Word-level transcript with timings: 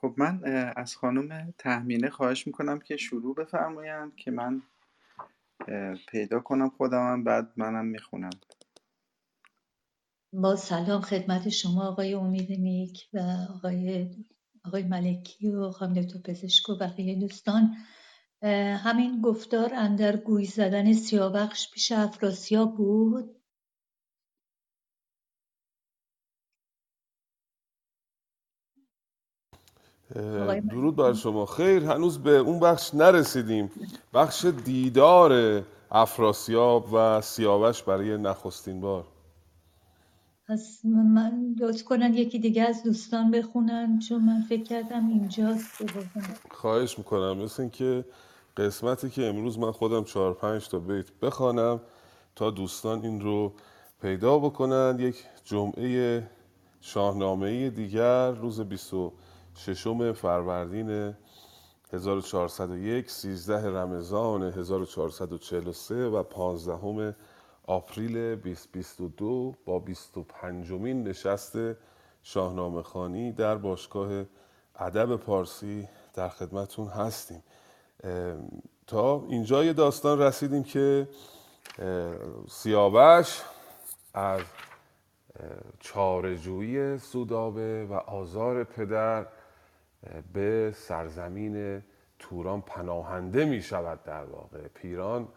خب 0.00 0.14
من 0.16 0.44
از 0.76 0.96
خانم 0.96 1.54
تهمینه 1.58 2.10
خواهش 2.10 2.46
می‌کنم 2.46 2.78
که 2.78 2.96
شروع 2.96 3.34
بفرمایند 3.34 4.16
که 4.16 4.30
من 4.30 4.62
پیدا 6.08 6.40
کنم 6.40 6.70
خودمم 6.70 7.24
بعد 7.24 7.52
منم 7.56 7.84
می‌خونم. 7.84 8.30
با 10.32 10.56
سلام 10.56 11.00
خدمت 11.00 11.48
شما 11.48 11.88
آقای 11.88 12.14
امید 12.14 12.52
نیک 12.52 13.08
و 13.12 13.18
آقای 13.54 14.10
آقای 14.64 14.82
ملکی 14.82 15.48
و 15.48 15.70
خانم 15.70 15.94
دکتر 15.94 16.18
پزشک 16.18 16.68
و 16.68 16.78
بقیه 16.78 17.20
دوستان. 17.20 17.76
همین 18.76 19.20
گفتار 19.20 19.74
اندر 19.74 20.16
گوی 20.16 20.44
زدن 20.44 20.92
سیاوخش 20.92 21.70
پیش 21.70 21.92
افراسیاب 21.92 22.76
بود. 22.76 23.37
درود 30.70 30.96
بر 30.96 31.12
شما. 31.12 31.46
خیر 31.46 31.84
هنوز 31.84 32.18
به 32.18 32.36
اون 32.36 32.60
بخش 32.60 32.94
نرسیدیم. 32.94 33.70
بخش 34.14 34.44
دیدار 34.44 35.62
افراسیاب 35.90 36.88
و 36.92 37.20
سیاوش 37.20 37.82
برای 37.82 38.16
نخستین 38.18 38.80
بار. 38.80 39.04
پس 40.48 40.80
من 40.84 41.56
لطف 41.60 41.84
کنن 41.84 42.14
یکی 42.14 42.38
دیگه 42.38 42.62
از 42.62 42.82
دوستان 42.82 43.30
بخونن 43.30 43.98
چون 43.98 44.24
من 44.24 44.42
فکر 44.48 44.62
کردم 44.62 45.08
اینجاست. 45.08 45.82
خواهش 46.50 46.98
می‌کنم. 46.98 47.38
مثل 47.38 47.62
اینکه 47.62 48.04
قسمتی 48.56 49.10
که 49.10 49.26
امروز 49.26 49.58
من 49.58 49.72
خودم 49.72 50.04
چهار 50.04 50.34
پنج 50.34 50.68
تا 50.68 50.78
بیت 50.78 51.06
بخوانم 51.22 51.80
تا 52.36 52.50
دوستان 52.50 53.02
این 53.02 53.20
رو 53.20 53.52
پیدا 54.02 54.38
بکنن. 54.38 54.96
یک 55.00 55.24
جمعه 55.44 56.26
شاهنامه 56.80 57.70
دیگر 57.70 58.30
روز 58.30 58.60
26 59.58 60.12
فروردین 60.12 61.14
1401 61.92 63.10
13 63.10 63.66
رمضان 63.66 64.42
1443 64.42 66.08
و 66.08 66.22
15 66.22 67.16
آپریل 67.66 68.36
2022 68.36 69.54
با 69.64 69.78
25 69.78 70.70
مین 70.72 71.08
نشست 71.08 71.56
شاهنامه 72.22 72.82
خانی 72.82 73.32
در 73.32 73.54
باشگاه 73.54 74.24
ادب 74.76 75.16
پارسی 75.16 75.88
در 76.14 76.28
خدمتون 76.28 76.88
هستیم. 76.88 77.42
تا 78.86 79.24
اینجا 79.28 79.72
داستان 79.72 80.18
رسیدیم 80.18 80.62
که 80.62 81.08
سیاوش 82.48 83.42
از 84.14 84.40
چارجویی 85.80 86.98
سودابه 86.98 87.86
و 87.90 87.92
آزار 87.92 88.64
پدر 88.64 89.26
به 90.32 90.72
سرزمین 90.76 91.82
توران 92.18 92.60
پناهنده 92.60 93.44
می 93.44 93.62
شود 93.62 94.02
در 94.02 94.24
واقع. 94.24 94.68
پیران 94.68 95.28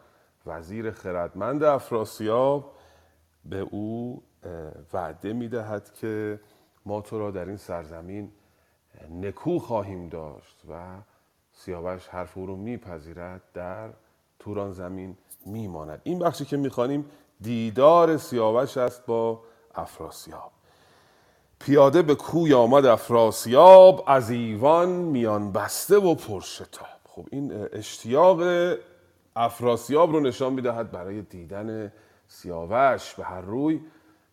وزیر 0.45 0.91
خردمند 0.91 1.63
افراسیاب 1.63 2.75
به 3.45 3.59
او 3.59 4.23
وعده 4.93 5.33
می 5.33 5.47
دهد 5.47 5.93
که 5.93 6.39
ما 6.85 7.01
تو 7.01 7.19
را 7.19 7.31
در 7.31 7.45
این 7.45 7.57
سرزمین 7.57 8.31
نکو 9.11 9.59
خواهیم 9.59 10.09
داشت 10.09 10.61
و 10.69 11.01
سیاوش 11.51 12.07
حرف 12.07 12.37
او 12.37 12.45
رو 12.45 12.55
میپذیرد 12.55 13.41
در 13.53 13.89
توران 14.39 14.71
زمین 14.71 15.17
میماند 15.45 16.01
این 16.03 16.19
بخشی 16.19 16.45
که 16.45 16.57
می‌خوانیم 16.57 17.05
دیدار 17.41 18.17
سیاوش 18.17 18.77
است 18.77 19.05
با 19.05 19.43
افراسیاب. 19.75 20.51
پیاده 21.65 22.01
به 22.01 22.15
کوی 22.15 22.53
آمد 22.53 22.85
افراسیاب 22.85 24.03
از 24.07 24.29
ایوان 24.29 24.89
میان 24.89 25.51
بسته 25.51 25.97
و 25.97 26.15
پرشتاب 26.15 26.87
خب 27.05 27.25
این 27.31 27.67
اشتیاق 27.73 28.39
افراسیاب 29.35 30.11
رو 30.11 30.19
نشان 30.19 30.53
می‌دهد 30.53 30.91
برای 30.91 31.21
دیدن 31.21 31.91
سیاوش. 32.27 33.13
به 33.13 33.23
هر 33.23 33.41
روی 33.41 33.79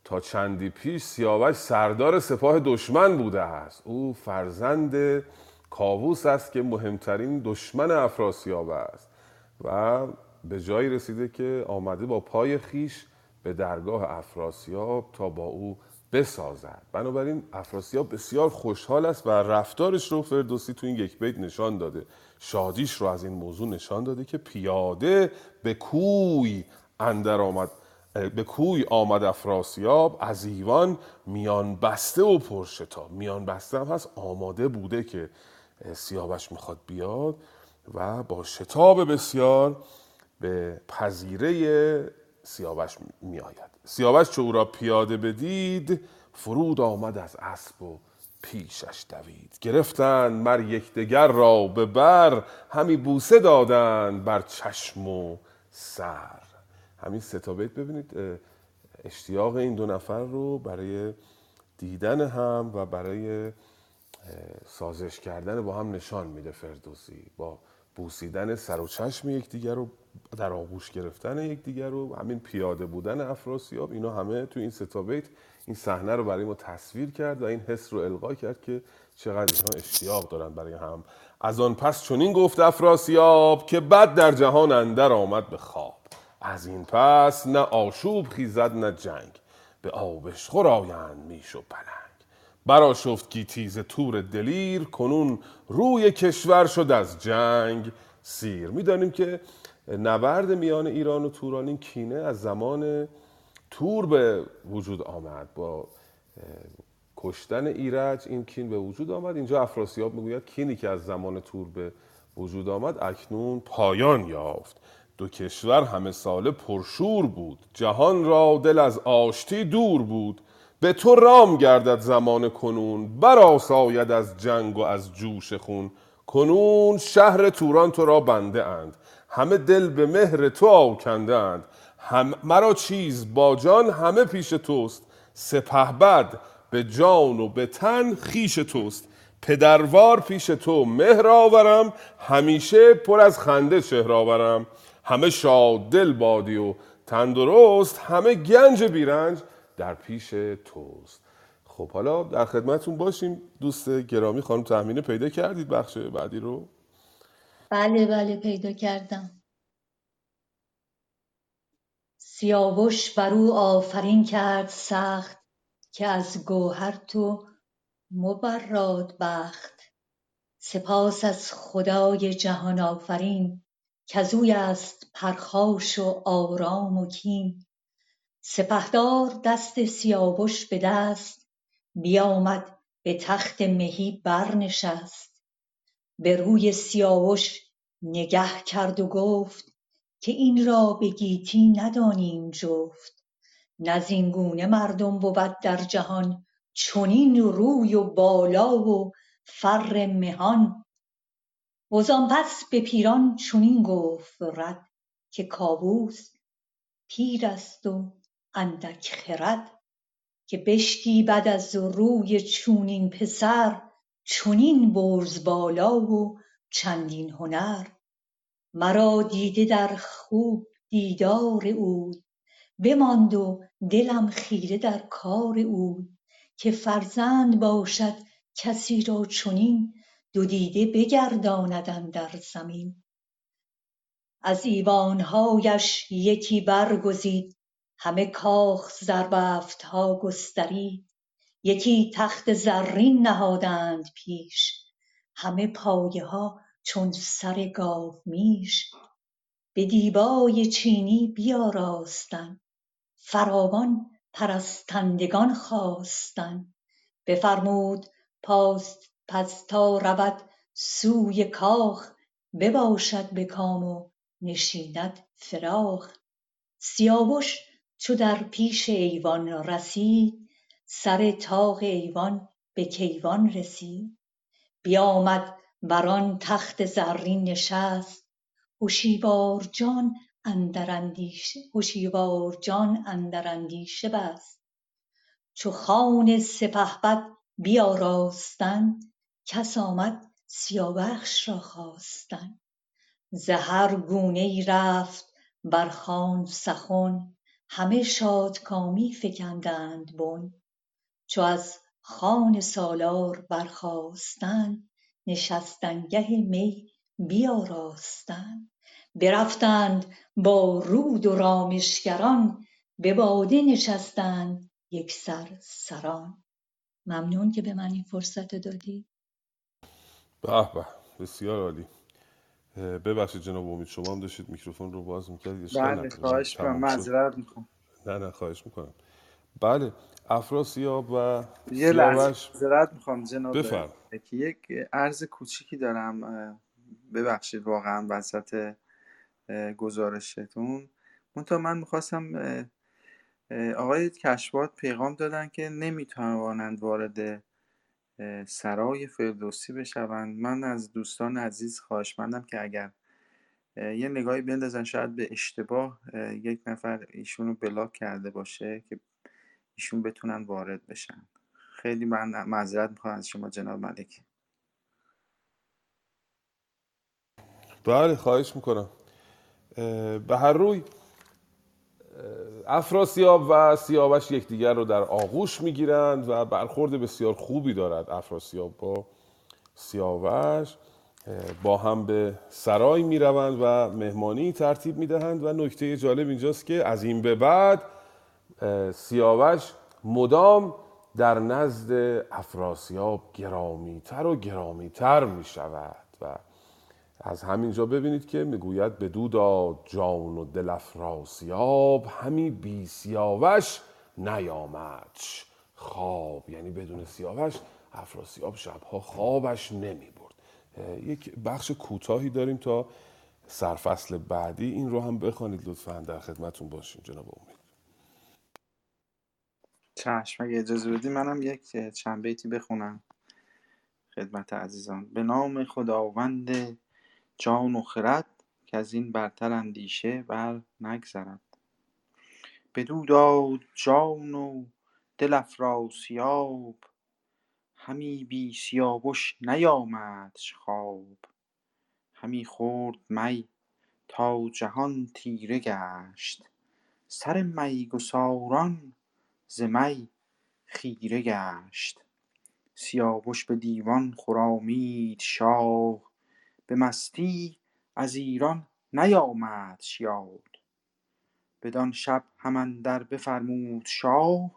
تا 0.04 0.20
چندی 0.20 0.70
پیش 0.70 1.02
سیاوش 1.02 1.56
سردار 1.56 2.20
سپاه 2.20 2.60
دشمن 2.60 3.18
بوده 3.18 3.40
است. 3.40 3.82
او 3.84 4.12
فرزند 4.12 5.24
کاووس 5.70 6.26
است 6.26 6.52
که 6.52 6.62
مهمترین 6.62 7.42
دشمن 7.44 7.90
افراسیاب 7.90 8.68
است 8.70 9.08
و 9.64 10.06
به 10.44 10.60
جایی 10.60 10.88
رسیده 10.88 11.28
که 11.28 11.64
آمده 11.68 12.06
با 12.06 12.20
پای 12.20 12.58
خیش 12.58 13.06
به 13.42 13.52
درگاه 13.52 14.10
افراسیاب 14.10 15.10
تا 15.12 15.28
با 15.28 15.44
او 15.44 15.78
بسازد. 16.12 16.82
بنابراین 16.92 17.42
افراسیاب 17.52 18.14
بسیار 18.14 18.48
خوشحال 18.48 19.06
است 19.06 19.26
و 19.26 19.30
رفتارش 19.30 20.12
رو 20.12 20.22
فردوسی 20.22 20.74
تو 20.74 20.86
این 20.86 20.96
یک 20.96 21.18
بیت 21.18 21.38
نشان 21.38 21.78
داده. 21.78 22.06
شادیش 22.38 22.92
رو 22.92 23.06
از 23.06 23.24
این 23.24 23.32
موضوع 23.32 23.68
نشان 23.68 24.04
داده 24.04 24.24
که 24.24 24.38
پیاده 24.38 25.32
به 25.62 25.74
کوی 25.74 26.64
اندر 27.00 27.40
آمد 27.40 27.70
به 28.34 28.44
کوی 28.44 28.84
آمد 28.90 29.24
افراسیاب 29.24 30.18
از 30.20 30.44
ایوان 30.44 30.98
میان 31.26 31.76
بسته 31.76 32.22
و 32.22 32.38
پرشتاب. 32.38 33.10
میان 33.10 33.44
بسته 33.44 33.78
هم 33.78 33.86
هست 33.86 34.10
آماده 34.16 34.68
بوده 34.68 35.04
که 35.04 35.30
سیاوش 35.94 36.52
می‌خواد 36.52 36.78
بیاد 36.86 37.36
و 37.94 38.22
با 38.22 38.44
شتاب 38.44 39.12
بسیار 39.12 39.76
به 40.40 40.80
پذیره 40.88 42.10
سیاوش 42.48 42.96
میآید. 43.20 43.70
سیاوش 43.84 44.30
چو 44.30 44.42
او 44.42 44.52
را 44.52 44.64
پیاده 44.64 45.16
بدید 45.16 46.00
فرود 46.32 46.80
آمد 46.80 47.18
از 47.18 47.36
اسب 47.38 47.82
و 47.82 47.98
پیشش 48.42 49.04
دوید. 49.08 49.58
گرفتند 49.60 50.42
مر 50.42 50.60
یکدیگر 50.60 51.28
را 51.28 51.66
به 51.66 51.86
بر 51.86 52.44
همی 52.70 52.96
بوسه 52.96 53.38
دادند 53.38 54.24
بر 54.24 54.42
چشم 54.42 55.08
و 55.08 55.36
سر. 55.70 56.42
همین 56.98 57.20
ستا 57.20 57.54
بیت 57.54 57.70
ببینید 57.70 58.40
اشتیاق 59.04 59.56
این 59.56 59.74
دو 59.74 59.86
نفر 59.86 60.20
رو 60.20 60.58
برای 60.58 61.14
دیدن 61.78 62.20
هم 62.20 62.70
و 62.74 62.86
برای 62.86 63.52
سازش 64.66 65.20
کردن 65.20 65.62
با 65.62 65.74
هم 65.76 65.92
نشان 65.92 66.26
میده 66.26 66.50
فردوسی. 66.50 67.30
با 67.36 67.58
بوسیدن 67.96 68.54
سر 68.54 68.80
و 68.80 68.88
چشم 68.88 69.30
یکدیگر 69.30 69.74
رو 69.74 69.90
در 70.36 70.52
آغوش 70.52 70.90
گرفتن 70.90 71.38
یکدیگر 71.38 71.88
رو 71.88 72.16
همین 72.16 72.40
پیاده 72.40 72.86
بودن 72.86 73.20
افراسیاب 73.20 73.92
اینا 73.92 74.10
همه 74.10 74.46
تو 74.46 74.60
این 74.60 74.70
ستا 74.70 75.02
بیت 75.02 75.24
این 75.66 75.74
صحنه 75.74 76.16
رو 76.16 76.24
برای 76.24 76.44
ما 76.44 76.54
تصویر 76.54 77.10
کرد 77.10 77.42
و 77.42 77.44
این 77.44 77.60
حس 77.60 77.92
رو 77.92 77.98
القا 77.98 78.34
کرد 78.34 78.60
که 78.60 78.82
چقدر 79.16 79.54
اینها 79.54 79.68
اشتیاق 79.76 80.28
دارن 80.28 80.54
برای 80.54 80.72
هم. 80.72 81.04
از 81.40 81.60
آن 81.60 81.74
پس 81.74 82.02
چنین 82.02 82.32
گفت 82.32 82.60
افراسیاب 82.60 83.66
که 83.66 83.80
بد 83.80 84.14
در 84.14 84.32
جهان 84.32 84.72
اندر 84.72 85.12
آمد 85.12 85.50
به 85.50 85.56
خواب. 85.56 85.96
از 86.40 86.66
این 86.66 86.84
پس 86.84 87.46
نه 87.46 87.58
آشوب 87.58 88.28
خیزد 88.28 88.76
نه 88.76 88.92
جنگ. 88.92 89.40
به 89.82 89.90
آبش 89.90 90.50
آیند 90.50 91.24
میش 91.28 91.56
و 91.56 91.62
پلنگ. 91.70 91.84
برا 92.66 92.94
شفت 92.94 93.30
کی 93.30 93.44
تیز 93.44 93.78
تور 93.78 94.20
دلیر 94.20 94.84
کنون 94.84 95.38
روی 95.68 96.12
کشور 96.12 96.66
شد 96.66 96.92
از 96.92 97.22
جنگ. 97.22 97.92
سیر 98.22 98.70
می‌دانیم 98.70 99.10
که 99.10 99.40
نبرد 99.96 100.52
میان 100.52 100.86
ایران 100.86 101.24
و 101.24 101.28
توران. 101.28 101.68
این 101.68 101.78
کینه 101.78 102.14
از 102.14 102.40
زمان 102.40 103.08
تور 103.70 104.06
به 104.06 104.44
وجود 104.70 105.02
آمد. 105.02 105.48
با 105.54 105.88
کشتن 107.16 107.66
ایرج 107.66 108.22
این 108.26 108.44
کین 108.44 108.70
به 108.70 108.78
وجود 108.78 109.10
آمد. 109.10 109.36
اینجا 109.36 109.62
افراسیاب 109.62 110.14
می‌گوید 110.14 110.44
کینی 110.44 110.76
که 110.76 110.88
از 110.88 111.04
زمان 111.04 111.40
تور 111.40 111.66
به 111.68 111.92
وجود 112.36 112.68
آمد 112.68 113.04
اکنون 113.04 113.60
پایان 113.60 114.24
یافت. 114.24 114.80
دو 115.18 115.28
کشور 115.28 115.82
همه 115.82 116.12
ساله 116.12 116.50
پرشور 116.50 117.26
بود. 117.26 117.58
جهان 117.74 118.24
را 118.24 118.60
دل 118.64 118.78
از 118.78 118.98
آشتی 118.98 119.64
دور 119.64 120.02
بود. 120.02 120.40
به 120.80 120.92
تو 120.92 121.14
رام 121.14 121.56
گردد 121.56 122.00
زمان 122.00 122.48
کنون. 122.48 123.20
براساید 123.20 124.12
از 124.12 124.36
جنگ 124.36 124.76
و 124.76 124.80
از 124.80 125.12
جوش 125.12 125.52
خون. 125.52 125.90
کنون 126.26 126.98
شهر 126.98 127.50
توران 127.50 127.90
تو 127.90 128.04
را 128.04 128.20
بنده 128.20 128.66
اند. 128.66 128.96
همه 129.28 129.58
دل 129.58 129.88
به 129.88 130.06
مهر 130.06 130.48
تو 130.48 130.66
آکنده 130.66 131.36
اند 131.36 131.64
هم 131.98 132.34
مرا 132.44 132.74
چیز 132.74 133.34
با 133.34 133.56
جان 133.56 133.90
همه 133.90 134.24
پیش 134.24 134.48
توست. 134.48 135.02
سپه 135.32 135.92
بد 135.92 136.40
به 136.70 136.84
جان 136.84 137.40
و 137.40 137.48
به 137.48 137.66
تن 137.66 138.14
خیش 138.14 138.54
توست. 138.54 139.08
پدروار 139.42 140.20
پیش 140.20 140.46
تو 140.46 140.84
مهر 140.84 141.26
آورم 141.26 141.92
همیشه 142.18 142.94
پر 142.94 143.20
از 143.20 143.38
خنده 143.38 143.80
چهر 143.80 144.12
آورم. 144.12 144.66
همه 145.04 145.30
شاد 145.30 145.90
دل 145.90 146.12
بادی 146.12 146.56
و 146.56 146.74
تندرست 147.06 147.98
همه 147.98 148.34
گنج 148.34 148.84
بیرنج 148.84 149.38
در 149.76 149.94
پیش 149.94 150.30
توست. 150.64 151.20
خب 151.64 151.90
حالا 151.90 152.22
در 152.22 152.44
خدمتون 152.44 152.96
باشیم 152.96 153.42
دوست 153.60 153.90
گرامی 153.90 154.40
خانم 154.40 154.62
تحمینه 154.62 155.00
پیدا 155.00 155.28
کردید 155.28 155.68
بخش 155.68 155.98
بعدی 155.98 156.40
رو؟ 156.40 156.68
بله 157.70 158.06
بله 158.06 158.36
پیدا 158.36 158.72
کردم. 158.72 159.42
سیاوش 162.18 163.14
بر 163.14 163.34
او 163.34 163.52
آفرین 163.52 164.24
کرد 164.24 164.68
سخت 164.68 165.38
که 165.92 166.06
از 166.06 166.44
گوهر 166.44 166.92
تو 166.92 167.48
مبراد 168.10 169.16
بخت. 169.20 169.82
سپاس 170.58 171.24
از 171.24 171.52
خدای 171.52 172.34
جهان 172.34 172.80
آفرین 172.80 173.64
کزوی 174.06 174.52
است 174.52 175.10
پرخاش 175.14 175.98
و 175.98 176.22
آرام 176.24 176.98
و 176.98 177.06
کین. 177.06 177.66
سپهدار 178.40 179.40
دست 179.44 179.84
سیاوش 179.84 180.66
به 180.66 180.78
دست 180.78 181.48
بیامد 181.94 182.78
به 183.02 183.18
تخت 183.18 183.60
مهی 183.60 184.22
برنشست. 184.24 185.27
به 186.18 186.36
روی 186.36 186.72
سیاوش 186.72 187.60
نگه 188.02 188.62
کرد 188.66 189.00
و 189.00 189.06
گفت 189.06 189.72
که 190.20 190.32
این 190.32 190.66
را 190.66 190.92
به 190.92 191.08
گیتی 191.08 191.68
ندانیم 191.68 192.50
جفت. 192.50 193.24
نه 193.78 194.00
زین 194.00 194.30
گونه 194.30 194.66
مردم 194.66 195.18
بود 195.18 195.56
در 195.62 195.76
جهان 195.76 196.46
چنین 196.72 197.36
روی 197.36 197.94
و 197.94 198.04
بالا 198.04 198.78
و 198.78 199.12
فر 199.44 200.06
مهان. 200.06 200.84
وزان 201.92 202.28
پس 202.30 202.64
به 202.70 202.80
پیران 202.80 203.36
چنین 203.36 203.82
گفت 203.82 204.42
رد 204.42 204.88
که 205.30 205.44
کاووس 205.44 206.30
پیر 207.08 207.46
است 207.46 207.86
و 207.86 208.12
اندک 208.54 209.08
خرد 209.12 209.70
که 210.46 210.58
بشکیبد 210.66 211.48
از 211.48 211.76
روی 211.76 212.40
چونین 212.40 213.10
پسر 213.10 213.87
چنین 214.30 214.92
برز 214.92 215.44
بالا 215.44 216.00
و 216.00 216.38
چندین 216.70 217.30
هنر. 217.30 217.86
مرا 218.74 219.22
دیده 219.22 219.64
در 219.64 219.96
خوب 219.96 220.66
دیدار 220.90 221.66
اوی 221.66 222.22
بماند 222.78 223.34
و 223.34 223.64
دلم 223.90 224.30
خیره 224.30 224.78
در 224.78 224.98
کار 225.10 225.58
اوی 225.58 226.08
که 226.56 226.70
فرزند 226.70 227.60
باشد 227.60 228.14
کسی 228.54 229.02
را 229.02 229.24
چنین 229.24 229.94
دو 230.32 230.44
دیده 230.44 230.86
بگرداند 230.86 231.90
اندر 231.90 232.40
زمین. 232.52 233.04
از 234.42 234.64
ایوان 234.64 235.20
هایش 235.20 236.12
یکی 236.12 236.60
برگزید. 236.60 237.56
همه 237.98 238.26
کاخ 238.26 238.92
زربفت 239.00 239.82
ها 239.82 240.18
گسترید. 240.22 241.07
یکی 241.62 242.10
تخت 242.14 242.52
زرین 242.52 243.26
نهادند 243.26 244.04
پیش. 244.14 244.84
همه 245.34 245.66
پایه 245.66 246.24
ها 246.24 246.60
چون 246.82 247.12
سر 247.12 247.68
گاومیش 247.68 248.90
به 249.72 249.84
دیبای 249.84 250.66
چینی 250.66 251.32
بیاراستند 251.36 252.60
فراوان 253.16 254.10
پرستندگان 254.32 255.54
خواستند 255.54 256.74
بفرمود 257.26 258.06
پس 259.28 259.66
تا 259.68 259.98
رود 259.98 260.42
سوی 260.74 261.44
کاخ. 261.44 262.10
بباشد 262.60 263.30
به 263.30 263.44
کام 263.44 263.84
و 263.84 264.10
نشیند 264.42 265.26
فراخ. 265.34 266.16
سیاوش 266.78 267.58
چو 267.98 268.14
در 268.14 268.42
پیش 268.42 268.88
ایوان 268.88 269.48
رسید 269.48 270.47
سر 270.90 271.32
طاق 271.32 271.78
ایوان 271.82 272.48
به 272.74 272.84
کیوان 272.84 273.52
رسید. 273.52 274.18
بیامد 274.82 275.54
بران 275.82 276.38
تخت 276.38 276.84
زرین 276.84 277.44
نشست. 277.44 278.26
هشیوار 278.82 279.68
جان 279.72 280.16
اندر 283.06 283.48
اندیشه 283.48 284.08
بست. 284.08 284.62
چو 285.54 285.70
خوان 285.70 286.38
سپهبد 286.38 287.22
بیاراستند 287.58 289.14
کس 289.46 289.78
آمد 289.78 290.30
سیاوش 290.46 291.48
را 291.48 291.58
خواستن. 291.58 292.60
ز 293.30 293.50
هر 293.50 293.96
گونه 293.96 294.40
ای 294.40 294.62
رفت 294.62 295.34
بر 295.64 295.88
خوان 295.88 296.46
سخن 296.46 297.36
همه 297.68 298.02
شادکامی 298.02 299.12
فگندند 299.12 300.16
بن. 300.16 300.57
چو 301.28 301.40
از 301.40 301.78
خوان 302.00 302.60
سالار 302.60 303.46
برخاستند 303.50 304.90
نشستنگه 305.26 306.28
می 306.30 306.90
بیاراستند 307.18 308.70
برفتند 309.14 310.06
با 310.36 310.78
رود 310.78 311.26
و 311.26 311.36
رامشگران 311.36 312.64
به 312.98 313.14
باده 313.14 313.62
نشستند 313.62 314.70
یکسر 314.90 315.58
سران. 315.60 316.44
ممنون 317.06 317.52
که 317.52 317.62
به 317.62 317.74
من 317.74 317.92
این 317.92 318.02
فرصت 318.02 318.54
دادید 318.54 319.06
به 320.42 320.68
به 320.74 320.86
بسیار 321.20 321.62
عالی. 321.62 321.86
ببخشید 322.76 323.42
جناب 323.42 323.66
امید 323.66 323.86
شما 323.86 324.12
هم 324.12 324.20
داشتید 324.20 324.48
میکروفون 324.48 324.92
رو 324.92 325.02
باز 325.04 325.30
می‌کردید 325.30 325.70
بله 325.74 326.08
خواهش 326.08 326.60
می‌کنم 326.60 326.80
معذرت 326.80 327.36
می‌کنم 327.36 327.68
نه 328.06 328.18
نه 328.18 328.30
خواهش 328.30 328.66
می‌کنم. 328.66 328.94
بله 329.60 329.92
افراسیاب 330.30 331.10
و 331.10 331.44
یه 331.72 331.92
لحظه 331.92 332.48
معذرت 332.54 332.92
می‌خوام 332.92 333.24
جناب 333.24 333.58
بفرم. 333.58 333.92
یک 334.32 334.72
عرض 334.92 335.24
کوچیکی 335.24 335.76
دارم 335.76 336.60
ببخشید 337.14 337.62
واقعا 337.62 338.06
وسط 338.10 338.74
گزارشتون. 339.76 340.88
منتها 341.36 341.58
من 341.58 341.78
می‌خواستم 341.78 342.32
آقای 343.76 344.10
کشوات 344.10 344.74
پیغام 344.74 345.14
دادن 345.14 345.48
که 345.48 345.68
نمی‌توانند 345.68 346.80
وارد 346.80 347.42
سرای 348.46 349.06
فردوسی 349.06 349.72
بشوند. 349.72 350.38
من 350.38 350.64
از 350.64 350.92
دوستان 350.92 351.36
عزیز 351.36 351.80
خواهشمندم 351.80 352.42
که 352.42 352.62
اگر 352.62 352.90
یه 353.76 354.08
نگاهی 354.08 354.42
بندازن 354.42 354.84
شاید 354.84 355.16
به 355.16 355.28
اشتباه 355.30 356.00
یک 356.32 356.60
نفر 356.66 357.06
ایشون 357.10 357.46
رو 357.46 357.54
بلاک 357.54 357.92
کرده 357.92 358.30
باشه 358.30 358.84
که 358.88 359.00
ایشون 359.78 360.02
بتونن 360.02 360.44
وارد 360.44 360.86
بشن. 360.86 361.26
خیلی 361.52 362.04
من 362.04 362.44
معذرت 362.46 362.90
می‌خوام 362.90 363.14
از 363.14 363.28
شما 363.28 363.50
جناب 363.50 363.80
ملک. 363.80 364.22
بله 367.84 368.16
خواهش 368.16 368.56
می‌کنم. 368.56 368.88
به 370.28 370.38
هر 370.38 370.52
روی 370.52 370.82
افراسیاب 372.66 373.46
و 373.50 373.76
سیاوش 373.76 374.30
یکدیگر 374.30 374.74
رو 374.74 374.84
در 374.84 375.02
آغوش 375.02 375.60
می‌گیرند 375.60 376.28
و 376.28 376.44
برخورد 376.44 376.92
بسیار 376.92 377.34
خوبی 377.34 377.74
دارد 377.74 378.10
افراسیاب 378.10 378.76
با 378.76 379.06
سیاوش. 379.74 380.76
با 381.62 381.76
هم 381.76 382.06
به 382.06 382.38
سرای 382.48 383.02
می‌روند 383.02 383.58
و 383.60 383.88
مهمانی 383.88 384.52
ترتیب 384.52 384.96
می‌دهند 384.96 385.44
و 385.44 385.52
نکته 385.52 385.96
جالب 385.96 386.28
اینجاست 386.28 386.66
که 386.66 386.88
از 386.88 387.04
این 387.04 387.22
به 387.22 387.34
بعد 387.34 387.82
سیاوش 388.92 389.72
مدام 390.04 390.74
در 391.16 391.38
نزد 391.38 391.92
افراسیاب 392.30 393.22
گرامیتر 393.34 394.26
و 394.26 394.36
گرامیتر 394.36 395.24
می 395.24 395.44
شود 395.44 396.06
و 396.20 396.36
از 397.20 397.42
همینجا 397.42 397.86
ببینید 397.86 398.26
که 398.26 398.44
می‌گوید 398.44 398.98
به 398.98 399.08
دودا 399.08 399.78
جان 399.84 400.38
و 400.38 400.44
دل 400.44 400.68
افراسیاب 400.68 402.06
همی 402.08 402.50
بی 402.50 402.86
سیاوش 402.86 403.80
نیامد 404.18 405.16
خواب. 405.74 406.50
یعنی 406.50 406.70
بدون 406.70 407.04
سیاوش 407.04 407.54
افراسیاب 407.92 408.56
شبها 408.56 409.00
خوابش 409.00 409.72
نمی 409.72 410.10
برد 410.10 410.34
یک 411.04 411.34
بخش 411.44 411.70
کوتاهی 411.70 412.30
داریم 412.30 412.56
تا 412.56 412.86
سرفصل 413.46 414.18
بعدی 414.18 414.72
این 414.72 414.90
رو 414.90 415.00
هم 415.00 415.18
بخوانید. 415.18 415.68
لطفا 415.68 416.00
در 416.00 416.18
خدمتون 416.18 416.68
باشیم 416.68 417.02
جناب 417.04 417.24
امید. 417.36 417.57
چشم 419.98 420.44
اگه 420.44 420.58
اجازه 420.58 420.90
بدی 420.90 421.08
منم 421.08 421.42
یک 421.42 421.76
چند 421.94 422.22
بیتی 422.22 422.48
بخونم. 422.48 423.02
خدمت 424.14 424.52
عزیزان. 424.52 425.04
به 425.04 425.22
نام 425.22 425.64
خداوند 425.64 426.78
جان 427.38 427.76
و 427.76 427.82
خرد 427.82 428.44
این 428.92 429.12
برتر 429.12 429.52
اندیشه 429.52 430.22
بر 430.22 430.60
نگذرد. 430.80 431.40
بدو 432.74 433.04
داد 433.04 433.60
جان 433.74 434.34
و 434.34 434.64
دل 435.18 435.34
افراسیاب 435.34 436.76
همی 437.76 438.24
بی 438.24 438.52
سیاوش 438.52 439.36
نیامدش 439.40 440.54
خواب 440.54 441.18
همی 442.14 442.44
خورد 442.44 442.98
می 443.08 443.48
تا 444.08 444.48
جهان 444.48 445.06
تیره 445.14 445.58
گشت. 445.58 446.42
سر 447.08 447.42
میگساران 447.42 448.94
ز 449.50 449.62
می 449.62 450.08
خیره 450.66 451.22
گشت. 451.22 452.00
سیاوش 452.74 453.44
به 453.44 453.56
دیوان 453.56 454.14
خرامید 454.18 455.20
شاه 455.20 456.02
به 456.66 456.74
مستی 456.74 457.58
از 457.96 458.14
ایران 458.14 458.66
نیامدش 458.92 460.00
یاد 460.00 460.48
بدان 461.62 461.92
شب 461.92 462.24
هم 462.38 462.56
اندر 462.56 463.02
بفرمود 463.02 463.86
شاه 463.86 464.50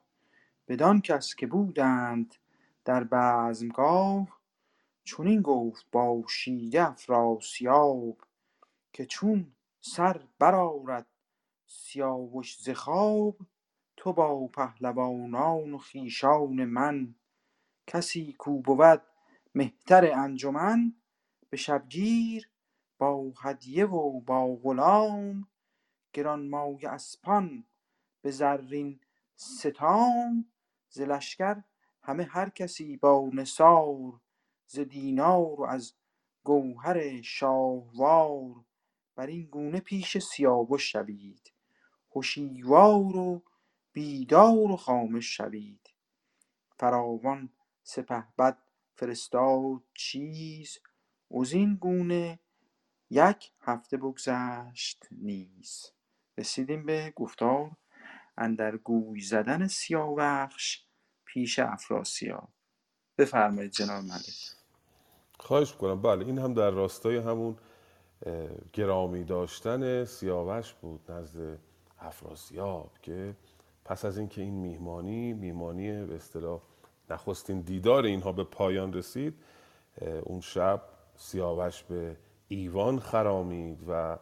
بدان 0.67 1.01
کس 1.01 1.35
که 1.35 1.47
بودند 1.47 2.35
در 2.85 3.03
بزمگاه. 3.03 4.41
چنین 5.03 5.41
گفت 5.41 5.85
با 5.91 6.23
شیده 6.29 6.89
افراسیاب 6.89 8.17
که 8.93 9.05
چون 9.05 9.51
سر 9.81 10.21
برآرد 10.39 11.07
سیاوش 11.67 12.57
ز 12.57 12.69
خواب 12.69 13.37
تو 14.01 14.13
با 14.13 14.47
پهلوانان 14.47 15.73
و 15.73 15.77
خویشان 15.77 16.65
من. 16.65 17.15
کسی 17.87 18.33
کو 18.33 18.61
بود 18.61 19.01
مهتر 19.55 20.11
انجمن 20.13 20.93
به 21.49 21.57
شبگیر 21.57 22.49
با 22.97 23.33
هدیه 23.41 23.85
و 23.85 24.19
با 24.19 24.55
غلام. 24.63 25.47
گرانمایه 26.13 26.89
اسپان 26.89 27.65
به 28.21 28.31
زرین 28.31 28.99
ستام. 29.35 30.51
ز 30.89 31.01
همه 32.03 32.23
هر 32.23 32.49
کسی 32.49 32.97
با 32.97 33.29
نثار. 33.33 34.19
ز 34.67 34.79
دینار 34.79 35.61
و 35.61 35.63
از 35.63 35.93
گوهر 36.43 37.21
شاهوار. 37.21 38.65
بر 39.15 39.27
این 39.27 39.45
گونه 39.45 39.79
پیش 39.79 40.17
سیاوش 40.17 40.91
شوید. 40.91 41.51
هشیوار 42.15 43.17
و 43.17 43.43
بیدار 43.93 44.71
و 44.71 44.77
خامش 44.77 45.37
شوید. 45.37 45.93
فراوان 46.79 47.49
سپهبد 47.83 48.57
فرستاد 48.95 49.83
چیز 49.93 50.77
وزین 51.31 51.75
گونه 51.75 52.39
یک 53.09 53.51
هفته 53.61 53.97
بگذشت 53.97 55.07
نیز. 55.11 55.85
رسیدیم 56.37 56.85
به 56.85 57.13
گفتار 57.15 57.71
اندر 58.37 58.77
گوی 58.77 59.21
زدن 59.21 59.67
سیاوخش 59.67 60.85
پیش 61.25 61.59
افراسیاب. 61.59 62.49
بفرمایید 63.17 63.71
جناب 63.71 64.03
ملک. 64.03 64.51
خواهش 65.39 65.73
کنم 65.73 66.01
بله 66.01 66.25
این 66.25 66.39
هم 66.39 66.53
در 66.53 66.69
راستای 66.71 67.17
همون 67.17 67.57
گرامی 68.73 69.23
داشتن 69.23 70.05
سیاوش 70.05 70.73
بود 70.73 71.11
نزد 71.11 71.59
افراسیاب 71.99 72.91
که 73.01 73.35
پس 73.85 74.05
از 74.05 74.17
اینکه 74.17 74.41
این 74.41 74.53
میهمانی 74.53 75.33
میهمانی 75.33 76.05
به 76.05 76.15
اصطلاح 76.15 76.61
نخستین 77.09 77.61
دیدار 77.61 78.05
اینها 78.05 78.31
به 78.31 78.43
پایان 78.43 78.93
رسید 78.93 79.33
اون 80.23 80.41
شب 80.41 80.81
سیاوش 81.15 81.83
به 81.83 82.15
ایوان 82.47 82.99
خرامید 82.99 83.79
و 83.89 84.17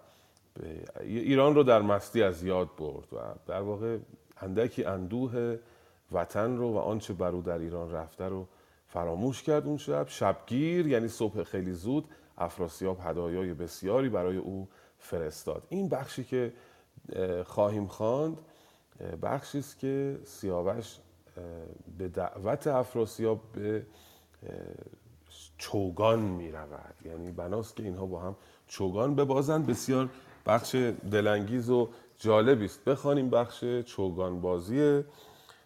ایران 0.99 1.55
رو 1.55 1.63
در 1.63 1.81
مستی 1.81 2.23
از 2.23 2.43
یاد 2.43 2.69
برد 2.77 3.13
و 3.13 3.17
در 3.47 3.61
واقع 3.61 3.97
اندکی 4.41 4.83
اندوه 4.83 5.57
وطن 6.11 6.57
رو 6.57 6.73
و 6.73 6.77
آنچه 6.77 7.13
بر 7.13 7.31
او 7.31 7.41
در 7.41 7.57
ایران 7.57 7.91
رفته 7.91 8.23
رو 8.25 8.47
فراموش 8.87 9.43
کرد 9.43 9.65
اون 9.65 9.77
شب. 9.77 10.07
شبگیر 10.07 10.87
یعنی 10.87 11.07
صبح 11.07 11.43
خیلی 11.43 11.73
زود 11.73 12.05
افراسیاب 12.37 12.97
هدایای 13.03 13.53
بسیاری 13.53 14.09
برای 14.09 14.37
او 14.37 14.67
فرستاد. 14.97 15.63
این 15.69 15.89
بخشی 15.89 16.23
که 16.23 16.53
خواهیم 17.45 17.87
خواند 17.87 18.41
بخشی 19.21 19.59
است 19.59 19.79
که 19.79 20.19
سیاوش 20.23 20.99
به 21.97 22.07
دعوت 22.07 22.67
افراسیاب 22.67 23.51
به 23.51 23.85
چوگان 25.57 26.19
می 26.19 26.51
رود 26.51 26.95
یعنی 27.05 27.31
بناست 27.31 27.75
که 27.75 27.83
اینها 27.83 28.05
با 28.05 28.21
هم 28.21 28.35
چوگان 28.67 29.15
ببازند. 29.15 29.67
بسیار 29.67 30.09
بخش 30.45 30.75
دلانگیز 31.11 31.69
و 31.69 31.93
جالبی 32.17 32.65
است. 32.65 32.83
بخوانیم 32.85 33.29
بخش 33.29 33.65
چوگان 33.85 34.41
بازی 34.41 35.03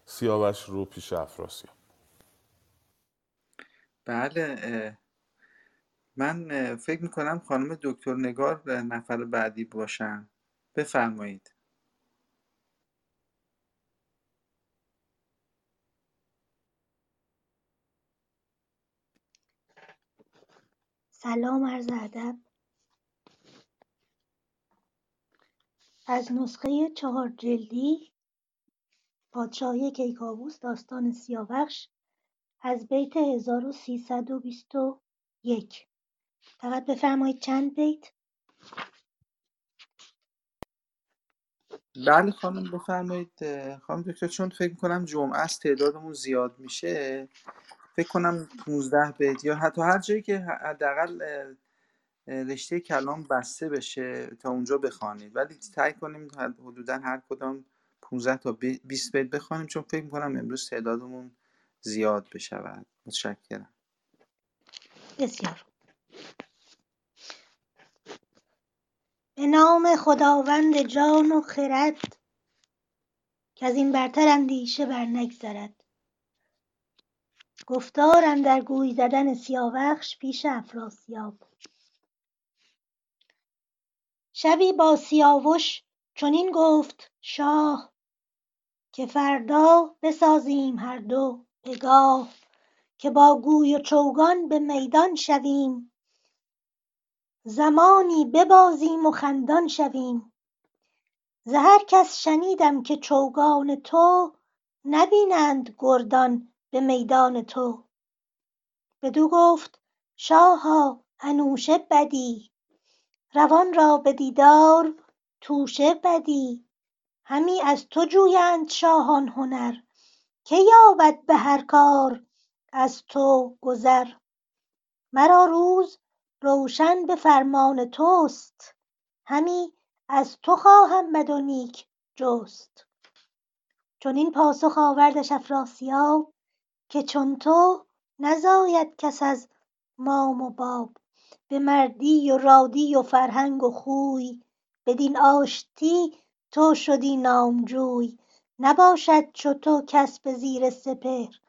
سیاوش 0.06 0.64
رو 0.64 0.86
پیش 0.86 1.14
افراسیاب. 1.14 1.76
بله 4.06 4.98
من 6.16 6.76
فکر 6.76 7.04
می‌کنم 7.04 7.40
خانم 7.40 7.78
دکتر 7.82 8.16
نگار 8.16 8.72
نفر 8.72 9.24
بعدی 9.24 9.66
باشن. 9.66 10.30
بفرمایید. 10.76 11.53
سلام 21.24 21.66
عرض 21.66 21.90
ادب. 21.94 22.38
از 26.08 26.32
نسخه 26.32 26.90
چهار 26.98 27.30
جلدی 27.30 28.14
پادشاهی 29.32 29.92
کیکاووس 29.92 30.60
داستان 30.60 31.12
سیاوخش 31.12 31.90
از 32.62 32.88
بیت 32.88 33.18
1321 33.18 35.88
فقط 36.58 36.86
بفرمایید 36.86 37.42
چند 37.42 37.76
بیت؟ 37.76 38.12
بله 42.08 42.32
خانم 42.32 42.72
بفرمایید. 42.72 43.32
خانم 43.78 44.02
دکتر 44.02 44.28
چون 44.28 44.50
فکر 44.50 44.72
می‌کنم 44.72 45.06
جمعه 45.06 45.40
است 45.40 45.62
تعدادمون 45.62 46.14
زیاد 46.14 46.60
میشه 46.60 47.28
فکر 47.96 48.08
کنم 48.08 48.48
15 48.66 49.12
بیت 49.18 49.44
یا 49.44 49.56
حتی 49.56 49.82
هر 49.82 50.00
جایی 50.00 50.22
که 50.22 50.40
حداقل 50.40 51.22
رشته 52.28 52.80
کلام 52.80 53.24
بسته 53.24 53.70
بشه 53.70 54.26
تا 54.28 54.50
اونجا 54.50 54.78
بخوانید. 54.78 55.36
ولی 55.36 55.58
سعی 55.60 55.94
کنیم 55.94 56.28
حدودا 56.38 56.98
هر 56.98 57.22
کدام 57.30 57.66
15 58.02 58.38
تا 58.38 58.52
20 58.52 59.12
بیت 59.12 59.30
بخوانیم 59.30 59.68
چون 59.68 59.84
فکر 59.84 60.04
می‌کنم 60.04 60.38
امروز 60.38 60.70
تعدادمون 60.70 61.32
زیاد 61.82 62.28
بشود. 62.34 62.86
متشکرم. 63.06 63.70
بسیار. 65.20 65.66
به 69.36 69.48
نام 69.48 69.96
خداوند 69.96 70.82
جان 70.82 71.32
و 71.32 71.42
خرد 71.42 72.18
که 73.56 73.66
از 73.66 73.76
این 73.76 73.92
برتر 73.92 74.28
اندیشه 74.28 74.86
بر 74.86 75.06
نگذرد. 75.06 75.83
گفتار 77.68 78.36
در 78.36 78.62
گوی 78.62 78.94
زدن 78.94 79.34
سیاوخش 79.34 80.18
پیش 80.18 80.46
افراسیاب 80.46 81.34
شبی 84.34 84.74
با 84.74 84.96
سیاوش 84.96 85.84
چنین 86.16 86.52
گفت 86.54 87.12
شاه 87.22 87.94
که 88.92 89.06
فردا 89.06 89.96
بسازیم 90.02 90.80
هر 90.80 90.98
دو 90.98 91.46
پگاه 91.64 92.30
که 92.98 93.10
با 93.10 93.42
گوی 93.42 93.76
و 93.76 93.80
چوگان 93.80 94.48
به 94.48 94.60
میدان 94.60 95.16
شویم. 95.16 95.92
زمانی 97.44 98.26
ببازیم 98.26 99.06
و 99.06 99.12
خندان 99.12 99.68
شویم. 99.68 100.34
ز 101.44 101.54
هر 101.54 101.80
کس 101.88 102.18
شنیدم 102.18 102.84
که 102.84 102.98
چوگان 102.98 103.76
تو 103.76 104.34
نبینند 104.86 105.76
گردان. 105.80 106.53
به 106.74 106.80
میدان 106.80 107.42
تو. 107.42 107.84
بدو 109.02 109.30
گفت 109.32 109.80
شاها 110.16 111.04
انوشه 111.20 111.78
بدی. 111.78 112.52
روان 113.34 113.74
را 113.74 113.98
به 113.98 114.14
دیدار 114.14 114.96
توشه 115.42 115.94
بدی. 116.04 116.68
همی 117.26 117.62
از 117.62 117.88
تو 117.90 118.06
جویند 118.06 118.70
شاهان 118.70 119.28
هنر. 119.28 119.74
که 120.44 120.56
یابد 120.56 121.26
به 121.26 121.36
هر 121.36 121.66
کار 121.66 122.26
از 122.72 123.04
تو 123.04 123.58
گذر؟ 123.62 124.08
مرا 125.12 125.46
روز 125.46 126.00
روشن 126.42 127.06
به 127.06 127.16
فرمان 127.16 127.90
توست. 127.90 128.76
همی 129.26 129.74
از 130.10 130.38
تو 130.44 130.56
خواهم 130.56 131.12
بد 131.12 131.30
و 131.30 131.42
نیک 131.42 131.88
جست. 132.16 132.86
چنین 134.00 134.32
پاسخ 134.32 134.78
آوردش 134.78 135.32
افراسیاب 135.32 136.33
که 136.94 137.04
چون 137.04 137.36
تو 137.36 137.86
نزاید 138.20 138.96
کس 138.98 139.24
از 139.24 139.48
مام 139.98 140.42
و 140.42 140.50
باب. 140.50 140.98
به 141.48 141.60
مردی 141.60 142.32
و 142.32 142.38
رادی 142.38 142.96
و 142.96 143.02
فرهنگ 143.02 143.64
و 143.64 143.72
خوی 143.72 144.42
بدین 144.86 145.18
آشتی 145.18 146.18
تو 146.52 146.76
شدی 146.76 147.18
نامجوی. 147.18 148.18
نباشد 148.60 149.32
چو 149.32 149.54
تو 149.54 149.84
کس 149.88 150.20
به 150.20 150.34
زیر 150.34 150.70
سپهر 150.70 151.40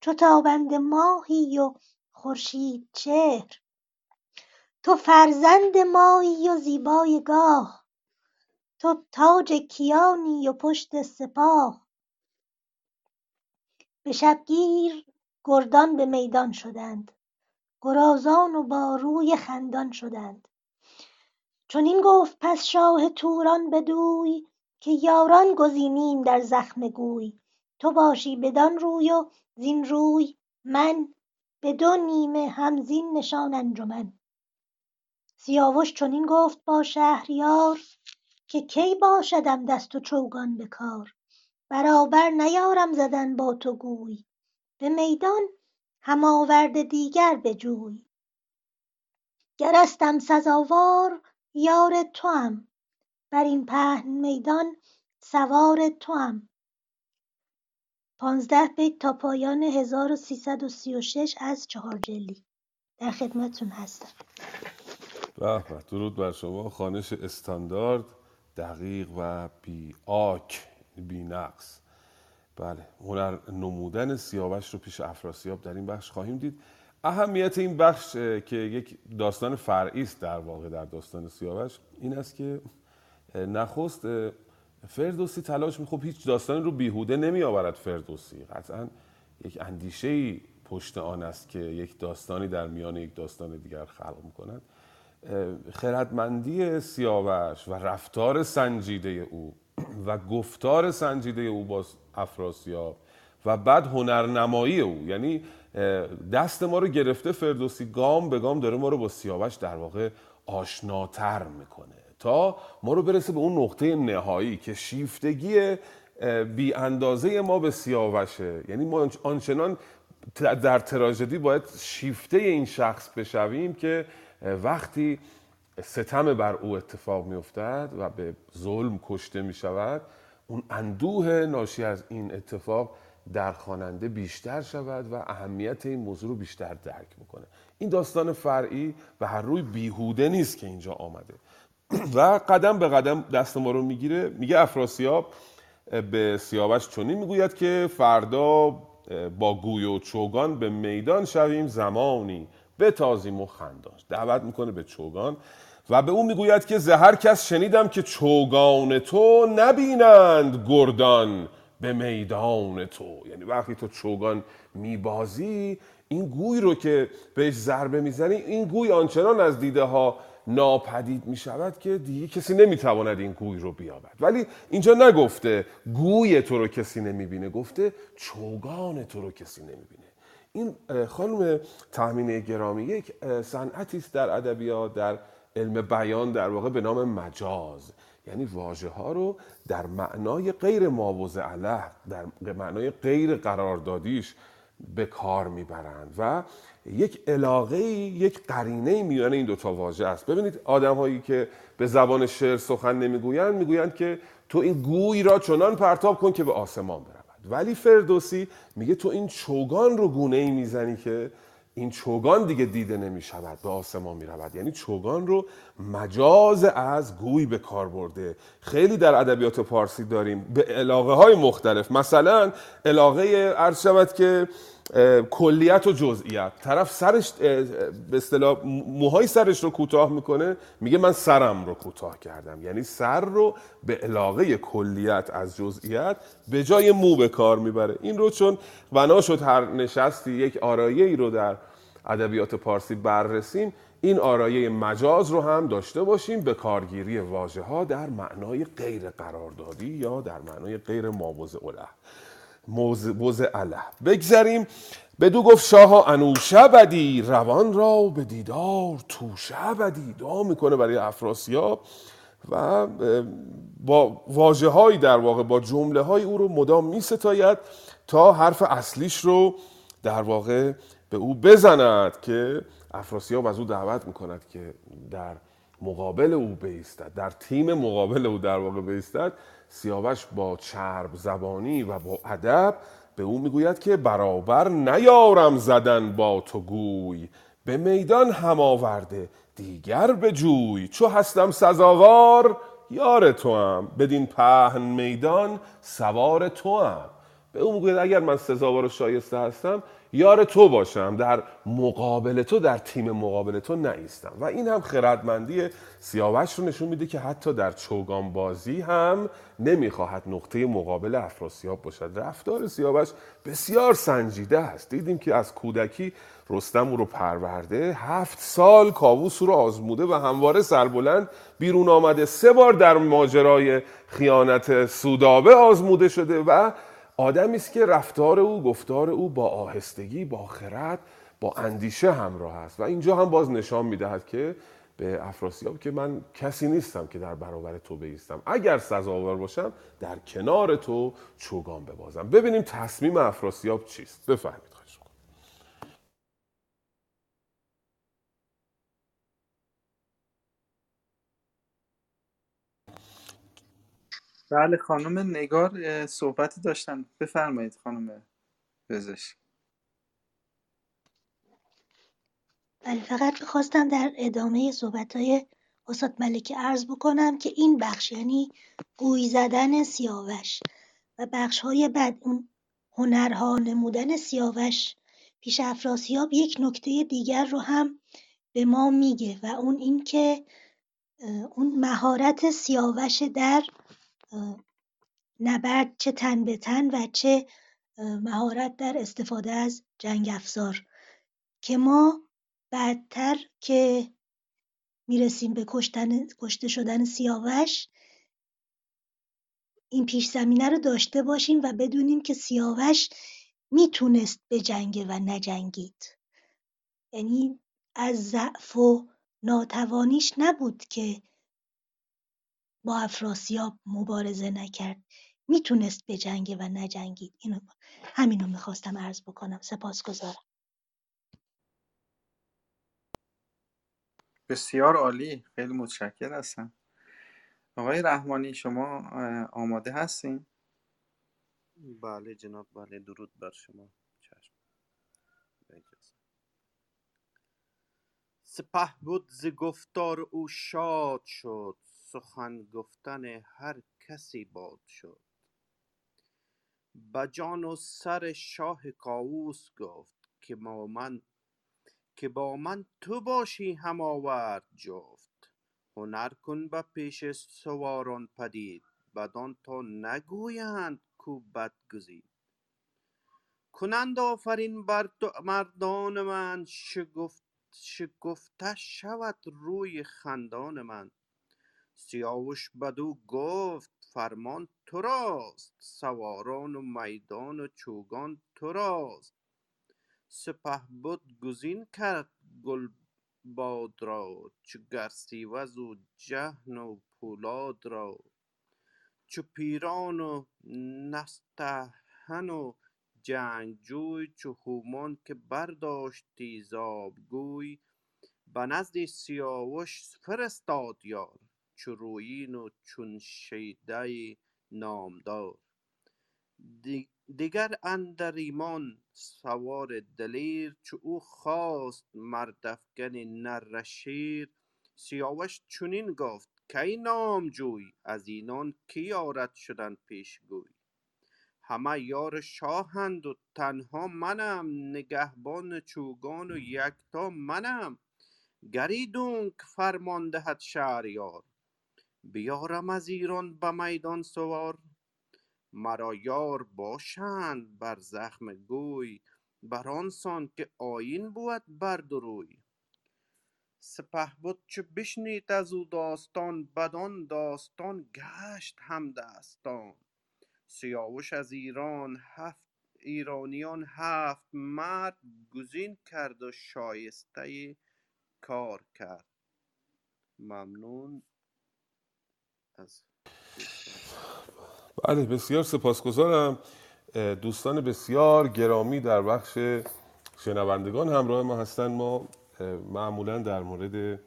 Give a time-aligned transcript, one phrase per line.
[0.00, 1.74] چو تابنده ماهی و
[2.12, 3.60] خورشیدچهر
[4.82, 7.84] تو فرزند مایی و زیبای گاه
[8.78, 11.83] تو تاج کیانی و پشت سپاه.
[14.04, 15.06] به شبگیر
[15.44, 17.12] گردان به میدان شدند.
[17.82, 20.48] گرازان و با روی خندان شدند.
[21.68, 24.46] چنین گفت پس شاه توران بدوی
[24.80, 27.40] که یاران گزینیم در زخم گوی.
[27.78, 31.14] تو باشی بدان روی و زین روی من
[31.60, 34.12] به دو نیمه همزین نشان انجمن.
[35.36, 37.80] سیاوش چنین گفت با شهریار
[38.48, 41.14] که کی باشدم دست و چوگان به کار.
[41.74, 44.24] برابر نیارم زدن با تو گوی.
[44.78, 45.42] به میدان
[46.00, 48.04] هم آورد دیگر بجوی
[49.58, 51.22] گرستم سزاوار
[51.54, 52.68] یار توام.
[53.30, 54.76] بر این پهن میدان
[55.20, 56.48] سوار توام.
[58.18, 62.44] پانزده بیت تا پایان 1336 از چهار جلدی
[62.98, 64.08] در خدمتتون هستم.
[65.36, 68.04] به درود بر شما خانش استاندارد
[68.56, 70.73] دقیق و بی آک.
[70.96, 71.80] بی نقص
[72.56, 76.60] بله هنر نمودن سیاوش رو پیش افراسیاب در این بخش خواهیم دید.
[77.04, 78.12] اهمیت این بخش
[78.46, 82.60] که یک داستان فرعی است در واقع در داستان سیاوش این است که
[83.34, 84.06] نخست
[84.88, 88.44] فردوسی تلاش می خب هیچ داستانی رو بیهوده نمی آورد فردوسی.
[88.44, 88.88] قطعا
[89.44, 94.32] یک اندیشه پشت آن است که یک داستانی در میان یک داستان دیگر خلق می
[94.32, 94.62] کند
[95.72, 99.54] خردمندی سیاوش و رفتار سنجیده او
[100.06, 102.96] و گفتار سنجیده او با افراسیاب
[103.46, 105.04] و بعد هنرنمایی او.
[105.06, 105.44] یعنی
[106.32, 110.08] دست ما رو گرفته فردوسی گام به گام داره ما رو با سیاوش در واقع
[110.46, 115.76] آشناتر می‌کنه تا ما رو برسه به اون نقطه نهایی که شیفتگی
[116.56, 118.62] بی اندازه ما به سیاوشه.
[118.68, 119.78] یعنی ما آنچنان
[120.34, 124.04] در تراژدی باید شیفته این شخص بشویم که
[124.62, 125.18] وقتی
[125.82, 130.02] ستم بر او اتفاق میافتد و به ظلم کشته می شود
[130.46, 132.90] اون اندوه ناشی از این اتفاق
[133.32, 137.44] در خواننده بیشتر شود و اهمیت این موضوع رو بیشتر درک می‌کنه.
[137.78, 141.34] این داستان فرعی و هر روی بیهوده نیست که اینجا آمده.
[142.14, 144.28] و قدم به قدم دست ما رو می‌گیره.
[144.28, 145.34] میگه افراسیاب
[146.10, 148.70] به سیاوش چنین می‌گوید که فردا
[149.38, 152.48] با گوی و چوگان به میدان شویم زمانی.
[152.78, 155.36] بتازیم و خنداش دعوت می‌کنه به چوگان.
[155.90, 161.48] و به او می‌گوید که زهر کس شنیدم که چوگان تو نبینند گردان
[161.80, 163.18] به میدان تو.
[163.30, 164.44] یعنی وقتی تو چوگان
[164.74, 170.16] میبازی این گوی رو که بهش ضربه می‌زنی این گوی آنچنان از دیده ها
[170.46, 174.12] ناپدید می شود که دیگه کسی نمی‌تواند این گوی رو بیابد.
[174.20, 180.04] ولی اینجا نگفته گوی تو رو کسی نمی‌بینه گفته چوگان تو رو کسی نمی‌بینه.
[180.52, 181.60] این خانم
[181.92, 185.18] تامینه گرامی یک صنعتی است در ادبیات در
[185.56, 187.92] علم بیان در واقع به نام مجاز.
[188.26, 189.36] یعنی واژه ها رو
[189.68, 191.82] در معنای غیر ماوز عله
[192.44, 194.34] در معنای غیر قراردادیش
[194.94, 196.42] به کار می‌برند و
[196.86, 200.26] یک علاقه یک قرینه میان این دوتا واژه است.
[200.26, 205.38] ببینید آدم هایی که به زبان شعر سخن نمی‌گویند می‌گویند که تو این گوی را
[205.38, 207.24] چنان پرتاب کن که به آسمان برود.
[207.50, 211.30] ولی فردوسی میگه تو این چوگان رو گونه ای می‌زنی که
[211.76, 215.46] این چوگان دیگه دیده نمی شود به آسمان می رود یعنی چوگان رو
[215.92, 218.36] مجاز از گوی به کار برده.
[218.60, 220.40] خیلی در ادبیات پارسی داریم.
[220.54, 221.90] به علاقه های مختلف.
[221.90, 222.52] مثلا
[222.84, 224.48] علاقه عرض شود که
[225.30, 231.66] کلیت و جزئیت طرف سرش به اصطلاح موهای سرش رو کوتاه می‌کنه میگه من سرم
[231.66, 232.62] رو کوتاه کردم.
[232.62, 236.16] یعنی سر رو به علاقه کلیت از جزئیت
[236.48, 237.96] به جای مو به کار می‌بره.
[238.02, 238.58] این رو چون
[238.92, 241.56] بنا شد هر نشستی یک آرایه ای رو در
[242.06, 248.10] ادبیات پارسی بررسیم این آرایه مجاز رو هم داشته باشیم به کارگیری واژه ها در
[248.10, 251.88] معنای غیر قراردادی یا در معنای غیر مابوز اله
[252.68, 254.66] موز عله بگذریم.
[255.20, 260.12] بدو گفت شاه انوشه بدی روان را به دیدار توشه بدی.
[260.12, 261.80] دعا می‌کنه برای افراسیاب
[262.50, 262.86] و
[263.84, 267.58] با واجه هایی در واقع با جمله های او رو مدام می ستاید
[268.06, 269.54] تا حرف اصلیش رو
[270.02, 270.72] در واقع
[271.10, 274.74] به او بزند که افراسیاب از او دعوت می‌کند که
[275.10, 275.36] در
[275.82, 279.32] مقابل او بیستد در تیم مقابل او در واقع بیستد.
[279.74, 282.74] سیاوش با چرب زبانی و با ادب
[283.16, 287.28] به او می‌گوید که برابر نیارم زدن با تو گوی.
[287.64, 290.88] به میدان هم آورده دیگر به جوی.
[290.88, 292.56] چو هستم سزاوار
[292.90, 297.10] یار تو هم بدین پهن میدان سوار تو هم
[297.52, 299.82] به او می‌گوید اگر من سزاوار و شایسته هستم
[300.14, 304.32] یار تو باشم در مقابل تو در تیم مقابل تو نیستم.
[304.40, 305.68] و این هم خردمندی
[306.00, 312.10] سیاوش رو نشون میده که حتی در چوگان بازی هم نمی‌خواهد نقطه مقابل افراسیاب باشد.
[312.16, 313.08] رفتار سیاوش
[313.46, 314.90] بسیار سنجیده است.
[314.90, 316.12] دیدیم که از کودکی
[316.50, 317.92] رستم او رو پرورده.
[317.92, 322.24] هفت سال کاووس رو آزموده و همواره سربلند بیرون آمده.
[322.24, 326.70] سه بار در ماجرای خیانت سودابه آزموده شده و
[327.16, 330.98] آدمی است که رفتار او گفتار او با آهستگی با خرد
[331.40, 332.80] با اندیشه همراه است.
[332.80, 334.56] و اینجا هم باز نشان می‌دهد که
[334.96, 338.42] به افراسیاب که من کسی نیستم که در برابر تو بیستم.
[338.46, 342.30] اگر سزاوار باشم در کنار تو چوگان ببازم.
[342.30, 344.26] ببینیم تصمیم افراسیاب چیست.
[344.30, 344.98] بفهمید خواهش
[354.54, 358.22] بله خانم نگار صحبتی داشتن بفرمایید خانم
[358.88, 359.36] پزشک
[362.84, 365.46] بله فقط می‌خواستم در ادامه صحبت های
[365.88, 368.48] استاد ملکی عرض بکنم که این بخش یعنی
[368.96, 370.60] گوی زدن سیاوش
[371.18, 372.48] و بخش های بعد اون
[372.92, 374.96] هنرها نمودن سیاوش
[375.40, 378.00] پیش افراسیاب یک نکته دیگر رو هم
[378.52, 380.44] به ما میگه و اون این که
[381.56, 383.62] اون مهارت سیاوش در
[385.40, 387.46] نبرد چه تن به تن و چه
[387.98, 390.86] مهارت در استفاده از جنگ افزار.
[391.60, 392.28] که ما
[392.70, 394.10] بعدتر که
[395.08, 397.88] می‌رسیم به کشتن کشته شدن سیاوش
[399.88, 403.08] این پیش زمینه رو داشته باشیم و بدونیم که سیاوش
[403.70, 406.04] می‌تونست به جنگ و نجنگید.
[407.12, 407.60] یعنی
[407.94, 409.08] از ضعف و
[409.42, 411.22] ناتوانیش نبود که
[412.84, 415.02] با افراسیاب مبارزه نکرد.
[415.48, 417.34] می‌تونست به جنگ و نجنگید.
[417.38, 417.60] اینو
[418.02, 419.60] همینو می‌خواستم عرض بکنم.
[419.62, 420.44] سپاسگزارم.
[424.48, 425.44] بسیار عالی.
[425.54, 426.72] خیلی متشکر هستم.
[427.76, 429.08] آقای رحمانی شما
[429.52, 430.46] آماده هستین؟
[431.76, 432.68] بله جناب.
[432.74, 433.88] بله درود بر شما.
[434.20, 434.54] چشم.
[438.44, 441.78] سپه بود ز گفتار او شاد شد.
[442.14, 443.24] سخن گفتن
[443.58, 445.20] هر کسی باد شد.
[447.14, 451.22] بجان و سر شاه کاووس گفت که با من
[452.16, 455.50] که با من تو باشی هم آورد جفت.
[455.96, 458.84] هنر کن به پیش سواران پدید
[459.16, 462.30] بدان تا نگویند کو بد گزید.
[463.72, 465.10] کنند آفرین بر
[465.44, 471.10] مردان من شگفت شگفته شود روی خندان من.
[471.94, 479.34] سیاوش بدو گفت فرمان تو راست سواران و میدان و چوگان تو راست
[480.28, 482.30] سپهبد گزین کرد
[482.64, 488.18] گلباد را چو گرسیوز و جهن و پولاد را.
[489.26, 490.44] چو پیران و
[491.10, 492.72] نستهن و
[493.22, 497.78] جنگجوی چو هومان که برداشتی ز آبگوی
[498.46, 501.38] به نزد سیاوش فرستاد یار.
[501.74, 504.36] چو رویین و چون شیده
[504.72, 505.58] نامدار.
[507.38, 514.50] دگر اندر ایمان سوار دلیر چو او خواست مرد افگن نره شیر
[514.96, 520.68] سیاوش چنین گفت کای نامجوی از اینان که یارد شدن پیشگوی
[521.66, 527.98] همه یار شاهند و تنها منم نگهبان چوگان و یکتا منم.
[528.72, 531.42] گریدون که فرمان دهد شهریار.
[532.24, 534.78] بیارم از ایران به میدان سوار.
[535.72, 539.20] مرا یار باشند بر زخم گوی
[539.62, 542.58] بر آنسان که آیین بود بر و روی
[543.80, 549.94] سپهبد چو بشنید از او داستان بدان داستان گشت هم دستان.
[550.66, 552.64] سیاوش از ایران هفت
[553.00, 555.18] ایرانیان هفت مرد
[555.50, 557.76] گزین کرد و شایسته
[558.40, 559.26] کار کرد.
[560.38, 561.22] ممنون.
[562.78, 563.00] از
[565.04, 566.58] بله بسیار سپاسگزارم.
[567.42, 569.58] دوستان بسیار گرامی در بخش
[570.38, 571.86] شنوندگان همراه ما هستن.
[571.86, 572.28] ما
[572.92, 574.20] معمولا در مورد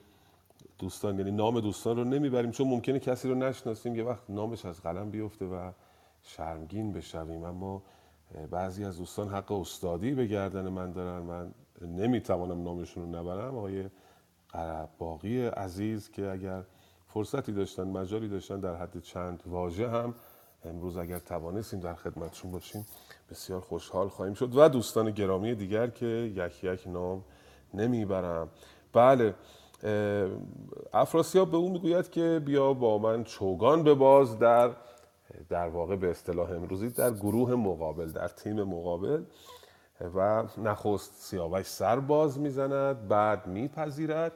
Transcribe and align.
دوستان 0.79 1.19
یعنی 1.19 1.31
نام 1.31 1.59
دوستان 1.59 1.97
رو 1.97 2.03
نمی‌بریم 2.03 2.51
چون 2.51 2.67
ممکنه 2.67 2.99
کسی 2.99 3.29
رو 3.29 3.35
نشناسیم. 3.35 3.95
یه 3.95 4.03
وقت 4.03 4.29
نامش 4.29 4.65
از 4.65 4.81
قلم 4.81 5.11
بیفته 5.11 5.45
و 5.45 5.71
شرمگین 6.23 6.93
بشویم. 6.93 7.43
اما 7.43 7.83
بعضی 8.51 8.85
از 8.85 8.97
دوستان 8.97 9.27
حق 9.29 9.51
استادی 9.51 10.13
به 10.13 10.27
گردن 10.27 10.69
من 10.69 10.91
دارن. 10.91 11.19
من 11.21 11.51
نمی‌توانم 11.81 12.63
نامشون 12.63 13.03
رو 13.03 13.21
نبرم. 13.21 13.57
آقای 13.57 13.89
باقی 14.97 15.45
عزیز 15.45 16.11
که 16.11 16.29
اگر 16.31 16.63
فرصتی 17.17 17.51
داشتن 17.51 17.83
مجالی 17.83 18.27
داشتن 18.27 18.59
در 18.59 18.75
حد 18.75 18.99
چند 18.99 19.43
واژه 19.45 19.89
هم. 19.89 20.15
امروز 20.65 20.97
اگر 20.97 21.19
توانستیم 21.19 21.79
در 21.79 21.95
خدمتشون 21.95 22.51
باشیم 22.51 22.85
بسیار 23.31 23.61
خوشحال 23.61 24.07
خواهیم 24.07 24.33
شد. 24.33 24.57
و 24.57 24.69
دوستان 24.69 25.11
گرامی 25.11 25.55
دیگر 25.55 25.87
که 25.87 26.05
یک 26.05 26.63
یک 26.63 26.87
نام 26.87 27.23
نمی‌برم. 27.73 28.49
بله 28.93 29.35
افراسیاب 30.93 31.51
به 31.51 31.57
اون 31.57 31.71
می‌گوید 31.71 32.09
که 32.09 32.41
بیا 32.45 32.73
با 32.73 32.97
من 32.97 33.23
چوگان 33.23 33.83
به 33.83 33.93
باز 33.93 34.39
در 34.39 34.71
در 35.49 35.67
واقع 35.67 35.95
به 35.95 36.09
اصطلاح 36.09 36.51
امروزی 36.51 36.89
در 36.89 37.11
گروه 37.11 37.55
مقابل 37.55 38.11
در 38.11 38.27
تیم 38.27 38.63
مقابل. 38.63 39.23
و 40.15 40.43
نخست 40.57 41.13
سیاوش 41.13 41.65
سر 41.65 41.99
باز 41.99 42.39
می‌زند 42.39 43.07
بعد 43.07 43.47
میپذیرد. 43.47 44.31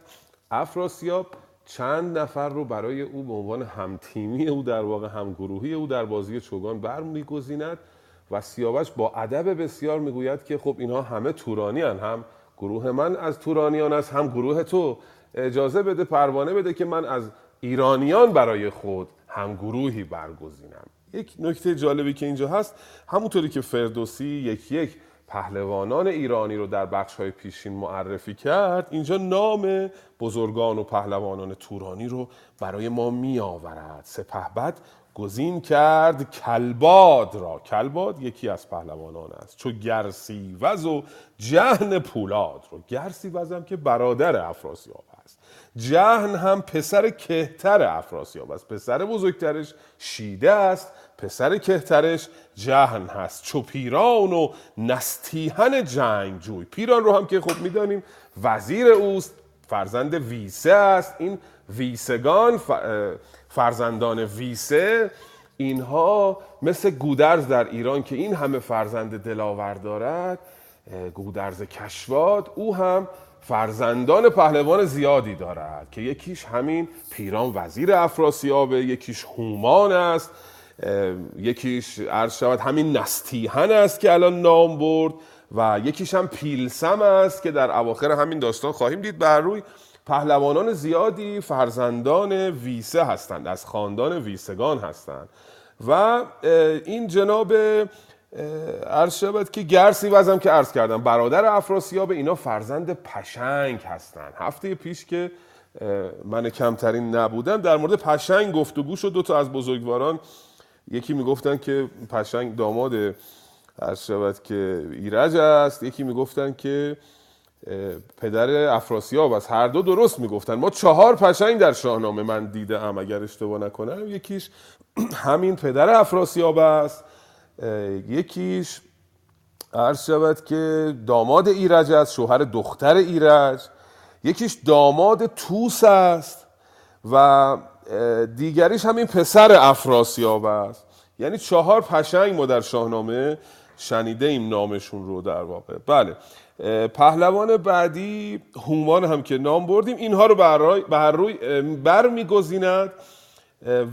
افراسیاب 0.52 1.28
چند 1.74 2.18
نفر 2.18 2.50
رو 2.50 2.66
برای 2.66 3.02
او 3.02 3.24
به 3.24 3.34
عنوان 3.34 3.62
همتیمی 3.62 4.48
او 4.48 4.64
در 4.64 4.82
واقع 4.82 5.08
همگروهی 5.08 5.74
او 5.74 5.88
در 5.88 6.06
بازی 6.06 6.42
چوگان 6.42 6.82
برمیگزیند 6.82 7.78
و 8.32 8.42
سیاوش 8.42 8.92
با 8.92 9.12
ادب 9.16 9.64
بسیار 9.64 10.00
می‌گوید 10.00 10.44
که 10.44 10.58
خب 10.58 10.76
اینها 10.80 11.02
همه 11.02 11.32
تورانی 11.32 11.82
هن. 11.82 12.00
هم 12.00 12.26
گروه 12.58 12.92
من 12.92 13.16
از 13.16 13.40
تورانیان 13.40 13.94
است 13.94 14.14
هم 14.14 14.28
گروه 14.28 14.64
تو 14.64 14.98
اجازه 15.36 15.84
بده 15.84 16.04
پروانه 16.04 16.54
بده 16.54 16.74
که 16.74 16.86
من 16.86 17.06
از 17.06 17.32
ایرانیان 17.60 18.34
برای 18.34 18.70
خود 18.70 19.08
هم 19.28 19.56
گروهی 19.56 20.04
برگزینم 20.04 20.86
یک 21.14 21.34
نکته 21.40 21.76
جالبی 21.76 22.14
که 22.14 22.26
اینجا 22.26 22.48
هست 22.48 22.76
همونطوری 23.08 23.50
که 23.50 23.62
فردوسی 23.62 24.26
یک 24.26 24.72
یک 24.72 24.98
پهلوانان 25.32 26.08
ایرانی 26.08 26.56
رو 26.56 26.68
در 26.68 26.86
بخش 26.86 27.16
های 27.16 27.32
پیشین 27.32 27.74
معرفی 27.74 28.34
کرد. 28.34 28.88
اینجا 28.92 29.18
نام 29.18 29.90
بزرگان 30.20 30.78
و 30.78 30.84
پهلوانان 30.84 31.54
تورانی 31.54 32.08
رو 32.08 32.28
برای 32.60 32.90
ما 32.90 33.10
می 33.10 33.40
آورد 33.40 34.02
سپهبد 34.04 34.80
گزین 35.14 35.62
کرد 35.62 36.32
کلباد 36.32 37.36
را. 37.36 37.60
کلباد 37.60 38.22
یکی 38.22 38.50
از 38.50 38.70
پهلوانان 38.70 39.32
است. 39.32 39.58
چو 39.58 39.72
گرسیوز 39.72 40.86
و 40.86 41.04
جهن 41.38 42.00
پولاد 42.00 42.68
رو. 42.72 42.80
گرسیوز 42.88 43.52
هم 43.52 43.64
که 43.64 43.76
برادر 43.76 44.46
افراسیاب 44.46 45.04
است. 45.24 45.40
جهن 45.76 46.36
هم 46.36 46.62
پسر 46.62 47.10
کهتر 47.10 47.82
افراسیاب 47.82 48.52
است. 48.52 48.68
پسر 48.68 49.06
بزرگترش 49.06 49.74
شیده 49.98 50.52
است. 50.52 50.94
پسر 51.22 51.58
کهترش 51.58 52.28
جهن 52.56 53.08
هست. 53.08 53.44
چو 53.44 53.62
پیران 53.62 54.34
و 54.34 54.50
نستیهن 54.78 55.84
جنگ 55.84 56.40
جوی. 56.40 56.66
پیران 56.66 57.04
رو 57.04 57.12
هم 57.12 57.26
که 57.26 57.42
خب 57.42 57.62
می‌دانیم 57.62 58.04
وزیر 58.44 58.88
اوست 58.88 59.34
فرزند 59.68 60.14
ویسه 60.14 60.74
است. 60.74 61.16
این 61.20 61.38
ویسگان 61.70 62.60
فرزندان 63.50 64.20
ویسه 64.20 65.12
اینها 65.58 66.38
مثل 66.62 66.90
گودرز 66.90 67.48
در 67.48 67.64
ایران 67.64 68.04
که 68.04 68.16
این 68.16 68.36
همه 68.36 68.60
فرزند 68.60 69.24
دلاور 69.24 69.74
دارد 69.74 70.40
گودرز 71.14 71.62
کشواد 71.62 72.52
او 72.56 72.76
هم 72.76 73.08
فرزندان 73.42 74.30
پهلوان 74.30 74.86
زیادی 74.86 75.36
دارد 75.36 75.88
که 75.92 76.02
یکیش 76.02 76.46
همین 76.46 76.88
پیران 77.12 77.52
وزیر 77.56 77.94
افراسیابه 77.94 78.78
یکیش 78.78 79.26
هومان 79.38 79.92
است. 79.92 80.30
یکیش 81.38 82.00
عرض 82.00 82.38
شود 82.38 82.60
همین 82.60 82.98
نستیهن 82.98 83.72
است 83.72 84.00
که 84.00 84.14
الان 84.14 84.42
نام 84.42 84.80
برد 84.80 85.14
و 85.56 85.82
یکیش 85.84 86.14
هم 86.14 86.28
پیلسم 86.28 87.02
است 87.02 87.44
که 87.44 87.52
در 87.52 87.72
اواخر 87.72 88.12
همین 88.12 88.40
داستان 88.40 88.72
خواهیم 88.72 89.02
دید. 89.02 89.18
بر 89.18 89.40
روی 89.40 89.64
پهلوانان 90.06 90.74
زیادی 90.74 91.42
فرزندان 91.42 92.32
ویسه 92.34 93.04
هستند 93.04 93.48
از 93.48 93.66
خاندان 93.66 94.20
ویسگان 94.20 94.78
هستند. 94.78 95.30
و 95.88 96.22
این 96.86 97.08
جناب 97.08 97.54
عرض 98.88 99.18
شود 99.18 99.50
که 99.50 99.62
گرسی 99.62 100.10
وزم 100.10 100.40
که 100.40 100.50
عرض 100.50 100.72
کردم 100.72 101.04
برادر 101.04 101.46
افراسیاب 101.46 102.12
اینا 102.12 102.36
فرزند 102.36 102.94
پشنگ 102.94 103.80
هستند. 103.80 104.34
هفته 104.38 104.76
پیش 104.76 105.06
که 105.06 105.32
من 106.26 106.50
کمترین 106.50 107.16
نبودم 107.16 107.58
در 107.58 107.78
مورد 107.78 107.96
پشنگ 107.96 108.54
گفتگو 108.54 108.96
شد 108.96 109.14
دو 109.14 109.22
تا 109.22 109.40
از 109.40 109.52
بزرگواران 109.52 110.20
یکی 110.88 111.14
می‌گفتن 111.14 111.58
که 111.58 111.90
پشنگ 112.10 112.56
داماد 112.56 112.94
عرض 113.82 114.06
شود 114.06 114.44
که 114.44 114.88
ایرج 114.92 115.36
است 115.36 115.84
یکی 115.84 116.04
می‌گفتن 116.04 116.54
که 116.54 116.98
پدر 118.18 118.50
افراسیاب 118.50 119.32
است. 119.34 119.52
هر 119.52 119.68
دو 119.68 119.82
درست 119.82 120.20
می‌گفتن. 120.20 120.54
ما 120.54 120.70
چهار 120.70 121.16
پشنگ 121.16 121.58
در 121.58 121.74
شاهنامه 121.74 122.24
من 122.24 122.46
دیدم 122.46 122.98
اگر 122.98 123.24
اشتباه 123.24 123.60
نکنم. 123.62 124.08
یکیش 124.08 124.50
همین 125.26 125.56
پدر 125.56 125.90
افراسیاب 125.90 126.58
است. 126.58 127.04
یکیش 128.08 128.82
عرض 129.74 130.06
شود 130.06 130.46
که 130.46 130.94
داماد 131.08 131.48
ایرج 131.48 131.92
است 131.92 132.14
شوهر 132.14 132.38
دختر 132.38 132.96
ایرج. 132.96 133.62
یکیش 134.24 134.54
داماد 134.66 135.26
توس 135.26 135.84
است 135.84 136.48
و 137.12 137.58
دیگریش 138.36 138.86
همین 138.86 139.06
پسر 139.06 139.52
افراسیاب 139.52 140.46
است 140.46 140.86
یعنی 141.20 141.38
چهار 141.38 141.82
پشنگ 141.82 142.34
ما 142.34 142.46
در 142.46 142.62
شاهنامه 142.62 143.38
شنیده 143.78 144.26
ایم 144.26 144.50
نامشون 144.50 145.08
رو 145.08 145.22
در 145.22 145.42
واقع. 145.42 145.78
بله. 145.88 146.16
پهلوان 146.88 147.58
بعدی 147.58 148.42
هومان 148.66 149.04
هم 149.06 149.24
که 149.24 149.38
نام 149.38 149.66
بردیم 149.68 149.98
اینها 149.98 150.26
رو 150.26 150.36
به 150.90 150.98
هر 150.98 151.12
روی 151.12 151.34
بر 151.84 152.08
میگزیند 152.08 152.92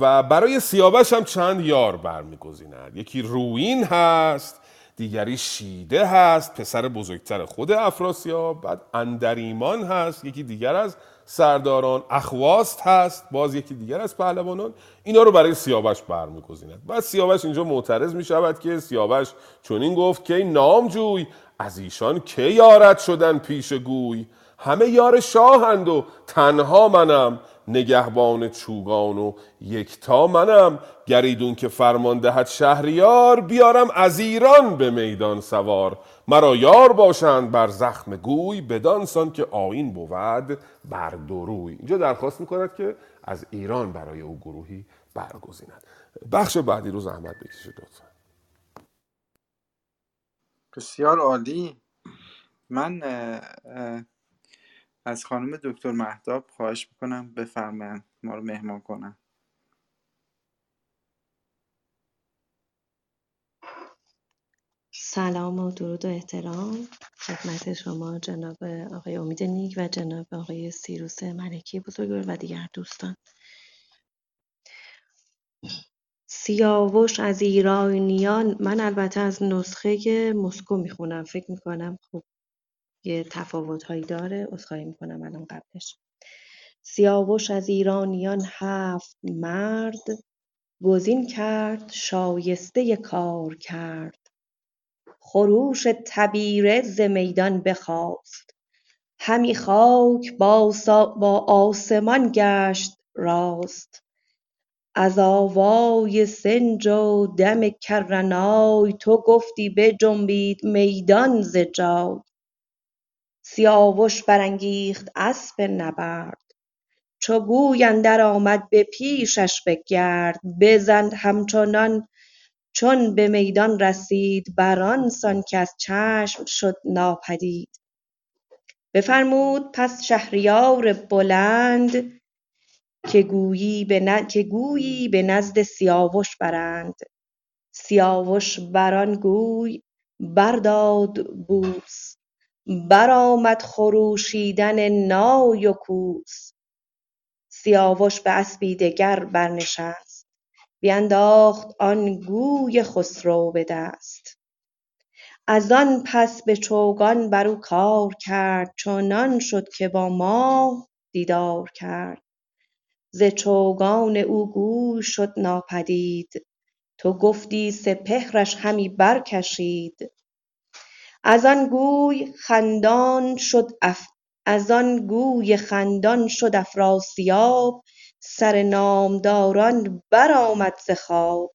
و 0.00 0.22
برای 0.22 0.60
سیاوش 0.60 1.12
هم 1.12 1.24
چند 1.24 1.60
یار 1.60 1.96
برمیگزیند. 1.96 2.96
یکی 2.96 3.22
روین 3.22 3.84
هست 3.84 4.60
دیگری 4.96 5.38
شیده 5.38 6.06
هست 6.06 6.54
پسر 6.54 6.88
بزرگتر 6.88 7.44
خود 7.44 7.72
افراسیاب 7.72 8.60
بعد 8.60 8.80
اندریمان 8.94 9.82
هست 9.82 10.24
یکی 10.24 10.42
دیگر 10.42 10.74
از 10.74 10.96
سرداران 11.30 12.02
اخواست 12.10 12.80
هست 12.80 13.24
باز 13.30 13.54
یکی 13.54 13.74
دیگر 13.74 14.00
از 14.00 14.16
پهلوانان. 14.16 14.74
اینا 15.02 15.22
رو 15.22 15.32
برای 15.32 15.54
سیاوش 15.54 16.02
برمیگزیند. 16.02 16.86
بعد 16.86 17.00
سیاوش 17.00 17.44
اینجا 17.44 17.64
معترض 17.64 18.14
می 18.14 18.24
شود 18.24 18.58
که 18.58 18.80
سیاوش 18.80 19.28
چنین 19.62 19.94
گفت 19.94 20.24
که 20.24 20.44
نام 20.44 20.88
جوی 20.88 21.26
از 21.58 21.78
ایشان 21.78 22.20
که 22.20 22.42
یارت 22.42 22.98
شدن 22.98 23.38
پیش 23.38 23.72
گوی؟ 23.72 24.26
همه 24.58 24.88
یار 24.88 25.20
شاهند 25.20 25.88
و 25.88 26.04
تنها 26.26 26.88
منم. 26.88 27.40
نگهبان 27.68 28.48
چوگان 28.48 29.18
و 29.18 29.32
یکتا 29.60 30.26
منم. 30.26 30.78
گریدون 31.06 31.54
که 31.54 31.68
فرمان 31.68 32.18
دهد 32.18 32.46
شهریار 32.46 33.40
بیارم 33.40 33.88
از 33.94 34.18
ایران 34.18 34.76
به 34.76 34.90
میدان 34.90 35.40
سوار. 35.40 35.98
مرا 36.28 36.56
یار 36.56 36.92
باشند 36.92 37.50
بر 37.50 37.66
زخم 37.68 38.16
گوی 38.16 38.60
بدانسان 38.60 39.32
که 39.32 39.44
آین 39.50 39.92
بود 39.92 40.58
بر 40.84 41.10
دروی. 41.10 41.72
اینجا 41.78 41.98
درخواست 41.98 42.40
می‌کند 42.40 42.74
که 42.74 42.96
از 43.24 43.46
ایران 43.50 43.92
برای 43.92 44.20
او 44.20 44.38
گروهی 44.38 44.86
برگزیند. 45.14 45.82
بخش 46.32 46.56
بعدی 46.58 46.90
رو 46.90 47.00
زحمت 47.00 47.36
بکشید 47.44 47.74
لطفا. 47.78 48.04
بسیار 50.76 51.18
عالی. 51.18 51.76
من 52.70 53.00
از 55.06 55.24
خانم 55.24 55.56
دکتر 55.56 55.92
مهداب 55.92 56.50
خواهش 56.50 56.88
می‌کنم 56.90 57.34
بفرمایند 57.34 58.04
ما 58.22 58.34
رو 58.34 58.42
مهمان 58.42 58.80
کنن 58.80 59.16
سلام 64.94 65.58
و 65.58 65.70
درود 65.70 66.04
و 66.04 66.08
احترام. 66.08 66.88
خدمت 67.18 67.72
شما 67.72 68.18
جناب 68.18 68.64
آقای 68.64 69.16
امید 69.16 69.42
نیک 69.42 69.74
و 69.76 69.88
جناب 69.88 70.26
آقای 70.32 70.70
سیروس 70.70 71.22
ملکی 71.22 71.80
بزرگوار 71.80 72.24
و 72.28 72.36
دیگر 72.36 72.66
دوستان. 72.72 73.16
سیاوش 76.30 77.20
از 77.20 77.42
ایرانیان 77.42 78.56
من 78.60 78.80
البته 78.80 79.20
از 79.20 79.42
نسخه 79.42 80.32
مسکو 80.36 80.76
می‌خونم. 80.76 81.24
فکر 81.24 81.50
می‌کنم 81.50 81.98
خب 82.12 82.24
یه 83.04 83.24
هایی 83.88 84.02
داره. 84.02 84.48
عذرخواهی 84.52 84.84
می‌کنم 84.84 85.22
الان 85.22 85.46
قبلش. 85.50 85.98
سیاوش 86.82 87.50
از 87.50 87.68
ایرانیان 87.68 88.42
هفت 88.44 89.16
مرد 89.24 90.04
گزین 90.82 91.26
کرد 91.26 91.90
شایسته 91.92 92.96
کار 92.96 93.56
کرد. 93.56 94.18
خروش 95.20 95.86
تبیره 96.06 96.82
ز 96.82 97.00
میدان 97.00 97.62
بخاست. 97.62 98.50
همی 99.20 99.54
خاک 99.54 100.32
با, 100.38 100.74
با 101.20 101.38
آسمان 101.38 102.32
گشت 102.34 102.92
راست. 103.14 104.04
از 104.94 105.18
آوای 105.18 106.26
سنج 106.26 106.88
و 106.88 107.26
دم 107.38 107.68
کرنای 107.68 108.92
تو 109.00 109.16
گفتی 109.26 109.70
بجنبید 109.70 110.64
میدان 110.64 111.42
ز 111.42 111.56
جای. 111.56 112.16
سیاوش 113.52 114.22
برانگیخت 114.22 115.08
اسب 115.16 115.60
نبرد. 115.62 116.38
چو 117.20 117.40
گوی 117.40 117.84
اندر 117.84 118.20
آمد 118.20 118.70
به 118.70 118.84
پیشش 118.84 119.62
بگرد 119.66 120.40
بزد 120.60 121.14
همچنان. 121.16 122.08
چون 122.72 123.14
به 123.14 123.28
میدان 123.28 123.80
رسید 123.80 124.54
بران 124.56 125.10
سان 125.10 125.42
که 125.42 125.58
از 125.58 125.74
چشم 125.78 126.44
شد 126.46 126.74
ناپدید. 126.84 127.70
بفرمود 128.94 129.72
پس 129.74 130.02
شهریار 130.02 130.92
بلند 130.92 132.20
که 133.08 133.22
گویی 133.22 135.08
به 135.08 135.22
نزد 135.22 135.62
سیاوش 135.62 136.36
برند. 136.36 136.94
سیاوش 137.72 138.60
بران 138.60 139.14
گوی 139.14 139.82
برداد 140.20 141.26
بوس. 141.48 142.17
برآمد 142.68 143.62
خروشیدن 143.62 144.88
نای 144.88 145.66
و 145.66 145.72
کوس. 145.72 146.52
سیاوش 147.48 148.20
به 148.20 148.30
اسبی 148.30 148.76
دگر 148.76 149.24
برنشست. 149.24 150.28
بینداخت 150.80 151.68
آن 151.80 152.20
گوی 152.20 152.82
خسرو 152.82 153.52
به 153.52 153.64
دست. 153.64 154.38
از 155.46 155.72
آن 155.72 156.04
پس 156.06 156.42
به 156.42 156.56
چوگان 156.56 157.30
بر 157.30 157.46
او 157.46 157.56
کار 157.60 158.14
کرد. 158.20 158.74
چنان 158.78 159.38
شد 159.38 159.68
که 159.68 159.88
با 159.88 160.08
ماه 160.08 160.88
دیدار 161.12 161.70
کرد. 161.74 162.22
ز 163.10 163.22
چوگان 163.24 164.16
او 164.16 164.52
گوی 164.52 165.02
شد 165.02 165.32
ناپدید. 165.36 166.46
تو 166.98 167.12
گفتی 167.12 167.70
سپهرش 167.70 168.56
همی 168.56 168.88
برکشید. 168.88 170.12
از 171.24 171.46
آن 171.46 171.68
گوی 171.68 172.32
خندان 175.58 176.28
شد 176.28 176.56
افراسیاب 176.56 177.84
سر 178.20 178.62
نامداران 178.62 180.02
برآمد 180.10 180.74
ز 180.86 180.90
خواب. 180.90 181.54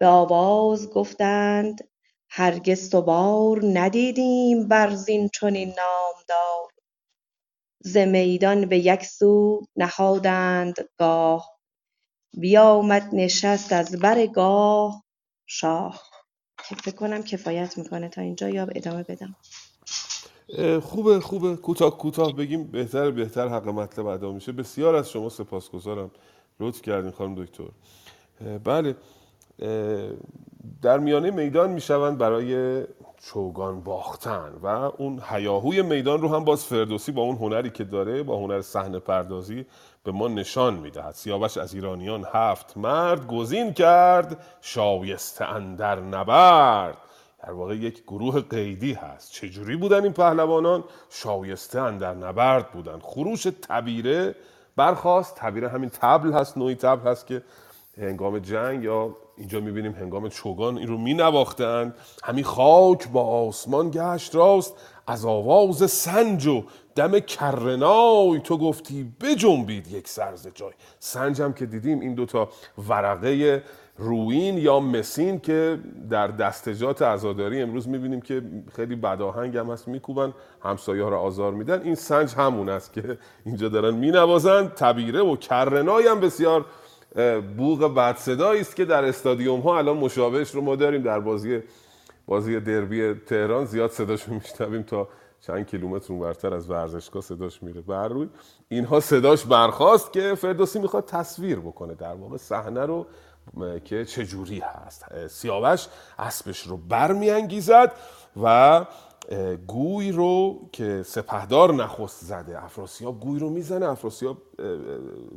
به 0.00 0.06
آواز 0.06 0.90
گفتند 0.90 1.88
هرگز 2.30 2.90
سوار 2.90 3.60
ندیدیم 3.64 4.68
بر 4.68 4.94
زین 4.94 5.28
چنین 5.40 5.68
نامدار. 5.68 6.72
ز 7.80 7.96
میدان 7.96 8.66
به 8.66 8.78
یک 8.78 9.04
سو 9.04 9.60
نهادند 9.76 10.74
گاه 10.98 11.58
بیامد 12.34 13.08
نشست 13.12 13.72
از 13.72 13.96
بر 14.00 14.26
گاه 14.26 15.04
شاه. 15.46 16.02
فکر 16.64 16.94
کنم 16.94 17.22
کفایت 17.22 17.78
می‌کنه. 17.78 18.08
تا 18.08 18.20
اینجا 18.22 18.48
یا 18.48 18.62
ادامه 18.62 19.02
بدم. 19.02 19.36
خوبه 20.80 21.20
خوبه. 21.20 21.56
کوتاه 21.56 21.98
کوتاه 21.98 22.36
بگیم. 22.36 22.64
بهتر 22.64 23.10
بهتر 23.10 23.48
حق 23.48 23.68
مطلب 23.68 24.06
ادا 24.06 24.32
میشه. 24.32 24.52
بسیار 24.52 24.94
از 24.94 25.10
شما 25.10 25.28
سپاسگزارم. 25.28 26.10
لطف 26.60 26.82
کردین 26.82 27.10
خانم 27.10 27.44
دکتر. 27.44 27.64
بله. 28.64 28.96
در 30.82 30.98
میانه 30.98 31.30
میدان 31.30 31.70
می‌شوند 31.70 32.18
برای 32.18 32.82
چوگان 33.16 33.80
باختن 33.80 34.52
و 34.62 34.66
اون 34.66 35.22
هیاهوی 35.28 35.82
میدان 35.82 36.20
رو 36.20 36.28
هم 36.28 36.44
باز 36.44 36.64
فردوسی 36.64 37.12
با 37.12 37.22
اون 37.22 37.36
هنری 37.36 37.70
که 37.70 37.84
داره 37.84 38.22
با 38.22 38.36
هنر 38.36 38.60
صحنه 38.60 38.98
پردازی 38.98 39.66
به 40.04 40.12
ما 40.12 40.28
نشان 40.28 40.74
می‌دهد. 40.74 41.14
سیاوش 41.14 41.56
از 41.56 41.74
ایرانیان 41.74 42.26
هفت 42.32 42.76
مرد 42.76 43.26
گزین 43.26 43.72
کرد 43.72 44.44
شایسته 44.60 45.44
اندر 45.44 46.00
نبرد. 46.00 46.96
در 47.46 47.52
واقع 47.52 47.76
یک 47.76 48.02
گروه 48.02 48.40
قیدی 48.40 48.92
هست. 48.92 49.32
چجوری 49.32 49.76
بودن 49.76 50.02
این 50.02 50.12
پهلوانان؟ 50.12 50.84
شایسته 51.10 51.80
اندر 51.80 52.14
نبرد 52.14 52.70
بودن. 52.70 52.98
خروش 53.02 53.42
تبیره 53.42 54.34
برخواست 54.76 55.36
تبیره 55.36 55.68
همین 55.68 55.90
تبل 55.90 56.32
هست 56.32 56.58
نوعی 56.58 56.74
تبل 56.74 57.10
هست 57.10 57.26
که 57.26 57.42
هنگام 57.98 58.38
جنگ 58.38 58.84
یا 58.84 59.16
اینجا 59.36 59.60
می‌بینیم 59.60 59.92
هنگام 59.92 60.28
چوگان 60.28 60.78
این 60.78 60.88
رو 60.88 60.98
می 60.98 61.14
نواختند 61.14 61.94
همین 62.24 62.44
خاک 62.44 63.08
با 63.08 63.22
آسمان 63.22 63.90
گشت 63.90 64.34
راست 64.34 64.74
از 65.06 65.24
آواز 65.24 65.90
سنج 65.90 66.46
و 66.46 66.64
دم 66.96 67.18
کرنای 67.18 68.40
تو 68.44 68.58
گفتی 68.58 69.12
بجنبید 69.20 69.92
یک 69.92 70.08
سرز 70.08 70.48
جای. 70.54 70.72
سنج 70.98 71.42
هم 71.42 71.52
که 71.52 71.66
دیدیم 71.66 72.00
این 72.00 72.14
دوتا 72.14 72.48
ورقه 72.88 73.62
روین 73.98 74.58
یا 74.58 74.80
مسین 74.80 75.40
که 75.40 75.78
در 76.10 76.26
دستجات 76.26 77.02
عزاداری 77.02 77.62
امروز 77.62 77.88
می‌بینیم 77.88 78.20
که 78.20 78.42
خیلی 78.76 78.96
بداهنگ 78.96 79.56
هم 79.56 79.70
هست 79.70 79.88
میکوبن 79.88 80.32
همسایه 80.62 81.02
ها 81.02 81.08
رو 81.08 81.16
آزار 81.16 81.52
میدن. 81.52 81.82
این 81.82 81.94
سنج 81.94 82.34
همون 82.34 82.68
است 82.68 82.92
که 82.92 83.18
اینجا 83.46 83.68
دارن 83.68 83.94
مینوازن. 83.94 84.68
تبیره 84.68 85.20
و 85.20 85.36
کرنای 85.36 86.06
هم 86.06 86.20
بسیار 86.20 86.64
بوغ 87.56 87.94
بد 87.94 88.16
صدایی 88.16 88.60
است 88.60 88.76
که 88.76 88.84
در 88.84 89.04
استادیوم 89.04 89.60
ها 89.60 89.78
الان 89.78 89.96
مشابهش 89.96 90.50
رو 90.50 90.60
ما 90.60 90.76
داریم. 90.76 91.02
در 91.02 91.20
بازی 91.20 91.62
بازی 92.26 92.60
دربی 92.60 93.14
تهران 93.14 93.64
زیاد 93.64 93.90
صداش 93.90 94.28
میشنویم 94.38 94.82
تا 94.82 95.08
چند 95.40 95.66
کیلومتر 95.66 96.12
اونورتر 96.12 96.54
از 96.54 96.70
ورزشگاه 96.70 97.22
صداش 97.22 97.62
میره. 97.62 97.80
بر 97.80 98.08
روی 98.08 98.28
اینها 98.68 99.00
صداش 99.00 99.44
برخواست 99.44 100.12
که 100.12 100.34
فردوسی 100.34 100.78
می‌خواد 100.78 101.04
تصویر 101.04 101.58
بکنه. 101.58 101.94
در 101.94 102.14
واقع 102.14 102.36
صحنه 102.36 102.86
رو 102.86 103.06
که 103.84 104.04
چجوری 104.04 104.60
هست. 104.60 105.26
سیاوش 105.28 105.86
اسبش 106.18 106.62
رو 106.62 106.76
برمیانگیزد 106.76 107.92
و 108.42 108.84
گوی 109.66 110.12
رو 110.12 110.60
که 110.72 111.02
سپهدار 111.06 111.74
نخست 111.74 112.24
زده 112.24 112.64
افراسیاب 112.64 113.20
گوی 113.20 113.38
رو 113.38 113.50
می‌زنه 113.50 113.86
افراسیاب 113.86 114.38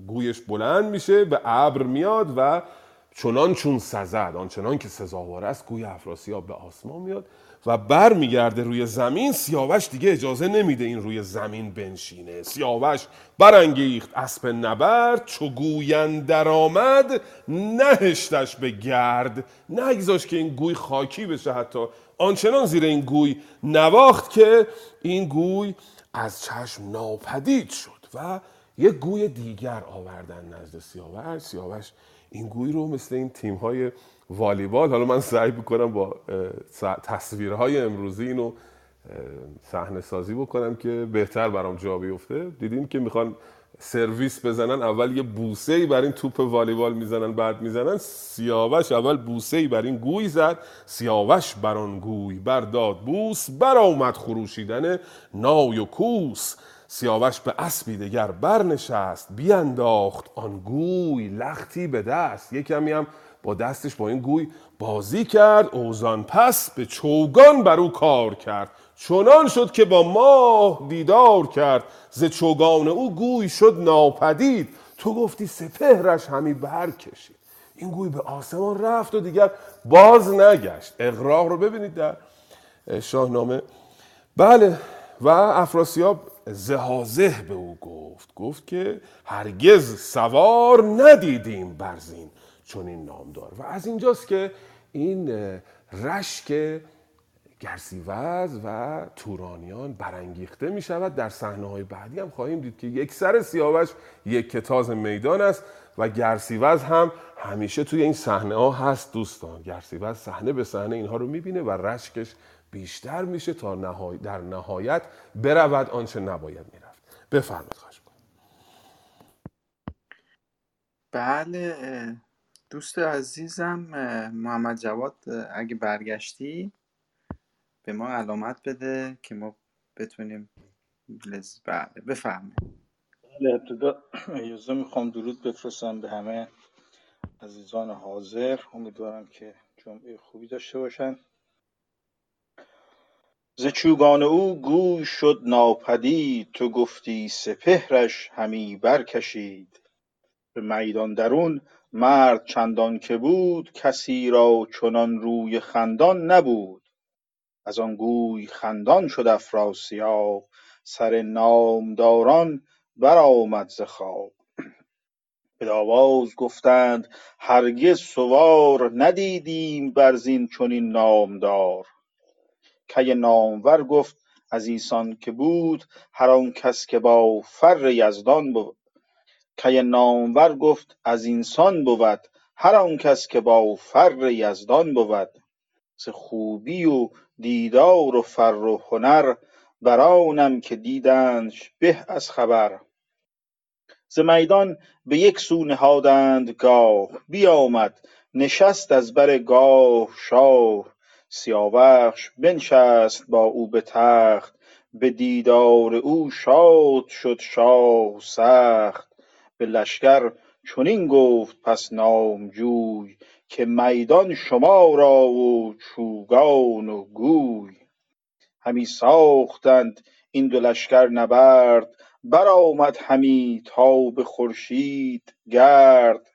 گویش 0.08 0.42
بلند 0.42 0.86
میشه 0.86 1.26
به 1.26 1.42
ابر 1.46 1.84
میاد 1.84 2.34
و 2.38 2.62
چنان 3.16 3.54
چون 3.54 3.80
سزد 3.80 4.34
آنچنان 4.38 4.78
که 4.78 4.88
سزاوار 4.88 5.46
است 5.46 5.66
گوی 5.66 5.84
افراسیاب 5.84 6.48
به 6.48 6.54
آسمان 6.54 7.02
میاد 7.02 7.26
و 7.66 7.78
بر 7.78 8.14
میگرده 8.14 8.64
روی 8.64 8.86
زمین. 8.86 9.32
سیاوش 9.32 9.90
دیگه 9.90 10.12
اجازه 10.12 10.48
نمیده 10.48 10.84
این 10.86 11.02
روی 11.02 11.24
زمین 11.24 11.72
بنشینه. 11.72 12.44
سیاوش 12.44 13.08
برانگیخت 13.38 14.10
اسب 14.16 14.48
نبرد 14.48 15.26
چو 15.26 15.50
گوین 15.50 16.20
درآمد 16.20 17.22
نهشتش 17.48 18.56
به 18.56 18.72
گرد. 18.72 19.44
نگذاش 19.70 20.28
که 20.28 20.38
این 20.38 20.56
گوی 20.56 20.74
خاکی 20.74 21.26
بشه 21.26 21.54
حتی. 21.54 21.86
آنچنان 22.18 22.66
زیر 22.66 22.84
این 22.84 23.02
گوی 23.02 23.38
نواخت 23.64 24.30
که 24.30 24.68
این 25.02 25.28
گوی 25.28 25.76
از 26.14 26.42
چشم 26.42 26.92
ناپدید 26.92 27.70
شد 27.70 27.92
و 28.14 28.40
یک 28.78 28.94
گوی 28.94 29.28
دیگر 29.28 29.84
آوردن 29.84 30.54
نزد 30.54 30.80
سیاوش. 30.80 31.42
سیاوش 31.42 31.92
این 32.30 32.48
گوی 32.48 32.72
رو 32.72 32.88
مثل 32.88 33.16
این 33.16 33.30
تیم 33.30 33.56
های 33.56 33.92
والیبال 34.30 34.90
حالا 34.90 35.06
من 35.06 35.20
سعی 35.20 35.52
بکنم 35.52 35.94
با 35.94 36.16
تصویرهای 37.04 37.82
امروزی 37.82 38.28
اینو 38.28 38.52
صحنه 39.64 40.02
سازی 40.02 40.34
بکنم 40.34 40.76
که 40.76 41.08
بهتر 41.12 41.50
برام 41.50 41.76
جا 41.76 41.98
بیفته. 41.98 42.50
دیدیم 42.50 42.88
که 42.88 43.00
می‌خوان 43.00 43.36
سرویس 43.80 44.46
بزنن 44.46 44.82
اول 44.82 45.18
یه 45.18 45.24
بوسه 45.24 45.74
ای 45.74 45.86
بر 45.86 46.02
این 46.02 46.12
توپ 46.12 46.40
والیبال 46.40 46.94
می‌زنن 46.94 47.34
بعد 47.34 47.62
می‌زنن 47.62 47.98
سیاوش 47.98 48.92
اول 48.92 49.18
بوسه 49.18 49.58
ای 49.58 49.68
بر 49.68 49.82
این 49.82 49.98
گوی 49.98 50.28
زد 50.28 50.58
سیاوش 50.86 51.56
بر 51.56 51.78
آن 51.78 52.00
گوی 52.00 52.40
برداد 52.40 53.00
بوس 53.00 53.50
برآمد 53.50 54.18
خروشیدن 54.18 55.00
نای 55.34 55.80
و 55.80 55.86
کوس. 55.86 56.56
سیاوش 56.88 57.40
به 57.40 57.54
اسبی 57.60 57.98
دگر 57.98 58.32
برنشست 58.32 59.28
بیانداخت 59.36 60.26
آن 60.36 60.60
گوی 60.60 61.28
لختی 61.28 61.88
به 61.88 62.02
دست. 62.02 62.54
یه 62.54 62.64
کمی 62.64 62.92
هم 62.92 63.08
با 63.44 63.54
دستش 63.54 63.96
با 63.96 64.10
این 64.10 64.20
گوی 64.20 64.48
بازی 64.80 65.26
کرد 65.26 65.70
اوزان 65.72 66.24
پس 66.24 66.72
به 66.72 66.86
چوگان 66.86 67.64
بر 67.64 67.80
او 67.80 67.92
کار 67.92 68.36
کرد. 68.36 68.70
چنان 68.98 69.48
شد 69.48 69.72
که 69.72 69.86
با 69.86 70.04
ماه 70.04 70.88
دیدار 70.90 71.48
کرد. 71.48 71.84
ز 72.12 72.26
چوگان 72.26 72.88
او 72.88 73.16
گوی 73.16 73.50
شد 73.50 73.78
ناپدید. 73.80 74.70
تو 74.98 75.16
گفتی 75.16 75.48
سپهرش 75.48 76.26
همی 76.26 76.54
برکشید. 76.54 77.36
این 77.76 77.92
گوی 77.92 78.10
به 78.10 78.22
آسمان 78.22 78.82
رفت 78.82 79.16
و 79.16 79.20
دیگر 79.20 79.52
باز 79.86 80.34
نگشت. 80.34 80.94
اقراق 81.00 81.48
رو 81.48 81.58
ببینید 81.58 81.94
در 81.94 82.18
شاهنامه. 83.02 83.62
بله 84.38 84.78
و 85.22 85.30
افراسیاب 85.30 86.32
زهازه 86.46 87.36
به 87.48 87.54
او 87.54 87.78
گفت. 87.82 88.36
گفت 88.36 88.68
که 88.68 89.02
هرگز 89.26 90.00
سوار 90.00 90.84
ندیدیم 90.84 91.74
برزین 91.74 92.30
چون 92.66 92.88
این 92.88 93.06
نامدار. 93.06 93.52
و 93.58 93.64
از 93.64 93.88
اینجاست 93.88 94.28
که 94.28 94.52
این 94.92 95.60
رشک 95.94 96.80
گرسیوز 97.60 98.60
و 98.64 99.06
تورانیان 99.16 99.94
برانگیخته 99.94 100.70
می 100.70 100.82
شود 100.82 101.16
در 101.16 101.30
صحنه 101.30 101.68
های 101.68 101.84
بعدی 101.84 102.20
هم 102.20 102.30
خواهیم 102.30 102.62
دید 102.62 102.78
که 102.78 102.88
یک 102.88 103.14
سر 103.14 103.42
سیاوش 103.42 103.90
یک 104.26 104.50
کتاز 104.50 104.90
میدان 104.90 105.42
است 105.42 105.64
و 105.98 106.10
گرسیوز 106.10 106.84
هم 106.84 107.12
همیشه 107.38 107.84
توی 107.84 108.02
این 108.02 108.14
صحنه 108.14 108.56
ها 108.56 108.72
هست. 108.72 109.14
دوستان 109.14 109.62
گرسیوز 109.62 110.18
صحنه 110.18 110.54
به 110.54 110.64
صحنه 110.64 110.96
اینها 110.96 111.18
رو 111.18 111.28
می‌بینه 111.28 111.62
و 111.62 111.72
رشکش 111.72 112.36
بیشتر 112.72 113.26
میشه 113.26 113.54
تا 113.54 113.76
نهای 113.76 114.18
در 114.18 114.42
نهایت 114.42 115.02
برود 115.36 115.90
آنچه 115.90 116.20
نباید 116.20 116.66
می‌رفت. 116.74 117.04
بفرمایید 117.32 117.74
خواهش 117.74 118.02
بله 121.12 122.16
دوست 122.70 123.00
عزیزم 123.00 123.80
محمد 124.34 124.78
جواد 124.78 125.16
اگه 125.56 125.76
برگشتی؟ 125.76 126.72
به 127.88 127.94
ما 127.94 128.08
علامت 128.10 128.62
بده 128.70 129.18
که 129.24 129.36
ما 129.36 129.56
بتونیم 129.98 130.50
لز... 131.26 131.60
بله 131.66 132.02
بفرمایید. 132.08 132.60
بله 133.24 133.54
ابتدا 133.54 134.04
اجازه 134.28 134.74
می‌خوام 134.74 135.10
درود 135.10 135.44
بفرستم 135.44 136.02
به 136.02 136.10
همه 136.10 136.48
عزیزان 137.42 137.90
حاضر. 137.90 138.60
امیدوارم 138.74 139.28
که 139.28 139.56
جمعه 139.78 140.18
خوبی 140.18 140.48
داشته 140.48 140.80
باشن. 140.80 141.20
ز 143.56 143.68
چوگان 143.68 144.24
او 144.24 144.62
گوی 144.62 145.06
شد 145.06 145.42
ناپدید 145.46 146.52
تو 146.52 146.70
گفتی 146.70 147.30
سپهرش 147.30 148.30
همی 148.34 148.76
برکشید. 148.76 149.82
به 150.54 150.62
میدان 150.62 151.14
درون 151.14 151.62
مرد 151.94 152.46
چندان 152.46 153.00
که 153.00 153.18
بود 153.18 153.72
کسی 153.72 154.30
را 154.30 154.68
چنان 154.82 155.20
روی 155.20 155.60
خندان 155.60 156.32
نبود. 156.32 156.87
از 157.68 157.80
آن 157.80 157.96
گوی 157.96 158.48
خندان 158.48 159.08
شد 159.08 159.28
افراسیاب 159.28 160.48
سر 160.84 161.22
نامداران 161.22 162.64
برآمد 162.98 163.70
ز 163.70 163.82
خواب. 163.82 164.32
بدآواز 165.60 166.36
گفتند 166.36 167.10
هرگز 167.40 168.00
سوار 168.00 168.92
ندیدیم 168.96 169.92
بر 169.92 170.16
زین 170.16 170.48
چنین 170.48 170.90
نامدار. 170.92 171.88
کی 172.88 173.14
نامور 173.14 173.84
گفت 173.84 174.18
از 174.52 174.68
ایسان 174.68 175.16
که 175.16 175.32
بود 175.32 175.84
هر 176.14 176.30
آن 176.30 176.52
کس 176.52 176.86
که 176.86 177.00
با 177.00 177.42
فر 177.42 177.92
یزدان 177.92 178.54
بود 178.54 178.78
کی 179.58 179.82
نامور 179.82 180.56
گفت 180.56 180.98
از 181.06 181.26
اینسان 181.26 181.84
بود 181.84 182.28
هر 182.56 182.76
آن 182.76 182.98
کس 182.98 183.28
که 183.28 183.42
با 183.42 183.76
فر 183.76 184.32
یزدان 184.32 184.94
بود. 184.94 185.30
ز 185.98 186.10
خوبی 186.10 186.86
و 186.86 187.10
دیدار 187.40 188.16
و 188.16 188.22
فر 188.22 188.56
و 188.56 188.82
هنر 188.90 189.36
بر 189.82 190.00
آنم 190.00 190.62
که 190.62 190.76
دیدندش 190.76 191.72
به 191.80 192.06
از 192.08 192.32
خبر. 192.32 192.80
ز 194.08 194.20
میدان 194.20 194.78
به 195.06 195.18
یک 195.18 195.40
سو 195.40 195.66
نهادند 195.66 196.50
گاه 196.50 197.10
بیامد 197.30 198.00
نشست 198.34 198.92
از 198.92 199.14
بر 199.14 199.38
گاه 199.38 200.08
شاه. 200.30 200.98
سیاوخش 201.30 202.30
بنشست 202.38 203.26
با 203.28 203.44
او 203.44 203.68
به 203.68 203.82
تخت 203.82 204.56
به 204.94 205.10
دیدار 205.10 205.96
او 205.96 206.32
شاد 206.32 207.08
شد 207.08 207.40
شاه 207.40 208.20
سخت. 208.20 209.08
به 209.58 209.66
لشکر 209.66 210.32
چنین 210.76 211.08
گفت 211.08 211.62
پس 211.62 211.94
نامجوی 211.94 213.18
که 213.50 213.66
میدان 213.66 214.34
شما 214.34 214.96
را 214.96 215.28
و 215.28 215.74
چوگان 215.74 216.90
و 216.90 217.04
گوی. 217.04 217.76
همی 218.62 218.86
ساختند 218.86 220.02
این 220.32 220.48
دو 220.48 220.60
لشکر 220.60 221.08
نبرد 221.08 221.90
برآمد 222.24 222.98
همی 223.02 223.64
به 224.16 224.24
خورشید 224.24 225.34
گرد. 225.50 226.28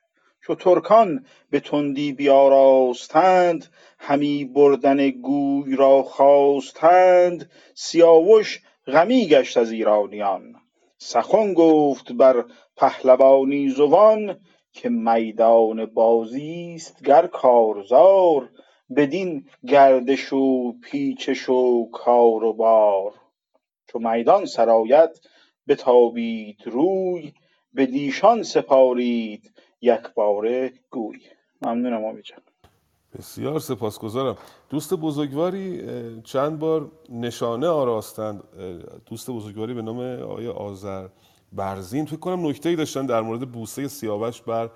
چو 0.45 0.55
ترکان 0.55 1.25
به 1.49 1.59
تندی 1.59 2.13
بیاراستند 2.13 3.65
همی 3.99 4.45
بردن 4.45 5.09
گوی 5.09 5.75
را 5.75 6.03
خواستند. 6.03 7.51
سیاوش 7.75 8.61
غمی 8.87 9.27
گشت 9.27 9.57
از 9.57 9.71
ایرانیان. 9.71 10.55
سخن 10.97 11.53
گفت 11.53 12.11
بر 12.11 12.45
پهلوانی 12.75 13.69
زبان 13.69 14.39
که 14.73 14.89
میدان 14.89 15.85
بازیست 15.85 17.03
گر 17.03 17.27
کارزار 17.27 18.49
بدین 18.95 19.47
گردش 19.67 20.33
و 20.33 20.73
پیچش 20.83 21.49
و 21.49 21.89
کار 21.91 22.43
و 22.43 22.53
بار. 22.53 23.13
چو 23.87 23.99
میدان 23.99 24.45
سرآید 24.45 25.09
بتابید 25.67 26.57
روی 26.65 27.33
بدیشان 27.75 28.43
سپارید 28.43 29.53
یکباره 29.81 30.73
گوی. 30.89 31.19
ممنونم 31.61 32.05
آبی 32.05 32.21
جان. 32.21 32.39
بسیار 33.17 33.59
سپاسگزارم. 33.59 34.37
دوست 34.69 34.93
بزرگواری 34.93 35.81
چند 36.23 36.59
بار 36.59 36.91
نشانه 37.09 37.67
آراستند. 37.67 38.43
دوست 39.05 39.29
بزرگواری 39.29 39.73
به 39.73 39.81
نام 39.81 39.99
آقای 39.99 40.47
آذر. 40.47 41.07
برزین 41.55 42.05
فکر 42.05 42.15
کنم 42.15 42.47
نکته 42.47 42.75
داشتن 42.75 43.05
در 43.05 43.21
مورد 43.21 43.51
بوسه 43.51 43.87
سیاوش 43.87 44.41
بر 44.41 44.69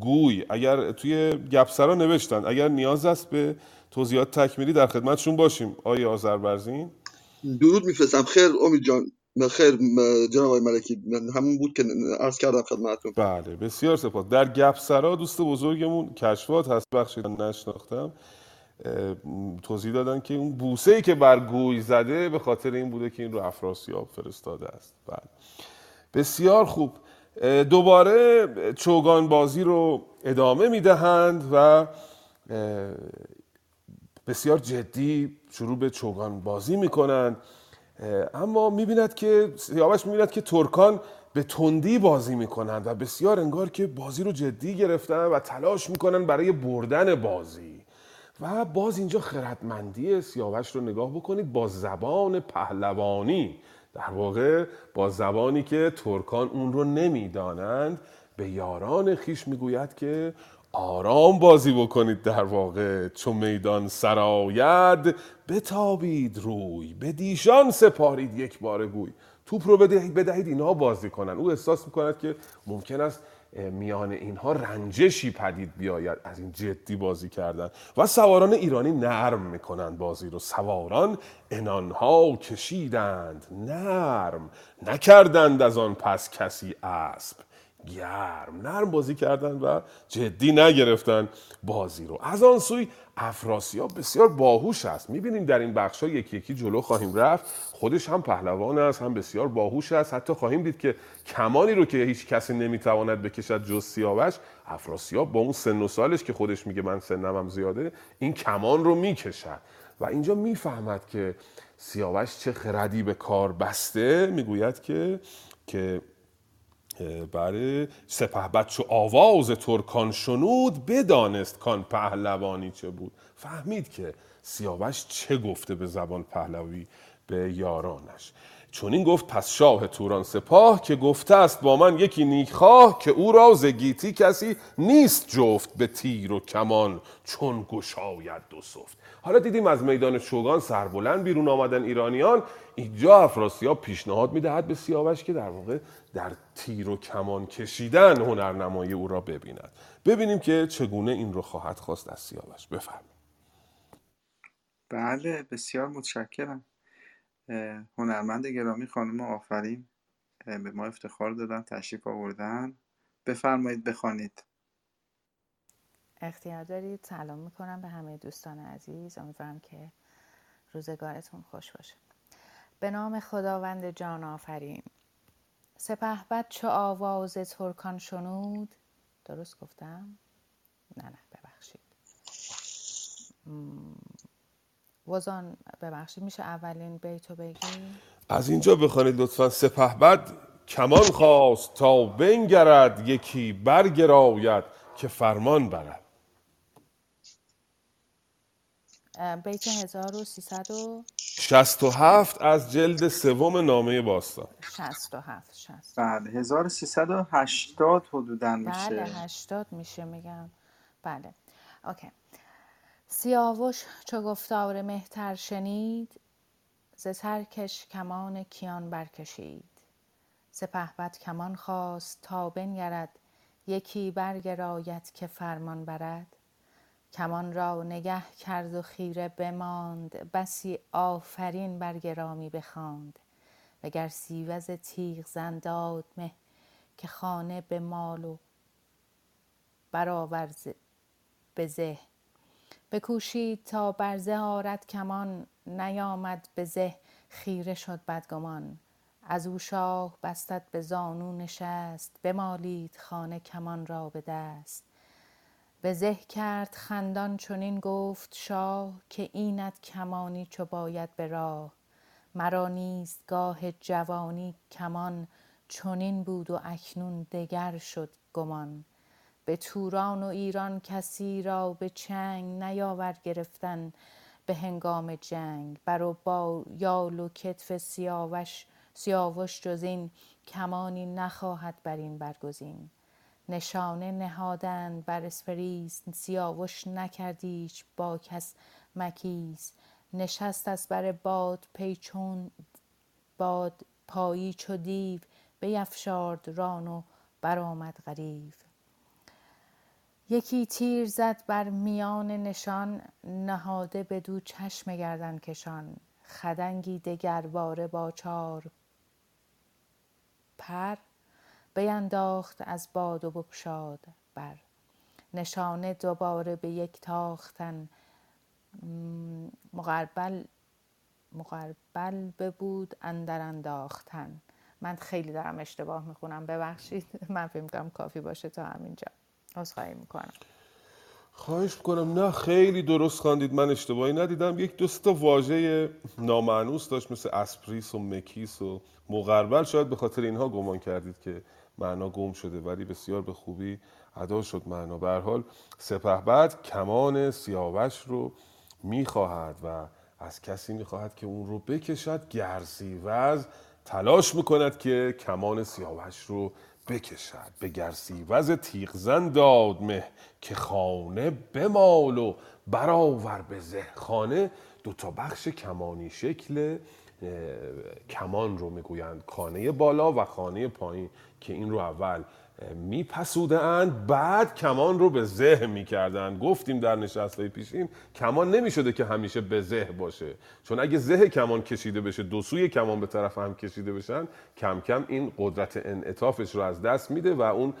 گوی. 0.00 0.44
اگر 0.50 0.92
توی 0.92 1.32
گپسرا 1.52 1.94
نوشتن 1.94 2.44
اگر 2.46 2.68
نیاز 2.68 3.06
است 3.06 3.30
به 3.30 3.56
توضیحات 3.90 4.38
تکمیلی 4.38 4.72
در 4.72 4.86
خدمتشون 4.86 5.36
باشیم. 5.36 5.76
آقای 5.78 6.04
آذر 6.04 6.36
برزین 6.36 6.90
درود 7.60 7.84
میفرستم. 7.84 8.22
خیر 8.22 8.50
امید 8.66 8.82
جان. 8.82 9.12
خیر 9.50 9.76
جناب 10.26 10.56
ملکی. 10.56 11.02
من 11.06 11.28
همون 11.36 11.58
بود 11.58 11.72
که 11.72 11.84
عرض 12.20 12.38
کردم 12.38 12.62
خدمتتون. 12.62 13.12
بله 13.16 13.56
بسیار 13.56 13.96
سپاس. 13.96 14.26
در 14.26 14.52
گپسرا 14.52 15.16
دوست 15.16 15.40
بزرگمون 15.40 16.14
کشفات 16.14 16.68
هست. 16.68 16.86
بخشید 16.94 17.26
نشناختم. 17.26 18.12
توضیح 19.62 19.92
دادن 19.92 20.20
که 20.20 20.34
اون 20.34 20.52
بوسه 20.52 20.94
ای 20.94 21.02
که 21.02 21.14
بر 21.14 21.40
گوی 21.40 21.80
زده 21.80 22.28
به 22.28 22.38
خاطر 22.38 22.74
این 22.74 22.90
بوده 22.90 23.10
که 23.10 23.22
این 23.22 23.32
رو 23.32 23.38
افراسیاب 23.38 24.08
فرستاده 24.16 24.68
است. 24.68 24.94
بله. 25.06 25.28
بسیار 26.14 26.64
خوب. 26.64 26.92
دوباره 27.70 28.48
چوگان 28.76 29.28
بازی 29.28 29.62
رو 29.62 30.02
ادامه 30.24 30.68
می‌دهند 30.68 31.44
و 31.52 31.86
بسیار 34.26 34.58
جدی 34.58 35.36
شروع 35.50 35.78
به 35.78 35.90
چوگان 35.90 36.40
بازی 36.40 36.76
می‌کنند 36.76 37.36
اما 38.34 38.70
می‌بیند 38.70 39.14
که 39.14 39.52
سیاوش 39.56 40.06
می‌بیند 40.06 40.30
که 40.30 40.40
ترکان 40.40 41.00
به 41.32 41.42
تندی 41.42 41.98
بازی 41.98 42.34
می‌کنند 42.34 42.86
و 42.86 42.94
بسیار 42.94 43.40
انگار 43.40 43.70
که 43.70 43.86
بازی 43.86 44.24
رو 44.24 44.32
جدی 44.32 44.74
گرفتن 44.74 45.24
و 45.24 45.38
تلاش 45.38 45.90
می‌کنن 45.90 46.26
برای 46.26 46.52
بردن 46.52 47.14
بازی. 47.14 47.80
و 48.40 48.64
باز 48.64 48.98
اینجا 48.98 49.20
خردمندی 49.20 50.20
سیاوش 50.20 50.70
رو 50.76 50.80
نگاه 50.80 51.10
بکنید 51.10 51.52
با 51.52 51.66
زبان 51.66 52.40
پهلوانی. 52.40 53.56
در 53.94 54.10
واقع 54.10 54.64
با 54.94 55.08
زبانی 55.08 55.62
که 55.62 55.92
ترکان 56.04 56.48
اون 56.48 56.72
رو 56.72 56.84
نمی‌دانند 56.84 58.00
به 58.36 58.48
یاران 58.48 59.14
خیش 59.14 59.48
می‌گوید 59.48 59.94
که 59.94 60.34
آرام 60.72 61.38
بازی 61.38 61.72
بکنید 61.72 62.22
در 62.22 62.44
واقع. 62.44 63.08
چون 63.08 63.36
میدان 63.36 63.88
سراید 63.88 65.14
بتابید 65.48 66.38
روی 66.38 66.94
به 66.94 67.12
دیشان 67.12 67.70
سپارید 67.70 68.38
یک 68.38 68.58
بار 68.58 68.86
گوی 68.86 69.12
توپ 69.46 69.68
رو 69.68 69.76
بدهید, 69.76 70.14
بدهید 70.14 70.46
اینها 70.46 70.74
بازی 70.74 71.10
کنن. 71.10 71.36
او 71.36 71.50
احساس 71.50 71.86
می‌کند 71.86 72.18
که 72.18 72.36
ممکن 72.66 73.00
است 73.00 73.22
میان 73.52 74.12
اینها 74.12 74.52
رنجشی 74.52 75.30
پدید 75.30 75.76
بیاید 75.76 76.18
از 76.24 76.38
این 76.38 76.52
جدی 76.52 76.96
بازی 76.96 77.28
کردن. 77.28 77.70
و 77.96 78.06
سواران 78.06 78.52
ایرانی 78.52 78.92
نرم 78.92 79.40
می‌کنند 79.40 79.98
بازی 79.98 80.30
رو. 80.30 80.38
سواران 80.38 81.18
انانها 81.50 82.36
کشیدند. 82.36 83.46
نرم. 83.50 84.50
نکردند 84.86 85.62
از 85.62 85.78
آن 85.78 85.94
پس 85.94 86.30
کسی 86.30 86.74
اسب. 86.82 87.36
گرم 87.86 88.60
نرم 88.62 88.90
بازی 88.90 89.14
کردن 89.14 89.52
و 89.52 89.80
جدی 90.08 90.52
نگرفتن 90.52 91.28
بازی 91.62 92.06
رو. 92.06 92.18
از 92.22 92.42
آن 92.42 92.58
سوی 92.58 92.88
افراسیاب 93.16 93.98
بسیار 93.98 94.28
باهوش 94.28 94.84
است. 94.84 95.10
می‌بینیم 95.10 95.44
در 95.44 95.58
این 95.58 95.74
بخش 95.74 96.02
ها 96.02 96.08
یکی 96.08 96.36
یکی 96.36 96.54
جلو 96.54 96.80
خواهیم 96.80 97.14
رفت. 97.14 97.44
خودش 97.72 98.08
هم 98.08 98.22
پهلوان 98.22 98.78
است 98.78 99.02
هم 99.02 99.14
بسیار 99.14 99.48
باهوش 99.48 99.92
است. 99.92 100.14
حتی 100.14 100.32
خواهیم 100.32 100.62
دید 100.62 100.78
که 100.78 100.94
کمانی 101.26 101.72
رو 101.72 101.84
که 101.84 101.98
هیچ 101.98 102.26
کسی 102.26 102.54
نمی‌تواند 102.54 103.22
بکشد 103.22 103.64
جز 103.64 103.84
سیاوش 103.84 104.34
افراسیاب 104.66 105.32
با 105.32 105.40
اون 105.40 105.52
سن 105.52 105.82
و 105.82 105.88
سالش 105.88 106.24
که 106.24 106.32
خودش 106.32 106.66
میگه 106.66 106.82
من 106.82 107.00
سنم 107.00 107.36
هم 107.36 107.48
زیاده 107.48 107.92
این 108.18 108.32
کمان 108.32 108.84
رو 108.84 108.94
می‌کشد. 108.94 109.60
و 110.00 110.04
اینجا 110.04 110.34
می‌فهمد 110.34 111.06
که 111.06 111.34
سیاوش 111.76 112.38
چه 112.38 112.52
خردی 112.52 113.02
به 113.02 113.14
کار 113.14 113.52
بسته. 113.52 114.26
می‌گوید 114.26 114.82
که 114.82 115.20
که 115.66 116.00
بله 117.32 117.88
سپهبد 118.06 118.66
چو 118.66 118.84
آواز 118.88 119.50
ترکان 119.50 120.12
شنود 120.12 120.86
بدانست 120.86 121.58
کان 121.58 121.82
پهلوانی 121.82 122.70
چه 122.70 122.90
بود. 122.90 123.12
فهمید 123.36 123.88
که 123.88 124.14
سیاوش 124.42 125.04
چه 125.08 125.36
گفته 125.36 125.74
به 125.74 125.86
زبان 125.86 126.22
پهلوی 126.22 126.86
به 127.26 127.52
یارانش. 127.52 128.32
چون 128.70 128.94
این 128.94 129.04
گفت 129.04 129.26
پس 129.26 129.50
شاه 129.50 129.86
توران 129.86 130.22
سپاه 130.22 130.82
که 130.82 130.96
گفته 130.96 131.34
است 131.34 131.60
با 131.60 131.76
من 131.76 131.98
یکی 131.98 132.24
نیکخواه 132.24 132.98
که 132.98 133.10
او 133.10 133.32
را 133.32 133.54
ز 133.54 133.66
گیتی 133.66 134.12
کسی 134.12 134.56
نیست 134.78 135.28
جفت 135.28 135.76
به 135.76 135.86
تیر 135.86 136.32
و 136.32 136.40
کمان 136.40 137.00
چون 137.24 137.66
گشاید 137.68 138.42
دو 138.50 138.62
سفت. 138.62 138.98
حالا 139.22 139.38
دیدیم 139.38 139.66
از 139.66 139.82
میدان 139.82 140.18
چوگان 140.18 140.60
سربلند 140.60 141.24
بیرون 141.24 141.48
آمدن 141.48 141.84
ایرانیان. 141.84 142.42
اینجا 142.74 143.18
افراسیاب 143.18 143.80
پیشنهاد 143.80 144.32
می‌دهد 144.32 144.66
به 144.66 144.74
سیاوش 144.74 145.24
که 145.24 145.32
در 145.32 145.48
واقع 145.48 145.78
در 146.14 146.36
تیر 146.54 146.88
و 146.88 146.96
کمان 146.96 147.46
کشیدن 147.46 148.20
هنرنمایی 148.20 148.92
او 148.92 149.08
را 149.08 149.20
ببیند. 149.20 149.72
ببینیم 150.04 150.38
که 150.38 150.66
چگونه 150.66 151.12
این 151.12 151.32
رو 151.32 151.42
خواهد 151.42 151.76
خواست 151.76 152.08
از 152.08 152.20
سیاوش. 152.20 152.66
بفرمایید. 152.66 153.10
بله 154.88 155.42
بسیار 155.42 155.88
متشکرم. 155.88 156.64
هنرمند 157.98 158.46
گرامی 158.46 158.86
خانم 158.86 159.20
آفرین 159.20 159.88
به 160.44 160.58
ما 160.58 160.86
افتخار 160.86 161.32
دادن 161.32 161.62
تشریف 161.62 162.06
آوردن. 162.06 162.76
بفرمایید 163.26 163.84
بخوانید. 163.84 164.44
اختیار 166.20 166.64
دارید؟ 166.64 167.00
سلام 167.02 167.38
می‌کنم 167.38 167.80
به 167.80 167.88
همه 167.88 168.16
دوستان 168.16 168.58
عزیز. 168.58 169.18
امیدوارم 169.18 169.60
که 169.60 169.92
روزگارتون 170.72 171.42
خوش 171.42 171.72
باشه. 171.72 171.94
به 172.80 172.90
نام 172.90 173.20
خداوند 173.20 173.90
جان 173.90 174.24
آفرین. 174.24 174.82
سپهبد 175.82 176.46
چو 176.48 176.68
آواز 176.68 177.34
ترکان 177.34 177.98
شنود. 177.98 178.76
درست 179.24 179.60
گفتم؟ 179.60 180.18
نه 180.96 181.04
نه 181.04 181.18
ببخشید. 181.32 181.80
وزان 185.08 185.56
ببخشید 185.80 186.24
میشه 186.24 186.42
اولین 186.42 186.98
بیتو 186.98 187.34
بگی؟ 187.34 187.58
از 188.28 188.48
اینجا 188.48 188.76
بخوانید 188.76 189.20
لطفا. 189.20 189.48
سپه 189.48 189.94
بد 189.94 190.32
کمان 190.66 191.02
خواست 191.02 191.74
تا 191.74 192.06
بنگرد 192.06 193.08
یکی 193.08 193.52
برگراید 193.52 194.64
که 194.96 195.08
فرمان 195.08 195.68
برد. 195.68 196.04
بیت 199.44 199.68
1367 199.68 201.04
67 201.18 202.42
از 202.42 202.72
جلد 202.72 203.08
سوم 203.08 203.56
نامه 203.56 204.02
باستان. 204.02 204.48
67 204.60 205.54
60 205.56 205.96
بله 205.96 206.30
1380 206.30 208.06
حدودا 208.12 208.48
بله 208.48 208.56
میشه. 208.56 209.22
80 209.24 209.66
میشه 209.72 210.04
میگم. 210.04 210.50
بله. 211.02 211.34
اوکی. 211.84 212.12
سیاوش 213.08 213.84
چو 214.04 214.22
گفتار 214.22 214.82
مهتر 214.82 215.34
شنید 215.34 216.20
ز 216.96 217.08
ترکش 217.08 217.86
کمان 217.86 218.42
کیان 218.44 218.90
برکشید. 218.90 219.64
سپهبد 220.50 221.18
کمان 221.18 221.54
خواست 221.54 222.18
تا 222.22 222.50
بنگرد 222.50 223.18
یکی 223.66 224.10
برگراید 224.10 225.12
که 225.12 225.26
فرمان 225.26 225.84
برد. 225.84 226.36
کمان 227.12 227.52
را 227.52 227.82
نگه 227.82 228.22
کرد 228.38 228.74
و 228.74 228.82
خیره 228.82 229.28
بماند. 229.28 230.30
بسی 230.32 230.78
آفرین 230.92 231.78
بر 231.78 231.98
گرامی 231.98 232.50
بخواند. 232.50 233.18
وگر 233.82 234.08
سیوز 234.08 234.70
تیغ 234.70 235.26
زن 235.26 235.58
داد 235.58 236.04
مه 236.16 236.30
که 236.96 237.08
خانه 237.08 237.60
به 237.60 237.80
مال 237.80 238.24
و 238.24 238.36
برآور 239.92 240.50
به 241.54 241.66
زه. 241.66 241.98
بکوشید 242.92 243.64
تا 243.64 243.92
بر 243.92 244.18
زه 244.18 244.78
کمان. 244.88 245.46
نیامد 245.66 246.48
به 246.54 246.64
زه 246.64 246.96
خیره 247.28 247.74
شد 247.74 248.00
بدگمان. 248.08 248.78
از 249.22 249.46
او 249.46 249.58
شاه 249.58 250.16
بستد 250.22 250.66
به 250.70 250.80
زانو 250.80 251.36
نشست. 251.36 252.16
بمالید 252.22 252.96
خانه 252.96 253.40
کمان 253.40 253.86
را 253.86 254.08
به 254.08 254.20
دست. 254.20 254.89
به 255.82 255.92
زه 255.92 256.14
کرد 256.14 256.74
خندان 256.74 257.36
چنین 257.36 257.80
گفت 257.80 258.34
شاه 258.36 258.92
که 259.08 259.30
اینت 259.32 259.80
کمانی 259.80 260.46
چو 260.46 260.64
باید 260.64 261.16
به 261.16 261.26
راه. 261.26 261.72
مرا 262.34 262.68
نیز 262.68 263.18
گاه 263.26 263.72
جوانی 263.72 264.54
کمان 264.70 265.28
چنین 265.68 266.22
بود 266.22 266.50
و 266.50 266.60
اکنون 266.64 267.26
دگر 267.32 267.78
شد 267.78 268.10
گمان. 268.32 268.84
به 269.44 269.56
توران 269.56 270.22
و 270.22 270.26
ایران 270.26 270.80
کسی 270.80 271.42
را 271.42 271.72
به 271.72 271.90
چنگ 271.90 272.62
نیاورد 272.62 273.22
گرفتن 273.22 273.92
به 274.46 274.54
هنگام 274.54 275.14
جنگ. 275.14 275.78
بر 275.84 276.02
و 276.02 276.16
با 276.24 276.64
یال 276.78 277.20
و 277.20 277.28
کتف 277.28 277.76
سیاوش 277.78 278.66
سیاوش 278.94 279.60
جز 279.60 279.82
این 279.82 280.10
کمانی 280.46 281.06
نخواهد 281.06 281.74
بر 281.82 281.96
این 281.96 282.18
برگزین. 282.18 282.90
نشانه 283.50 284.12
نهادند 284.12 285.04
بر 285.04 285.24
اسپریس 285.24 286.02
سیاوش 286.12 286.86
نکرد 286.86 287.47
ایچ 287.47 287.84
با 287.96 288.18
کس 288.18 288.54
مکیس 288.96 289.72
نشست 290.12 290.68
از 290.68 290.86
بر 290.90 291.12
باد 291.12 291.66
پیچون 291.74 292.50
باد 293.38 293.80
پایی 294.08 294.54
چو 294.54 294.76
دیو 294.76 295.20
بیفشارد 295.60 296.48
ران 296.48 296.88
و 296.88 297.02
برآمد 297.40 297.98
غریو. 298.06 298.52
یکی 300.30 300.66
تیر 300.66 301.06
زد 301.06 301.42
بر 301.46 301.70
میان 301.70 302.30
نشان 302.30 303.02
نهاده 303.24 304.02
بدو 304.02 304.40
چشم 304.40 304.96
گردن 304.96 305.38
کشان. 305.38 305.96
خدنگی 306.24 306.98
دگرباره 306.98 307.86
با 307.86 308.10
چار. 308.10 308.70
پر 310.58 310.96
بینداخت 311.74 312.62
از 312.66 312.88
باد 312.92 313.24
و 313.24 313.30
بگشاد 313.30 314.00
بر. 314.34 314.56
نشانه 315.34 315.94
دوباره 315.94 316.56
به 316.56 316.68
یک 316.68 317.00
تاختن. 317.00 317.88
م، 318.82 319.48
مغربل 319.72 320.44
مغربل 321.32 322.30
ببود 322.38 322.94
اندر 323.02 323.40
انداختن. 323.40 324.40
من 324.80 324.96
خیلی 324.96 325.32
دارم 325.32 325.58
اشتباه 325.58 326.04
می‌خونم 326.08 326.46
ببخشید. 326.46 327.06
من 327.28 327.46
فکر 327.46 327.62
می‌کنم 327.62 327.90
کافی 327.90 328.20
باشه 328.20 328.48
تا 328.48 328.64
همینجا. 328.64 329.06
عذرخواهی 329.56 329.94
می‌کنم. 329.94 330.32
خواهش 331.32 331.76
می‌کنم. 331.76 332.12
نه 332.18 332.30
خیلی 332.30 332.82
درست 332.82 333.20
خواندید. 333.20 333.54
من 333.54 333.70
اشتباهی 333.70 334.12
ندیدم. 334.12 334.58
یک 334.58 334.76
دو 334.76 334.86
تا 334.86 335.14
واژه 335.14 335.90
نامأنوس 336.18 336.88
داشت 336.88 337.12
مثل 337.12 337.28
اسپریس 337.32 337.94
و 337.94 337.98
مکیس 337.98 338.62
و 338.62 338.80
مغربل 339.10 339.62
شاید 339.64 339.88
به 339.88 339.96
خاطر 339.96 340.22
اینها 340.22 340.48
گمان 340.48 340.78
کردید 340.78 341.20
که 341.20 341.42
معنا 341.80 342.08
گم 342.08 342.32
شده 342.32 342.60
ولی 342.60 342.84
بسیار 342.84 343.22
به 343.22 343.32
خوبی 343.32 343.78
ادا 344.16 344.42
شد 344.42 344.62
معنا. 344.66 344.98
به 344.98 345.08
حال 345.08 345.42
سپهبد 345.78 346.62
کمان 346.62 347.30
سیاوش 347.30 348.02
رو 348.06 348.32
می‌خواهد 348.82 349.56
و 349.64 349.86
از 350.18 350.42
کسی 350.42 350.72
می‌خواهد 350.72 351.14
که 351.14 351.26
اون 351.26 351.48
رو 351.48 351.58
بکشد 351.58 352.28
گرسیوز 352.28 353.46
تلاش 353.84 354.34
می‌کند 354.34 354.78
که 354.78 355.14
کمان 355.18 355.64
سیاوش 355.64 356.18
رو 356.18 356.52
بکشد. 356.88 357.52
به 357.60 357.68
گرسیوز 357.68 358.50
تیغزن 358.50 359.28
داد 359.28 359.82
مه 359.82 360.04
که 360.40 360.54
خانه 360.54 361.30
بمال 361.30 362.18
و 362.18 362.34
برآور 362.66 363.42
به 363.48 363.60
زه. 363.60 363.86
خانه 363.94 364.50
دو 364.84 364.92
تا 364.92 365.10
بخش 365.10 365.48
کمانی 365.48 366.10
شکل 366.10 366.78
کمان 368.10 368.58
رو 368.58 368.70
می‌گویند. 368.70 369.24
خانه 369.28 369.72
بالا 369.72 370.12
و 370.12 370.24
خانه 370.24 370.68
پایین. 370.68 371.10
که 371.40 371.52
این 371.52 371.70
رو 371.70 371.78
اول 371.78 372.22
میپسوده 372.74 373.62
اند 373.62 374.06
بعد 374.06 374.54
کمان 374.54 374.98
رو 374.98 375.10
به 375.10 375.24
زه 375.24 375.66
می‌کردند 375.66 376.38
گفتیم 376.38 376.80
در 376.80 376.96
نشست 376.96 377.40
های 377.40 377.48
پیشین 377.48 377.88
کمان 378.14 378.50
نمی‌شده 378.50 378.92
که 378.92 379.04
همیشه 379.04 379.40
به 379.40 379.60
زه 379.62 379.84
باشه. 379.84 380.34
چون 380.64 380.80
اگه 380.80 380.98
زه 380.98 381.28
کمان 381.28 381.62
کشیده 381.62 382.00
بشه 382.00 382.22
دو 382.22 382.42
سوی 382.42 382.68
کمان 382.68 383.00
به 383.00 383.06
طرف 383.06 383.38
هم 383.38 383.54
کشیده 383.54 383.92
بشن 383.92 384.28
کم 384.56 384.80
کم 384.80 385.04
این 385.08 385.32
قدرت 385.38 385.80
انعطافش 385.84 386.54
رو 386.54 386.60
از 386.62 386.82
دست 386.82 387.10
میده 387.10 387.34
و 387.34 387.42
اون 387.42 387.74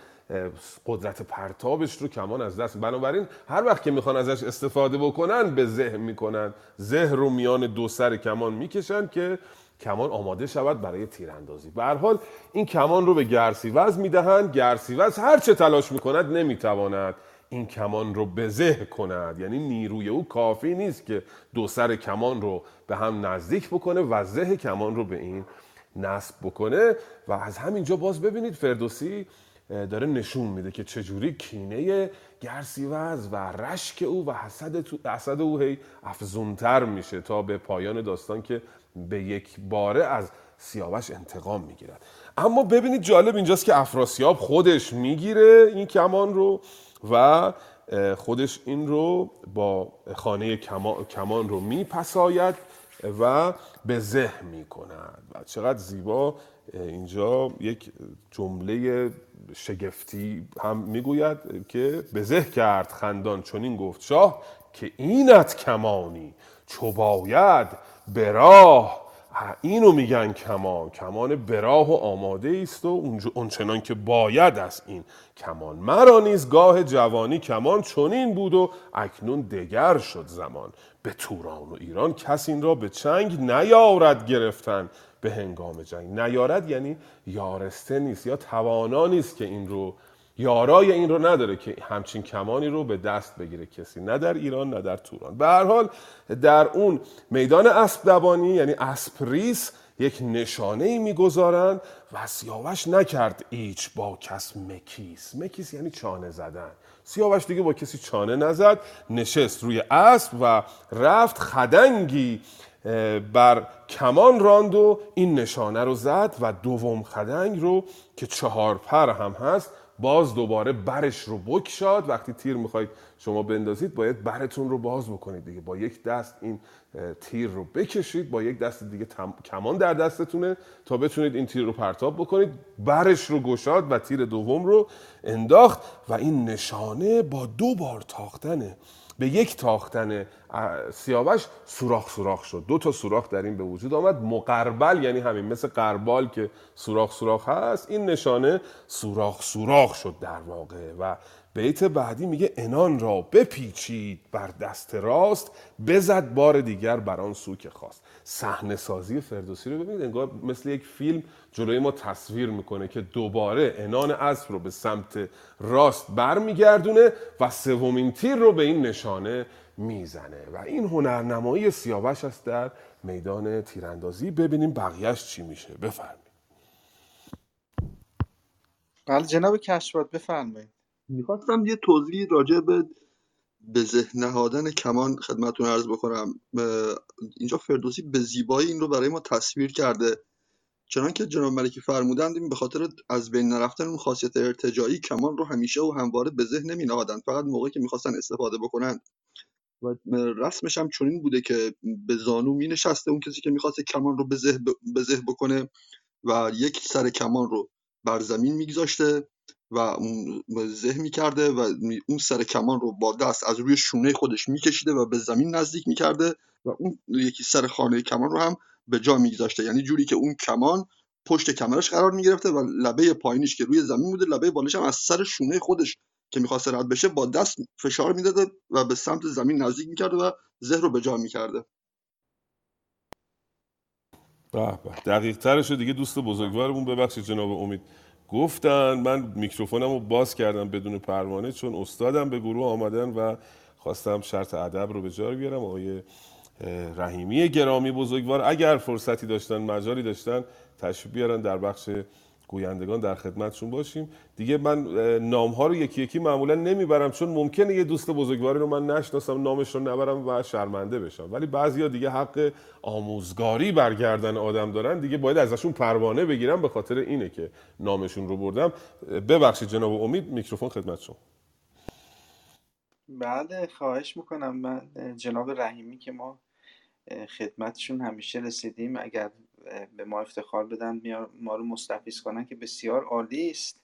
قدرت 0.86 1.22
پرتابش 1.22 2.02
رو 2.02 2.08
کمان 2.08 2.42
از 2.42 2.60
دست 2.60 2.78
بنابراین 2.78 3.26
هر 3.48 3.64
وقت 3.64 3.82
که 3.82 3.90
می‌خوان 3.90 4.16
ازش 4.16 4.42
استفاده 4.42 4.98
بکنن 4.98 5.54
به 5.54 5.66
زه 5.66 5.96
می‌کنن. 5.96 6.54
زه 6.76 7.10
رو 7.10 7.30
میان 7.30 7.66
دو 7.66 7.88
سر 7.88 8.16
کمان 8.16 8.52
می‌کشن 8.52 9.06
که 9.06 9.38
کمان 9.80 10.10
آماده 10.10 10.46
شود 10.46 10.80
برای 10.80 11.06
تیراندازی. 11.06 11.70
به 11.70 11.84
حال 11.84 12.18
این 12.52 12.66
کمان 12.66 13.06
رو 13.06 13.14
به 13.14 13.24
گرسیوز 13.24 13.98
می‌دهند. 13.98 14.52
گرسیوز 14.56 15.18
هر 15.18 15.38
چه 15.38 15.54
تلاش 15.54 15.92
می‌کند 15.92 16.36
نمی‌تواند 16.36 17.14
این 17.48 17.66
کمان 17.66 18.14
رو 18.14 18.26
بزه 18.26 18.74
کند. 18.84 19.40
یعنی 19.40 19.58
نیروی 19.58 20.08
او 20.08 20.28
کافی 20.28 20.74
نیست 20.74 21.06
که 21.06 21.22
دو 21.54 21.68
سر 21.68 21.96
کمان 21.96 22.40
رو 22.40 22.62
به 22.86 22.96
هم 22.96 23.26
نزدیک 23.26 23.68
بکنه 23.68 24.00
و 24.00 24.24
زه 24.24 24.56
کمان 24.56 24.96
رو 24.96 25.04
به 25.04 25.16
این 25.18 25.44
نصب 25.96 26.34
بکنه. 26.42 26.94
و 27.28 27.32
از 27.32 27.58
همینجا 27.58 27.96
باز 27.96 28.22
ببینید 28.22 28.54
فردوسی 28.54 29.26
داره 29.70 30.06
نشون 30.06 30.46
میده 30.46 30.70
که 30.70 30.84
چجوری 30.84 31.34
کینه 31.34 32.10
گرسیوز 32.40 33.28
و 33.32 33.36
رشک 33.36 34.02
او 34.02 34.26
و 34.26 34.32
حسد, 34.32 34.80
تو- 34.80 34.98
حسد 35.04 35.40
او 35.40 35.58
هی 35.58 35.78
افزونتر 36.02 36.84
میشه 36.84 37.20
تا 37.20 37.42
به 37.42 37.58
پایان 37.58 38.02
داستان 38.02 38.42
که 38.42 38.62
به 38.96 39.22
یک 39.22 39.60
باره 39.60 40.04
از 40.04 40.30
سیاوش 40.58 41.10
انتقام 41.10 41.60
می‌گیرد. 41.60 42.04
اما 42.38 42.62
ببینید 42.62 43.02
جالب 43.02 43.36
اینجاست 43.36 43.64
که 43.64 43.76
افراسیاب 43.76 44.36
خودش 44.36 44.92
می‌گیره 44.92 45.72
این 45.74 45.86
کمان 45.86 46.34
رو 46.34 46.60
و 47.10 47.52
خودش 48.16 48.60
این 48.64 48.86
رو 48.86 49.30
با 49.54 49.92
خانه 50.14 50.56
کما- 50.56 51.04
کمان 51.04 51.48
رو 51.48 51.60
میپساید 51.60 52.54
و 53.20 53.52
به 53.84 53.98
زه 53.98 54.44
می 54.44 54.64
کند 54.64 55.22
و 55.34 55.44
چقدر 55.44 55.78
زیبا 55.78 56.34
اینجا 56.72 57.48
یک 57.60 57.92
جمله 58.30 59.10
شگفتی 59.52 60.48
هم 60.62 60.76
می‌گوید 60.76 61.66
که 61.68 62.04
به 62.12 62.22
زه 62.22 62.44
کرد 62.44 62.92
خندان 62.92 63.42
چنین 63.42 63.76
گفت 63.76 64.02
شاه 64.02 64.42
که 64.72 64.92
اینت 64.96 65.56
کمانی 65.56 66.34
چو 66.66 66.92
باید 66.92 67.68
به 68.14 68.32
راه 68.32 69.00
اینو 69.62 69.92
میگن 69.92 70.32
کمان. 70.32 70.90
کمان 70.90 71.36
براه 71.36 71.90
و 71.90 71.94
آماده 71.94 72.60
است 72.62 72.84
و 72.84 73.18
اونچنان 73.34 73.80
که 73.80 73.94
باید 73.94 74.58
از 74.58 74.82
این 74.86 75.04
کمان. 75.36 75.76
مرا 75.76 76.20
نیز 76.20 76.48
گاه 76.48 76.82
جوانی 76.82 77.38
کمان 77.38 77.82
چنین 77.82 78.34
بود 78.34 78.54
و 78.54 78.70
اکنون 78.94 79.40
دگر 79.40 79.98
شد 79.98 80.26
زمان. 80.26 80.72
به 81.02 81.12
توران 81.12 81.68
و 81.68 81.76
ایران 81.80 82.14
کس 82.14 82.48
این 82.48 82.62
را 82.62 82.74
به 82.74 82.88
چنگ 82.88 83.40
نیارد 83.40 84.26
گرفتن. 84.26 84.90
به 85.20 85.30
هنگام 85.30 85.82
جنگ. 85.82 86.20
نیارد 86.20 86.70
یعنی 86.70 86.96
یارسته 87.26 87.98
نیست 87.98 88.26
یا 88.26 88.36
توانا 88.36 89.06
نیست 89.06 89.36
که 89.36 89.44
این 89.44 89.68
رو 89.68 89.94
یارای 90.40 90.92
این 90.92 91.08
رو 91.08 91.26
نداره 91.26 91.56
که 91.56 91.76
همچین 91.88 92.22
کمانی 92.22 92.66
رو 92.66 92.84
به 92.84 92.96
دست 92.96 93.36
بگیره. 93.36 93.66
کسی 93.66 94.00
نه 94.00 94.18
در 94.18 94.34
ایران 94.34 94.70
نه 94.70 94.82
در 94.82 94.96
توران. 94.96 95.38
به 95.38 95.46
هر 95.46 95.64
حال 95.64 95.88
در 96.42 96.68
اون 96.68 97.00
میدان 97.30 97.66
اسب 97.66 98.04
دوانی 98.04 98.54
یعنی 98.54 98.72
اسپریس 98.72 99.72
یک 99.98 100.18
نشانه 100.22 100.84
ای 100.84 100.98
می‌گذارند 100.98 101.80
و 102.12 102.26
سیاوش 102.26 102.88
نکرد 102.88 103.44
ایچ 103.50 103.90
با 103.94 104.18
کس 104.20 104.56
مکیس. 104.56 105.34
مکیس 105.34 105.74
یعنی 105.74 105.90
چانه 105.90 106.30
زدن. 106.30 106.70
سیاوش 107.04 107.46
دیگه 107.46 107.62
با 107.62 107.72
کسی 107.72 107.98
چانه 107.98 108.36
نزد 108.36 108.78
نشست 109.10 109.62
روی 109.64 109.82
اسب 109.90 110.32
و 110.40 110.62
رفت 110.92 111.38
خدنگی 111.38 112.40
بر 113.32 113.66
کمان 113.88 114.40
راند 114.40 114.74
و 114.74 115.00
این 115.14 115.34
نشانه 115.34 115.84
رو 115.84 115.94
زد 115.94 116.34
و 116.40 116.52
دوم 116.52 117.02
خدنگ 117.02 117.60
رو 117.60 117.84
که 118.16 118.26
چهار 118.26 118.78
پر 118.78 119.10
هم 119.10 119.32
هست 119.32 119.70
باز 120.00 120.34
دوباره 120.34 120.72
برش 120.72 121.20
رو 121.20 121.38
بکشاد. 121.38 122.08
وقتی 122.08 122.32
تیر 122.32 122.56
می‌خواید 122.56 122.88
شما 123.18 123.42
بندازید 123.42 123.94
باید 123.94 124.24
برتون 124.24 124.70
رو 124.70 124.78
باز 124.78 125.08
بکنید 125.08 125.44
دیگه. 125.44 125.60
با 125.60 125.76
یک 125.76 126.02
دست 126.02 126.34
این 126.40 126.60
تیر 127.20 127.50
رو 127.50 127.64
بکشید 127.64 128.30
با 128.30 128.42
یک 128.42 128.58
دست 128.58 128.84
دیگه 128.84 129.06
کمان 129.44 129.76
در 129.76 129.94
دستتونه 129.94 130.56
تا 130.84 130.96
بتونید 130.96 131.34
این 131.36 131.46
تیر 131.46 131.64
رو 131.64 131.72
پرتاب 131.72 132.16
بکنید. 132.16 132.48
برش 132.78 133.30
رو 133.30 133.40
گشاد 133.40 133.92
و 133.92 133.98
تیر 133.98 134.24
دوم 134.24 134.64
رو 134.64 134.88
انداخت 135.24 135.80
و 136.08 136.14
این 136.14 136.44
نشانه 136.44 137.22
با 137.22 137.46
دو 137.46 137.74
بار 137.74 138.00
تاختنه 138.00 138.76
به 139.20 139.28
یک 139.28 139.56
تاختن 139.56 140.26
سیاوش 140.92 141.46
سوراخ 141.64 142.10
سوراخ 142.10 142.44
شد. 142.44 142.64
دو 142.68 142.78
تا 142.78 142.92
سوراخ 142.92 143.30
در 143.30 143.42
این 143.42 143.56
به 143.56 143.64
وجود 143.64 143.94
آمد. 143.94 144.22
مقربل 144.22 145.04
یعنی 145.04 145.20
همین 145.20 145.44
مثل 145.44 145.68
قربال 145.68 146.28
که 146.28 146.50
سوراخ 146.74 147.12
سوراخ 147.12 147.48
هست 147.48 147.90
این 147.90 148.06
نشانه 148.06 148.60
سوراخ 148.86 149.42
سوراخ 149.42 149.94
شد 149.94 150.14
در 150.20 150.40
واقع 150.40 150.92
و 150.98 151.16
بیت 151.54 151.84
بعدی 151.84 152.26
میگه 152.26 152.52
انان 152.56 152.98
را 152.98 153.20
بپیچید 153.20 154.20
بر 154.32 154.50
دست 154.60 154.94
راست 154.94 155.50
بزد 155.86 156.34
بار 156.34 156.60
دیگر 156.60 156.96
بر 156.96 157.20
آن 157.20 157.32
سو 157.32 157.56
که 157.56 157.70
خواست. 157.70 158.02
صحنه 158.24 158.76
سازی 158.76 159.20
فردوسی 159.20 159.70
رو 159.70 159.78
ببینید 159.78 160.02
انگار 160.02 160.30
مثل 160.42 160.68
یک 160.68 160.86
فیلم 160.86 161.22
جلوی 161.52 161.78
ما 161.78 161.90
تصویر 161.90 162.50
می‌کنه 162.50 162.88
که 162.88 163.00
دوباره 163.00 163.74
انان 163.78 164.10
اسب 164.10 164.52
رو 164.52 164.58
به 164.58 164.70
سمت 164.70 165.28
راست 165.60 166.06
برمیگردونه 166.10 167.12
و 167.40 167.50
سومین 167.50 168.12
تیر 168.12 168.34
رو 168.34 168.52
به 168.52 168.62
این 168.62 168.86
نشانه 168.86 169.46
می‌زنه. 169.76 170.46
و 170.52 170.56
این 170.56 170.84
هنرنمایی 170.84 171.70
سیاوش 171.70 172.24
است 172.24 172.44
در 172.44 172.70
میدان 173.02 173.62
تیراندازی. 173.62 174.30
ببینیم 174.30 174.72
بقیهش 174.72 175.26
چی 175.26 175.42
میشه. 175.42 175.74
بفرمایید. 175.74 176.30
بله 179.06 179.26
جناب 179.26 179.56
کشفات 179.56 180.10
بفرمایید. 180.10 180.70
می‌خواستم 181.08 181.66
یه 181.66 181.76
توضیح 181.76 182.26
راجع 182.30 182.60
به 182.60 182.84
به 183.60 183.80
ذهن 183.80 184.10
نهادن 184.14 184.70
کمان 184.70 185.16
خدمتون 185.16 185.66
عرض 185.66 185.88
بکنم. 185.88 186.40
اینجا 187.36 187.56
فردوسی 187.56 188.02
به 188.02 188.18
زیبایی 188.18 188.68
این 188.68 188.80
رو 188.80 188.88
برای 188.88 189.08
ما 189.08 189.20
تصویر 189.20 189.72
کرده. 189.72 190.16
چنان 190.90 191.12
که 191.12 191.26
جناب 191.26 191.52
ملکی 191.52 191.80
فرمودند 191.80 192.50
به 192.50 192.56
خاطر 192.56 192.88
از 193.10 193.30
بین 193.30 193.48
نرفتن 193.48 193.86
اون 193.86 193.98
خاصیت 193.98 194.36
ارتجایی 194.36 194.98
کمان 195.00 195.36
رو 195.36 195.44
همیشه 195.44 195.82
و 195.82 195.92
همواره 195.98 196.30
به 196.30 196.44
ذهن 196.44 196.70
نمی 196.70 196.84
نهادن 196.84 197.20
فقط 197.20 197.44
موقعی 197.44 197.70
که 197.70 197.80
می‌خواستن 197.80 198.14
استفاده 198.14 198.58
بکنن 198.58 199.00
و 199.82 199.94
رسمش 200.16 200.78
هم 200.78 200.88
چنین 200.88 201.22
بوده 201.22 201.40
که 201.40 201.74
به 202.06 202.16
زانو 202.16 202.54
می 202.54 202.68
نشسته 202.68 203.10
اون 203.10 203.20
کسی 203.20 203.40
که 203.40 203.50
می‌خواست 203.50 203.80
کمان 203.80 204.18
رو 204.18 204.28
به 204.28 204.36
ذهن 205.02 205.24
بکنه 205.28 205.68
و 206.24 206.52
یک 206.54 206.80
سر 206.82 207.10
کمان 207.10 207.50
رو 207.50 207.70
بر 208.04 208.20
زمین 208.20 208.54
میگذاشته 208.54 209.28
و 209.70 209.78
اون 209.78 210.42
زه 210.68 210.94
می‌کرده 210.98 211.50
و 211.50 211.74
اون 212.08 212.18
سر 212.18 212.42
کمان 212.42 212.80
رو 212.80 212.92
با 212.92 213.16
دست 213.16 213.44
از 213.44 213.60
روی 213.60 213.76
شونه 213.76 214.12
خودش 214.12 214.48
میکشیده 214.48 214.92
و 214.92 215.06
به 215.06 215.18
زمین 215.18 215.54
نزدیک 215.54 215.88
می‌کرده 215.88 216.34
و 216.64 216.70
اون 216.78 216.98
یکی 217.08 217.44
سر 217.44 217.66
خانه 217.66 218.02
کمان 218.02 218.30
رو 218.30 218.38
هم 218.38 218.56
به 218.88 219.00
جا 219.00 219.18
میگذاشته. 219.18 219.64
یعنی 219.64 219.82
جوری 219.82 220.04
که 220.04 220.14
اون 220.14 220.34
کمان 220.34 220.84
پشت 221.26 221.50
کمرش 221.50 221.90
قرار 221.90 222.10
می‌گرفته 222.10 222.50
و 222.50 222.66
لبه 222.82 223.14
پایینش 223.14 223.56
که 223.56 223.64
روی 223.64 223.80
زمین 223.80 224.10
بوده 224.10 224.24
لبه 224.24 224.50
بالش 224.50 224.74
هم 224.74 224.82
از 224.82 224.94
سر 224.96 225.24
شونه 225.24 225.58
خودش 225.58 225.96
که 226.30 226.40
می‌خواست 226.40 226.68
رد 226.68 226.88
بشه 226.88 227.08
با 227.08 227.26
دست 227.26 227.56
فشار 227.82 228.12
می‌داده 228.12 228.46
و 228.70 228.84
به 228.84 228.94
سمت 228.94 229.26
زمین 229.26 229.62
نزدیک 229.62 229.88
می‌کرده 229.88 230.16
و 230.16 230.30
زه 230.60 230.76
رو 230.76 230.90
به 230.90 231.00
جا 231.00 231.16
می‌کرده. 231.16 231.64
به 234.52 234.78
دقیق 235.06 235.36
ترش 235.36 235.70
دیگه 235.70 235.92
دوست 235.92 236.18
بزرگوارمون 236.18 236.84
ببخشید 236.84 237.24
جناب 237.24 237.50
امید. 237.50 237.80
گفتن 238.28 238.92
من 238.94 239.32
میکروفونم 239.36 239.92
رو 239.92 240.00
باز 240.00 240.34
کردم 240.34 240.70
بدون 240.70 240.98
پروانه 240.98 241.52
چون 241.52 241.74
استادم 241.74 242.30
به 242.30 242.38
گروه 242.38 242.66
آمدن 242.66 243.10
و 243.10 243.36
خواستم 243.76 244.20
شرط 244.20 244.54
ادب 244.54 244.92
رو 244.92 245.02
به 245.02 245.10
جا 245.10 245.30
بیارم. 245.30 245.64
آقای 245.64 246.02
رحیمی 246.96 247.48
گرامی 247.48 247.92
بزرگوار 247.92 248.42
اگر 248.44 248.76
فرصتی 248.76 249.26
داشتن 249.26 249.58
مجالی 249.58 250.02
داشتن 250.02 250.44
تشریف 250.78 251.14
بیارن 251.14 251.40
در 251.40 251.58
بخش 251.58 251.90
گویندگان 252.48 253.00
در 253.00 253.14
خدمتشون 253.14 253.70
باشیم. 253.70 254.10
دیگه 254.36 254.58
من 254.58 254.78
نام 255.18 255.50
ها 255.50 255.66
رو 255.66 255.74
یکی 255.74 256.02
یکی 256.02 256.18
معمولا 256.18 256.54
نمی‌برم 256.54 257.10
چون 257.10 257.28
ممکنه 257.28 257.74
یه 257.74 257.84
دوست 257.84 258.10
بزرگواری 258.10 258.58
رو 258.58 258.66
من 258.66 258.86
نشناسم 258.86 259.42
نامش 259.42 259.74
رو 259.74 259.80
نبرم 259.80 260.28
و 260.28 260.42
شرمنده 260.42 261.00
بشم. 261.00 261.32
ولی 261.32 261.46
بعضیا 261.46 261.88
دیگه 261.88 262.10
حق 262.10 262.52
آموزگاری 262.82 263.72
برگردن 263.72 264.36
آدم 264.36 264.72
دارن 264.72 265.00
دیگه 265.00 265.18
باید 265.18 265.38
ازشون 265.38 265.72
پروانه 265.72 266.24
بگیرم 266.24 266.62
به 266.62 266.68
خاطر 266.68 266.98
اینه 266.98 267.28
که 267.28 267.50
نامشون 267.80 268.28
رو 268.28 268.36
بردم. 268.36 268.72
ببخشید 269.28 269.68
جناب 269.68 270.02
امید 270.02 270.26
میکروفون 270.26 270.68
خدمت 270.68 271.00
شما. 271.00 271.16
بله 273.08 273.68
خواهش 273.78 274.16
می‌کنم. 274.16 274.56
من 274.56 274.82
جناب 275.16 275.50
رحیمی 275.50 275.98
که 275.98 276.12
ما 276.12 276.38
خدمتشون 277.38 278.00
همیشه 278.00 278.38
رسیدیم. 278.38 278.96
اگر 278.96 279.30
به 279.96 280.04
ما 280.04 280.20
افتخار 280.20 280.66
بدن 280.66 281.00
ما 281.40 281.56
رو 281.56 281.64
مستفیض 281.64 282.20
کنن 282.20 282.44
که 282.44 282.54
بسیار 282.54 283.04
عالی 283.04 283.50
است. 283.50 283.80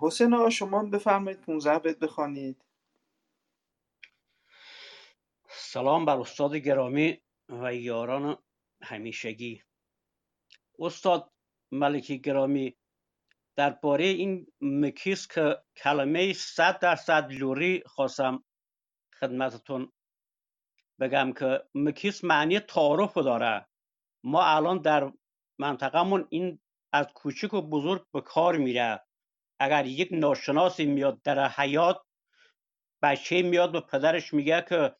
حسین 0.00 0.34
آقا 0.34 0.50
شما 0.50 0.84
بفرمایید 0.84 1.40
15 1.40 1.78
بیت 1.78 1.98
بخوانید. 1.98 2.64
سلام 5.48 6.04
بر 6.04 6.16
استاد 6.16 6.56
گرامی 6.56 7.20
و 7.48 7.74
یاران 7.74 8.38
همیشگی. 8.82 9.62
استاد 10.78 11.30
ملکی 11.72 12.18
گرامی 12.18 12.76
درباره 13.56 14.04
این 14.04 14.46
مکیس 14.60 15.28
که 15.28 15.56
کلمه 15.76 16.32
صد 16.32 16.78
درصد 16.78 17.32
لوری 17.32 17.82
خواستم 17.86 18.44
خدمتتون 19.20 19.92
بگم 21.02 21.32
که 21.32 21.64
مکیس 21.74 22.24
معنی 22.24 22.60
تعارف 22.60 23.16
داره. 23.16 23.66
ما 24.24 24.44
الان 24.44 24.78
در 24.78 25.12
منطقهمون 25.58 26.26
این 26.30 26.60
از 26.92 27.06
کوچک 27.14 27.54
و 27.54 27.62
بزرگ 27.62 28.06
به 28.12 28.20
کار 28.20 28.56
میره. 28.56 29.06
اگر 29.60 29.86
یک 29.86 30.08
ناشناسی 30.12 30.86
میاد 30.86 31.22
در 31.22 31.48
حیات 31.48 32.02
بچه 33.02 33.42
میاد 33.42 33.72
به 33.72 33.80
پدرش 33.80 34.34
میگه 34.34 34.64
که 34.68 34.96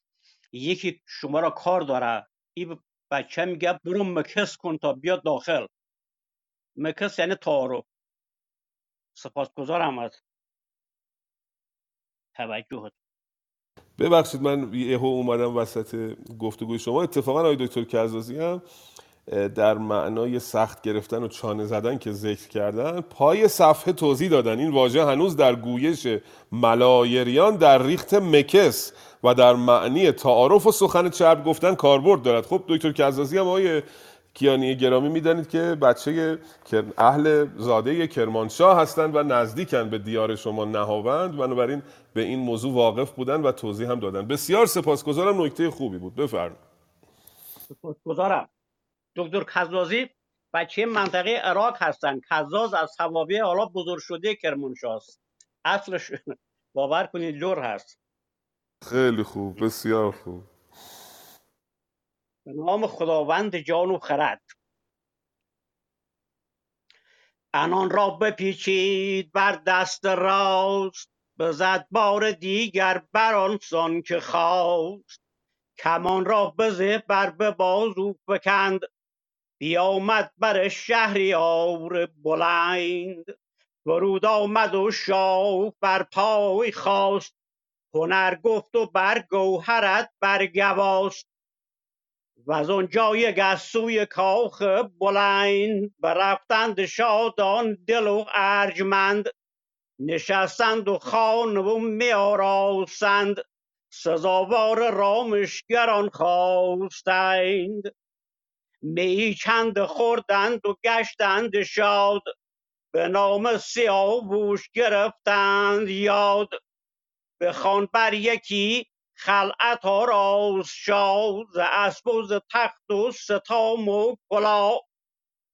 یکی 0.52 1.02
شما 1.06 1.40
را 1.40 1.50
کار 1.50 1.80
داره. 1.80 2.26
این 2.56 2.82
بچه 3.10 3.44
میگه 3.44 3.80
برو 3.84 4.04
مکس 4.04 4.56
کن 4.56 4.76
تا 4.78 4.92
بیاد 4.92 5.24
داخل. 5.24 5.66
مکس 6.76 7.18
یعنی 7.18 7.34
تعارف. 7.34 7.84
سپاسگزارم 9.16 9.98
از 9.98 10.22
توجهت 12.36 13.01
ببخشید 14.02 14.42
من 14.42 14.74
یهو 14.74 15.06
اومدم 15.06 15.56
وسط 15.56 16.14
گفتگوی 16.38 16.78
شما. 16.78 17.02
اتفاقا 17.02 17.40
آقای 17.40 17.56
دکتر 17.56 17.84
کزازی 17.84 18.38
هم 18.38 18.62
در 19.54 19.78
معنای 19.78 20.38
سخت 20.38 20.82
گرفتن 20.82 21.22
و 21.22 21.28
چانه 21.28 21.64
زدن 21.64 21.98
که 21.98 22.12
ذکر 22.12 22.48
کردن 22.48 23.00
پای 23.00 23.48
صفحه 23.48 23.92
توضیح 23.92 24.30
دادن. 24.30 24.58
این 24.58 24.70
واژه 24.70 25.04
هنوز 25.04 25.36
در 25.36 25.54
گویش 25.54 26.06
ملایریان 26.52 27.56
در 27.56 27.82
ریخت 27.82 28.14
مکس 28.14 28.92
و 29.24 29.34
در 29.34 29.54
معنی 29.54 30.12
تعارف 30.12 30.66
و 30.66 30.72
سخن 30.72 31.10
چرب 31.10 31.44
گفتن 31.44 31.74
کاربرد 31.74 32.22
دارد. 32.22 32.46
خب 32.46 32.62
دکتر 32.68 32.92
کزازی 32.92 33.38
هم 33.38 33.46
آقای 33.46 33.82
کیانی 34.34 34.76
گرامی 34.76 35.08
می‌دانید 35.08 35.48
که 35.48 35.58
بچه 35.58 36.38
اهل 36.98 37.48
زاده 37.56 38.06
کرمانشاه 38.06 38.80
هستند 38.80 39.16
و 39.16 39.22
نزدیکن 39.22 39.90
به 39.90 39.98
دیار 39.98 40.36
شما 40.36 40.64
نهاوند 40.64 41.36
بنابراین 41.36 41.82
به 42.14 42.20
این 42.20 42.38
موضوع 42.38 42.74
واقف 42.74 43.10
بودن 43.10 43.42
و 43.42 43.52
توضیح 43.52 43.90
هم 43.90 44.00
دادن. 44.00 44.26
بسیار 44.26 44.66
سپاسگزارم 44.66 45.42
نکته 45.42 45.70
خوبی 45.70 45.98
بود. 45.98 46.14
بفرمایید. 46.14 46.56
سپاسگزارم. 47.68 48.48
دکتر 49.16 49.44
کزازی 49.44 50.10
بچه 50.54 50.86
منطقه 50.86 51.30
عراق 51.30 51.76
هستن. 51.82 52.20
کزاز 52.30 52.74
از 52.74 52.96
توابع 52.96 53.42
حالا 53.42 53.66
بزرگ 53.66 54.00
شده 54.00 54.34
کرمانشاه 54.34 54.96
است 54.96 55.20
اصلش 55.64 56.12
باور 56.74 57.06
کنید 57.06 57.36
لور 57.36 57.58
هست. 57.58 57.98
خیلی 58.84 59.22
خوب. 59.22 59.64
بسیار 59.64 60.12
خوب. 60.12 60.51
به 62.46 62.52
نام 62.52 62.86
خداوند 62.86 63.56
جان 63.56 63.90
و 63.90 63.98
خرد. 63.98 64.42
انان 67.54 67.90
را 67.90 68.10
بپیچید 68.10 69.32
بر 69.32 69.52
دست 69.66 70.06
راست 70.06 71.10
بزد 71.38 71.86
بار 71.90 72.30
دیگر 72.32 73.02
بر 73.12 73.34
آن 73.34 73.58
سان 73.62 74.02
که 74.02 74.20
خواست. 74.20 75.22
کمان 75.78 76.24
را 76.24 76.54
بزه 76.58 76.98
بر 77.08 77.30
به 77.30 77.50
بازو 77.50 78.14
فکند 78.26 78.80
بیامد 79.60 80.32
بر 80.38 80.68
شهریار 80.68 82.06
بلند. 82.06 83.24
فرود 83.84 84.24
آمد 84.24 84.74
و 84.74 84.90
شاه 84.90 85.72
بر 85.80 86.02
پای 86.02 86.72
خواست 86.72 87.36
هنر 87.94 88.34
گفت 88.34 88.76
و 88.76 88.86
بر 88.86 89.18
گوهرت 89.30 90.10
برگواست 90.20 91.31
و 92.46 92.52
از 92.52 92.70
سوی 93.56 94.06
کاخ 94.06 94.62
بلند 94.98 95.94
برفتند 96.00 96.84
شادان 96.86 97.78
دل 97.86 98.06
و 98.06 98.24
ارجمند 98.34 99.28
نشستند 99.98 100.88
و 100.88 100.98
خان 100.98 101.56
و 101.56 101.78
می 101.78 102.10
آراستند 102.12 103.36
سزاوار 103.92 104.90
رامشگران 104.90 106.08
خواستند. 106.08 107.82
می 108.82 109.34
چند 109.34 109.84
خوردند 109.84 110.66
و 110.66 110.76
گشتند 110.84 111.62
شاد 111.62 112.22
به 112.92 113.08
نام 113.08 113.58
سیاووش 113.58 114.70
گرفتند 114.70 115.88
یاد. 115.88 116.48
بخوان 117.40 117.88
بر 117.92 118.14
یکی 118.14 118.86
خلعت 119.24 119.84
آراست 119.84 120.74
شاه 120.74 121.44
ز 121.52 121.58
اسپ 121.58 122.06
و 122.06 122.22
ز 122.22 122.32
تخت 122.52 122.90
و 122.90 123.12
ستام 123.12 123.88
و 123.88 124.16
کلاه 124.30 124.80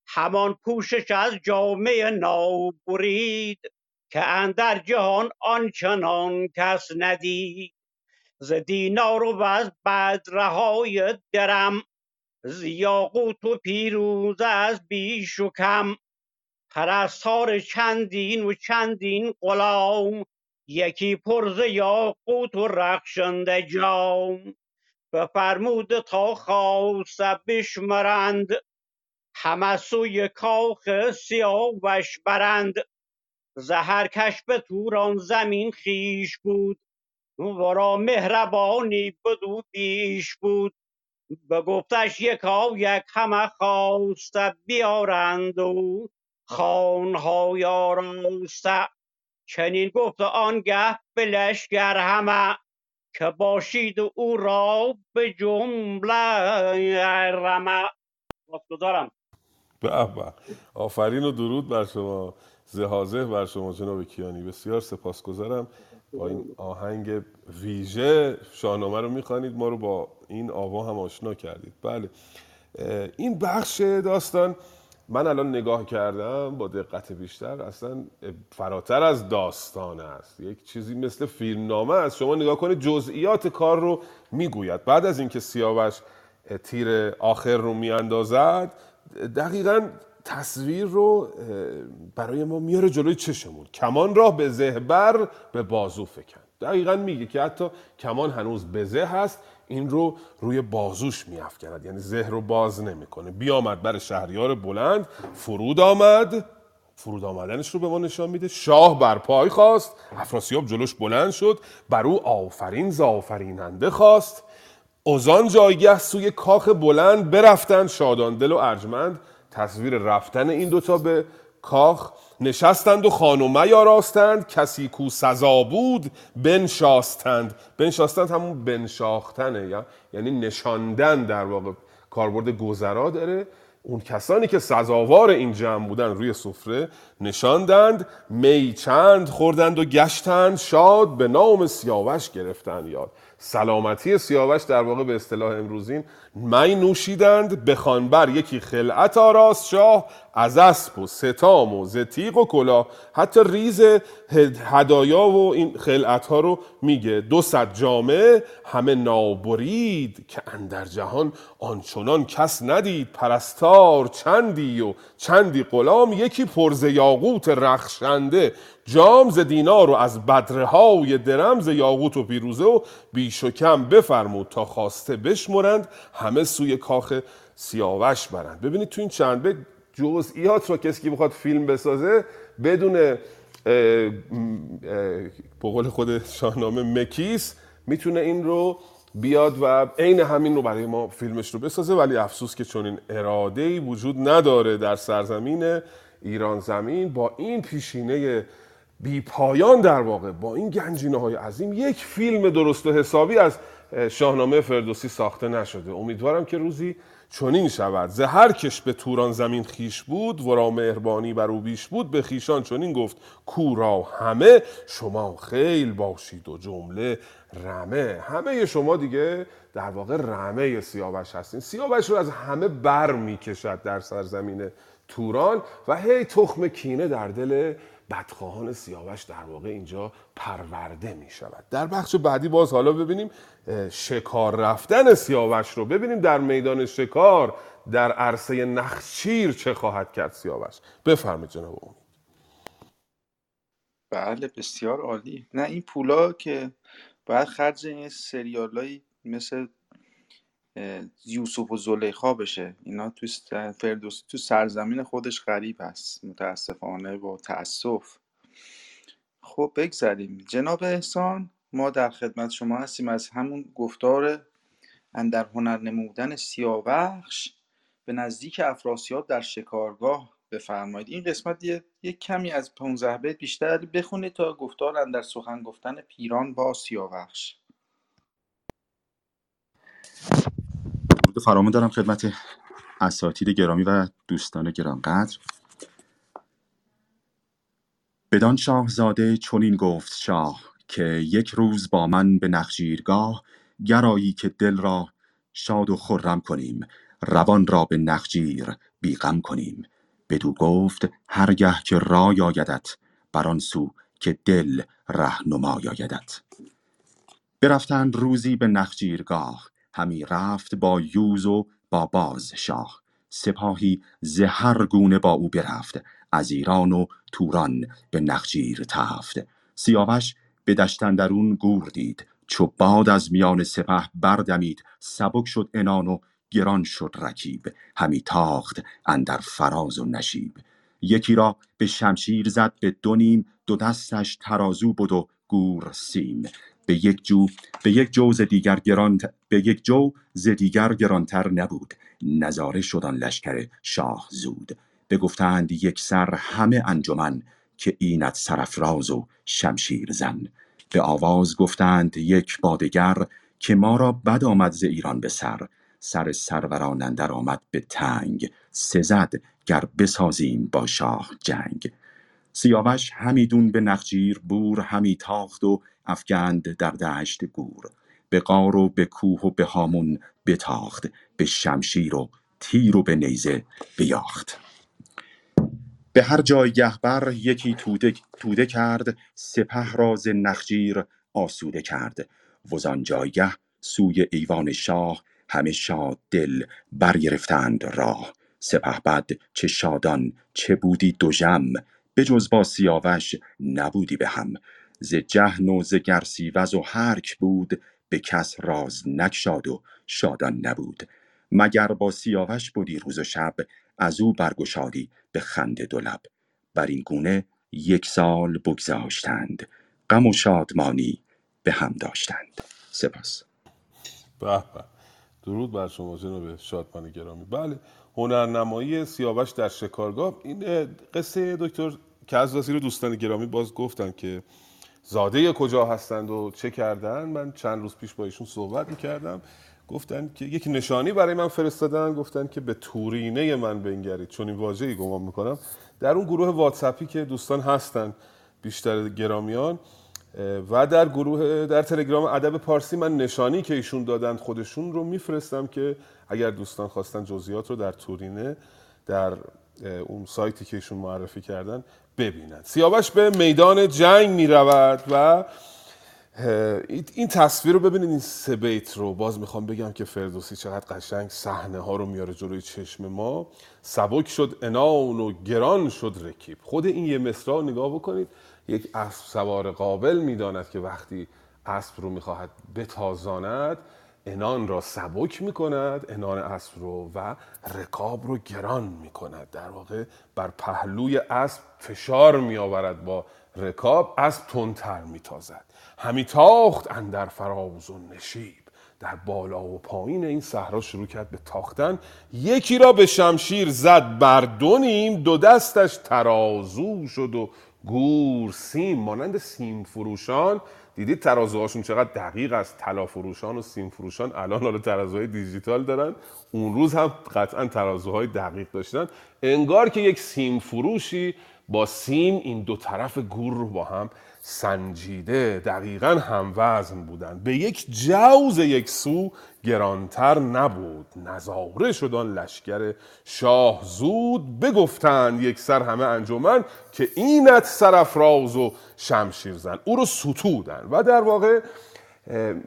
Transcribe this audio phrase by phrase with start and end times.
[0.08, 3.60] همان پوشش از جامه نو برید
[4.12, 7.74] که اندر جهان آنچنان کس ندید.
[8.40, 11.82] ز دینار و از بدرهای درم
[12.44, 15.96] ز یاقوت و پیروزه از بیش و کم.
[16.70, 20.24] پرستار چندین و چندین غلام
[20.68, 24.54] یکی پر ز یاقوت و رخشنده جام.
[25.12, 28.48] بفرموده تا خواست بشمرند.
[29.34, 32.74] همه سوی کاخ سیاوش برند.
[33.56, 36.80] ز هر کش به توران زمین خویش بود.
[37.38, 40.74] ورا مهربانی بدو بیش بود.
[41.50, 46.08] بگفتش یکا یک همه خواسته بیارند و
[46.48, 48.88] خوانهای آراسته
[49.48, 52.56] چنین گفت آنگه به لشکر همه
[53.14, 57.84] که باشید او را به جمله رمه.
[58.46, 59.10] سپاسگزارم
[59.80, 59.90] به
[60.74, 62.34] آفرین و درود بر شما.
[62.64, 64.42] زهازه بر شما جناب کیانی.
[64.42, 65.66] بسیار سپاسگزارم.
[66.12, 67.22] با این آهنگ
[67.62, 69.56] ویژه شاهنامه رو می‌خوانید.
[69.56, 71.74] ما رو با این آوا هم آشنا کردید.
[71.82, 72.10] بله.
[73.16, 74.56] این بخش داستان
[75.08, 78.04] من الان نگاه کردم با دقت بیشتر اصلا
[78.50, 80.40] فراتر از داستان است.
[80.40, 82.16] یک چیزی مثل فیلمنامه است.
[82.16, 84.02] شما نگاه کنید جزئیات کار رو
[84.32, 84.84] می‌گوید.
[84.84, 86.00] بعد از اینکه سیاوش
[86.64, 86.88] تیر
[87.18, 88.72] آخر رو میاندازد
[89.36, 89.88] دقیقا
[90.24, 91.28] تصویر رو
[92.16, 93.66] برای ما میاره جلوی چشمون.
[93.74, 96.40] کمان را به زهبر به بازو فکن.
[96.60, 99.38] دقیقا میگه که حتی کمان هنوز به زه هست
[99.68, 101.84] این رو روی بازوش میافکند.
[101.84, 103.30] یعنی زه رو باز نمی‌کنه.
[103.30, 106.44] بیامد بر شهریار بلند فرود آمد.
[106.94, 108.48] فرود آمدنش رو به ما نشان میده.
[108.48, 111.58] شاه بر پای خواست افراسیاب جلوش بلند شد.
[111.88, 114.42] بر او آفرین ز آفریننده خواست.
[115.02, 117.88] اوزان جایگه سوی کاخ بلند برفتند.
[117.88, 121.24] شادان دل و ارجمند تصویر رفتن این دوتا به
[121.62, 127.54] کاخ نشستند و خانومه آراستند کسی کو سزا بود بنشاستند.
[127.76, 131.72] بنشاستند همون بنشاختنه یعنی نشاندن در واقع.
[132.10, 133.46] کاربرد گذرا داره.
[133.82, 136.88] اون کسانی که سزاوار این جمع بودن روی سفره
[137.20, 140.58] نشاندند می چند خوردند و گشتند.
[140.58, 143.10] شاد به نام سیاوش گرفتند یاد.
[143.38, 150.06] سلامتی سیاوش در واقع به اصطلاح امروزین می نوشیدند بخوان بر یکی خلعت آراست شاه
[150.34, 152.88] از اسب و ستام و زتیق و کلاه.
[153.12, 153.80] حتی ریز
[154.30, 157.20] هدایا و این خلعت ها رو میگه.
[157.20, 163.08] دو صد جامعه همه نابرید که اندر جهان آنچنان کس ندید.
[163.12, 168.52] پرستار چندی و چندی غلام یکی پرز یاقوت رخشنده.
[168.84, 172.80] جام ز دینار و از بدره های درم یاقوت و پیروزه و
[173.12, 175.88] بیش و کم بفرمود تا خواسته بشمرند.
[176.12, 177.20] همه سوی کاخ
[177.54, 178.60] سیاوش برند.
[178.60, 179.56] ببینید تو این چند بیت
[179.94, 182.24] جزئیات رو کسی که بخواد فیلم بسازه
[182.64, 183.18] بدون
[183.68, 187.54] به قول خود شاهنامه مکیس
[187.86, 188.78] می‌تونه این رو
[189.14, 192.98] بیاد و عین همین رو برای ما فیلمش رو بسازه ولی افسوس که چون این
[193.10, 195.80] اراده ای وجود نداره در سرزمین
[196.22, 197.12] ایران زمین.
[197.12, 198.46] با این پیشینه
[199.00, 203.58] بی پایان در واقع با این گنجینه های عظیم یک فیلم درست و حسابی از
[203.92, 205.92] اه، شاهنامه فردوسی ساخته نشده.
[205.92, 206.96] امیدوارم که روزی
[207.30, 208.10] چنین شود.
[208.10, 212.10] ز هر کش به توران زمین خیش بود ورا مهربانی بر او بیش بود.
[212.10, 213.16] به خیشان چنین گفت
[213.46, 217.18] کورا همه شما خیل باشید و جمله
[217.64, 218.20] رمه.
[218.22, 221.60] همه شما دیگه در واقع رمه سیاوش هستین.
[221.60, 224.70] سیاوش رو از همه بر می‌کشد در سرزمین
[225.08, 227.74] توران و هی تخم کینه در دل
[228.10, 233.30] بدخواهان سیاوش در واقع اینجا پرورده می شود در بخش بعدی باز حالا ببینیم
[233.90, 235.84] شکار رفتن سیاوش رو.
[235.84, 237.54] ببینیم در میدان شکار
[237.92, 240.80] در عرصه نخچیر چه خواهد کرد سیاوش.
[241.06, 241.94] بفرمایید جناب اون
[244.10, 245.46] بله بسیار عالی.
[245.54, 246.72] نه این پولا که
[247.26, 249.66] باید خرج این سریالایی مثل
[251.26, 252.76] یوسف و زلیخا بشه.
[252.82, 253.26] اینا تو
[253.72, 258.18] فردوسی تو سرزمین خودش غریب هست متاسفانه با تاسف
[259.42, 260.38] خب بگذریم.
[260.48, 264.46] جناب احسان ما در خدمت شما هستیم از همون گفتار
[265.14, 267.48] اندر هنر نمودن سیاوخش.
[268.04, 271.08] به نزدیک افراسیاب در شکارگاه بفرمایید.
[271.08, 276.00] این قسمت یه, یه کمی از 15 بیت بیشتر بخونید تا گفتار اندر سخن گفتن
[276.00, 277.54] پیران با سیاوخش.
[281.44, 282.32] فرامان دارم خدمت
[283.00, 285.38] اساتید گرامی و دوستان گرانقدر.
[288.32, 293.42] بدان شاهزاده چنین گفت شاه که یک روز با من به نخجیرگاه
[293.84, 295.08] گرایی که دل را
[295.52, 296.80] شاد و خرم کنیم
[297.22, 299.82] روان را به نخجیر بیغم کنیم.
[300.30, 302.96] بدو گفت هرگه که رای آیدت
[303.32, 306.40] بر سو که دل رهنمای آیدت.
[307.60, 313.00] برفتند روزی به نخجیرگاه همی رفت با یوز و با باز شاه.
[313.30, 314.42] سپاهی ز
[314.90, 316.02] گونه با او برفت.
[316.32, 317.80] از ایران و توران
[318.10, 319.38] به نخجیر تفت.
[319.74, 320.34] سیاوش
[320.64, 322.26] به دشت اندرون گور دید.
[322.46, 326.18] چو باد از میان سپه بردمید سبک شد عنان و
[326.50, 327.66] گران شد رکیب.
[327.96, 330.58] همی تاخت اندر فراز و نشیب.
[331.02, 336.42] یکی را به شمشیر زد به دو نیم دو دستش ترازو بود و گور سیم.
[336.88, 337.46] به یک جو
[337.82, 339.18] به یک جو ز دیگر گران
[339.48, 341.94] به یک جو ز دیگر گرانتر نبود.
[342.22, 344.78] نظاره شد آن لشکر شاه زود.
[345.10, 347.42] بگفتند یک سر همه انجمن
[347.76, 350.48] که اینت سرافراز و شمشیر زن
[350.90, 353.16] به آواز گفتند یک با دگر
[353.58, 355.68] که ما را بد آمد ز ایران به سر.
[356.00, 358.50] سر سروران اندر آمد به تنگ.
[358.70, 359.32] سزد
[359.66, 361.92] گر بسازیم با شاه جنگ.
[362.60, 367.90] سیاوش همیدون به نخجیر بور همی تاخت و افگند در دشت گور.
[368.28, 371.06] به غار و به کوه و به هامون بتاخت
[371.36, 372.30] به شمشیر و
[372.60, 373.64] تیر و به نیزه
[373.96, 374.58] بیاخت.
[376.12, 381.04] به هر جای گهبر یکی توده, توده کرد سپه را ز نخجیر
[381.34, 382.28] آسوده کرد.
[382.72, 388.32] وزان جایگه سوی ایوان شاه همه شاد دل برگرفتند راه.
[388.60, 391.12] سپهبد چه شادان چه بودی
[392.18, 394.54] دوژم بجز با سیاوش نبودی به هم.
[395.00, 401.08] ز جهن و ز گرسیوز و هرک بود به کس راز نگشاد و شادان نبود.
[401.52, 403.54] مگر با سیاوش بودی روز و شب
[403.98, 406.20] از او برگشادی به خنده دو لب.
[406.74, 409.68] بر این گونه یک سال بگذاشتند
[410.10, 411.22] غم و شادمانی
[411.62, 412.62] به هم داشتند.
[412.90, 413.42] سپاس.
[414.40, 414.84] به به.
[415.42, 417.44] درود بر شما جناب شادمان گرامی.
[417.44, 417.78] بله
[418.16, 420.40] هنرنمایی سیاوش در شکارگاه.
[420.44, 421.98] این قصه دکتر
[422.28, 424.42] کزاسی رو دوستان گرامی باز گفتن که
[425.04, 429.42] زاده کجا هستند و چه کردن من چند روز پیش با ایشون صحبت می‌کردم.
[429.88, 434.28] گفتن که یک نشانی برای من فرستادن گفتن که به تورینه من بنگرید.
[434.28, 435.58] چون این واژه‌ای گمان می‌کنم.
[436.00, 438.14] در اون گروه واتسپی که دوستان هستن
[438.62, 439.78] بیشتر گرامیان
[440.70, 445.66] و در گروه در تلگرام ادب پارسی من نشانی که ایشون دادند خودشون رو میفرستم
[445.66, 445.96] که
[446.28, 448.56] اگر دوستان خواستن جزئیات رو در تورینه
[449.06, 449.36] در
[450.06, 451.84] اون سایتی که ایشون معرفی کردن
[452.18, 455.44] ببینند سیاوش به میدان جنگ می رود و
[457.14, 459.14] این تصویر رو ببینید این سه بیت رو.
[459.14, 463.46] باز می‌خوام بگم که فردوسی چقدر قشنگ صحنه ها رو میاره جلوی چشم ما.
[463.82, 466.58] سبک شد انان و گران شد رکیب.
[466.62, 468.28] خود این یه مصرع نگاه بکنید.
[468.68, 471.28] یک اسب سوار قابل می‌داند که وقتی
[471.66, 473.78] اسب رو می‌خواهد بتازاند
[474.26, 477.36] انان را سبک می کند انان اسب رو و
[477.74, 480.04] رکاب رو گران می کند در واقع
[480.34, 483.24] بر پهلوی اسب فشار می آورد با
[483.56, 485.64] رکاب اسب تندتر می تازد
[485.98, 488.54] همی تاخت اندر فراز و نشیب.
[489.00, 491.98] در بالا و پایین این صحرا شروع کرد به تاختن.
[492.32, 495.22] یکی را به شمشیر زد بر دو نیم.
[495.22, 497.50] دو دستش ترازو شد و
[497.84, 498.98] گور سیم.
[498.98, 500.60] مانند سیم فروشان.
[500.96, 502.76] دیدید ترازوهاشون چقدر دقیق است.
[502.78, 504.32] طلا فروشان و سیم فروشان.
[504.36, 506.14] الان حالا ترازوهای دیجیتال دارن.
[506.50, 509.06] اون روز هم قطعا ترازوهای دقیق داشتن.
[509.42, 511.34] انگار که یک سیم فروشی
[511.68, 517.40] با سیم این دو طرف گور رو با هم سنجیده دقیقا هم وزن بودن.
[517.44, 519.32] به یک جوز یک سو
[519.64, 521.06] گرانتر نبود.
[521.16, 522.94] نظاره شد آن لشکر
[523.24, 523.80] شاه.
[523.84, 530.88] زود بگفتند یک سر همه انجمن که اینت سرافراز و شمشیر زن او رو ستودن
[530.90, 531.60] و در واقع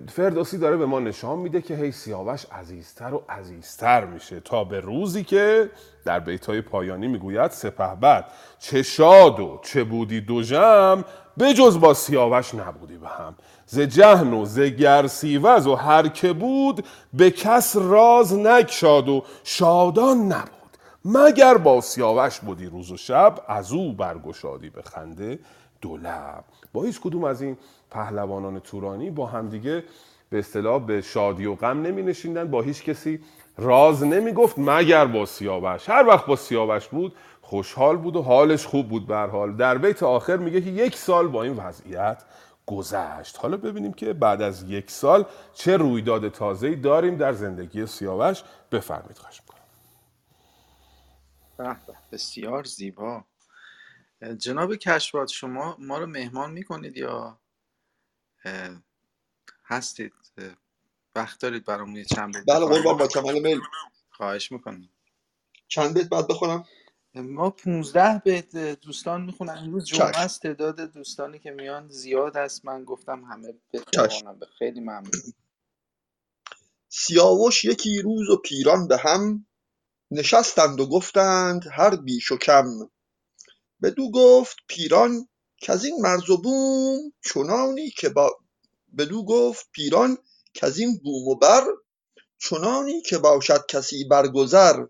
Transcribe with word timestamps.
فردوسی 0.09 0.57
داره 0.57 0.77
به 0.77 0.85
ما 0.85 0.99
نشان 0.99 1.39
میده 1.39 1.61
که 1.61 1.75
هی 1.75 1.91
سیاوش 1.91 2.45
عزیزتر 2.51 3.13
و 3.13 3.23
عزیزتر 3.29 4.05
میشه. 4.05 4.39
تا 4.39 4.63
به 4.63 4.79
روزی 4.79 5.23
که 5.23 5.69
در 6.05 6.19
بیتای 6.19 6.61
پایانی 6.61 7.07
می‌گوید 7.07 7.51
سپه 7.51 7.95
بعد 7.95 8.25
چه 8.59 8.83
شاد 8.83 9.39
و 9.39 9.59
چه 9.63 9.83
بودی 9.83 10.21
دو 10.21 10.41
جمع 10.41 11.03
بجز 11.39 11.79
با 11.79 11.93
سیاوش 11.93 12.55
نبودی 12.55 12.97
به 12.97 13.07
هم. 13.07 13.35
ز 13.65 13.79
جهن 13.79 14.33
و 14.33 14.45
ز 14.45 14.59
گرسیوز 14.59 15.67
و 15.67 15.75
هر 15.75 16.07
که 16.07 16.33
بود 16.33 16.85
به 17.13 17.31
کس 17.31 17.75
راز 17.75 18.33
نکشاد 18.33 19.09
و 19.09 19.23
شادان 19.43 20.17
نبود. 20.17 20.77
مگر 21.05 21.57
با 21.57 21.81
سیاوش 21.81 22.39
بودی 22.39 22.65
روز 22.65 22.91
و 22.91 22.97
شب 22.97 23.35
از 23.47 23.71
او 23.71 23.93
برگشادی 23.93 24.69
به 24.69 24.81
خنده 24.81 25.39
دو 25.81 25.97
لب. 25.97 26.43
با 26.73 26.83
هیچ 26.83 27.01
کدوم 27.01 27.23
از 27.23 27.41
این 27.41 27.57
پهلوانان 27.91 28.59
تورانی 28.59 29.09
با 29.09 29.25
همدیگه 29.25 29.83
به 30.29 30.39
اصطلاح 30.39 30.85
به 30.85 31.01
شادی 31.01 31.45
و 31.45 31.55
غم 31.55 31.81
نمی 31.81 32.03
نشیندن 32.03 32.51
با 32.51 32.61
هیچ 32.61 32.83
کسی 32.83 33.23
راز 33.57 34.03
نمی 34.03 34.31
گفت 34.31 34.55
مگر 34.57 35.05
با 35.05 35.25
سیاوش. 35.25 35.89
هر 35.89 36.07
وقت 36.07 36.25
با 36.25 36.35
سیاوش 36.35 36.87
بود 36.87 37.15
خوشحال 37.41 37.97
بود 37.97 38.15
و 38.15 38.21
حالش 38.21 38.65
خوب 38.65 38.89
بود 38.89 39.07
به 39.07 39.17
حال. 39.17 39.55
در 39.55 39.77
بیت 39.77 40.03
آخر 40.03 40.37
میگه 40.37 40.61
که 40.61 40.69
یک 40.69 40.95
سال 40.95 41.27
با 41.27 41.43
این 41.43 41.57
وضعیت 41.57 42.23
گذشت. 42.65 43.39
حالا 43.39 43.57
ببینیم 43.57 43.93
که 43.93 44.13
بعد 44.13 44.41
از 44.41 44.63
یک 44.63 44.91
سال 44.91 45.25
چه 45.53 45.77
رویداد 45.77 46.29
تازه‌ای 46.29 46.75
داریم 46.75 47.15
در 47.15 47.33
زندگی 47.33 47.85
سیاوش. 47.85 48.43
بفرمایید 48.71 49.17
خواهش 49.17 49.41
می‌کنم. 49.41 49.61
بسیار 52.11 52.63
زیبا. 52.63 53.23
جناب 54.37 54.75
کشفات 54.75 55.27
شما 55.27 55.75
ما 55.79 55.97
رو 55.97 56.05
مهمان 56.05 56.51
می‌کنید 56.51 56.97
یا 56.97 57.37
هستید 59.65 60.13
وقت 61.15 61.41
دارید 61.41 61.65
برامون 61.65 61.95
یه 61.95 62.05
چند 62.05 62.33
بیت 62.35 62.45
بله 62.47 62.65
قربان 62.65 62.97
با 62.97 63.07
کمال 63.07 63.39
میل؟ 63.39 63.59
خواهش 64.09 64.51
می‌کنم. 64.51 64.89
چند 65.67 65.93
بیت 65.93 66.09
بعد 66.09 66.27
بخونم؟ 66.27 66.65
ما 67.15 67.49
15 67.49 68.19
بیت 68.25 68.55
دوستان 68.55 69.21
می‌خونن. 69.21 69.57
امروز 69.57 69.85
جمعه. 69.85 70.17
است 70.17 70.41
تعداد 70.41 70.79
دوستانی 70.79 71.39
که 71.39 71.51
میان 71.51 71.89
زیاد 71.89 72.37
است. 72.37 72.65
من 72.65 72.83
گفتم 72.83 73.23
همه. 73.23 73.53
بتوانم 73.73 74.39
به 74.39 74.45
خیلی 74.45 74.79
ممنون. 74.79 75.33
سیاوش 76.89 77.65
یکی 77.65 78.01
روز 78.01 78.29
و 78.29 78.37
پیران 78.37 78.87
به 78.87 78.97
هم 78.97 79.47
نشستند 80.11 80.79
و 80.79 80.87
گفتند 80.89 81.65
هر 81.71 81.95
بیش 81.95 82.31
و 82.31 82.37
کم. 82.37 82.65
بدو 83.81 84.11
گفت 84.11 84.57
پیران 84.67 85.27
کزین 85.61 86.01
مرز 86.01 86.29
و 86.29 86.37
بوم 86.41 87.13
چنانی 87.21 87.89
که 87.89 88.09
با 88.09 88.37
بدو 88.97 89.25
گفت 89.25 89.69
پیران 89.71 90.17
کزین 90.53 90.97
بوم 91.03 91.27
و 91.27 91.35
بر 91.35 91.63
چنانی 92.39 93.01
که 93.01 93.17
باشد 93.17 93.65
کسی 93.69 94.03
برگذر. 94.03 94.85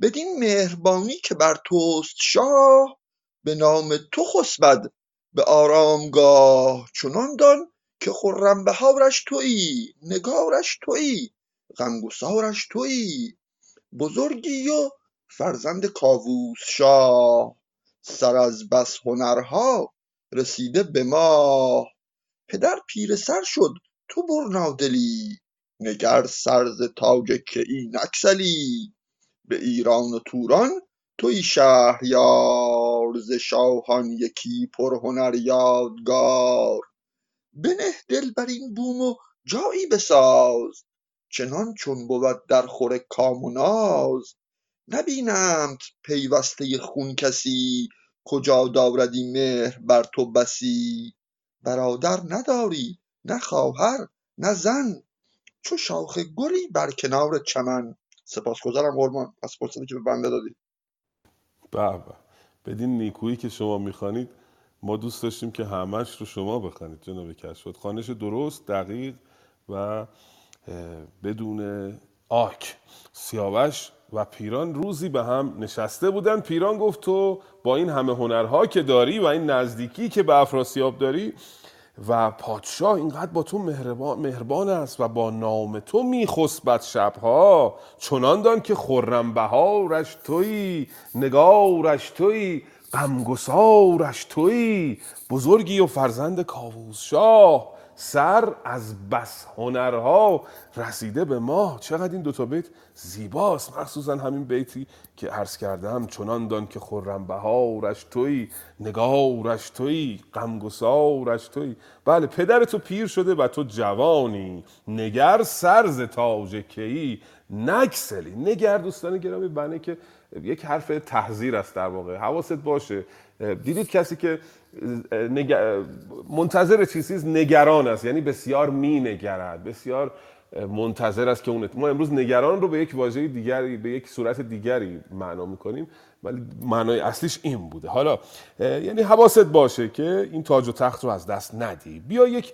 بدین 0.00 0.38
مهربانی 0.38 1.14
که 1.14 1.34
بر 1.34 1.56
توست 1.64 2.14
شاه 2.20 2.98
به 3.44 3.54
نام 3.54 3.96
تو 4.12 4.24
خسبد 4.24 4.92
به 5.32 5.42
آرامگاه. 5.42 6.90
چنان 6.94 7.36
دان 7.36 7.72
که 8.00 8.12
خرم 8.12 8.64
بهارش 8.64 9.24
تویی 9.24 9.94
نگارش 10.02 10.78
تویی 10.82 11.34
غمگسارش 11.78 12.68
تویی. 12.70 13.38
بزرگی 13.98 14.68
و 14.68 14.90
فرزند 15.28 15.86
کاووس 15.86 16.58
شاه. 16.66 17.56
سر 18.02 18.36
از 18.36 18.68
بس 18.68 18.98
هنرها 19.04 19.94
رسیده 20.32 20.82
به 20.82 21.04
ماه. 21.04 21.86
پدر 22.48 22.80
پیره 22.88 23.16
سر 23.16 23.42
شد 23.44 23.74
تو 24.08 24.26
برنادلی 24.26 25.38
نگر 25.80 26.26
سر 26.26 26.66
ز 26.66 26.82
تاج 26.96 27.32
کیی 27.32 27.90
نگسلی 27.92 28.94
به 29.44 29.56
ایران 29.56 30.04
و 30.04 30.18
توران 30.26 30.70
تویی 31.18 31.42
شهریار 31.42 33.18
ز 33.20 33.32
شاهان 33.32 34.12
یکی 34.12 34.70
پرهنر 34.78 35.34
یادگار. 35.34 36.80
بنه 37.52 37.92
دل 38.08 38.30
بر 38.30 38.46
این 38.46 38.74
بوم 38.74 39.00
و 39.00 39.14
جایی 39.46 39.86
بساز 39.86 40.84
چنان 41.32 41.74
چون 41.74 42.08
بود 42.08 42.46
در 42.48 42.66
خور 42.66 42.98
کام 42.98 43.44
و 43.44 43.50
ناز. 43.50 44.34
نبینمت 44.88 45.78
پیوسته 46.02 46.78
خون 46.78 47.14
کسی 47.14 47.88
کجا 48.24 48.68
دارد 48.68 49.14
این 49.14 49.32
مهر 49.32 49.78
بر 49.78 50.02
تو 50.14 50.32
بسی. 50.32 51.14
برادر 51.62 52.20
نداری 52.28 52.98
نه 53.24 53.38
خواهر 53.38 53.98
نه 54.38 54.54
زن. 54.54 55.02
چو 55.62 55.76
شاخ 55.76 56.18
گلی 56.18 56.68
بر 56.68 56.90
کنار 56.90 57.38
چمن. 57.38 57.94
سپاسگزارم 58.24 58.96
قربان. 58.96 59.34
از 59.42 59.54
فرصتی 59.58 59.86
که 59.86 59.94
به 59.94 60.00
بنده 60.00 60.30
دادی. 60.30 60.56
به 61.70 62.02
بدین 62.66 62.98
نیکویی 62.98 63.36
که 63.36 63.48
شما 63.48 63.78
می‌خوانید 63.78 64.30
ما 64.82 64.96
دوست 64.96 65.22
داشتیم 65.22 65.50
که 65.50 65.64
همش 65.64 66.16
رو 66.16 66.26
شما 66.26 66.58
بخوانید 66.58 67.00
جناب 67.02 67.32
کشفت. 67.32 67.76
خانش 67.76 68.10
درست 68.10 68.66
دقیق 68.66 69.14
و 69.68 70.06
بدون 71.22 72.00
آک. 72.28 72.76
سیاوش 73.12 73.90
و 74.12 74.24
پیران 74.24 74.74
روزی 74.74 75.08
به 75.08 75.24
هم 75.24 75.54
نشسته 75.58 76.10
بودن 76.10 76.40
پیران 76.40 76.78
گفت 76.78 77.00
تو 77.00 77.40
با 77.64 77.76
این 77.76 77.88
همه 77.88 78.14
هنرها 78.14 78.66
که 78.66 78.82
داری 78.82 79.18
و 79.18 79.24
این 79.26 79.50
نزدیکی 79.50 80.08
که 80.08 80.22
به 80.22 80.34
افراسیاب 80.34 80.98
داری 80.98 81.32
و 82.08 82.30
پادشاه 82.30 82.94
اینقدر 82.94 83.30
با 83.32 83.42
تو 83.42 83.58
مهربان, 83.58 84.68
است 84.68 85.00
و 85.00 85.08
با 85.08 85.30
نام 85.30 85.80
تو 85.80 86.02
میخسبد 86.02 86.82
شبها. 86.82 87.78
چنان 87.98 88.42
دان 88.42 88.60
که 88.60 88.74
خرم 88.74 89.34
بهارش 89.34 90.16
تویی 90.24 90.88
نگارش 91.14 92.10
تویی 92.10 92.62
غمگسارش 92.92 94.24
تویی 94.24 94.98
بزرگی 95.30 95.80
و 95.80 95.86
فرزند 95.86 96.42
کاووس 96.42 97.00
شاه. 97.02 97.77
سر 98.00 98.54
از 98.64 99.08
بس 99.08 99.46
هنرها 99.56 100.42
رسیده 100.76 101.24
به 101.24 101.38
ما. 101.38 101.76
چقدر 101.80 102.12
این 102.12 102.22
دوتا 102.22 102.46
بیت 102.46 102.64
زیباست. 102.94 103.78
مخصوصا 103.78 104.16
همین 104.16 104.44
بیتی 104.44 104.86
که 105.16 105.28
عرض 105.28 105.56
کردم 105.56 106.06
چنان 106.06 106.48
دان 106.48 106.66
که 106.66 106.80
خرم 106.80 107.26
بهارش 107.26 108.04
تویی 108.10 108.50
نگارش 108.80 109.70
تویی 109.70 110.20
غمگسارش 110.34 111.48
تویی 111.48 111.76
بله 112.04 112.26
پدر 112.26 112.64
تو 112.64 112.78
پیر 112.78 113.06
شده 113.06 113.34
و 113.34 113.48
تو 113.48 113.62
جوانی. 113.62 114.64
نگر 114.88 115.42
سرز 115.42 116.00
تاج 116.00 116.56
کیی 116.56 117.22
نکسلی 117.50 118.34
نگر 118.36 118.78
دوستان 118.78 119.18
گرامی 119.18 119.48
بنه 119.48 119.78
که 119.78 119.98
یک 120.42 120.64
حرف 120.64 120.92
تحذیر 121.06 121.56
است 121.56 121.74
در 121.74 121.88
واقع. 121.88 122.16
حواست 122.16 122.52
باشه. 122.52 123.04
دیدید 123.38 123.90
کسی 123.90 124.16
که. 124.16 124.40
منتظر 126.30 126.84
چیزی 126.84 127.28
نگران 127.28 127.88
است. 127.88 128.04
یعنی 128.04 128.20
بسیار 128.20 128.70
می 128.70 129.00
نگرد 129.00 129.64
بسیار 129.64 130.10
منتظر 130.56 131.28
است 131.28 131.44
که 131.44 131.50
اون 131.50 131.68
ما 131.74 131.88
امروز 131.88 132.12
نگران 132.12 132.60
رو 132.60 132.68
به 132.68 132.78
یک 132.78 132.94
واژه 132.94 133.28
دیگری 133.28 133.76
به 133.76 133.90
یک 133.90 134.08
صورت 134.08 134.40
دیگری 134.40 135.00
معنا 135.10 135.46
می‌کنیم. 135.46 135.86
ولی 136.22 136.42
معنای 136.62 137.00
اصلیش 137.00 137.38
این 137.42 137.70
بوده. 137.70 137.88
حالا 137.88 138.18
یعنی 138.60 139.02
حواست 139.02 139.44
باشه 139.44 139.88
که 139.88 140.28
این 140.32 140.42
تاج 140.42 140.68
و 140.68 140.72
تخت 140.72 141.04
رو 141.04 141.10
از 141.10 141.26
دست 141.26 141.54
ندی. 141.54 142.02
بیا 142.08 142.28
یک 142.28 142.52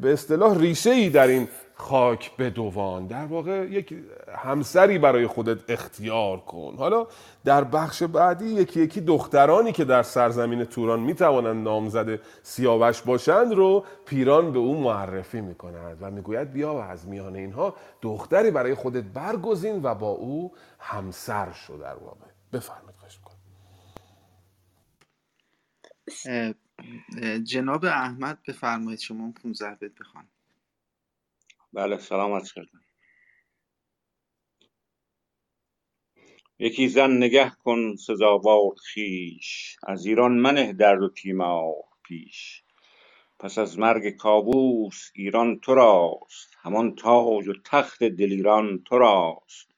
به 0.00 0.12
اصطلاح 0.12 0.58
ریشه 0.58 0.90
ای 0.90 1.08
در 1.08 1.26
این 1.26 1.48
خاک 1.74 2.36
بدوان 2.36 3.06
در 3.06 3.24
واقع 3.24 3.66
یک 3.70 3.94
همسری 4.36 4.98
برای 4.98 5.26
خودت 5.26 5.70
اختیار 5.70 6.40
کن. 6.40 6.74
حالا 6.78 7.06
در 7.44 7.64
بخش 7.64 8.02
بعدی 8.02 8.44
یکی 8.44 8.80
یکی 8.80 9.00
دخترانی 9.00 9.72
که 9.72 9.84
در 9.84 10.02
سرزمین 10.02 10.64
توران 10.64 11.00
می‌توانند 11.00 11.64
نامزد 11.64 12.18
سیاوش 12.42 13.02
باشند 13.02 13.52
رو 13.52 13.84
پیران 14.06 14.52
به 14.52 14.58
او 14.58 14.80
معرفی 14.80 15.40
می‌کند 15.40 15.98
و 16.00 16.10
می‌گوید 16.10 16.52
بیا 16.52 16.74
و 16.74 16.78
از 16.78 17.08
میان 17.08 17.36
اینها 17.36 17.74
دختری 18.02 18.50
برای 18.50 18.74
خودت 18.74 19.04
برگزین 19.04 19.80
و 19.82 19.94
با 19.94 20.08
او 20.08 20.52
همسر 20.78 21.52
شو 21.52 21.76
در 21.76 21.94
واقع. 21.94 22.26
بفرمایید 22.52 22.96
خواهش 22.96 23.18
جناب 27.44 27.84
احمد 27.84 28.38
بفرمایید 28.48 29.00
شما 29.00 29.32
15 29.42 29.74
بیت 29.74 29.92
بخوان. 30.00 30.24
بله 31.74 31.98
سلام 31.98 32.32
عرض 32.32 32.52
کردم. 32.54 32.80
یکی 36.58 36.88
زن 36.88 37.18
نگه 37.18 37.50
کن 37.50 37.96
سزاوار 37.96 38.74
خویش 38.94 39.76
از 39.88 40.06
ایران 40.06 40.32
منه 40.32 40.72
درد 40.72 41.02
و 41.02 41.10
تیمار 41.10 41.74
پیش. 42.04 42.64
پس 43.40 43.58
از 43.58 43.78
مرگ 43.78 44.10
کاووس 44.16 45.10
ایران 45.14 45.60
تو 45.60 45.74
راست 45.74 46.54
همان 46.62 46.94
تاج 46.96 47.48
و 47.48 47.54
تخت 47.66 48.04
دلیران 48.04 48.82
تو 48.86 48.98
راست. 48.98 49.68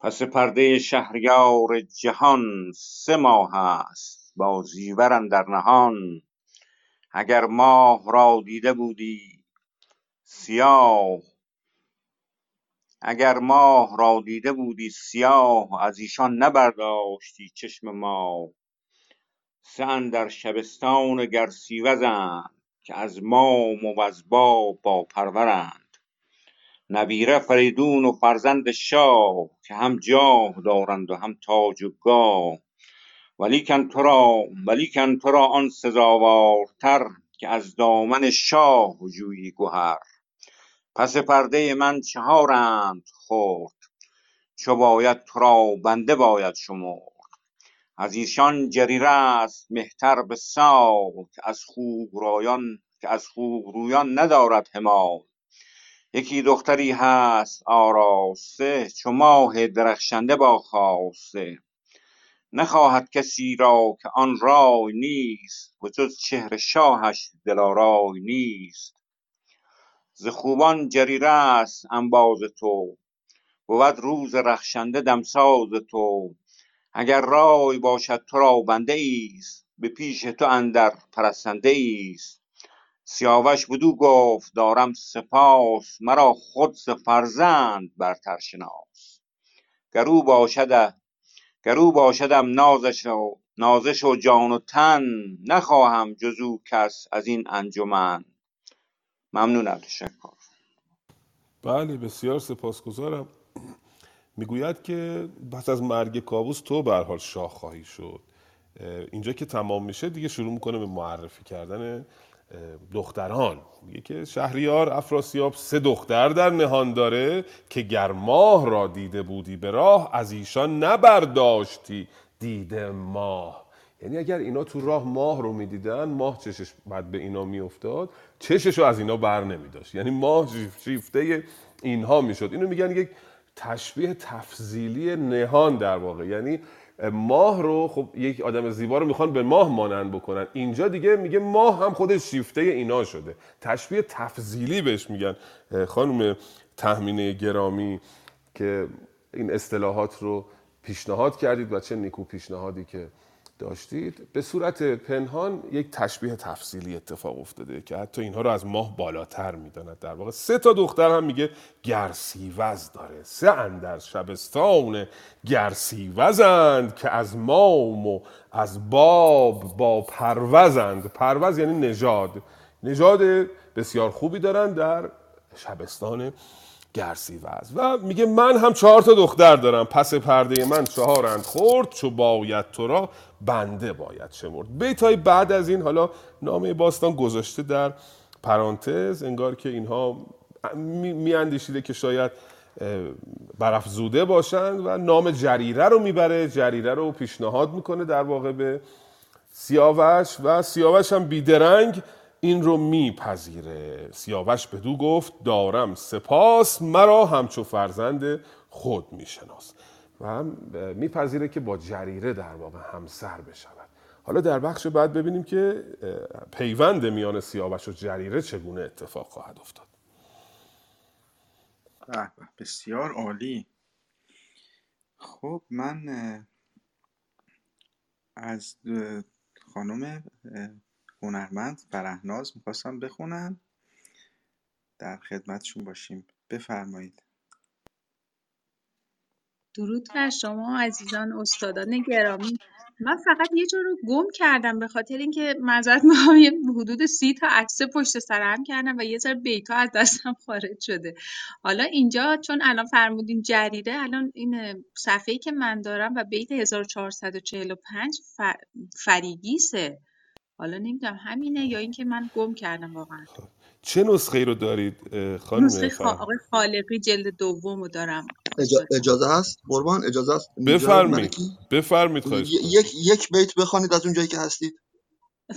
پس 0.00 0.22
پرده 0.22 0.78
شهریار 0.78 1.80
جهان 1.80 2.72
سه 2.76 3.16
ماه 3.16 3.56
است 3.56 4.32
با 4.36 4.62
زیور 4.62 5.12
اندر 5.12 5.44
نهان. 5.48 6.22
اگر 7.12 7.46
ماه 7.46 8.12
را 8.12 8.42
دیده 8.46 8.72
بودی 8.72 9.39
سیاه. 10.32 11.20
اگر 13.02 13.38
ماه 13.38 13.96
را 13.98 14.22
دیده 14.24 14.52
بودی 14.52 14.90
سیاه 14.90 15.82
از 15.82 15.98
ایشان 15.98 16.36
نبرداشتی 16.36 17.48
چشم 17.48 17.90
ما. 17.90 18.48
سه 19.62 19.84
اندر 19.84 20.28
شبستان 20.28 21.26
گرسیوزند 21.26 22.62
که 22.82 22.94
از 22.98 23.22
مام 23.22 23.84
و 23.84 24.00
از 24.00 24.28
باب 24.28 24.82
باپرورند 24.82 25.96
نبیره 26.90 27.38
فریدون 27.38 28.04
و 28.04 28.12
فرزند 28.12 28.70
شاه 28.70 29.50
که 29.66 29.74
هم 29.74 29.96
جاه 29.96 30.54
دارند 30.64 31.10
و 31.10 31.14
هم 31.14 31.38
تاج 31.46 31.82
و 31.82 31.90
گاه. 32.00 32.58
ولیکن 33.38 33.88
تو 33.88 34.02
را 34.02 34.44
ولیکن 34.66 35.18
تو 35.18 35.30
را 35.30 35.46
آن 35.46 35.68
سزاوارتر 35.68 37.06
که 37.38 37.48
از 37.48 37.76
دامن 37.76 38.30
شاه 38.30 38.96
جویی 39.18 39.52
گهر 39.56 39.98
پس 41.00 41.16
پرده 41.16 41.74
من 41.74 42.00
چهارند 42.00 43.02
خورد. 43.12 43.76
چو 44.56 44.76
باید 44.76 45.24
تو 45.24 45.40
را 45.40 45.66
بنده 45.84 46.14
باید 46.14 46.54
شمرد. 46.54 47.12
از 47.98 48.14
ایشان 48.14 48.70
جریره 48.70 49.08
است 49.08 49.66
مهتر 49.70 50.22
به 50.22 50.36
سال 50.36 51.12
که 51.34 51.42
از 51.44 51.60
خوب 51.64 52.10
رایان 52.22 52.62
که 53.00 53.08
از 53.08 53.26
خوب 53.26 53.74
رویان 53.74 54.18
ندارد 54.18 54.68
همال 54.74 55.18
یکی 56.14 56.42
دختری 56.42 56.90
هست 56.90 57.62
آراسته 57.66 58.90
چو 58.90 59.12
ماه 59.12 59.66
درخشنده 59.66 60.36
با 60.36 60.58
خواسته. 60.58 61.58
نخواهد 62.52 63.10
کسی 63.10 63.56
را 63.56 63.96
که 64.02 64.08
آن 64.14 64.38
رای 64.40 64.92
نیست 64.94 65.76
و 65.82 65.88
جز 65.88 66.16
چهر 66.18 66.56
شاهش 66.56 67.30
دلارای 67.46 68.20
نیست. 68.20 68.99
ز 70.20 70.28
خوبان 70.28 70.88
جریره 70.88 71.28
است 71.28 71.86
انباز 71.92 72.38
تو. 72.58 72.96
بود 73.66 73.98
روز 73.98 74.34
رخشنده 74.34 75.00
دمساز 75.00 75.68
تو. 75.90 76.34
اگر 76.92 77.20
رای 77.20 77.78
باشد 77.78 78.24
تو 78.26 78.38
را 78.38 78.60
بنده 78.60 78.92
ایست 78.92 79.66
به 79.78 79.88
پیش 79.88 80.20
تو 80.20 80.44
اندر 80.44 80.94
پرستنده 81.12 81.68
ایست. 81.68 82.42
سیاوش 83.04 83.66
بدو 83.66 83.96
گفت 83.96 84.54
دارم 84.54 84.92
سپاس 84.92 85.98
مرا 86.00 86.32
خود 86.32 86.74
ز 86.74 86.90
فرزند 86.90 87.90
برتر 87.96 88.38
شناس. 88.38 89.20
گر 89.94 90.08
او 90.08 90.24
باشد 90.24 90.94
گر 91.64 91.78
او 91.78 91.92
باشدم 91.92 92.50
نازش 92.50 93.06
و 93.06 93.38
نازش 93.58 94.04
و 94.04 94.16
جان 94.16 94.52
و 94.52 94.58
تن 94.58 95.02
نخواهم 95.44 96.14
جز 96.14 96.40
او 96.40 96.62
کس 96.70 97.06
از 97.12 97.26
این 97.26 97.44
انجمن. 97.50 98.24
ممنونم 99.32 99.78
تشکر. 99.78 100.30
بله 101.62 101.96
بسیار 101.96 102.38
سپاسگزارم. 102.38 103.28
می‌گوید 104.36 104.82
که 104.82 105.28
پس 105.52 105.68
از 105.68 105.82
مرگ 105.82 106.24
کابوس 106.24 106.60
تو 106.60 106.82
به 106.82 106.94
حال 106.94 107.18
شاه 107.18 107.50
خواهی 107.50 107.84
شد. 107.84 108.20
اینجا 109.12 109.32
که 109.32 109.44
تمام 109.44 109.84
میشه 109.84 110.08
دیگه 110.08 110.28
شروع 110.28 110.52
می‌کنه 110.52 110.78
به 110.78 110.86
معرفی 110.86 111.44
کردن 111.44 112.06
دختران. 112.92 113.60
میگه 113.82 114.00
که 114.00 114.24
شهریار 114.24 114.92
افراسیاب 114.92 115.54
سه 115.54 115.78
دختر 115.78 116.28
در 116.28 116.50
نهان 116.50 116.94
داره 116.94 117.44
که 117.68 117.82
گر 117.82 118.12
ماه 118.12 118.70
را 118.70 118.86
دیده 118.86 119.22
بودی 119.22 119.56
به 119.56 119.70
راه 119.70 120.10
از 120.12 120.32
ایشان 120.32 120.84
نبرداشتی 120.84 122.08
دیده 122.38 122.90
ماه. 122.90 123.69
یعنی 124.02 124.18
اگر 124.18 124.38
اینا 124.38 124.64
تو 124.64 124.80
راه 124.80 125.08
ماه 125.08 125.42
رو 125.42 125.52
می‌دیدن 125.52 126.04
ماه 126.04 126.38
چشش 126.38 126.72
بعد 126.86 127.10
به 127.10 127.18
اینا 127.18 127.44
میافتاد 127.44 128.10
چشش 128.38 128.78
رو 128.78 128.84
از 128.84 128.98
اینا 128.98 129.16
بر 129.16 129.44
نمیداشت. 129.44 129.94
یعنی 129.94 130.10
ماه 130.10 130.46
شیف- 130.46 130.84
شیفته 130.84 131.44
اینها 131.82 132.20
می‌شد. 132.20 132.48
اینو 132.52 132.68
میگن 132.68 132.90
یک 132.90 133.08
تشبیه 133.56 134.14
تفضیلی 134.14 135.16
نهان 135.16 135.76
در 135.76 135.96
واقع. 135.96 136.26
یعنی 136.26 136.58
ماه 137.12 137.62
رو 137.62 137.88
خب 137.88 138.08
یک 138.14 138.40
آدم 138.40 138.70
زیبا 138.70 138.98
رو 138.98 139.06
می‌خوان 139.06 139.32
به 139.32 139.42
ماه 139.42 139.68
مانند 139.68 140.12
بکنن. 140.12 140.46
اینجا 140.52 140.88
دیگه 140.88 141.16
میگه 141.16 141.38
ماه 141.38 141.84
هم 141.84 141.92
خودش 141.92 142.22
شیفته 142.22 142.60
اینا 142.60 143.04
شده. 143.04 143.34
تشبیه 143.60 144.02
تفضیلی 144.02 144.82
بهش 144.82 145.10
میگن. 145.10 145.36
خانم 145.86 146.36
تهمینه 146.76 147.32
گرامی 147.32 148.00
که 148.54 148.86
این 149.34 149.52
اصطلاحات 149.52 150.18
رو 150.18 150.44
پیشنهاد 150.82 151.36
کردید 151.36 151.72
و 151.72 151.80
چه 151.80 151.96
نیکو 151.96 152.24
پیشنهادی 152.24 152.84
که 152.84 153.08
داشتید 153.60 154.32
به 154.32 154.42
صورت 154.42 154.82
پنهان 154.82 155.62
یک 155.72 155.90
تشبیه 155.90 156.36
تفصیلی 156.36 156.96
اتفاق 156.96 157.38
افتاده 157.38 157.80
که 157.80 157.96
حتی 157.96 158.22
اینها 158.22 158.40
رو 158.40 158.50
از 158.50 158.66
ماه 158.66 158.96
بالاتر 158.96 159.54
می‌داند. 159.54 159.98
در 159.98 160.14
واقع 160.14 160.30
سه 160.30 160.58
تا 160.58 160.72
دختر 160.72 161.10
هم 161.10 161.24
میگه 161.24 161.50
گرسیوز 161.82 162.92
داره. 162.92 163.22
سه 163.22 163.50
اندر 163.50 163.98
شبستان 163.98 165.06
گرسیوزند 165.46 166.94
که 166.94 167.10
از 167.10 167.36
مام 167.36 168.06
و 168.06 168.20
از 168.52 168.90
باب 168.90 169.76
با 169.76 170.00
پروزند. 170.00 171.04
پروز 171.04 171.58
یعنی 171.58 171.88
نژاد. 171.88 172.42
نژاد 172.82 173.20
بسیار 173.76 174.10
خوبی 174.10 174.38
دارن 174.38 174.72
در 174.72 175.10
شبستان 175.54 176.32
گرسیوز 176.94 177.70
و 177.74 177.98
میگه 177.98 178.26
من 178.26 178.56
هم 178.56 178.72
چهار 178.72 179.02
تا 179.02 179.14
دختر 179.14 179.56
دارم. 179.56 179.84
پس 179.84 180.14
پرده 180.14 180.64
من 180.64 180.84
چهارند 180.84 181.42
خورد 181.42 181.90
چو 181.90 182.10
باید 182.10 182.70
تو 182.70 182.86
را 182.86 183.08
بنده 183.40 183.92
باید 183.92 184.32
شمرد. 184.32 184.78
بیت 184.78 185.02
های 185.02 185.16
بعد 185.16 185.52
از 185.52 185.68
این 185.68 185.82
حالا 185.82 186.10
نامه 186.42 186.74
باستان 186.74 187.12
گذاشته 187.12 187.62
در 187.62 187.92
پرانتز 188.42 189.22
انگار 189.22 189.54
که 189.54 189.68
اینها 189.68 190.16
می 190.74 191.12
می 191.12 191.34
اندیشیده 191.34 191.82
که 191.82 191.92
شاید 191.92 192.30
اه، 192.80 192.88
برافزوده 193.58 194.24
باشند 194.24 194.86
و 194.86 194.98
نام 194.98 195.30
جریره 195.30 195.88
رو 195.88 195.98
می‌بره. 195.98 196.48
جریره 196.48 196.94
رو 196.94 197.12
پیشنهاد 197.12 197.72
می‌کنه 197.72 198.04
در 198.04 198.22
واقع 198.22 198.52
به 198.52 198.80
سیاوش 199.52 200.36
و 200.44 200.62
سیاوش 200.62 201.12
هم 201.12 201.24
بیدرنگ 201.24 202.02
این 202.40 202.62
رو 202.62 202.76
میپذیره. 202.76 204.08
سیاوش 204.12 204.66
بدو 204.66 204.96
گفت 204.96 205.32
دارم. 205.44 205.94
سپاس 205.94 206.82
مرا 206.82 207.26
همچو 207.26 207.64
فرزند 207.64 208.44
خود 208.68 209.12
میشناس. 209.12 209.74
و 210.20 210.26
هم 210.26 210.46
میپذیره 210.96 211.48
که 211.48 211.60
با 211.60 211.76
جریره 211.76 212.32
در 212.32 212.54
واقع 212.54 212.78
همسر 212.92 213.40
بشود. 213.40 213.88
حالا 214.22 214.40
در 214.40 214.58
بخش 214.58 214.86
بعد 214.86 215.12
ببینیم 215.12 215.42
که 215.42 215.84
پیوند 216.52 217.06
میان 217.06 217.40
سیاوش 217.40 217.88
و 217.88 217.92
جریره 217.92 218.42
چگونه 218.42 218.80
اتفاق 218.80 219.28
خواهد 219.28 219.58
افتاد. 219.60 219.86
به 222.06 222.30
به، 222.36 222.48
بسیار 222.58 223.12
عالی. 223.12 223.66
خب 225.16 225.62
من 225.70 226.46
از 228.36 228.76
خانم 229.74 230.24
هنرمند 231.22 231.80
فرهناز 231.92 232.52
می‌خواستم 232.56 233.00
بخونم 233.00 233.60
در 234.98 235.16
خدمتشون 235.16 235.84
باشیم. 235.84 236.26
بفرمایید. 236.50 237.22
درود 239.76 240.08
بر 240.14 240.30
شما 240.30 240.80
عزیزان 240.80 241.32
استادان 241.32 242.02
گرامی. 242.02 242.58
من 243.00 243.16
فقط 243.16 243.48
یه 243.54 243.66
جا 243.66 243.78
رو 243.78 243.96
گم 244.08 244.30
کردم 244.34 244.78
به 244.78 244.88
خاطر 244.88 245.16
اینکه 245.16 245.54
معذرت 245.60 246.04
می‌خوام 246.04 246.36
یه 246.36 246.52
حدود 246.76 247.06
سی 247.06 247.34
تا 247.34 247.46
عکس 247.50 247.78
پشت 247.94 248.18
سر 248.18 248.42
هم 248.42 248.64
کردم 248.64 248.96
و 248.98 249.02
یه 249.02 249.18
ذره 249.18 249.34
بیتا 249.34 249.74
از 249.74 249.90
دستم 249.94 250.34
خارج 250.46 250.80
شده. 250.80 251.14
حالا 251.62 251.84
اینجا 251.84 252.36
چون 252.36 252.62
الان 252.62 252.86
فرمودین 252.86 253.42
جریده 253.42 253.94
الان 253.94 254.32
این 254.34 254.84
صفحه‌ای 254.96 255.38
که 255.38 255.52
من 255.52 255.80
دارم 255.80 256.14
و 256.16 256.24
بیت 256.24 256.52
1445 256.52 258.20
ف... 258.36 258.40
فریگیسه 259.04 259.98
حالا 260.60 260.78
نمی‌دونم 260.78 261.18
همینه 261.20 261.66
یا 261.66 261.78
اینکه 261.78 262.04
من 262.04 262.30
گم 262.36 262.54
کردم 262.54 262.96
واقعا. 262.96 263.24
چه 263.82 264.02
نسخه 264.02 264.38
ای 264.38 264.44
رو 264.44 264.54
دارید 264.54 264.94
خانم 265.36 265.64
نسخه 265.64 266.04
آقای 266.04 266.36
خالقی 266.50 266.98
جلد 266.98 267.36
دوم 267.36 267.80
رو 267.80 267.88
دارم. 267.88 268.26
اجازه 268.96 269.26
هست؟ 269.28 269.58
قربان 269.68 270.04
اجازه 270.04 270.34
هست؟ 270.34 270.50
ملکی 270.56 271.50
بفرمید 271.70 272.24
خواهش 272.24 272.52
یک 272.52 272.92
یک 273.04 273.28
بیت 273.32 273.54
بخوانید 273.54 273.94
از 273.94 274.04
اونجایی 274.04 274.28
که 274.28 274.38
هستید. 274.38 274.74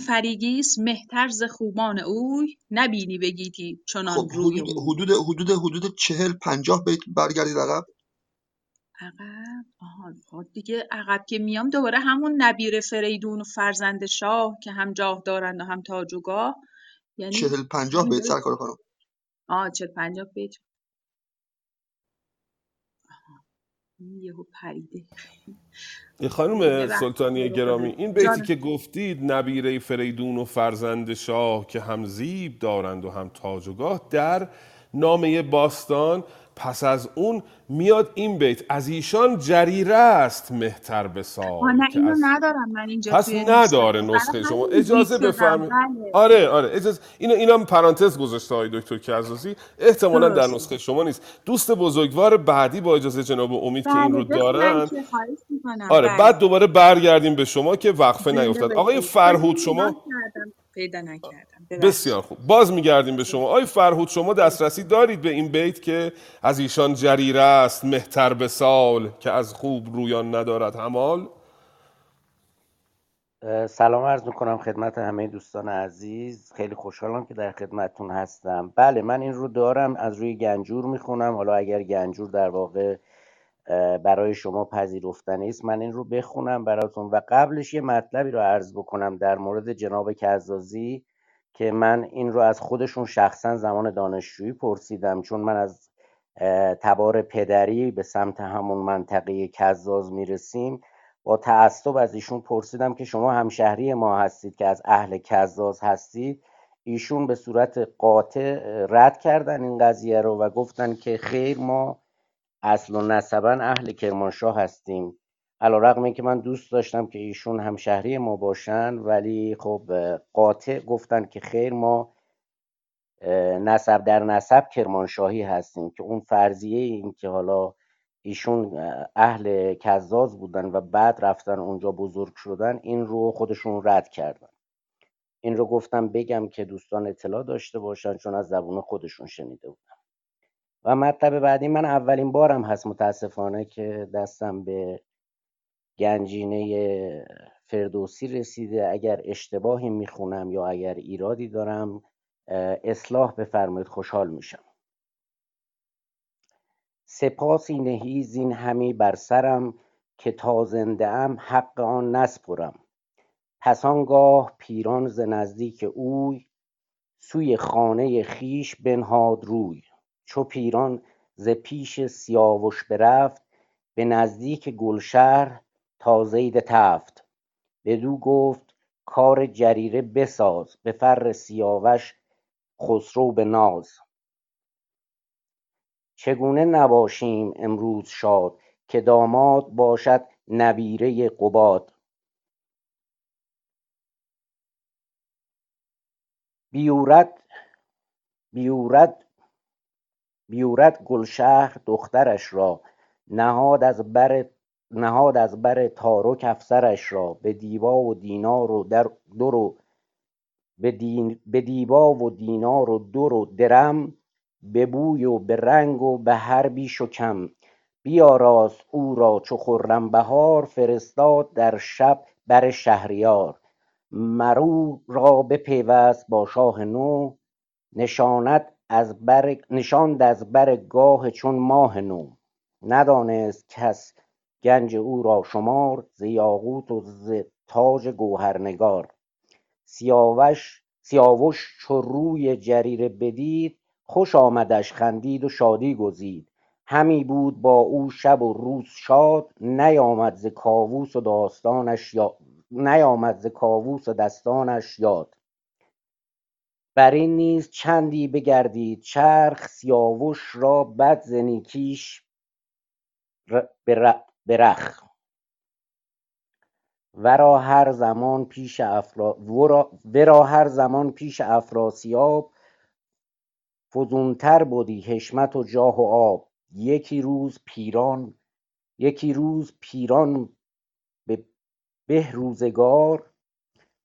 فریگیس 0.06 0.78
مهتر 0.78 1.28
ز 1.28 1.42
خوبان 1.42 1.98
اوی 1.98 2.56
نبینی 2.70 3.18
به 3.18 3.30
گیتی 3.30 3.74
خب 3.74 3.82
چنان 3.86 4.28
روی 4.34 4.60
حدود 4.60 5.10
حدود 5.10 5.50
حدود 5.50 5.96
چهل 5.98 6.32
پنجاه 6.32 6.84
بیت 6.84 7.00
برگردید 7.16 7.58
عقب. 7.58 7.84
عقب. 9.00 9.64
آها 9.80 10.12
خب 10.30 10.44
دیگه 10.52 10.88
عقب 10.90 11.24
که 11.28 11.38
میام 11.38 11.70
دوباره 11.70 11.98
همون 11.98 12.34
نبیر 12.38 12.80
فریدون 12.80 13.40
و 13.40 13.44
فرزند 13.44 14.06
شاه 14.06 14.58
که 14.62 14.72
هم 14.72 14.92
جاه 14.92 15.22
دارند 15.26 15.60
و 15.60 15.64
هم 15.64 15.82
تاج 15.82 16.14
و 16.14 16.20
گاه. 16.20 16.56
یعنی 17.16 17.32
چهل 17.32 17.62
پنجاه 17.62 18.08
بیت 18.08 18.22
سرکار 18.22 18.56
خانم 18.56 18.76
آه 19.48 19.70
چه 19.70 19.86
پنجاه 19.86 20.26
بیت. 20.34 20.54
یهو 24.00 24.44
پریده. 24.62 25.06
خانم 26.30 26.58
ببخشید. 26.58 27.00
سلطانی 27.00 27.50
گرامی 27.50 27.94
این 27.98 28.12
بیتی 28.12 28.26
جان 28.26 28.42
که 28.42 28.56
گفتید 28.56 29.32
نبیره 29.32 29.78
فریدون 29.78 30.38
و 30.38 30.44
فرزند 30.44 31.14
شاه 31.14 31.66
که 31.66 31.80
هم 31.80 32.04
زیب 32.04 32.58
دارند 32.58 33.04
و 33.04 33.10
هم 33.10 33.28
تاج 33.28 33.68
و 33.68 33.74
گاه 33.74 34.08
در 34.10 34.50
نامه 34.94 35.42
باستان 35.42 36.24
پس 36.56 36.84
از 36.84 37.08
اون 37.14 37.42
میاد 37.68 38.10
این 38.14 38.38
بیت. 38.38 38.62
از 38.68 38.88
ایشان 38.88 39.38
جریره 39.38 39.94
است 39.94 40.52
مهتر 40.52 41.06
به 41.06 41.22
نه 41.38 41.88
اینو 41.92 42.10
از 42.10 42.18
ندارم 42.22 42.70
من 42.72 42.88
اینجا 42.88 43.12
پس 43.12 43.28
نداره 43.48 44.00
نسخه 44.00 44.42
شما. 44.42 44.66
اجازه 44.66 45.18
بفرمایید. 45.18 45.72
بله. 45.72 46.10
آره 46.12 46.48
آره. 46.48 46.70
اجازه 46.72 47.00
اینو 47.18 47.34
اینم 47.34 47.64
پرانتز 47.64 48.18
گذاشته 48.18 48.54
های 48.54 48.68
دکتر 48.72 48.98
کرزازی 48.98 49.56
احتمالا 49.78 50.28
در 50.28 50.46
نسخه 50.46 50.78
شما 50.78 51.02
نیست. 51.02 51.22
دوست 51.44 51.70
بزرگوار 51.72 52.36
بعدی 52.36 52.80
با 52.80 52.96
اجازه 52.96 53.22
جناب 53.22 53.52
امید 53.52 53.84
که 53.84 53.96
این 53.96 54.12
بله 54.12 54.18
رو 54.18 54.24
دارن. 54.24 54.88
آره 55.90 56.08
بله. 56.08 56.18
بعد 56.18 56.38
دوباره 56.38 56.66
برگردیم 56.66 57.34
به 57.34 57.44
شما 57.44 57.76
که 57.76 57.92
وقفه 57.92 58.32
نیفتد 58.32 58.72
آقای 58.72 59.00
فرهود 59.00 59.56
شما 59.56 59.96
پیدا 60.74 61.00
نکردم. 61.00 61.78
بسیار 61.82 62.22
خوب. 62.22 62.38
باز 62.46 62.72
میگردیم 62.72 63.16
به 63.16 63.24
شما. 63.24 63.46
آقای 63.46 63.66
فرهود 63.66 64.08
شما 64.08 64.34
دسترسی 64.34 64.84
دارید 64.84 65.22
به 65.22 65.30
این 65.30 65.48
بیت 65.48 65.82
که 65.82 66.12
از 66.42 66.58
ایشان 66.58 66.94
جریره 66.94 67.40
است 67.40 67.84
مهتر 67.84 68.34
به 68.34 68.48
سال 68.48 69.10
که 69.20 69.30
از 69.30 69.54
خوب 69.54 69.94
رویان 69.94 70.34
ندارد 70.34 70.76
همال؟ 70.76 71.28
سلام 73.68 74.04
عرض 74.04 74.22
می‌کنم 74.22 74.58
خدمت 74.58 74.98
همه 74.98 75.26
دوستان 75.26 75.68
عزیز. 75.68 76.52
خیلی 76.56 76.74
خوشحالم 76.74 77.26
که 77.26 77.34
در 77.34 77.52
خدمتتون 77.52 78.10
هستم. 78.10 78.72
بله 78.76 79.02
من 79.02 79.22
این 79.22 79.32
رو 79.32 79.48
دارم 79.48 79.96
از 79.96 80.18
روی 80.18 80.36
گنجور 80.36 80.84
می‌خونم. 80.84 81.34
حالا 81.34 81.54
اگر 81.54 81.82
گنجور 81.82 82.30
در 82.30 82.48
واقع 82.48 82.96
برای 84.04 84.34
شما 84.34 84.64
پذیرفتنی 84.64 85.48
است. 85.48 85.64
من 85.64 85.80
این 85.80 85.92
رو 85.92 86.04
بخونم 86.04 86.64
براتون 86.64 87.10
و 87.10 87.20
قبلش 87.28 87.74
یه 87.74 87.80
مطلبی 87.80 88.30
رو 88.30 88.40
عرض 88.40 88.72
بکنم 88.72 89.16
در 89.16 89.38
مورد 89.38 89.72
جناب 89.72 90.12
کزازی 90.12 91.04
که 91.52 91.72
من 91.72 92.04
این 92.04 92.32
رو 92.32 92.40
از 92.40 92.60
خودشون 92.60 93.04
شخصا 93.04 93.56
زمان 93.56 93.90
دانشجویی 93.90 94.52
پرسیدم 94.52 95.22
چون 95.22 95.40
من 95.40 95.56
از 95.56 95.90
تبار 96.80 97.22
پدری 97.22 97.90
به 97.90 98.02
سمت 98.02 98.40
همون 98.40 98.78
منطقه 98.78 99.48
کزاز 99.48 100.12
می‌رسیم. 100.12 100.80
با 101.24 101.36
تعصب 101.36 101.96
از 101.96 102.14
ایشون 102.14 102.40
پرسیدم 102.40 102.94
که 102.94 103.04
شما 103.04 103.32
همشهری 103.32 103.94
ما 103.94 104.18
هستید 104.18 104.56
که 104.56 104.66
از 104.66 104.82
اهل 104.84 105.18
کزاز 105.18 105.80
هستید. 105.82 106.42
ایشون 106.84 107.26
به 107.26 107.34
صورت 107.34 107.88
قاطع 107.98 108.60
رد 108.88 109.18
کردن 109.18 109.62
این 109.62 109.78
قضیه 109.78 110.20
رو 110.20 110.36
و 110.36 110.50
گفتن 110.50 110.94
که 110.94 111.16
خیر 111.16 111.58
ما 111.58 112.03
اصل 112.66 112.94
و 112.94 113.02
نسبا 113.02 113.50
اهل 113.50 113.92
کرمانشاه 113.92 114.60
هستیم. 114.60 115.18
علیرغم 115.60 116.02
اینکه 116.02 116.22
من 116.22 116.40
دوست 116.40 116.72
داشتم 116.72 117.06
که 117.06 117.18
ایشون 117.18 117.60
همشهری 117.60 118.18
ما 118.18 118.36
باشن 118.36 118.94
ولی 118.94 119.56
خب 119.60 119.90
قاطع 120.32 120.80
گفتن 120.80 121.24
که 121.24 121.40
خیر 121.40 121.72
ما 121.72 122.14
نسب 123.60 124.04
در 124.04 124.22
نسب 124.22 124.68
کرمانشاهی 124.68 125.42
هستیم 125.42 125.90
که 125.90 126.02
اون 126.02 126.20
فرضیه 126.20 126.78
این 126.78 127.12
که 127.12 127.28
حالا 127.28 127.74
ایشون 128.22 128.78
اهل 129.16 129.74
کزاز 129.74 130.38
بودن 130.38 130.64
و 130.64 130.80
بعد 130.80 131.24
رفتن 131.24 131.58
اونجا 131.58 131.92
بزرگ 131.92 132.34
شدن 132.36 132.80
این 132.82 133.06
رو 133.06 133.32
خودشون 133.32 133.82
رد 133.84 134.08
کردن. 134.08 134.48
این 135.40 135.56
رو 135.56 135.66
گفتم 135.66 136.08
بگم 136.08 136.48
که 136.48 136.64
دوستان 136.64 137.06
اطلاع 137.06 137.42
داشته 137.42 137.78
باشن 137.78 138.16
چون 138.16 138.34
از 138.34 138.48
زبون 138.48 138.80
خودشون 138.80 139.26
شنیده 139.26 139.68
بودم. 139.68 139.93
و 140.84 140.96
مطلب 140.96 141.38
بعدی 141.38 141.68
من 141.68 141.84
اولین 141.84 142.32
بارم 142.32 142.64
هست 142.64 142.86
متاسفانه 142.86 143.64
که 143.64 144.08
دستم 144.14 144.64
به 144.64 145.00
گنجینه 145.98 147.26
فردوسی 147.66 148.28
رسیده. 148.28 148.88
اگر 148.88 149.20
اشتباهی 149.24 149.90
می‌خونم 149.90 150.52
یا 150.52 150.66
اگر 150.66 150.94
ایرادی 150.94 151.48
دارم 151.48 152.02
اصلاح 152.84 153.32
بفرمایید 153.32 153.88
خوشحال 153.88 154.30
میشم. 154.30 154.64
سپاسی 157.06 157.78
نهی 157.78 158.22
زین 158.22 158.52
همی 158.52 158.92
بر 158.92 159.14
سرم 159.14 159.74
که 160.18 160.32
تا 160.32 160.64
زنده 160.64 161.08
ام 161.08 161.36
حق 161.40 161.80
آن 161.80 162.16
نسپرم. 162.16 162.74
پس 163.60 163.84
آنگاه 163.84 164.56
پیران 164.58 165.08
ز 165.08 165.20
نزدیک 165.20 165.84
اوی 165.94 166.46
سوی 167.20 167.56
خانه 167.56 168.24
خویش 168.24 168.76
بنهاد 168.76 169.44
روی. 169.44 169.82
چو 170.24 170.44
پیران 170.44 171.02
ز 171.36 171.48
پیش 171.48 172.06
سیاوش 172.06 172.84
برفت 172.84 173.42
به 173.94 174.04
نزدیک 174.04 174.68
گلشهر 174.68 175.60
تا 175.98 176.24
زید 176.24 176.60
تفت. 176.60 177.24
بدو 177.84 178.16
گفت 178.16 178.74
کار 179.04 179.46
جریره 179.46 180.02
بساز 180.02 180.76
به 180.82 180.92
فر 180.92 181.32
سیاوش 181.32 182.14
خسرو 182.80 183.32
به 183.32 183.44
ناز. 183.44 183.90
چگونه 186.16 186.64
نباشیم 186.64 187.52
امروز 187.56 188.08
شاد 188.08 188.58
که 188.88 189.00
داماد 189.00 189.68
باشد 189.70 190.24
نبیره 190.48 191.28
قباد؟ 191.28 191.92
بیورد 196.70 197.42
بیورد 198.52 199.23
بیورد 200.48 201.02
گلشهر 201.04 201.76
دخترش 201.86 202.54
را 202.54 202.80
نهاد 203.28 203.84
از 203.84 204.12
بر 204.12 204.44
نهاد 204.90 205.36
از 205.36 205.62
بر 205.62 205.88
تارک 205.88 206.44
افسرش 206.44 207.12
را. 207.12 207.38
به 207.42 207.52
دیبا 207.52 207.96
و 207.96 208.14
دینار 208.14 208.70
و 208.70 208.84
در 208.84 209.10
در 209.38 209.54
و 209.54 209.76
به, 210.78 210.90
دین 210.90 211.40
به 211.46 211.60
دیبا 211.60 212.14
و 212.14 212.30
دینار 212.30 212.90
و 212.90 212.98
در 212.98 213.32
و 213.32 213.44
درم 213.44 214.12
به 214.62 214.86
بوی 214.86 215.24
و 215.24 215.38
به 215.38 215.56
رنگ 215.56 216.02
و 216.02 216.18
به 216.18 216.34
هر 216.34 216.68
بیش 216.68 217.00
و 217.00 217.06
کم. 217.06 217.48
بیاراست 218.02 218.80
او 218.90 219.14
را 219.14 219.40
چو 219.44 219.56
خرم 219.56 220.10
بهار 220.10 220.64
فرستاد 220.64 221.52
در 221.52 221.76
شب 221.76 222.24
بر 222.46 222.70
شهریار. 222.70 223.60
مر 224.10 224.58
او 224.58 225.02
را 225.08 225.42
بپیوست 225.42 226.26
با 226.28 226.46
شاه 226.46 226.84
نو 226.84 227.34
نشاند 227.92 228.73
از 228.88 229.24
بر 230.52 230.76
گاه 230.76 231.30
چون 231.30 231.54
ماه 231.54 232.00
نو. 232.00 232.30
ندانست 232.82 233.68
کس 233.68 234.12
گنج 234.62 234.96
او 234.96 235.22
را 235.22 235.42
شمار 235.46 236.06
ز 236.14 236.22
یاقوت 236.22 236.90
و 236.90 237.00
ز 237.04 237.32
تاج 237.66 238.08
گوهرنگار. 238.08 239.08
سیاوش 239.84 240.82
سیاوش 241.02 241.76
چو 241.80 242.00
روی 242.00 242.56
جریره 242.56 243.08
بدید 243.08 243.78
خوش 244.06 244.34
آمدش 244.34 244.92
خندید 244.92 245.44
و 245.44 245.48
شادی 245.48 245.94
گزید. 245.94 246.48
همی 246.86 247.24
بود 247.24 247.62
با 247.62 247.76
او 247.76 248.10
شب 248.10 248.42
و 248.42 248.52
روز 248.52 248.84
شاد 248.88 249.50
نیامد 249.60 250.34
ز 250.34 250.46
کاووس 250.46 251.16
و 251.16 251.20
داستانش 251.20 252.14
یا 252.14 252.36
نیامد 252.70 253.38
ز 253.38 253.46
کاووس 253.46 254.08
و 254.08 254.12
دستانش 254.12 254.98
یاد. 254.98 255.34
بر 256.96 257.10
این 257.10 257.36
نیز 257.36 257.70
چندی 257.70 258.28
بگردید 258.28 259.00
چرخ 259.00 259.68
سیاوش 259.68 260.56
را 260.56 260.84
بد 260.84 261.22
ز 261.22 261.32
نیکیش 261.34 262.24
ر- 263.48 263.66
به 263.84 263.94
ر- 263.94 264.22
به 264.46 264.56
رخ 264.56 265.04
ورا 267.14 267.58
هر 267.58 267.92
زمان 267.92 268.44
پیش 268.44 268.80
افرا 268.80 269.34
ورا, 270.04 270.44
هر 270.44 270.68
زمان 270.68 271.12
پیش 271.12 271.40
افراسیاب 271.40 272.52
فزونتر 273.94 274.64
بدی 274.64 275.00
حشمت 275.00 275.56
و 275.56 275.64
جاه 275.64 275.96
و 276.00 276.06
آب. 276.06 276.50
یکی 276.72 277.22
روز 277.22 277.60
پیران 277.64 278.34
یکی 278.98 279.32
روز 279.32 279.72
پیران 279.80 280.56
به 281.28 281.44
به 282.08 282.32
روزگار 282.32 283.33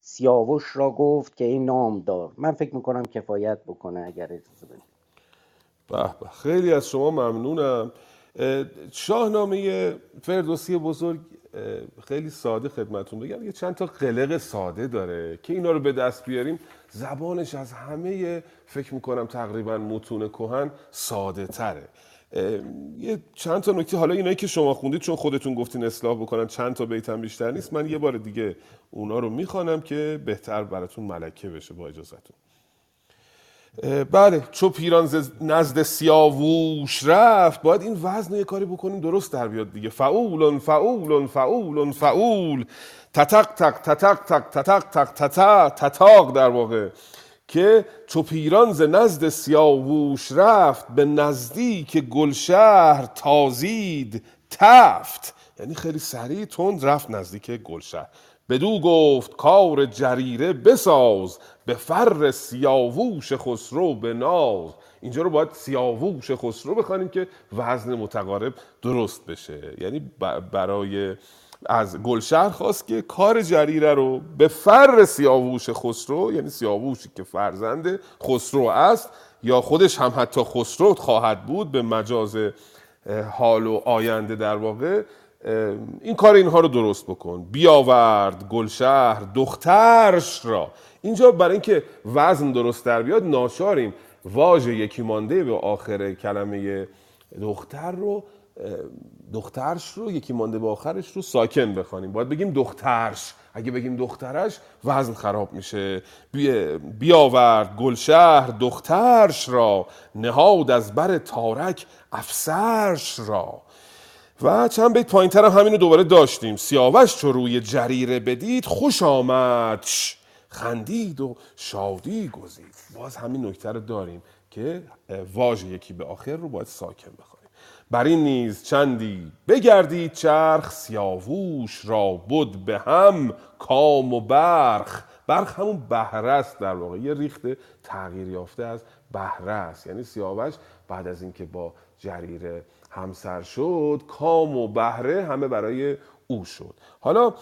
سیاوش 0.02 0.76
را 0.76 0.92
گفت 0.92 1.36
که 1.36 1.46
این 1.46 1.66
نام 1.66 2.00
دار. 2.00 2.32
من 2.38 2.52
فکر 2.52 2.76
می‌کنم 2.76 3.04
کفایت 3.04 3.64
بکنه 3.68 4.00
اگر 4.00 4.24
اجازه 4.24 4.66
بدید 4.66 4.84
به 5.88 6.16
به 6.20 6.30
خیلی 6.30 6.74
از 6.74 6.90
شما 6.90 7.12
ممنونم. 7.12 7.92
اه، 8.36 8.66
شاهنامه 8.92 9.96
فردوسی 10.22 10.78
بزرگ 10.78 11.20
خیلی 12.08 12.30
ساده 12.30 12.70
خدمتون 12.70 13.20
بگم. 13.20 13.44
یه 13.44 13.52
چند 13.52 13.76
تا 13.76 13.86
قلق 13.86 14.38
ساده 14.38 14.88
داره 14.88 15.40
که 15.44 15.54
اینا 15.54 15.72
رو 15.72 15.80
به 15.80 15.92
دست 15.92 16.26
بیاریم. 16.26 16.60
زبانش 16.90 17.56
از 17.56 17.74
همه 17.74 18.44
فکر 18.66 18.94
می‌کنم 18.94 19.26
تقریبا 19.26 19.78
متون 19.78 20.30
کهن 20.30 20.72
ساده 20.92 21.48
تره. 21.48 21.88
یه 23.00 23.20
چند 23.34 23.62
تا 23.62 23.72
نکته. 23.72 23.98
حالا 23.98 24.14
اینایی 24.14 24.36
که 24.36 24.48
شما 24.48 24.74
خوندید 24.74 25.02
چون 25.02 25.16
خودتون 25.16 25.54
گفتین 25.54 25.86
اصلاح 25.86 26.22
بکنن 26.22 26.48
چند 26.48 26.76
تا 26.76 26.86
بیتم 26.86 27.22
بیشتر 27.22 27.52
نیست. 27.52 27.74
من 27.74 27.90
یه 27.90 27.98
بار 27.98 28.18
دیگه 28.18 28.56
اونا 28.92 29.20
رو 29.20 29.30
می‌خوانم 29.30 29.82
که 29.82 30.22
بهتر 30.26 30.64
براتون 30.64 31.06
ملکه 31.06 31.50
بشه 31.50 31.74
با 31.74 31.88
اجازتون 31.88 32.36
بله 34.12 34.44
چو 34.52 34.70
پیران 34.70 35.10
نزد 35.42 35.82
سیاووش 35.82 37.04
رفت. 37.04 37.62
باید 37.62 37.82
این 37.82 38.00
وزن 38.04 38.36
یه 38.36 38.44
کاری 38.44 38.66
بکنیم 38.66 39.00
درست 39.00 39.34
در 39.34 39.48
بیاد 39.48 39.74
دیگه. 39.74 39.90
فعولن 39.90 40.60
فعولن 40.60 41.28
فعولن 41.28 41.92
فعول. 41.92 42.66
تتق 43.14 43.46
تق 43.46 43.72
تتق 43.72 44.16
تق 44.16 44.50
تتق 44.50 44.80
تق 44.80 45.14
تتق 45.14 45.70
تتاق 45.70 46.36
در 46.36 46.50
واقع. 46.50 46.90
که 47.50 47.86
چو 48.08 48.24
پیران 48.24 48.74
ز 48.74 48.82
نزد 48.82 49.30
سیاووش 49.30 50.32
رفت 50.32 50.88
به 50.88 51.06
نزدیک 51.06 51.98
گلشهر 51.98 53.06
تازید 53.06 54.24
تفت. 54.50 55.36
یعنی 55.60 55.76
خیلی 55.76 56.00
سریع 56.00 56.46
تند 56.46 56.86
رفت 56.86 57.10
نزدیک 57.10 57.52
گلشهر. 57.52 58.08
بدو 58.50 58.80
گفت 58.80 59.36
کار 59.36 59.86
جریره 59.86 60.54
بساز 60.54 61.40
به 61.66 61.74
فر 61.74 62.32
سیاووش 62.32 63.34
خسرو 63.34 63.96
به 63.96 64.14
ناز. 64.14 64.70
اینجا 65.02 65.22
رو 65.22 65.30
باید 65.30 65.52
سیاووش 65.52 66.32
خسرو 66.32 66.76
بخوانیم 66.76 67.10
که 67.10 67.28
وزن 67.58 67.96
متقارب 67.96 68.54
درست 68.82 69.26
بشه. 69.26 69.74
یعنی 69.82 70.00
برای 70.52 71.16
از 71.66 72.04
گلشهر 72.04 72.50
خواست 72.50 72.88
که 72.88 73.02
کار 73.02 73.42
جریره 73.42 73.94
رو 73.94 74.22
به 74.38 74.48
فر 74.48 75.06
سیاووش 75.06 75.70
خسرو 75.70 76.34
یعنی 76.34 76.50
سیاووشی 76.50 77.10
که 77.16 77.24
فرزند 77.24 78.00
خسرو 78.24 78.66
است 78.66 79.10
یا 79.44 79.62
خودش 79.62 80.00
هم 80.00 80.14
حتی 80.18 80.42
خسرو 80.44 80.94
خواهد 80.94 81.46
بود 81.46 81.72
به 81.72 81.82
مجاز 81.82 82.38
حال 83.32 83.68
و 83.68 83.82
آینده 83.86 84.36
در 84.36 84.56
واقع 84.56 85.04
این 86.02 86.16
کار 86.16 86.36
اینها 86.36 86.60
رو 86.60 86.68
درست 86.68 87.06
بکن. 87.06 87.44
بیاورد 87.52 88.48
گلشهر 88.50 89.22
دخترش 89.36 90.46
را. 90.46 90.72
اینجا 91.02 91.32
برای 91.32 91.52
اینکه 91.52 91.84
وزن 92.16 92.52
درست 92.52 92.86
در 92.86 93.02
بیاد 93.02 93.24
ناشاریم 93.24 93.94
واژه 94.26 94.76
یکی 94.76 95.02
مانده 95.02 95.44
به 95.44 95.54
آخر 95.54 96.14
کلمه 96.14 96.88
دختر 97.42 97.92
رو 97.92 98.24
دخترش 99.34 99.94
رو 99.94 100.12
یکی 100.12 100.34
مانده 100.34 100.60
به 100.60 100.68
آخرش 100.68 101.12
رو 101.12 101.22
ساکن 101.22 101.76
بخوانیم. 101.76 102.12
باید 102.12 102.30
بگیم 102.30 102.52
دخترش. 102.52 103.34
اگه 103.54 103.72
بگیم 103.72 103.96
دخترش 103.96 104.60
وزن 104.84 105.14
خراب 105.14 105.54
میشه. 105.54 106.04
بیاورد 107.00 107.76
گلشهر 107.76 108.48
دخترش 108.48 109.50
را. 109.50 109.88
نهاد 110.16 110.72
از 110.72 110.96
بر 110.96 111.18
تارک 111.18 111.86
افسرش 112.12 113.20
را. 113.20 113.62
و 114.42 114.68
چند 114.68 114.94
بیت 114.94 115.08
پایین 115.12 115.32
هم 115.36 115.46
همینو 115.46 115.78
دوباره 115.78 116.04
داشتیم. 116.04 116.56
سیاوش 116.56 117.18
چو 117.18 117.32
روی 117.32 117.60
جریره 117.60 118.20
بدید 118.20 118.66
خوش 118.66 119.04
آمد. 119.04 119.86
خندید 120.50 121.22
و 121.22 121.36
شادی 121.56 122.28
گزید. 122.28 122.76
باز 122.96 123.16
همین 123.16 123.46
نکته 123.46 123.72
رو 123.72 123.80
داریم 123.80 124.22
که 124.52 124.84
واژه 125.34 125.68
یکی 125.68 125.94
به 125.94 126.06
آخر 126.06 126.36
رو 126.36 126.50
باید 126.50 126.68
ساکن 126.68 127.12
بخوریم 127.20 127.29
بر 127.92 128.04
این 128.04 128.24
نیز 128.24 128.64
چندی 128.64 129.32
بگردید 129.48 130.12
چرخ 130.12 130.72
سیاووش 130.72 131.86
را 131.86 132.12
بود 132.12 132.66
به 132.66 132.80
هم 132.80 133.34
کام 133.60 134.14
و 134.14 134.22
برخ. 134.22 135.04
برخ 135.28 135.60
همون 135.60 135.84
بهره 135.90 136.32
است 136.32 136.60
در 136.60 136.76
واقع. 136.76 136.98
یه 136.98 137.14
ریخت 137.14 137.42
تغییر 137.84 138.28
یافته 138.28 138.64
از 138.64 138.84
بهره 139.12 139.52
است 139.52 139.88
یعنی 139.88 140.04
سیاوش 140.04 140.54
بعد 140.88 141.08
از 141.08 141.22
اینکه 141.22 141.46
با 141.46 141.74
جریره 142.00 142.66
همسر 142.92 143.42
شد 143.42 144.02
کام 144.08 144.58
و 144.58 144.68
بهره 144.68 145.26
همه 145.26 145.48
برای 145.48 145.98
او 146.28 146.46
شد. 146.46 146.76
حالا 147.00 147.34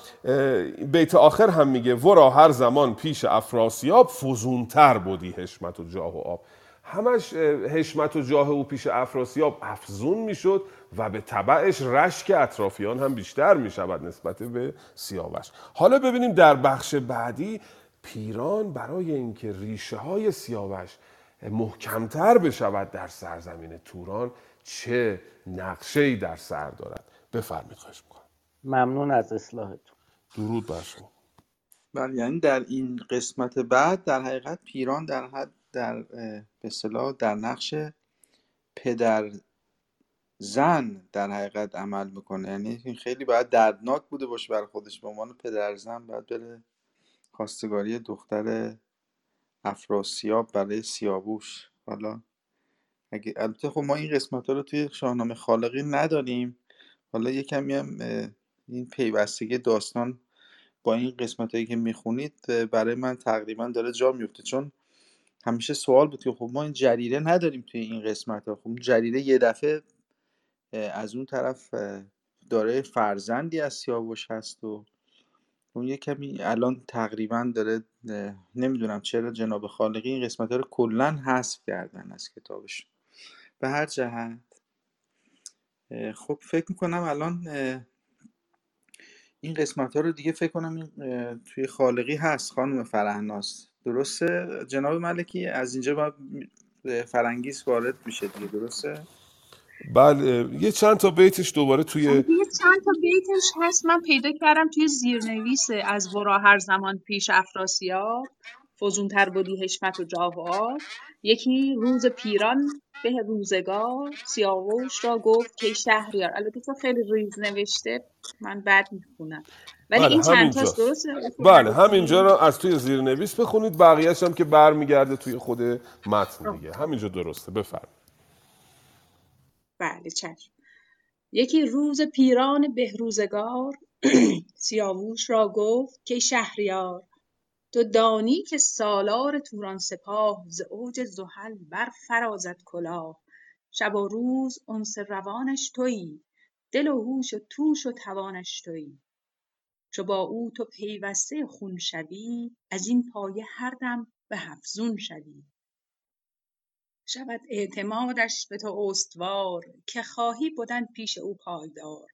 بیت 0.92 1.16
آخر 1.16 1.50
هم 1.50 1.68
میگه 1.68 1.96
ورا 1.96 2.30
هر 2.30 2.52
زمان 2.52 2.96
پیش 2.96 3.26
افراسیاب 3.26 4.08
فزونتر 4.08 4.98
بودی 4.98 5.32
حشمت 5.32 5.80
و 5.80 5.84
جاه 5.84 6.18
و 6.18 6.20
آب. 6.20 6.42
همش 6.90 7.34
حشمت 7.34 8.16
و 8.16 8.22
جاه 8.22 8.50
او 8.50 8.64
پیش 8.64 8.88
افراسیاب 8.88 9.60
افزون 9.62 10.18
می‌شد 10.18 10.64
و 10.98 11.10
به 11.10 11.22
طبعش 11.22 11.82
رشک 11.82 12.32
اطرافیان 12.36 13.00
هم 13.00 13.16
بیشتر 13.16 13.54
می‌شود 13.54 14.06
نسبت 14.06 14.44
به 14.44 14.74
سیاوش. 14.96 15.52
حالا 15.74 16.00
ببینیم 16.00 16.34
در 16.34 16.56
بخش 16.56 16.96
بعدی 16.96 17.62
پیران 18.02 18.74
برای 18.74 19.12
اینکه 19.12 19.52
ریشه 19.52 19.98
های 19.98 20.32
سیاوش 20.32 20.98
محکمتر 21.42 22.38
بشود 22.38 22.92
در 22.92 23.08
سرزمین 23.08 23.78
توران 23.78 24.32
چه 24.64 25.22
نقشه 25.48 26.16
در 26.16 26.36
سر 26.36 26.70
دارد؟ 26.70 27.04
بفرمید 27.34 27.78
خواهش 27.78 28.04
می‌کنم. 28.04 28.24
ممنون 28.64 29.12
از 29.12 29.34
اصلاحتون. 29.34 29.98
درود 30.36 30.68
بر 30.68 30.82
شما. 30.82 31.12
بله 31.94 32.16
یعنی 32.16 32.40
در 32.40 32.66
این 32.68 33.00
قسمت 33.10 33.60
بعد 33.60 34.04
در 34.04 34.22
حقیقت 34.22 34.60
پیران 34.64 35.06
در 35.06 35.28
حد 35.28 35.52
در 35.72 36.02
به 36.62 36.72
در 37.20 37.36
نقش 37.36 37.74
پدر 38.76 39.32
زن 40.38 41.10
در 41.12 41.32
حقیقت 41.32 41.76
عمل 41.76 42.10
می‌کنه. 42.10 42.50
یعنی 42.50 42.96
خیلی 42.96 43.26
باید 43.26 43.50
دردناک 43.50 44.04
بوده 44.10 44.26
باشه 44.26 44.54
برای 44.54 44.68
خودش. 44.68 45.00
به 45.00 45.08
عنوان 45.08 45.34
پدر 45.34 45.76
زن 45.76 46.08
باید 46.08 46.26
بره 46.26 46.64
خواستگاری 47.32 48.00
دختر 48.00 48.76
افراسیاب 49.64 50.52
برای 50.52 50.82
سیاووش. 50.82 51.70
حالا 51.86 52.22
اگه 53.12 53.34
البته 53.38 53.70
خب 53.70 53.82
ما 53.82 53.96
این 53.96 54.12
قسمت 54.12 54.48
ها 54.48 54.54
رو 54.54 54.64
توی 54.64 54.90
شاهنامه 54.92 55.36
خالقی 55.36 55.84
نداریم. 55.84 56.58
حالا 57.12 57.30
یه 57.30 57.44
کمی 57.44 57.74
هم 57.74 57.98
این 58.68 58.88
پیوستگی 58.88 59.58
داستان 59.58 60.20
با 60.84 60.94
این 60.94 61.16
قسمت 61.20 61.54
هایی 61.54 61.66
که 61.66 61.76
می‌خونید 61.76 62.46
برای 62.72 62.96
من 62.96 63.16
تقریبا 63.16 63.68
داره 63.68 63.92
جا 63.92 64.12
میفته 64.12 64.44
چون 64.44 64.72
همیشه 65.46 65.74
سوال 65.74 66.08
بود 66.08 66.24
که 66.24 66.32
خب 66.32 66.50
ما 66.54 66.64
این 66.64 66.74
جریره 66.74 67.20
نداریم 67.20 67.66
توی 67.72 67.82
این 67.82 68.04
قسمت 68.04 68.48
ها 68.48 68.56
خب 68.56 68.76
جریره 68.76 69.22
یه 69.22 69.38
دفعه 69.38 69.82
از 70.74 71.16
اون 71.16 71.26
طرف 71.26 71.74
داره 72.50 72.82
فرزندی 72.82 73.62
از 73.62 73.74
سیاوش 73.74 74.32
هست 74.32 74.64
و 74.64 74.86
اون 75.74 75.88
یه 75.88 75.98
کمی 75.98 76.38
الان 76.42 76.84
تقریبا 76.88 77.52
داره 77.56 77.84
نمی‌دونم 78.56 79.02
چرا 79.02 79.32
جناب 79.32 79.68
خالقی 79.68 80.10
این 80.10 80.26
قسمت 80.26 80.52
ها 80.52 80.58
رو 80.58 80.64
کلا 80.72 81.12
حذف 81.12 81.60
کردن 81.68 82.12
از 82.12 82.30
کتابش. 82.30 82.88
به 83.60 83.68
هر 83.70 83.86
جهت 83.86 84.40
خب 86.16 86.40
فکر 86.42 86.66
می‌کنم 86.70 87.04
الان 87.04 87.48
این 89.40 89.54
قسمت 89.54 89.96
ها 89.96 90.02
رو 90.02 90.12
دیگه 90.12 90.32
فکر 90.32 90.52
کنم 90.52 90.92
توی 91.46 91.68
خالقی 91.68 92.16
هست 92.16 92.52
خانم 92.52 92.84
فرهناس 92.84 93.70
درسته؟ 93.88 94.48
جناب 94.68 94.94
ملکی 94.94 95.46
از 95.46 95.74
اینجا 95.74 95.96
باید 95.96 96.14
فرنگیس 97.06 97.68
وارد 97.68 97.96
میشه 98.06 98.28
دیگه 98.28 98.48
درسته؟ 98.48 98.94
بله 99.96 100.50
یه 100.60 100.72
چند 100.72 100.98
تا 100.98 101.12
بیتش 101.12 101.54
دوباره 101.56 101.84
توی 101.84 102.04
یه 102.04 102.24
چند 102.60 102.80
تا 102.86 102.92
بیتش 103.02 103.52
هست. 103.62 103.86
من 103.86 104.02
پیدا 104.02 104.30
کردم 104.42 104.70
توی 104.76 104.88
زیرنویس 104.88 105.68
از 105.86 106.16
ورا 106.16 106.38
هر 106.40 106.60
زمان 106.60 106.98
پیش 107.08 107.30
افراسیاب. 107.30 108.28
فزونتر 108.82 109.30
بودی 109.30 109.64
حشمت 109.64 110.00
و 110.00 110.04
و 110.16 110.78
یکی 111.24 111.76
روز 111.76 112.06
پیران 112.06 112.82
به 113.04 113.10
روزگار 113.28 114.12
سیاوش 114.26 115.04
را 115.04 115.18
گفت 115.18 115.58
که 115.58 115.74
شهریار 115.74 116.32
البته 116.36 116.60
تو 116.60 116.74
خیلی 116.74 117.04
ریز 117.14 117.40
نوشته 117.40 118.04
من 118.42 118.62
بد 118.62 118.88
می‌خونم. 118.92 119.44
ولی 119.90 120.02
بله 120.02 120.12
این 120.12 120.22
چند 120.22 120.36
همینجا. 120.36 120.62
درسته؟ 120.62 121.14
بله 121.40 121.74
همینجا 121.74 122.22
رو 122.22 122.32
از 122.32 122.60
توی 122.60 122.80
زیرنویس 122.80 123.40
بخونید 123.40 123.78
بقیهش 123.78 124.24
هم 124.24 124.34
که 124.34 124.44
برمیگرده 124.44 125.16
توی 125.16 125.38
خود 125.38 125.62
متن 126.06 126.56
دیگه. 126.56 126.74
همینجا 126.74 127.08
درسته 127.08 127.52
بفرمایید. 127.52 127.98
بله 129.80 130.10
چشم. 130.10 130.52
یکی 131.32 131.66
روز 131.66 132.02
پیران 132.02 132.74
بهروزگار 132.74 133.74
سیاووش 134.56 135.30
را 135.30 135.52
گفت 135.56 136.02
که 136.06 136.20
شهریار 136.20 137.04
تو 137.72 137.84
دانی 137.84 138.44
که 138.44 138.58
سالار 138.58 139.40
توران 139.40 139.78
سپاه 139.78 140.46
ز 140.48 140.62
اوج 140.62 141.04
زحل 141.04 141.58
فرازد 142.08 142.58
کلاه. 142.66 143.22
شب 143.72 143.96
و 143.96 144.08
روز 144.08 144.60
انس 144.70 144.98
روانش 144.98 145.70
تویی 145.70 146.24
دل 146.72 146.88
و 146.88 147.02
هوش 147.02 147.34
و 147.34 147.40
توش 147.50 147.86
و 147.86 147.92
توانش 147.92 148.62
تویی. 148.62 149.02
چو 149.94 150.04
با 150.04 150.22
او 150.22 150.52
تو 150.58 150.66
پیوسته 150.66 151.46
خون 151.48 151.78
شوی 151.78 152.56
از 152.72 152.88
این 152.88 153.10
پایه 153.14 153.46
هر 153.48 153.72
دم 153.82 154.14
به 154.30 154.52
افزون 154.52 154.98
شوی. 154.98 155.44
شود 157.06 157.42
اعتمادش 157.50 158.48
به 158.50 158.58
تو 158.58 158.88
استوار 158.90 159.66
که 159.86 160.04
خواهی 160.04 160.50
بودن 160.50 160.86
پیش 160.86 161.18
او 161.18 161.36
پایدار. 161.36 162.08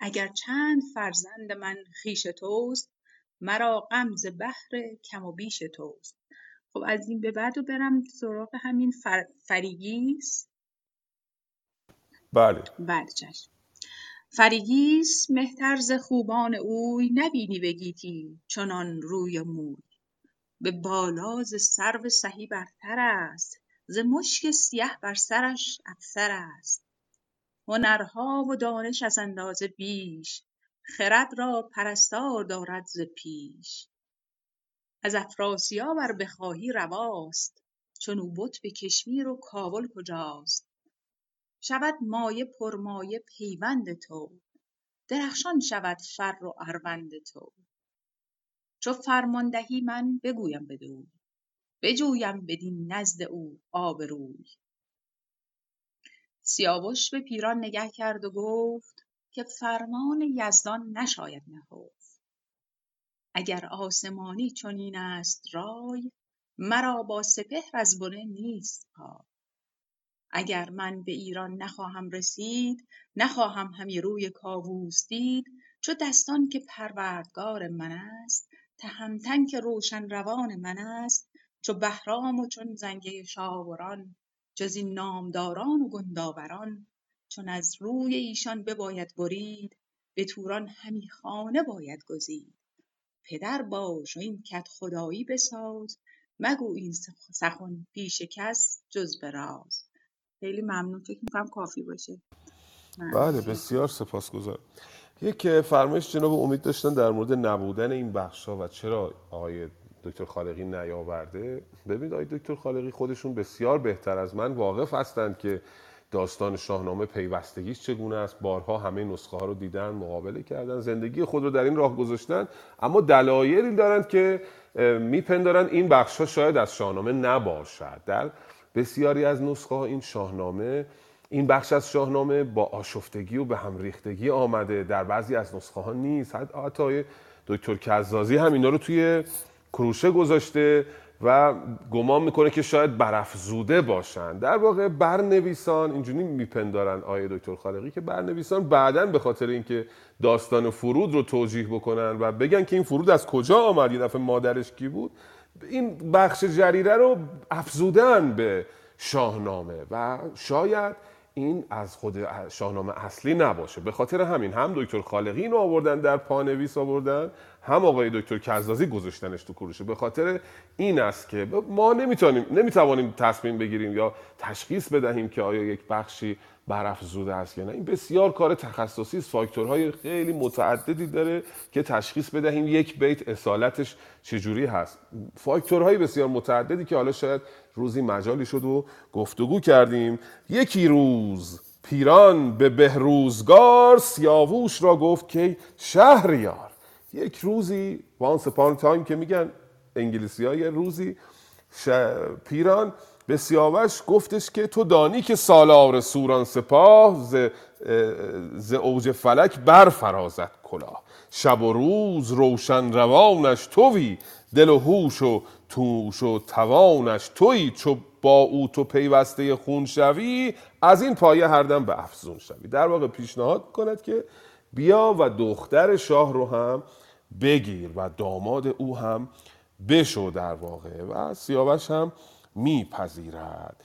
اگر 0.00 0.28
چند 0.28 0.82
فرزند 0.94 1.52
من 1.52 1.76
خویش 2.02 2.22
توست 2.22 2.93
مرا 3.40 3.80
غم 3.80 4.16
ز 4.16 4.26
بهر 4.26 4.94
کم 5.10 5.24
و 5.24 5.32
بیش 5.32 5.62
توست. 5.74 6.16
خب 6.72 6.82
از 6.86 7.08
این 7.08 7.20
به 7.20 7.32
بعد 7.32 7.58
و 7.58 7.62
برم 7.62 8.04
سراغ 8.04 8.48
همین 8.60 8.90
فر... 8.90 9.26
فریگیس. 9.38 10.48
بله. 12.32 12.62
بله 12.78 13.06
چشم. 13.06 13.50
فریگیس 14.30 15.30
مهتر 15.30 15.76
ز 15.76 15.92
خوبان 15.92 16.54
اوی 16.54 17.10
نبینی 17.14 17.58
به 17.58 17.72
گیتی 17.72 18.40
چنان 18.46 19.02
روی 19.02 19.38
و 19.38 19.44
موی. 19.44 19.82
به 20.60 20.70
بالا 20.70 21.42
ز 21.42 21.62
سرو 21.62 22.08
سهی 22.08 22.46
برتر 22.46 22.98
است 22.98 23.60
ز 23.86 23.98
مشک 23.98 24.50
سیه 24.50 24.98
بر 25.02 25.14
سرش 25.14 25.80
افسر 25.86 26.30
است. 26.30 26.84
هنرها 27.68 28.44
و 28.48 28.56
دانش 28.56 29.02
از 29.02 29.18
اندازه 29.18 29.68
بیش 29.68 30.42
خرد 30.86 31.38
را 31.38 31.70
پرستار 31.74 32.44
دارد 32.44 32.86
ز 32.86 33.00
پیش. 33.16 33.88
از 35.02 35.14
افراسیاب 35.14 35.96
ار 36.02 36.12
بخواهی 36.12 36.72
رواست 36.72 37.62
چنو 38.00 38.34
بت 38.36 38.58
به 38.62 38.70
کشمیر 38.70 39.28
و 39.28 39.40
کابل 39.42 39.88
کجاست. 39.94 40.68
شود 41.60 41.94
مایه 42.00 42.44
پرمایه 42.44 43.24
پیوند 43.36 43.98
تو 43.98 44.40
درخشان 45.08 45.60
شود 45.60 45.98
فر 46.16 46.38
و 46.42 46.54
اروند 46.58 47.10
تو. 47.32 47.52
چو 48.84 48.92
فرمان 48.92 49.50
دهی 49.50 49.80
من 49.80 50.20
بگویم 50.22 50.66
بدوی 50.66 51.06
بجویم 51.82 52.46
بدین 52.46 52.92
نزد 52.92 53.22
او 53.22 53.60
آب 53.72 54.02
روی 54.02 54.44
سیاوش 56.42 57.10
به 57.10 57.20
پیران 57.20 57.58
نگه 57.58 57.90
کرد 57.90 58.24
و 58.24 58.30
گفت 58.30 59.03
که 59.34 59.44
فرمان 59.44 60.20
یزدان 60.20 60.98
نشاید 60.98 61.42
نهفت. 61.46 62.22
اگر 63.34 63.66
آسمانی 63.66 64.50
چنین 64.50 64.96
است 64.96 65.54
رای 65.54 66.12
مرا 66.58 67.02
با 67.02 67.22
سپهر 67.22 67.70
از 67.74 67.98
بنه 67.98 68.24
نیست 68.24 68.88
پای. 68.96 69.26
اگر 70.30 70.70
من 70.70 71.02
به 71.02 71.12
ایران 71.12 71.62
نخواهم 71.62 72.10
رسید 72.10 72.88
نخواهم 73.16 73.66
همی 73.66 74.00
روی 74.00 74.30
کاووس 74.30 75.06
دید 75.06 75.44
چو 75.80 75.94
دستان 76.00 76.48
که 76.48 76.62
پروردگار 76.68 77.68
من 77.68 77.92
است 77.92 78.48
تهمتن 78.78 79.46
که 79.46 79.60
روشن 79.60 80.08
روان 80.10 80.56
من 80.56 80.78
است 80.78 81.30
چو 81.60 81.74
بهرام 81.74 82.40
و 82.40 82.48
چون 82.48 82.74
زنگه 82.74 83.24
شاوران 83.24 84.16
جز 84.54 84.76
این 84.76 84.92
نامداران 84.92 85.80
و 85.82 85.88
گندآوران 85.88 86.86
چون 87.34 87.48
از 87.48 87.76
روی 87.80 88.14
ایشان 88.14 88.62
بباید 88.62 89.14
برید 89.18 89.76
به 90.14 90.24
توران 90.24 90.68
همی 90.68 91.08
خانه 91.08 91.62
باید 91.62 92.04
گزید. 92.08 92.54
پدر 93.24 93.62
باش 93.62 94.16
و 94.16 94.20
این 94.20 94.42
کدخدایی 94.42 95.24
بساز 95.24 95.98
مگو 96.40 96.74
این 96.74 96.92
سخن 97.32 97.86
پیش 97.92 98.22
کس 98.22 98.82
جز 98.90 99.20
به 99.20 99.30
راز. 99.30 99.84
خیلی 100.40 100.62
ممنون 100.62 101.00
فکر 101.00 101.18
می‌کنم 101.22 101.48
کافی 101.48 101.82
باشه. 101.82 102.22
بله 103.14 103.40
بسیار 103.40 103.88
سپاسگزارم. 103.88 104.62
یک 105.22 105.60
فرمایش 105.60 106.12
جناب 106.12 106.32
امید 106.32 106.62
داشتن 106.62 106.94
در 106.94 107.10
مورد 107.10 107.32
نبودن 107.32 107.92
این 107.92 108.12
بخش 108.12 108.48
و 108.48 108.68
چرا 108.68 109.14
آقای 109.30 109.68
دکتر 110.04 110.24
خالقی 110.24 110.64
نیاورده. 110.64 111.62
ببینید 111.88 112.12
آقای 112.12 112.38
دکتر 112.38 112.54
خالقی 112.54 112.90
خودشون 112.90 113.34
بسیار 113.34 113.78
بهتر 113.78 114.18
از 114.18 114.34
من 114.34 114.52
واقف 114.52 114.94
هستند 114.94 115.38
که 115.38 115.62
داستان 116.14 116.56
شاهنامه 116.56 117.06
پیوستگیش 117.06 117.80
چگونه 117.80 118.16
است؟ 118.16 118.36
بارها 118.40 118.78
همه 118.78 119.04
نسخه 119.04 119.36
ها 119.36 119.46
رو 119.46 119.54
دیدن 119.54 119.88
مقابله 119.88 120.42
کردن 120.42 120.80
زندگی 120.80 121.24
خود 121.24 121.42
رو 121.42 121.50
در 121.50 121.64
این 121.64 121.76
راه 121.76 121.96
گذاشتن 121.96 122.48
اما 122.82 123.00
دلایلی 123.00 123.76
دارند 123.76 124.08
که 124.08 124.42
میپندارند 125.00 125.68
این 125.70 125.88
بخش 125.88 126.20
ها 126.20 126.26
شاید 126.26 126.56
از 126.56 126.76
شاهنامه 126.76 127.12
نباشد. 127.12 128.00
در 128.06 128.30
بسیاری 128.74 129.24
از 129.24 129.42
نسخه 129.42 129.74
ها 129.74 129.84
این 129.84 130.00
شاهنامه 130.00 130.86
این 131.30 131.46
بخش 131.46 131.72
از 131.72 131.90
شاهنامه 131.90 132.44
با 132.44 132.64
آشفتگی 132.64 133.36
و 133.36 133.44
به 133.44 133.56
هم 133.56 133.78
ریختگی 133.78 134.30
آمده. 134.30 134.84
در 134.84 135.04
بعضی 135.04 135.36
از 135.36 135.54
نسخه 135.54 135.80
ها 135.80 135.92
نیست. 135.92 136.34
حتی 136.34 137.04
دکتر 137.46 137.74
کزازی 137.74 138.36
هم 138.36 138.52
اینا 138.52 138.68
رو 138.68 138.78
توی 138.78 139.24
کروشه 139.72 140.10
گذاشته. 140.10 140.86
و 141.24 141.54
گمان 141.90 142.22
می‌کنه 142.22 142.50
که 142.50 142.62
شاید 142.62 142.98
برافزوده 142.98 143.80
باشن. 143.80 144.38
در 144.38 144.56
واقع 144.56 144.88
برنویسان 144.88 145.92
اینجوری 145.92 146.24
میپندارن 146.24 147.02
آیه 147.02 147.28
دکتر 147.28 147.54
خالقی 147.54 147.90
که 147.90 148.00
برنویسان 148.00 148.68
بعدا 148.68 149.06
به 149.06 149.18
خاطر 149.18 149.46
اینکه 149.46 149.86
داستان 150.22 150.70
فرود 150.70 151.14
رو 151.14 151.22
توجیه 151.22 151.66
بکنن 151.66 152.16
و 152.20 152.32
بگن 152.32 152.64
که 152.64 152.76
این 152.76 152.84
فرود 152.84 153.10
از 153.10 153.26
کجا 153.26 153.58
آمد 153.58 153.92
یه 153.92 153.98
دفعه 153.98 154.20
مادرش 154.20 154.72
کی 154.72 154.88
بود 154.88 155.10
این 155.70 156.12
بخش 156.12 156.44
جریره 156.44 156.96
رو 156.96 157.16
افزودن 157.50 158.32
به 158.32 158.66
شاهنامه. 158.98 159.86
و 159.90 160.18
شاید 160.34 160.96
این 161.34 161.64
از 161.70 161.96
خود 161.96 162.16
شاهنامه 162.48 163.04
اصلی 163.04 163.34
نباشه. 163.34 163.80
به 163.80 163.92
خاطر 163.92 164.22
همین 164.22 164.52
هم 164.52 164.72
دکتر 164.76 165.00
خالقی 165.00 165.42
اینو 165.42 165.56
آوردن 165.56 166.00
در 166.00 166.16
پانویس 166.16 166.78
آوردن 166.78 167.30
هم 167.66 167.84
آقای 167.84 168.10
دکتر 168.10 168.38
کزازی 168.38 168.86
گذاشتنش 168.86 169.42
تو 169.42 169.52
کروشه 169.52 169.84
به 169.84 169.94
خاطر 169.94 170.40
این 170.76 171.00
است 171.00 171.28
که 171.28 171.46
ما 171.68 171.92
نمی‌تونیم 171.92 172.46
نمی‌توانیم 172.50 173.14
تصمیم 173.16 173.58
بگیریم 173.58 173.96
یا 173.96 174.14
تشخیص 174.38 174.88
بدهیم 174.88 175.28
که 175.28 175.42
آیا 175.42 175.62
یک 175.62 175.80
بخشی 175.90 176.36
برافزوده 176.68 177.34
است 177.34 177.58
یا 177.58 177.64
نه. 177.64 177.72
این 177.72 177.84
بسیار 177.84 178.32
کار 178.32 178.54
تخصصی 178.54 179.18
است. 179.18 179.30
فاکتورهای 179.30 179.92
خیلی 179.92 180.32
متعددی 180.32 181.06
داره 181.06 181.42
که 181.72 181.82
تشخیص 181.82 182.30
بدهیم. 182.30 182.68
یک 182.68 182.98
بیت 182.98 183.28
اصالتش 183.28 183.96
چجوری 184.22 184.66
هست. 184.66 184.98
فاکتورهای 185.36 185.98
بسیار 185.98 186.28
متعددی 186.28 186.84
که 186.84 186.96
حالا 186.96 187.12
شاید 187.12 187.40
روزی 187.74 188.02
مجالی 188.02 188.46
شد 188.46 188.64
و 188.64 188.84
گفتگو 189.12 189.60
کردیم. 189.60 190.18
یکی 190.50 190.88
روز 190.88 191.60
پیران 191.82 192.56
به 192.56 192.68
بهروزگار 192.68 193.98
سیاووش 193.98 194.82
را 194.82 194.96
گفت 194.96 195.28
که 195.28 195.56
شهریار. 195.76 196.73
یک 197.14 197.38
روزی 197.38 198.04
وانس 198.20 198.48
پان 198.48 198.76
تایم 198.76 199.04
که 199.04 199.16
میگن 199.16 199.52
انگلیسی 199.96 200.44
های 200.44 200.64
روزی 200.64 201.16
پیران 202.44 202.92
به 203.26 203.36
سیاوش 203.36 204.02
گفتش 204.06 204.50
که 204.50 204.66
تو 204.66 204.84
دانی 204.84 205.22
که 205.22 205.36
سالار 205.36 206.00
سوران 206.00 206.44
سپاه 206.44 207.22
ز, 207.22 207.36
ز 208.56 208.72
اوج 208.72 209.12
فلک 209.12 209.58
برفرازد 209.58 210.50
کلاه. 210.62 211.02
شب 211.30 211.62
و 211.62 211.72
روز 211.72 212.32
روشن 212.32 212.92
روانش 212.92 213.66
توی 213.66 214.18
دل 214.54 214.68
و 214.68 214.78
هوش 214.78 215.22
و 215.22 215.42
توش 215.68 216.22
و 216.22 216.38
توانش 216.38 217.30
توی. 217.34 217.70
چو 217.70 217.96
با 218.22 218.40
او 218.40 218.68
تو 218.68 218.84
پیوسته 218.84 219.56
خون 219.56 219.86
شوی 219.86 220.54
از 220.82 221.02
این 221.02 221.14
پایه 221.14 221.48
هر 221.48 221.62
دم 221.62 221.84
به 221.84 222.02
افزون 222.02 222.38
شوی. 222.38 222.68
در 222.68 222.86
واقع 222.86 223.06
پیشنهاد 223.06 223.72
کند 223.72 224.02
که 224.02 224.24
بیا 224.72 225.16
و 225.18 225.30
دختر 225.30 225.96
شاه 225.96 226.32
رو 226.32 226.46
هم 226.46 226.82
بگیر 227.40 227.90
و 227.96 228.10
داماد 228.16 228.66
او 228.78 228.98
هم 228.98 229.28
بشو 229.88 230.32
در 230.34 230.54
واقع 230.54 231.02
و 231.02 231.34
سیاوش 231.34 231.90
هم 231.90 232.12
میپذیرد. 232.54 233.76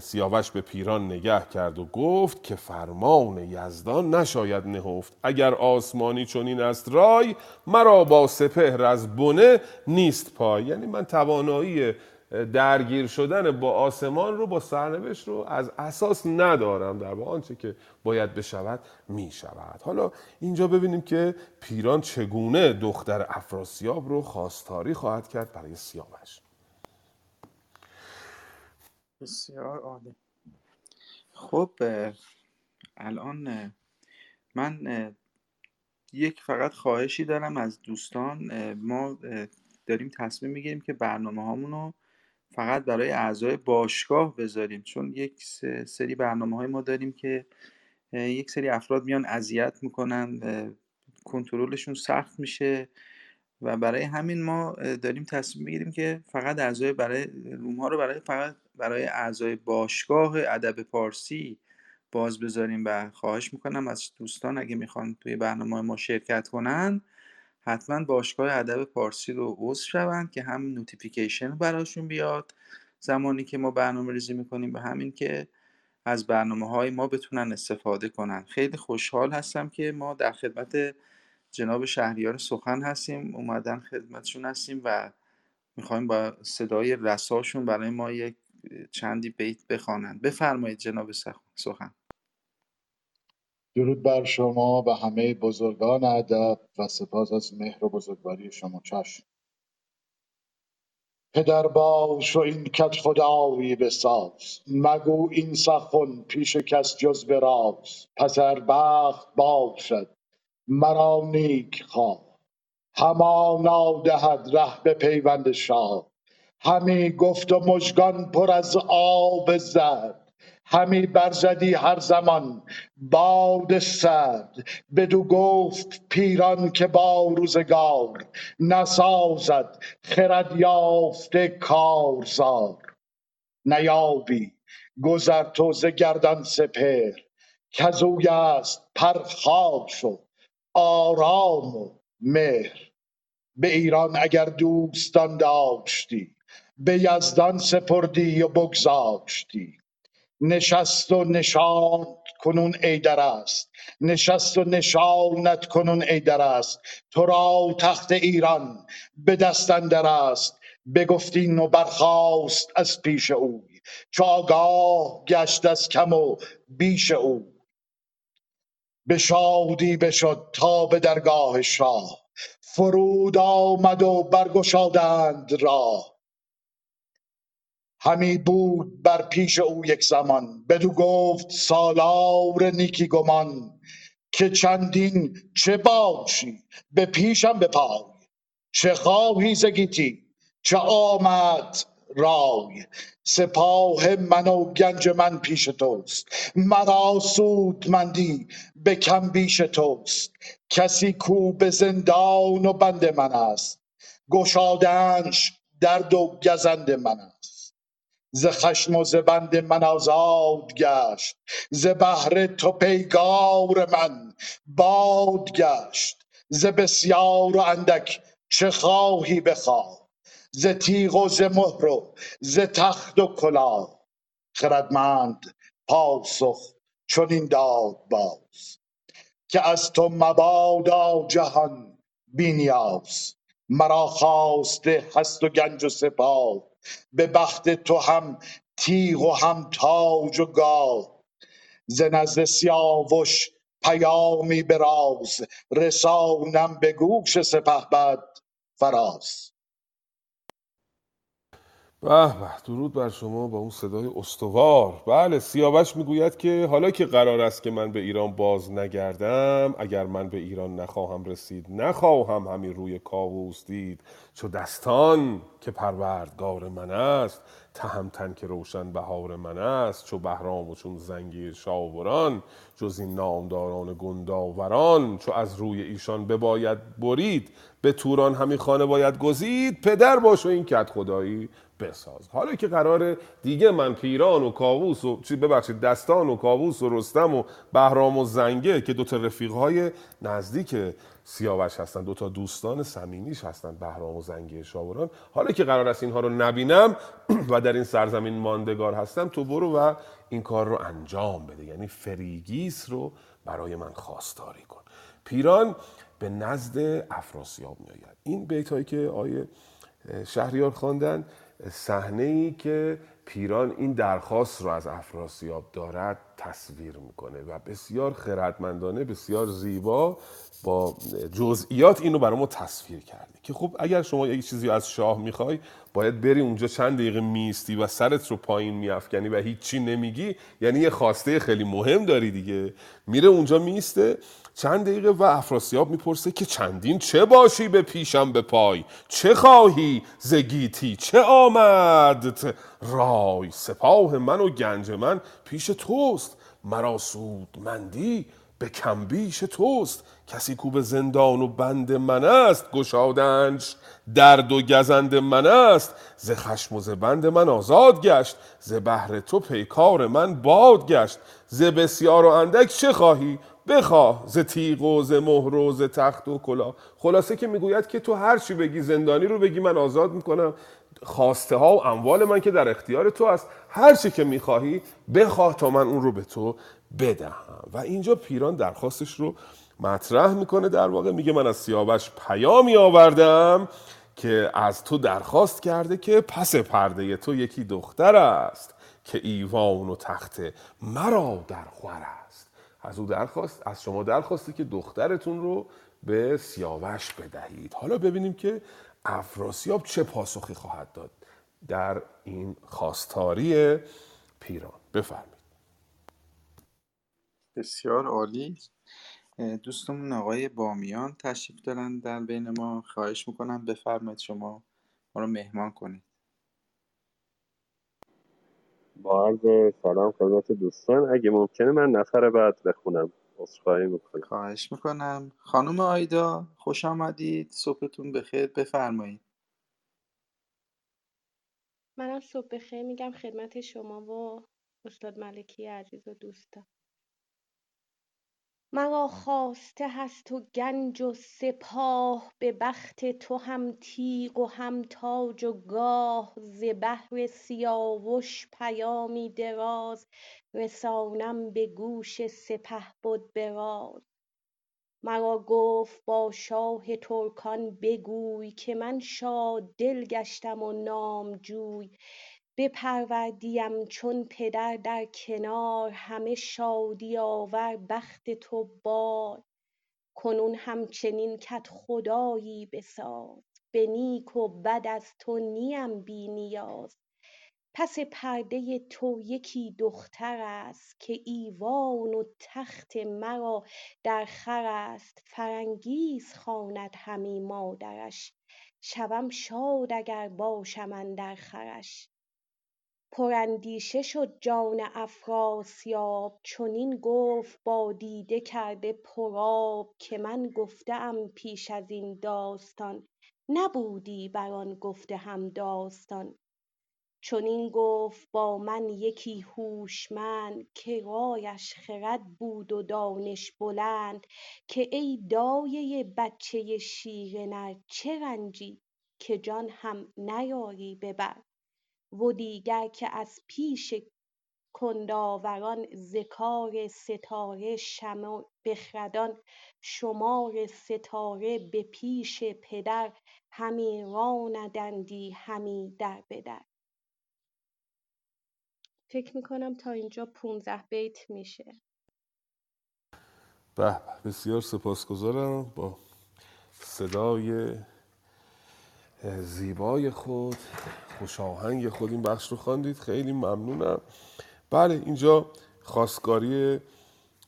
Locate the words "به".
0.50-0.60, 107.24-107.40, 114.82-114.94, 143.56-143.68, 146.78-146.94, 159.16-159.36, 169.06-169.18, 170.86-171.00, 186.92-187.06, 198.76-198.96, 201.52-201.70, 237.12-237.26, 244.62-244.76, 246.80-246.92, 252.02-252.08, 252.08-252.48, 257.92-258.00, 260.28-260.38, 277.80-277.92, 306.18-306.28, 337.68-337.82, 338.32-338.42, 348.60-348.68, 350.70-350.80, 376.12-376.22, 396.02-396.36, 442.38-442.52, 451.50-451.66, 453.32-453.50, 473.70-473.86, 520.94-521.12, 531.58-531.82, 536.28-536.40, 543.74-544.00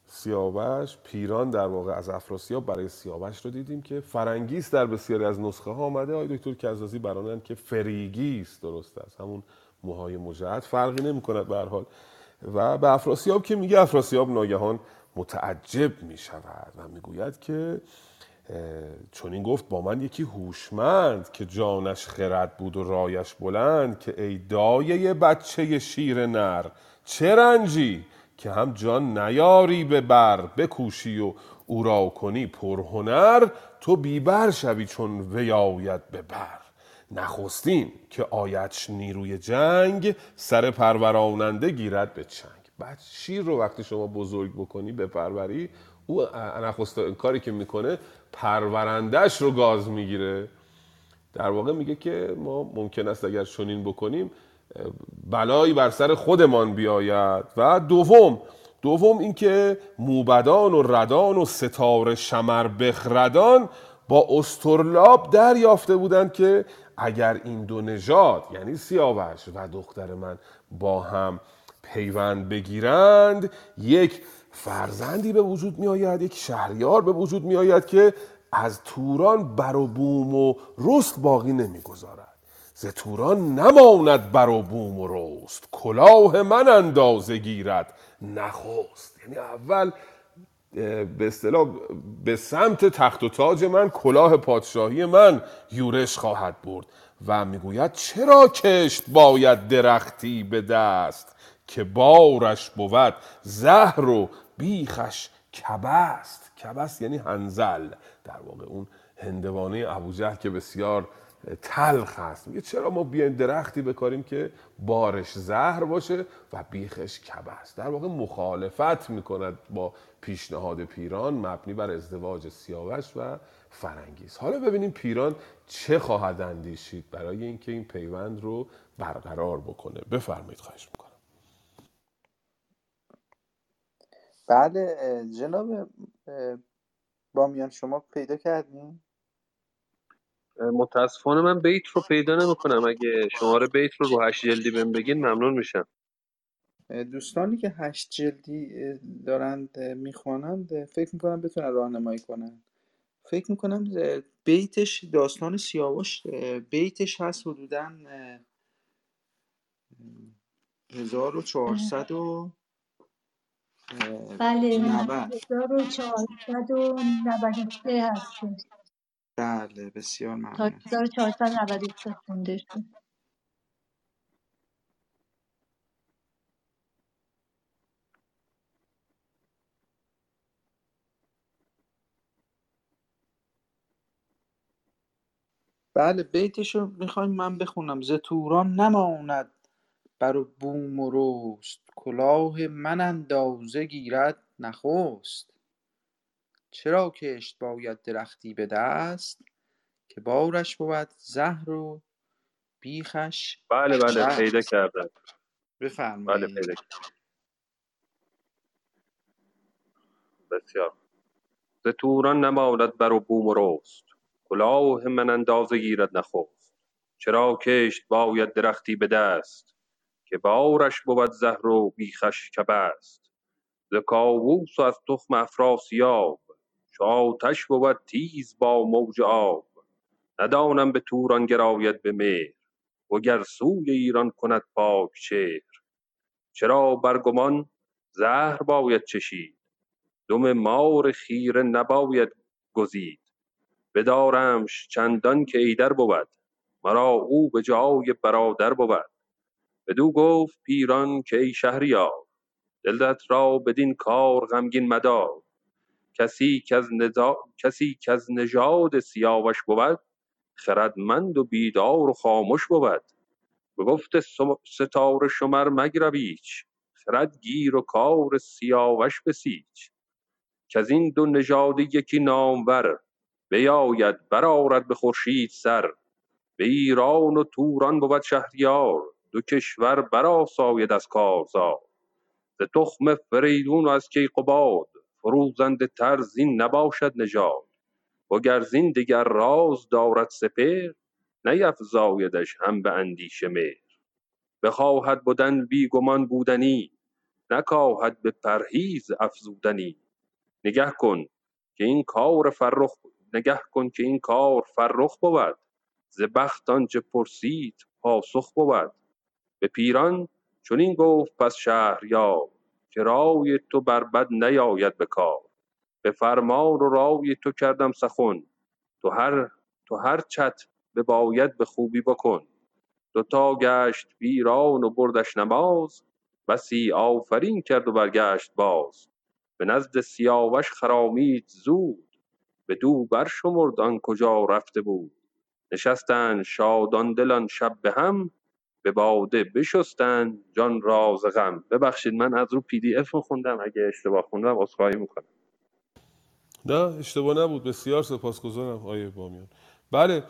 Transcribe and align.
سیاوش 0.06 0.96
پیران 1.04 1.50
در 1.50 1.66
واقع 1.66 1.92
از 1.92 2.08
افراسیاب 2.08 2.66
برای 2.66 2.88
سیاوش 2.88 3.44
رو 3.44 3.50
دیدیم 3.50 3.82
که 3.82 4.00
فرنگیس 4.00 4.70
در 4.70 4.86
بسیاری 4.86 5.24
از 5.24 5.40
نسخه 5.40 5.70
ها 5.70 5.84
آمده. 5.84 6.12
آقای 6.12 6.36
دکتر 6.36 6.54
کزازی 6.54 6.98
برانن 6.98 7.40
که 7.40 7.54
فریگیس 7.54 8.60
درست 8.60 8.98
است. 8.98 9.20
همون 9.20 9.42
موهای 9.82 10.16
مجعد 10.16 10.62
فرقی 10.62 11.02
نمی 11.02 11.20
کند 11.20 11.48
به 11.48 11.56
حال. 11.56 11.84
و 12.54 12.78
به 12.78 12.88
افراسیاب 12.88 13.42
که 13.42 13.56
میگه 13.56 13.80
افراسیاب 13.80 14.30
ناگهان 14.30 14.80
متعجب 15.16 16.02
می 16.02 16.18
شود 16.18 16.72
و 16.76 16.88
می‌گوید 16.88 17.40
که 17.40 17.80
چون 19.12 19.32
این 19.32 19.42
گفت 19.42 19.68
با 19.68 19.80
من 19.80 20.02
یکی 20.02 20.22
هوشمند 20.22 21.32
که 21.32 21.44
جانش 21.46 22.06
خرد 22.06 22.56
بود 22.56 22.76
و 22.76 22.84
رایش 22.84 23.34
بلند 23.34 23.98
که 23.98 24.22
ای 24.22 24.38
دایه 24.38 25.14
بچه 25.14 25.78
شیر 25.78 26.26
نر 26.26 26.66
چه 27.04 27.34
رنجی 27.36 28.04
که 28.36 28.50
هم 28.50 28.72
جان 28.72 29.18
نیاری 29.18 29.84
به 29.84 30.00
بر 30.00 30.46
بکوشی 30.46 31.18
و 31.18 31.34
او 31.66 31.82
را 31.82 32.08
کنی 32.08 32.46
پرهنر 32.46 33.48
تو 33.80 33.96
بیبر 33.96 34.50
شوی 34.50 34.86
چون 34.86 35.20
وی 35.20 35.52
آید 35.52 36.10
به 36.10 36.22
بر. 36.22 36.58
نخستین 37.10 37.92
که 38.10 38.26
آیدش 38.30 38.90
نیروی 38.90 39.38
جنگ 39.38 40.16
سر 40.36 40.70
پروراننده 40.70 41.70
گیرد 41.70 42.14
به 42.14 42.24
چنگ. 42.24 42.62
بعد 42.78 42.98
شیر 43.00 43.42
رو 43.42 43.60
وقتی 43.60 43.84
شما 43.84 44.06
بزرگ 44.06 44.52
بکنی 44.52 44.92
به 44.92 45.06
پروری 45.06 45.68
او 46.06 46.22
نخست 46.62 47.00
کاری 47.00 47.40
که 47.40 47.52
می‌کنه 47.52 47.98
پرورندهش 48.32 49.42
رو 49.42 49.50
گاز 49.50 49.88
می‌گیره. 49.88 50.48
در 51.34 51.50
واقع 51.50 51.72
میگه 51.72 51.94
که 51.94 52.34
ما 52.38 52.62
ممکن 52.62 53.08
است 53.08 53.24
اگر 53.24 53.44
چنین 53.44 53.84
بکنیم 53.84 54.30
بلایی 55.30 55.72
بر 55.72 55.90
سر 55.90 56.14
خودمان 56.14 56.74
بیاید. 56.74 57.44
و 57.56 57.80
دوم 57.80 58.40
دوم 58.82 59.18
اینکه 59.18 59.78
موبدان 59.98 60.74
و 60.74 60.82
ردان 60.82 61.36
و 61.36 61.44
ستاره 61.44 62.14
شمر 62.14 62.68
بخردان 62.68 63.68
با 64.08 64.26
استرلاب 64.30 65.30
دریافته 65.30 65.96
بودند 65.96 66.32
که 66.32 66.64
اگر 66.96 67.40
این 67.44 67.64
دو 67.64 67.80
نژاد 67.80 68.44
یعنی 68.52 68.76
سیاوش 68.76 69.48
و 69.54 69.68
دختر 69.68 70.14
من 70.14 70.38
با 70.70 71.00
هم 71.00 71.40
پیوند 71.82 72.48
بگیرند 72.48 73.50
یک 73.78 74.22
فرزندی 74.52 75.32
به 75.32 75.42
وجود 75.42 75.78
می 75.78 75.88
آید 75.88 76.22
یک 76.22 76.34
شهریار 76.34 77.02
به 77.02 77.12
وجود 77.12 77.44
می 77.44 77.56
آید 77.56 77.86
که 77.86 78.14
از 78.52 78.80
توران 78.84 79.56
بر 79.56 79.76
و 79.76 79.86
بوم 79.86 80.34
و 80.34 80.54
رست 80.78 81.20
باقی 81.20 81.52
نمی‌گذارد. 81.52 82.28
ز 82.74 82.86
توران 82.86 83.54
نماند 83.54 84.32
بر 84.32 84.48
و 84.48 84.62
بوم 84.62 85.00
و 85.00 85.08
رست. 85.10 85.68
کلاه 85.72 86.42
من 86.42 86.68
اندازه 86.68 87.36
گیرد 87.36 87.94
نخست. 88.22 89.18
یعنی 89.22 89.38
اول 89.38 89.90
به 91.18 91.26
اصطلاح 91.26 91.68
به 92.24 92.36
سمت 92.36 92.84
تخت 92.84 93.22
و 93.22 93.28
تاج 93.28 93.64
من 93.64 93.88
کلاه 93.88 94.36
پادشاهی 94.36 95.04
من 95.04 95.42
یورش 95.72 96.18
خواهد 96.18 96.62
برد 96.62 96.86
و 97.26 97.44
می‌گوید 97.44 97.92
چرا 97.92 98.48
کشت 98.48 99.10
باید 99.10 99.68
درختی 99.68 100.42
به 100.42 100.60
دست 100.60 101.36
که 101.66 101.84
بارش 101.84 102.70
بود 102.70 103.14
زهر 103.42 104.08
و 104.08 104.28
بیخش 104.62 105.28
کبست. 105.52 106.56
کبست 106.56 107.02
یعنی 107.02 107.16
هنزل 107.16 107.88
در 108.24 108.40
واقع 108.46 108.64
اون 108.64 108.86
هندوانه 109.16 109.84
ابوجهل 109.88 110.36
که 110.36 110.50
بسیار 110.50 111.08
تلخ 111.62 112.18
هست 112.18 112.48
میگه 112.48 112.60
چرا 112.60 112.90
ما 112.90 113.04
بیایم 113.04 113.36
درختی 113.36 113.82
بکاریم 113.82 114.22
که 114.22 114.52
بارش 114.78 115.32
زهر 115.32 115.84
باشه 115.84 116.26
و 116.52 116.64
بیخش 116.70 117.20
کبست؟ 117.20 117.76
در 117.76 117.88
واقع 117.88 118.08
مخالفت 118.08 119.10
می‌کند 119.10 119.58
با 119.70 119.92
پیشنهاد 120.20 120.84
پیران 120.84 121.34
مبنی 121.34 121.74
بر 121.74 121.90
ازدواج 121.90 122.48
سیاوش 122.48 123.16
و 123.16 123.38
فرنگیز. 123.70 124.38
حالا 124.38 124.58
ببینیم 124.58 124.90
پیران 124.90 125.36
چه 125.66 125.98
خواهد 125.98 126.40
اندیشید 126.40 127.04
برای 127.10 127.44
اینکه 127.44 127.72
این 127.72 127.84
پیوند 127.84 128.40
رو 128.40 128.66
برقرار 128.98 129.58
بکنه. 129.60 130.00
بفرمایید 130.10 130.60
خواهش 130.60 130.88
می‌کنم. 130.92 131.01
بله 134.48 134.96
جناب 135.38 135.90
بامیان 137.34 137.70
شما 137.70 138.00
پیدا 138.00 138.36
کردین 138.36 139.00
متاسفانه 140.60 141.40
من 141.40 141.60
بیت 141.60 141.86
رو 141.86 142.02
پیدا 142.08 142.36
نمی‌کنم. 142.36 142.84
اگه 142.84 143.28
شماره 143.40 143.66
بیت 143.66 143.92
رو 143.94 144.08
رو 144.08 144.22
هشت 144.22 144.46
جلدی 144.46 144.70
بهم 144.70 144.92
بگین 144.92 145.18
ممنون 145.26 145.54
میشم. 145.54 145.88
دوستانی 147.12 147.56
که 147.56 147.68
هشت 147.78 148.10
جلدی 148.10 148.94
دارند 149.26 149.80
می‌خوانند 149.80 150.84
فکر 150.84 151.10
می‌کنم 151.12 151.40
بتونن 151.40 151.72
راهنمایی 151.72 152.18
کنن. 152.18 152.62
فکر 153.30 153.50
می‌کنم 153.50 153.84
بیتش 154.44 155.04
داستان 155.04 155.56
سیاوش 155.56 156.26
بیتش 156.70 157.20
هست 157.20 157.46
حدودا 157.46 157.92
1400 160.94 162.10
و 162.12 162.50
بله 164.40 164.78
90 164.78 165.34
1493 165.34 168.02
هستش 168.02 168.66
بله 169.38 169.90
بسیار 169.90 170.36
تا 170.56 170.64
ممنون 170.64 170.80
1493 170.86 172.14
خونده 172.14 172.58
شد 172.58 172.84
بله 185.96 186.24
بیتشو 186.24 186.86
می‌خوایم 186.86 187.32
من 187.32 187.58
بخونم. 187.58 188.02
ز 188.02 188.12
توران 188.12 188.80
نماند 188.80 189.52
بر 190.20 190.44
بوم 190.44 191.00
و 191.00 191.12
رست. 191.14 191.91
کلاه 192.04 192.66
من 192.66 193.00
اندازه 193.00 193.84
گیرد 193.84 194.42
نخست. 194.58 195.50
چرا 196.70 197.10
کشت 197.10 197.58
باید 197.58 198.02
درختی 198.02 198.54
به 198.54 198.66
دست؟ 198.66 199.42
که 200.08 200.20
بارش 200.20 200.76
بود 200.76 201.08
زهر 201.16 201.70
و 201.70 202.02
بیخش 202.80 203.58
بله 203.70 203.98
بله 203.98 204.36
پیدا 204.36 204.60
شست 204.60 204.70
کردم 204.70 205.00
بله 205.00 205.10
بفرمایید 205.80 206.54
پیدا 206.54 206.74
کردم. 206.74 207.14
بسیار. 210.50 210.92
ز 211.84 211.88
توران 211.88 212.44
نماند 212.44 212.96
بر 212.98 213.12
و 213.12 213.20
بوم 213.20 213.46
و 213.46 213.54
رست. 213.56 214.04
کلاه 214.44 215.04
من 215.04 215.30
اندازه 215.30 215.78
گیرد 215.78 216.16
نخست. 216.16 216.74
چرا 217.18 217.58
کشت 217.62 218.08
باید 218.08 218.52
درختی 218.52 218.96
به 218.96 219.06
دست؟ 219.06 219.74
که 220.32 220.38
بارش 220.38 221.00
بود 221.00 221.32
زهر 221.32 221.66
و 221.66 221.90
بیخش 221.96 222.50
کبست. 222.50 223.30
ز 223.90 223.94
کاووس 224.06 224.78
و 224.78 224.82
از 224.82 224.98
تخم 225.08 225.34
افراسیاب 225.34 226.40
چو 226.90 227.04
آتش 227.04 227.66
بود 227.66 227.96
تیز 228.06 228.56
با 228.58 228.84
موج 228.84 229.20
آب. 229.20 229.66
ندانم 230.40 230.92
به 230.92 231.00
توران 231.00 231.46
گراید 231.46 232.02
به 232.02 232.12
مهر 232.12 232.52
وگر 233.10 233.42
سوی 233.42 233.90
ایران 233.90 234.30
کند 234.30 234.62
پاک 234.74 235.10
چهر. 235.22 235.70
چرا 236.52 236.96
بر 236.96 237.18
گمان 237.18 237.70
زهر 238.12 238.62
باید 238.62 239.04
چشید؟ 239.04 239.58
دم 240.28 240.52
مار 240.52 241.12
خیره 241.12 241.62
نباید 241.62 242.28
گزید. 242.72 243.20
بدارمش 243.94 244.88
چندان 244.88 245.44
که 245.44 245.58
ایدر 245.58 245.92
بود 245.92 246.28
مرا 246.84 247.08
او 247.10 247.50
به 247.50 247.62
جای 247.62 248.14
برادر 248.22 248.74
بود. 248.74 249.11
بدو 249.88 250.12
گفت 250.12 250.62
پیران 250.64 251.22
که 251.22 251.38
ای 251.38 251.54
شهریار 251.54 252.12
دلت 252.84 253.22
را 253.30 253.58
بدین 253.58 253.94
کار 253.94 254.46
غمگین 254.46 254.88
مدار. 254.88 255.42
کسی 256.18 256.64
کز 256.68 256.88
نزا... 256.92 257.36
کسی 257.58 257.98
کز 258.06 258.30
نژاد 258.30 259.00
سیاوش 259.00 259.62
بود 259.62 260.00
خردمند 260.54 261.38
و 261.38 261.44
بیدار 261.44 262.10
و 262.10 262.12
خامش 262.12 262.66
بود. 262.68 263.02
به 263.78 263.84
گفت 263.84 264.10
ستاره 264.68 265.28
شمر 265.28 265.68
مگرو 265.68 266.10
ایچ 266.14 266.64
خرد 266.94 267.38
گیر 267.40 267.76
و 267.76 267.80
کار 267.82 268.38
سیاوش 268.38 269.22
بسیچ. 269.26 269.90
کز 270.70 270.90
این 270.90 271.12
دو 271.16 271.26
نژاد 271.26 271.80
یکی 271.80 272.20
نامور 272.20 272.98
بیاید 273.50 274.28
برآرد 274.28 274.88
به 274.88 274.94
خورشید 274.94 275.50
سر. 275.50 275.92
به 276.58 276.64
ایران 276.64 277.36
و 277.36 277.44
توران 277.44 278.00
بود 278.00 278.22
شهریار. 278.22 279.02
دو 279.32 279.40
کشور 279.40 280.02
برآساید 280.02 280.92
از 280.92 281.06
کارزار. 281.06 281.80
ز 282.58 282.62
تخم 282.74 283.14
فریدون 283.14 283.84
و 283.84 283.88
از 283.88 284.08
کیقباد 284.08 284.88
فروزنده 285.22 285.86
تر 285.86 286.20
زین 286.20 286.62
نباشد 286.62 287.12
نژاد. 287.16 287.68
وگر 288.30 288.60
زین 288.60 288.92
دگر 288.92 289.24
راز 289.24 289.88
دارد 289.88 290.28
سپهر 290.30 290.92
نیفزایدش 291.44 292.56
هم 292.60 292.82
به 292.82 292.92
اندیشه 292.92 293.48
مهر. 293.48 293.82
بخواهد 294.62 295.24
بدن 295.24 295.66
بی 295.66 295.88
گمان 295.88 296.26
بودنی 296.26 296.92
نکاهد 297.50 298.22
به 298.22 298.30
پرهیز 298.30 299.10
افزودنی. 299.20 299.96
نگه 300.64 300.90
کن 300.98 301.24
که 301.76 301.84
این 301.84 302.02
کار 302.02 302.50
فرخ 302.50 302.92
نگه 303.34 303.60
کن 303.70 303.90
که 303.90 304.02
این 304.02 304.18
کار 304.18 304.62
فرخ 304.76 305.16
بود. 305.20 305.58
ز 306.10 306.22
بخت 306.22 306.70
آنچه 306.70 307.00
پرسید 307.00 307.74
پاسخ 308.00 308.52
بود. 308.54 308.92
به 309.62 309.68
پیران 309.68 310.28
چنین 310.62 310.94
گفت 310.94 311.32
پس 311.38 311.54
شهریار 311.54 312.48
که 312.90 313.02
رای 313.02 313.58
تو 313.70 313.80
بر 313.80 314.04
بد 314.04 314.26
نیاید 314.30 314.96
به 314.96 315.06
کار. 315.06 315.40
به 316.02 316.10
فرمان 316.10 316.80
و 316.80 316.88
رای 316.88 317.36
تو 317.42 317.52
کردم 317.52 317.92
سخن. 317.92 318.42
تو 319.02 319.10
هر 319.10 319.48
تو 319.86 319.96
هر 319.96 320.20
چت 320.20 320.62
بباید 320.96 321.58
به 321.58 321.64
خوبی 321.64 322.00
بکن. 322.00 322.46
دوتا 323.14 323.54
گشت 323.54 324.06
پیران 324.18 324.84
و 324.84 324.90
بردش 324.90 325.36
نماز. 325.36 326.02
بسی 326.48 326.92
آفرین 326.92 327.62
کرد 327.62 327.88
و 327.88 327.92
برگشت 327.92 328.52
باز. 328.54 329.08
به 329.56 329.64
نزد 329.64 330.00
سیاوش 330.00 330.70
خرامید 330.70 331.44
زود. 331.48 332.08
بدو 332.68 333.04
برشمرد 333.04 333.80
آن 333.80 333.98
کجا 334.02 334.44
رفته 334.44 334.80
بود. 334.82 335.12
نشستند 335.72 336.42
شادان 336.42 337.14
دلان 337.14 337.46
شب 337.46 337.78
به 337.82 337.92
هم. 337.96 338.30
به 338.82 338.92
باده 338.92 339.44
بشستند 339.44 340.38
جان 340.56 340.80
را 340.80 341.16
ز 341.22 341.26
غم. 341.36 341.64
ببخشید 341.70 342.14
من 342.14 342.34
از 342.34 342.52
رو 342.52 342.60
پی 342.60 342.80
دی 342.80 342.96
اف 342.96 343.14
خوندم. 343.14 343.58
اگه 343.64 343.82
اشتباه 343.88 344.22
خوندم 344.22 344.58
عذرخواهی 344.58 344.96
می‌کنم. 344.96 345.24
نه 346.64 346.74
اشتباه 346.74 347.38
نبود. 347.38 347.64
بسیار 347.64 348.02
سپاسگزارم. 348.02 348.86
آیه 348.86 349.10
بامیان. 349.10 349.48
بله 349.92 350.22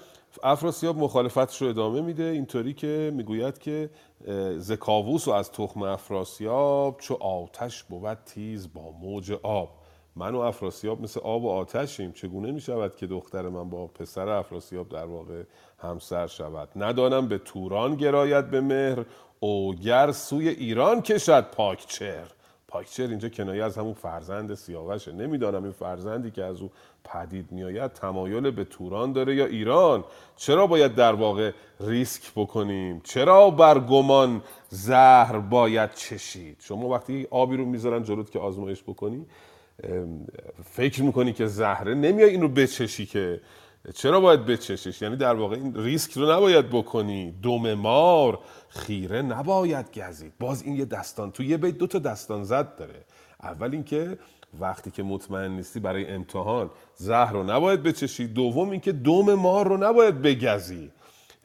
افراسیاب 0.43 0.97
مخالفتش 0.97 1.63
رو 1.63 1.69
ادامه 1.69 2.01
میده. 2.01 2.25
اینطوری 2.25 2.75
که 2.75 3.13
می‌گوید 3.15 3.59
که 3.59 3.91
اه، 4.27 4.59
ز 4.59 4.73
کاووس 4.73 5.29
و 5.29 5.31
از 5.31 5.53
تخم 5.53 5.83
افراسیاب 5.83 7.01
چو 7.01 7.15
آتش 7.15 7.83
بود 7.83 8.15
تیز 8.15 8.73
با 8.73 8.91
موج 8.91 9.33
آب. 9.43 9.82
من 10.17 10.35
و 10.35 10.39
افراسیاب 10.39 11.03
مثل 11.03 11.21
آب 11.21 11.45
و 11.45 11.51
آتشیم. 11.51 12.13
چگونه 12.13 12.53
می‌شود 12.53 12.97
که 12.97 13.07
دختر 13.07 13.49
من 13.49 13.71
با 13.71 13.87
پسر 13.87 14.29
افراسیاب 14.29 14.89
در 14.89 15.05
واقع 15.05 15.43
همسر 15.79 16.27
شود؟ 16.27 16.69
ندانم 16.77 17.29
به 17.29 17.39
توران 17.39 17.95
گراید 17.95 18.51
به 18.51 18.61
مهر 18.61 19.05
اوگر 19.41 20.13
سوی 20.13 20.49
ایران 20.49 21.03
کشد 21.03 21.51
پاک 21.51 21.87
چهر 21.87 22.33
پاکچر 22.69 23.07
اینجا 23.07 23.29
کنایه 23.29 23.65
از 23.65 23.79
همون 23.79 23.95
فرزند 23.95 24.55
سیاوشه. 24.55 25.13
نمی‌دانم 25.13 25.63
این 25.63 25.73
فرزندی 25.73 26.31
که 26.31 26.45
از 26.45 26.61
او 26.61 26.71
پدید 27.05 27.53
میآید 27.53 27.93
تمایل 27.93 28.51
به 28.51 28.65
توران 28.65 29.13
داره 29.13 29.35
یا 29.35 29.47
ایران. 29.47 30.05
چرا 30.37 30.67
باید 30.67 30.95
در 30.95 31.13
واقع 31.13 31.53
ریسک 31.81 32.33
بکنیم؟ 32.37 33.01
چرا 33.05 33.51
بر 33.51 33.79
گمان 33.79 34.43
زهر 34.69 35.39
باید 35.39 35.95
چشید؟ 35.95 36.57
شما 36.61 36.89
وقتی 36.89 37.27
آبی 37.31 37.57
رو 37.57 37.65
می‌ذارن 37.65 38.03
جلوت 38.03 38.31
که 38.31 38.39
آزمایش 38.39 38.83
بکنی 38.83 39.27
فکر 40.65 41.03
می‌کنی 41.03 41.33
که 41.33 41.47
زهره؟ 41.47 41.95
نمیای 41.95 42.31
این 42.31 42.41
رو 42.41 42.49
بچشی 42.49 43.07
که 43.07 43.41
چرا 43.95 44.21
باید 44.21 44.47
بچشش 44.47 45.03
یعنی 45.03 45.17
در 45.17 45.35
واقع 45.35 45.57
این 45.57 45.77
ریسک 45.77 46.13
رو 46.13 46.33
نباید 46.33 46.71
بکنی. 46.71 47.35
دم 47.43 47.75
مار 47.75 48.39
خیره 48.69 49.23
نباید 49.23 49.99
گزید. 49.99 50.33
باز 50.41 50.63
این 50.63 50.77
یه 50.77 50.85
دستان 50.85 51.31
تو 51.31 51.43
یه 51.43 51.57
بیت 51.57 51.79
دو 51.79 51.87
تا 51.87 51.99
دستان 51.99 52.45
زد 52.45 52.77
داره. 52.77 53.05
اول 53.43 53.73
اینکه 53.73 54.19
وقتی 54.61 54.91
که 54.91 55.03
مطمئن 55.03 55.51
نیستی 55.51 55.81
برای 55.81 56.07
امتحان 56.07 56.71
زهر 56.95 57.33
رو 57.33 57.43
نباید 57.43 57.83
بچشی. 57.83 58.27
دوم 58.27 58.71
اینکه 58.71 58.93
دم 58.93 59.35
مار 59.35 59.69
رو 59.69 59.77
نباید 59.77 60.23
بگزی. 60.23 60.91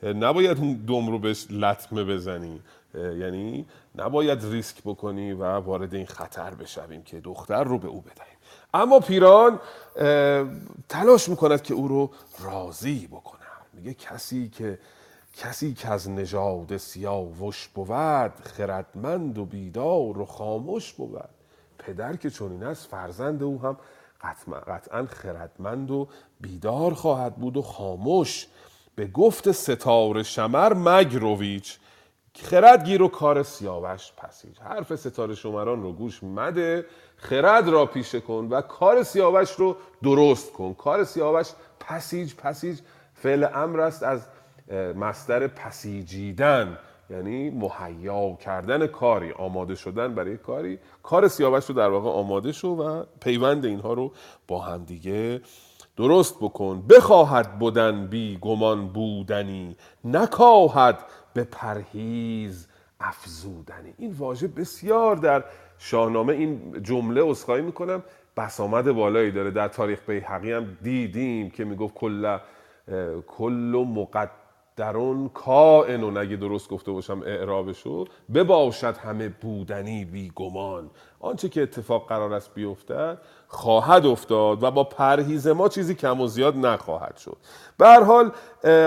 نباید 0.04 0.58
اون 0.58 0.74
دم 0.74 1.08
رو 1.08 1.20
بهش 1.20 1.48
لطمه 1.50 2.04
بزنی. 2.04 2.62
یعنی 2.94 3.66
نباید 3.96 4.46
ریسک 4.46 4.82
بکنی 4.86 5.32
و 5.34 5.44
وارد 5.44 5.94
این 5.94 6.06
خطر 6.06 6.54
بشویم 6.54 7.04
که 7.04 7.20
دختر 7.20 7.64
رو 7.64 7.78
به 7.78 7.88
او 7.88 8.02
بدهیم. 8.02 8.38
اما 8.74 9.00
پیران 9.00 9.60
تلاش 10.90 11.30
می‌کند 11.30 11.62
که 11.62 11.74
او 11.74 11.88
رو 11.88 12.12
راضی 12.40 13.08
بکنه. 13.08 13.42
میگه 13.74 13.94
کسی 13.94 14.50
که 14.50 14.80
کسی 15.34 15.74
که 15.74 15.90
از 15.90 16.10
نژاد 16.10 16.78
سیاوش 16.78 17.68
بود 17.68 18.34
خردمند 18.44 19.38
و 19.38 19.46
بیدار 19.46 20.18
و 20.18 20.26
خاموش 20.26 20.94
بود. 20.94 21.30
پدر 21.78 22.16
که 22.16 22.30
چنین 22.30 22.64
است 22.64 22.88
فرزند 22.88 23.44
او 23.44 23.62
هم 23.62 23.78
قطعا 24.68 25.06
خردمند 25.06 25.92
و 25.92 26.08
بیدار 26.42 26.94
خواهد 26.94 27.36
بود 27.36 27.58
و 27.58 27.62
خاموش. 27.62 28.48
به 28.96 29.08
گفت 29.08 29.52
ستاره 29.52 30.24
شمر 30.24 30.74
مگرویچ 30.74 31.78
خرد 32.44 32.86
گیر 32.86 33.02
و 33.02 33.08
کار 33.08 33.44
سیاوش 33.44 34.12
پسیج. 34.18 34.60
حرف 34.60 34.96
ستاره 34.96 35.36
شمران 35.36 35.84
رو 35.84 35.94
گوش 35.94 36.24
مده. 36.24 36.86
خرد 37.18 37.68
را 37.68 37.86
پیشه 37.86 38.20
کن 38.20 38.48
و 38.52 38.62
کار 38.62 39.04
سیاوش 39.04 39.52
رو 39.52 39.76
درست 40.04 40.54
کن. 40.54 40.74
کار 40.74 41.04
سیاوش 41.04 41.48
پسیج 41.80 42.36
پسیج 42.36 42.80
فعل 43.14 43.48
امر 43.54 43.80
است 43.80 44.04
از 44.04 44.28
مصدر 44.96 45.48
پسیجیدن 45.48 46.78
یعنی 47.10 47.50
مهیا 47.50 48.36
کردن 48.36 48.88
کاری 48.88 49.32
آماده 49.32 49.76
شدن 49.76 50.16
برای 50.16 50.38
کاری. 50.38 50.80
کار 51.04 51.28
سیاوش 51.28 51.66
رو 51.66 51.76
در 51.76 51.90
واقع 51.90 52.10
آماده 52.10 52.52
شو 52.52 52.68
و 52.68 53.04
پیوند 53.22 53.66
اینها 53.66 53.94
رو 53.94 54.12
با 54.48 54.60
همدیگه 54.60 55.42
درست 55.98 56.36
بکن. 56.36 56.84
بخواهد 56.90 57.60
بودن 57.60 58.08
بی 58.08 58.38
گمان 58.42 58.88
بودنی 58.88 59.76
نکاهد 60.06 61.00
به 61.38 61.44
پرهیز 61.44 62.68
افزودنی. 63.00 63.94
این 63.98 64.12
واژه 64.12 64.48
بسیار 64.48 65.16
در 65.16 65.44
شاهنامه 65.78 66.34
این 66.34 66.84
جمله 66.84 67.26
اصخایی 67.26 67.64
می‌کنم. 67.64 68.04
بسامد 68.38 68.92
بالایی 68.92 69.32
داره. 69.32 69.52
در 69.52 69.68
تاریخ 69.68 70.00
بیهقی 70.10 70.52
هم 70.52 70.78
دیدیم 70.82 71.50
که 71.50 71.66
می‌گفت 71.66 71.94
کل 71.94 72.38
کل 73.28 73.86
مقدرون 73.88 75.30
کائن 75.30 76.18
اگه 76.18 76.36
درست 76.36 76.70
گفته 76.70 76.92
باشم 76.92 77.22
اعرابشو 77.26 78.06
بباشد 78.34 78.98
همه 78.98 79.30
بودنی 79.30 80.06
بی 80.06 80.32
گمان 80.36 80.90
آنچه 81.20 81.50
که 81.50 81.62
اتفاق 81.62 82.08
قرار 82.10 82.34
است 82.34 82.54
بیفتد 82.54 83.18
خواهد 83.48 84.06
افتاد 84.06 84.64
و 84.64 84.72
با 84.72 84.84
پرهیز 84.84 85.48
ما 85.48 85.70
چیزی 85.70 85.96
کم 85.96 86.22
و 86.22 86.28
زیاد 86.28 86.58
نخواهد 86.58 87.18
شد. 87.18 87.38
به 87.78 87.88
حال 87.88 88.32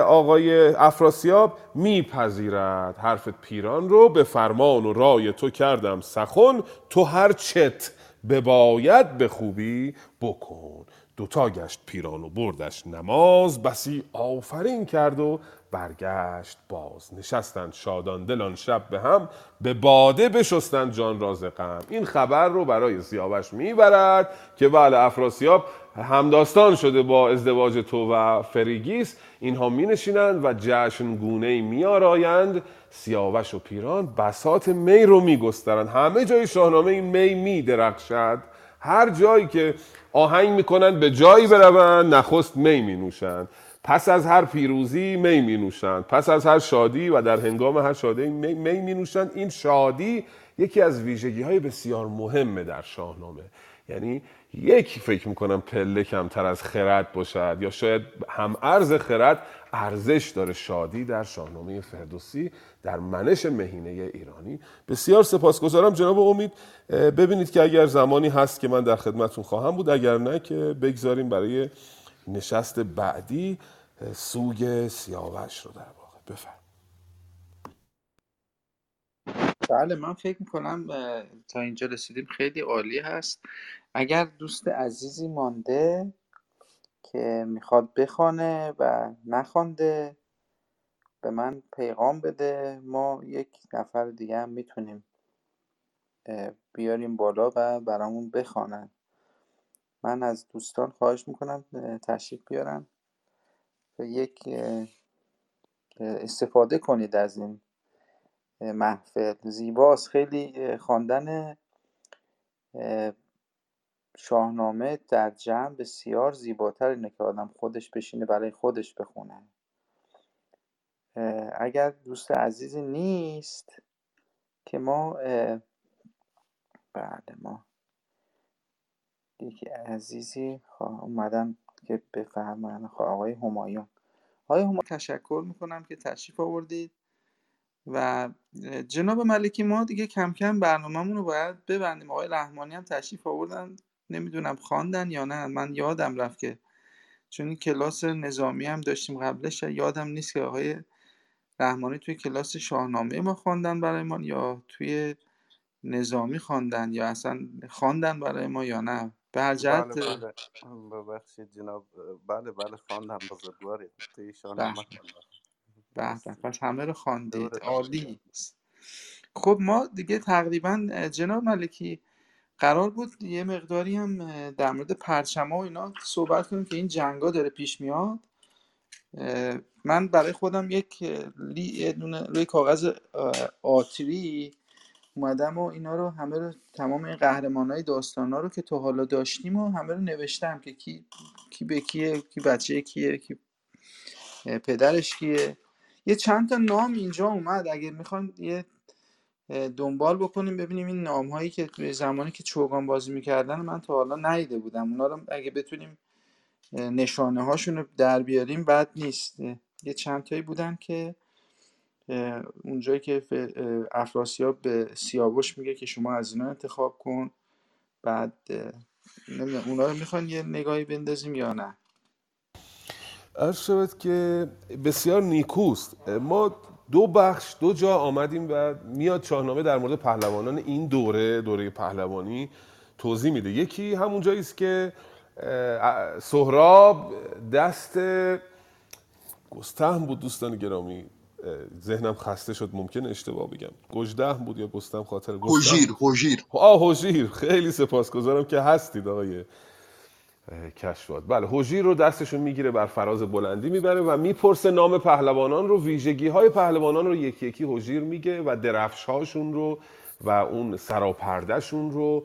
آقای 0.01 0.75
افراسیاب 0.75 1.59
میپذیرد 1.75 2.99
حرف 2.99 3.29
پیران 3.29 3.89
رو 3.89 4.09
به 4.09 4.25
فرمان 4.25 4.87
و 4.87 4.93
رای 4.93 5.33
تو 5.33 5.51
کردم 5.51 6.01
سخن 6.01 6.63
تو 6.91 7.05
هر 7.05 7.33
چت 7.33 7.93
بباید 8.29 9.19
به 9.19 9.29
خوبی 9.29 9.95
بکن. 10.21 10.87
دوتا 11.17 11.51
گشت 11.51 11.81
پیران 11.87 12.25
و 12.25 12.29
بردش 12.29 12.87
نماز 12.87 13.63
بسی 13.63 14.05
آفرین 14.13 14.87
کرد 14.87 15.21
و 15.21 15.41
برگشت 15.73 16.59
باز 16.69 17.15
نشستند 17.19 17.73
شادان 17.73 18.25
دلان 18.25 18.55
شب 18.55 18.83
به 18.91 19.01
هم 19.01 19.29
به 19.61 19.75
باده 19.75 20.29
بشستند 20.29 20.93
جان 20.93 21.21
راز 21.21 21.45
غم. 21.45 21.79
این 21.89 22.05
خبر 22.05 22.49
رو 22.49 22.65
برای 22.65 23.01
سیاوش 23.01 23.53
می‌برد 23.53 24.31
که 24.57 24.69
بله 24.69 24.97
افراسیاب 24.97 25.65
همداستان 25.97 26.77
شده 26.77 27.03
با 27.03 27.31
ازدواج 27.31 27.79
تو 27.79 28.13
و 28.15 28.43
فریگیس. 28.43 29.17
اینها 29.41 29.69
می 29.69 29.87
نشینند 29.87 30.45
و 30.45 30.55
جشن 30.59 31.17
گونه 31.17 31.61
می 31.61 31.85
آرایند 31.85 32.63
سیاوش 32.91 33.55
و 33.55 33.59
پیران 33.59 34.07
بسات 34.07 34.69
می 34.69 35.03
رو 35.03 35.21
می 35.21 35.37
گسترند 35.37 35.89
همه 35.89 36.25
جای 36.25 36.47
شاهنامه 36.47 36.93
این 36.93 37.05
می 37.05 37.35
می 37.35 37.63
درخشد 37.63 38.39
هر 38.81 39.11
جایی 39.11 39.47
که 39.47 39.75
آهنگ 40.13 40.49
می‌کنند 40.49 41.01
به 41.01 41.11
جایی 41.11 41.47
بروند 41.47 42.15
نخست 42.15 42.57
می 42.57 42.83
می 42.83 42.97
نوشند 42.97 43.49
پس 43.85 44.09
از 44.09 44.27
هر 44.27 44.45
پیروزی 44.45 45.17
می 45.17 45.41
می 45.41 45.57
نوشند 45.57 46.05
پس 46.05 46.29
از 46.29 46.47
هر 46.47 46.59
شادی 46.59 47.09
و 47.09 47.23
در 47.23 47.41
هنگام 47.41 47.79
هر 47.79 47.93
شادی 47.93 48.29
می 48.29 48.55
می, 48.55 48.81
می 48.81 48.95
نوشند 48.95 49.31
این 49.35 49.49
شادی 49.49 50.25
یکی 50.59 50.81
از 50.81 51.03
ویژگی 51.03 51.43
های 51.43 51.61
بسیار 51.61 52.07
مهمه 52.07 52.65
در 52.65 52.83
شاهنامه. 52.83 53.43
یعنی 53.89 54.23
یک 54.55 54.99
فکر 54.99 55.29
می‌کنم 55.29 55.61
پله 55.61 56.05
کمتر 56.05 56.47
از 56.47 56.63
خرد 56.63 57.13
باشد 57.13 57.57
یا 57.61 57.71
شاید 57.71 58.03
هم 58.29 58.57
ارز 58.63 58.93
خرد 58.93 59.43
ارزش 59.73 60.33
داره 60.37 60.53
شادی 60.53 61.05
در 61.05 61.23
شاهنامه 61.23 61.81
فردوسی 61.81 62.51
در 62.83 62.99
منش 62.99 63.47
مهینه 63.47 64.11
ایرانی. 64.15 64.61
بسیار 64.89 65.23
سپاسگزارم 65.23 65.93
جناب 65.93 66.19
امید. 66.19 66.53
ببینید 66.91 67.51
که 67.51 67.63
اگر 67.63 67.87
زمانی 67.87 68.29
هست 68.29 68.61
که 68.61 68.69
من 68.69 68.85
در 68.85 68.97
خدمتون 68.97 69.45
خواهم 69.45 69.77
بود 69.77 69.89
اگر 69.89 70.19
نه 70.19 70.39
که 70.39 70.55
بگذاریم 70.55 71.29
برای 71.29 71.69
نشست 72.29 72.81
بعدی 72.81 73.59
سوگ 74.15 74.89
سیاوش 74.89 75.67
رو 75.67 75.73
در 75.73 75.91
واقع. 75.99 76.19
بفرم 76.27 76.59
بله 79.71 79.95
من 79.95 80.15
فکر 80.15 80.37
می‌کنم 80.41 80.87
تا 81.49 81.61
اینجا 81.61 81.87
رسیدیم. 81.87 82.27
خیلی 82.27 82.61
عالی 82.61 82.99
هست. 82.99 83.41
اگر 83.95 84.25
دوست 84.25 84.69
عزیزی 84.69 85.29
مانده 85.29 86.13
که 87.03 87.45
می‌خواد 87.49 87.95
بخوانه 87.95 88.75
و 88.79 89.15
نخوانده 89.27 90.17
به 91.21 91.31
من 91.31 91.63
پیغام 91.77 92.21
بده. 92.21 92.81
ما 92.85 93.21
یک 93.25 93.59
نفر 93.73 94.11
دیگه 94.11 94.39
هم 94.39 94.49
می‌تونیم 94.49 95.05
بیاریم 96.73 97.17
بالا 97.17 97.51
و 97.57 97.81
برامون 97.81 98.31
بخوانن. 98.31 98.91
من 100.03 100.23
از 100.23 100.49
دوستان 100.49 100.91
خواهش 100.91 101.29
می‌کنم 101.29 101.65
تشریف 102.03 102.41
بیارن. 102.49 102.87
و 103.99 104.05
یک 104.05 104.49
استفاده 106.01 106.79
کنید 106.79 107.17
از 107.17 107.37
این 107.37 107.61
محفل. 108.61 109.35
زیباست. 109.43 110.09
خیلی 110.09 110.77
خواندن 110.77 111.57
شاهنامه 114.17 114.99
در 115.09 115.31
جمع 115.31 115.75
بسیار 115.75 116.33
زیباتر 116.33 116.89
اینه 116.89 117.11
که 117.11 117.25
آدم 117.25 117.51
خودش 117.57 117.91
بشینه 117.91 118.27
برای 118.27 118.51
خودش 118.51 118.95
بخونه. 118.95 119.43
اگر 121.55 121.91
دوست 121.91 122.31
عزیزی 122.31 122.83
نیست 122.83 123.83
که 124.67 124.79
ما 124.79 125.13
بله 126.93 127.37
ما 127.39 127.65
یکی 129.43 129.67
عزیزی 129.67 130.61
اومدن 130.79 131.57
که 131.87 132.03
بفهمن 132.15 132.85
آقای 132.85 133.33
همایون. 133.33 133.87
آقای 134.49 134.63
همایون 134.63 134.83
تشکر 134.87 135.45
می‌کنم 135.47 135.85
که 135.85 135.97
تشریف 135.97 136.41
آوردید 136.41 136.91
و 137.87 138.29
جناب 138.89 139.21
ملکی 139.21 139.63
ما 139.63 139.85
دیگه 139.85 140.07
کم 140.07 140.33
کم 140.33 140.61
برنامه‌مون 140.61 141.17
رو 141.17 141.25
باید 141.25 141.67
ببندیم. 141.67 142.11
آقای 142.11 142.29
رحمانی 142.29 142.75
هم 142.75 142.83
تشریف 142.83 143.27
آوردن. 143.27 143.77
نمی‌دونم 144.11 144.57
خواندن 144.57 145.11
یا 145.11 145.25
نه. 145.25 145.47
من 145.47 145.75
یادم 145.75 146.17
رفت 146.17 146.39
که 146.39 146.59
چون 147.29 147.55
کلاس 147.55 148.05
نظامی 148.05 148.67
هم 148.67 148.81
داشتیم 148.81 149.19
قبلش 149.19 149.63
یادم 149.63 150.09
نیست 150.09 150.33
که 150.33 150.41
آقای 150.41 150.77
رحمانی 151.61 151.99
توی 151.99 152.15
کلاس 152.15 152.57
شاهنامه 152.57 153.21
ما 153.21 153.35
خواندن 153.35 153.81
برای 153.81 154.03
ما 154.03 154.19
یا 154.21 154.63
توی 154.69 155.15
نظامی 155.85 156.39
خواندن 156.39 156.93
یا 156.93 157.07
اصلا 157.09 157.49
خواندن 157.69 158.21
برای 158.21 158.47
ما 158.47 158.65
یا 158.65 158.81
نه. 158.81 159.13
به 159.33 159.43
هر 159.43 159.55
جهت 159.55 159.99
بله 159.99 160.17
بله. 160.17 160.35
ببخشید 160.93 161.51
جناب 161.53 161.87
بله 162.27 162.53
بله 162.53 162.77
خواندم. 162.77 163.19
بزرگواری 163.31 163.91
توی 164.15 164.35
شاهنامه 164.35 164.87
به 165.95 166.21
به 166.27 166.35
پس 166.43 166.63
همه 166.63 166.85
رو 166.85 166.93
خواندید. 166.93 167.59
عالی. 167.63 168.21
خب 169.37 169.59
ما 169.61 169.87
دیگه 169.95 170.19
تقریبا 170.19 171.09
جناب 171.13 171.45
ملکی 171.45 172.03
قرار 172.59 172.91
بود 172.91 173.23
یه 173.23 173.45
مقداری 173.45 173.97
هم 173.97 174.51
در 174.51 174.73
مورد 174.73 174.93
پرچما 174.93 175.59
و 175.59 175.63
اینا 175.63 175.93
صحبت 176.05 176.49
کنیم 176.49 176.65
که 176.65 176.77
این 176.77 176.89
جنگا 176.89 177.31
داره 177.31 177.51
پیش 177.51 177.81
میاد. 177.81 178.19
من 179.85 180.09
برای 180.09 180.33
خودم 180.33 180.71
یک 180.71 181.03
لی 181.39 181.63
یه 181.63 181.93
دونه 181.93 182.23
روی 182.23 182.45
کاغذ 182.45 182.93
آتری 183.63 184.55
اومدم 185.15 185.59
و 185.59 185.65
اینا 185.65 185.97
رو 185.97 186.11
همه 186.11 186.39
رو 186.39 186.53
تمام 186.75 187.05
این 187.05 187.17
قهرمان 187.17 187.71
های 187.71 187.83
داستان 187.83 188.33
ها 188.33 188.41
رو 188.41 188.49
که 188.49 188.63
تا 188.63 188.79
حالا 188.79 189.05
داشتیم 189.05 189.57
و 189.57 189.71
همه 189.71 189.95
رو 189.95 190.01
نوشتم 190.01 190.59
که 190.59 190.73
کی 190.73 191.05
کی 191.51 191.65
به 191.65 191.81
کیه 191.81 192.21
کی 192.21 192.41
بچه 192.41 192.81
کیه 192.81 193.19
کی 193.19 193.39
پدرش 194.45 195.17
کیه. 195.17 195.57
یه 196.07 196.15
چند 196.15 196.49
تا 196.49 196.57
نام 196.57 196.93
اینجا 196.93 197.29
اومد. 197.29 197.69
اگه 197.69 197.91
می‌خوان 197.91 198.35
یه 198.39 198.65
دنبال 199.77 200.17
بکنیم 200.17 200.57
ببینیم 200.57 200.87
این 200.87 201.03
نام 201.03 201.29
هایی 201.29 201.51
که 201.51 201.93
زمانی 201.93 202.31
که 202.31 202.43
چوگان 202.43 202.87
بازی 202.87 203.13
می‌کردن 203.13 203.61
من 203.61 203.81
تا 203.81 203.95
حالا 203.95 204.17
ندیده 204.17 204.59
بودم. 204.59 204.93
اونا 204.93 205.07
رو 205.07 205.21
اگه 205.29 205.51
بتونیم 205.51 205.99
نشانه 206.73 207.45
هاشون 207.45 207.77
رو 207.77 207.85
در 207.97 208.23
بیاریم 208.23 208.65
بد 208.65 208.91
نیست. 208.97 209.41
یه 209.83 209.95
چند 209.95 210.25
تایی 210.25 210.43
بودن 210.43 210.79
که 210.81 211.15
اونجایی 212.65 213.01
که 213.01 213.23
افراسیاب 213.93 214.61
به 214.63 214.89
سیاوش 214.95 215.59
میگه 215.59 215.75
که 215.75 215.87
شما 215.87 216.15
از 216.15 216.33
اینا 216.33 216.49
انتخاب 216.49 216.99
کن 216.99 217.31
بعد 218.03 218.33
نمی‌دونم 219.29 219.63
اونا 219.67 219.87
رو 219.87 219.95
می‌خوان 219.95 220.29
یه 220.29 220.43
نگاهی 220.43 220.85
بندازیم 220.85 221.35
یا 221.35 221.53
نه؟ 221.53 221.77
عرض 223.37 223.61
شود 223.61 223.99
که 223.99 224.47
بسیار 224.85 225.23
نیکوست. 225.23 226.09
ما 226.09 226.57
دو 226.91 227.07
بخش 227.07 227.57
دو 227.61 227.73
جا 227.73 227.99
آمدیم 227.99 228.49
و 228.51 228.75
میاد 228.85 229.23
شاهنامه 229.23 229.63
در 229.63 229.79
مورد 229.79 229.95
پهلوانان 229.95 230.59
این 230.59 230.87
دوره 230.87 231.43
دوره 231.43 231.71
پهلوانی 231.71 232.51
توضیح 232.99 233.33
میده. 233.33 233.51
یکی 233.51 233.95
همون 233.95 234.21
جایی 234.21 234.41
است 234.41 234.57
که 234.57 234.93
سهراب 236.19 237.15
دست 237.53 237.99
گستهم 239.51 240.07
بود 240.07 240.21
دوستان 240.21 240.57
گرامی. 240.57 241.07
ذهنم 241.85 242.15
خسته 242.15 242.55
شد 242.55 242.71
ممکن 242.73 243.07
اشتباه 243.07 243.51
بگم. 243.51 243.69
گجده 243.95 244.33
بود 244.33 244.59
یا 244.59 244.67
گستهم 244.67 245.05
خاطر 245.05 245.33
هوژیر 245.33 245.89
هوژیر 246.01 246.45
آه 246.51 246.81
هوژیر 246.81 247.27
خیلی 247.27 247.73
سپاسگزارم 247.73 248.45
که 248.45 248.61
هستید 248.61 249.09
آقای 249.09 249.45
کشفات 250.77 251.23
بله 251.29 251.47
هوژیر 251.47 251.85
رو 251.85 251.95
دستشون 251.95 252.41
می‌گیره 252.41 252.71
بر 252.71 252.87
فراز 252.87 253.23
بلندی 253.23 253.71
می‌بره 253.71 254.01
و 254.01 254.17
می‌پرسه 254.17 254.71
نام 254.71 254.99
پهلوانان 254.99 255.69
رو 255.69 255.83
ویژگی 255.83 256.29
های 256.29 256.49
پهلوانان 256.49 257.07
رو 257.07 257.15
یکی 257.15 257.47
یکی 257.47 257.65
هوژیر 257.65 258.01
میگه 258.01 258.43
و 258.43 258.57
درفش 258.63 259.05
هاشون 259.05 259.53
رو 259.53 259.79
و 260.21 260.31
اون 260.31 260.77
سراپردهشون 260.77 261.91
رو 261.91 262.25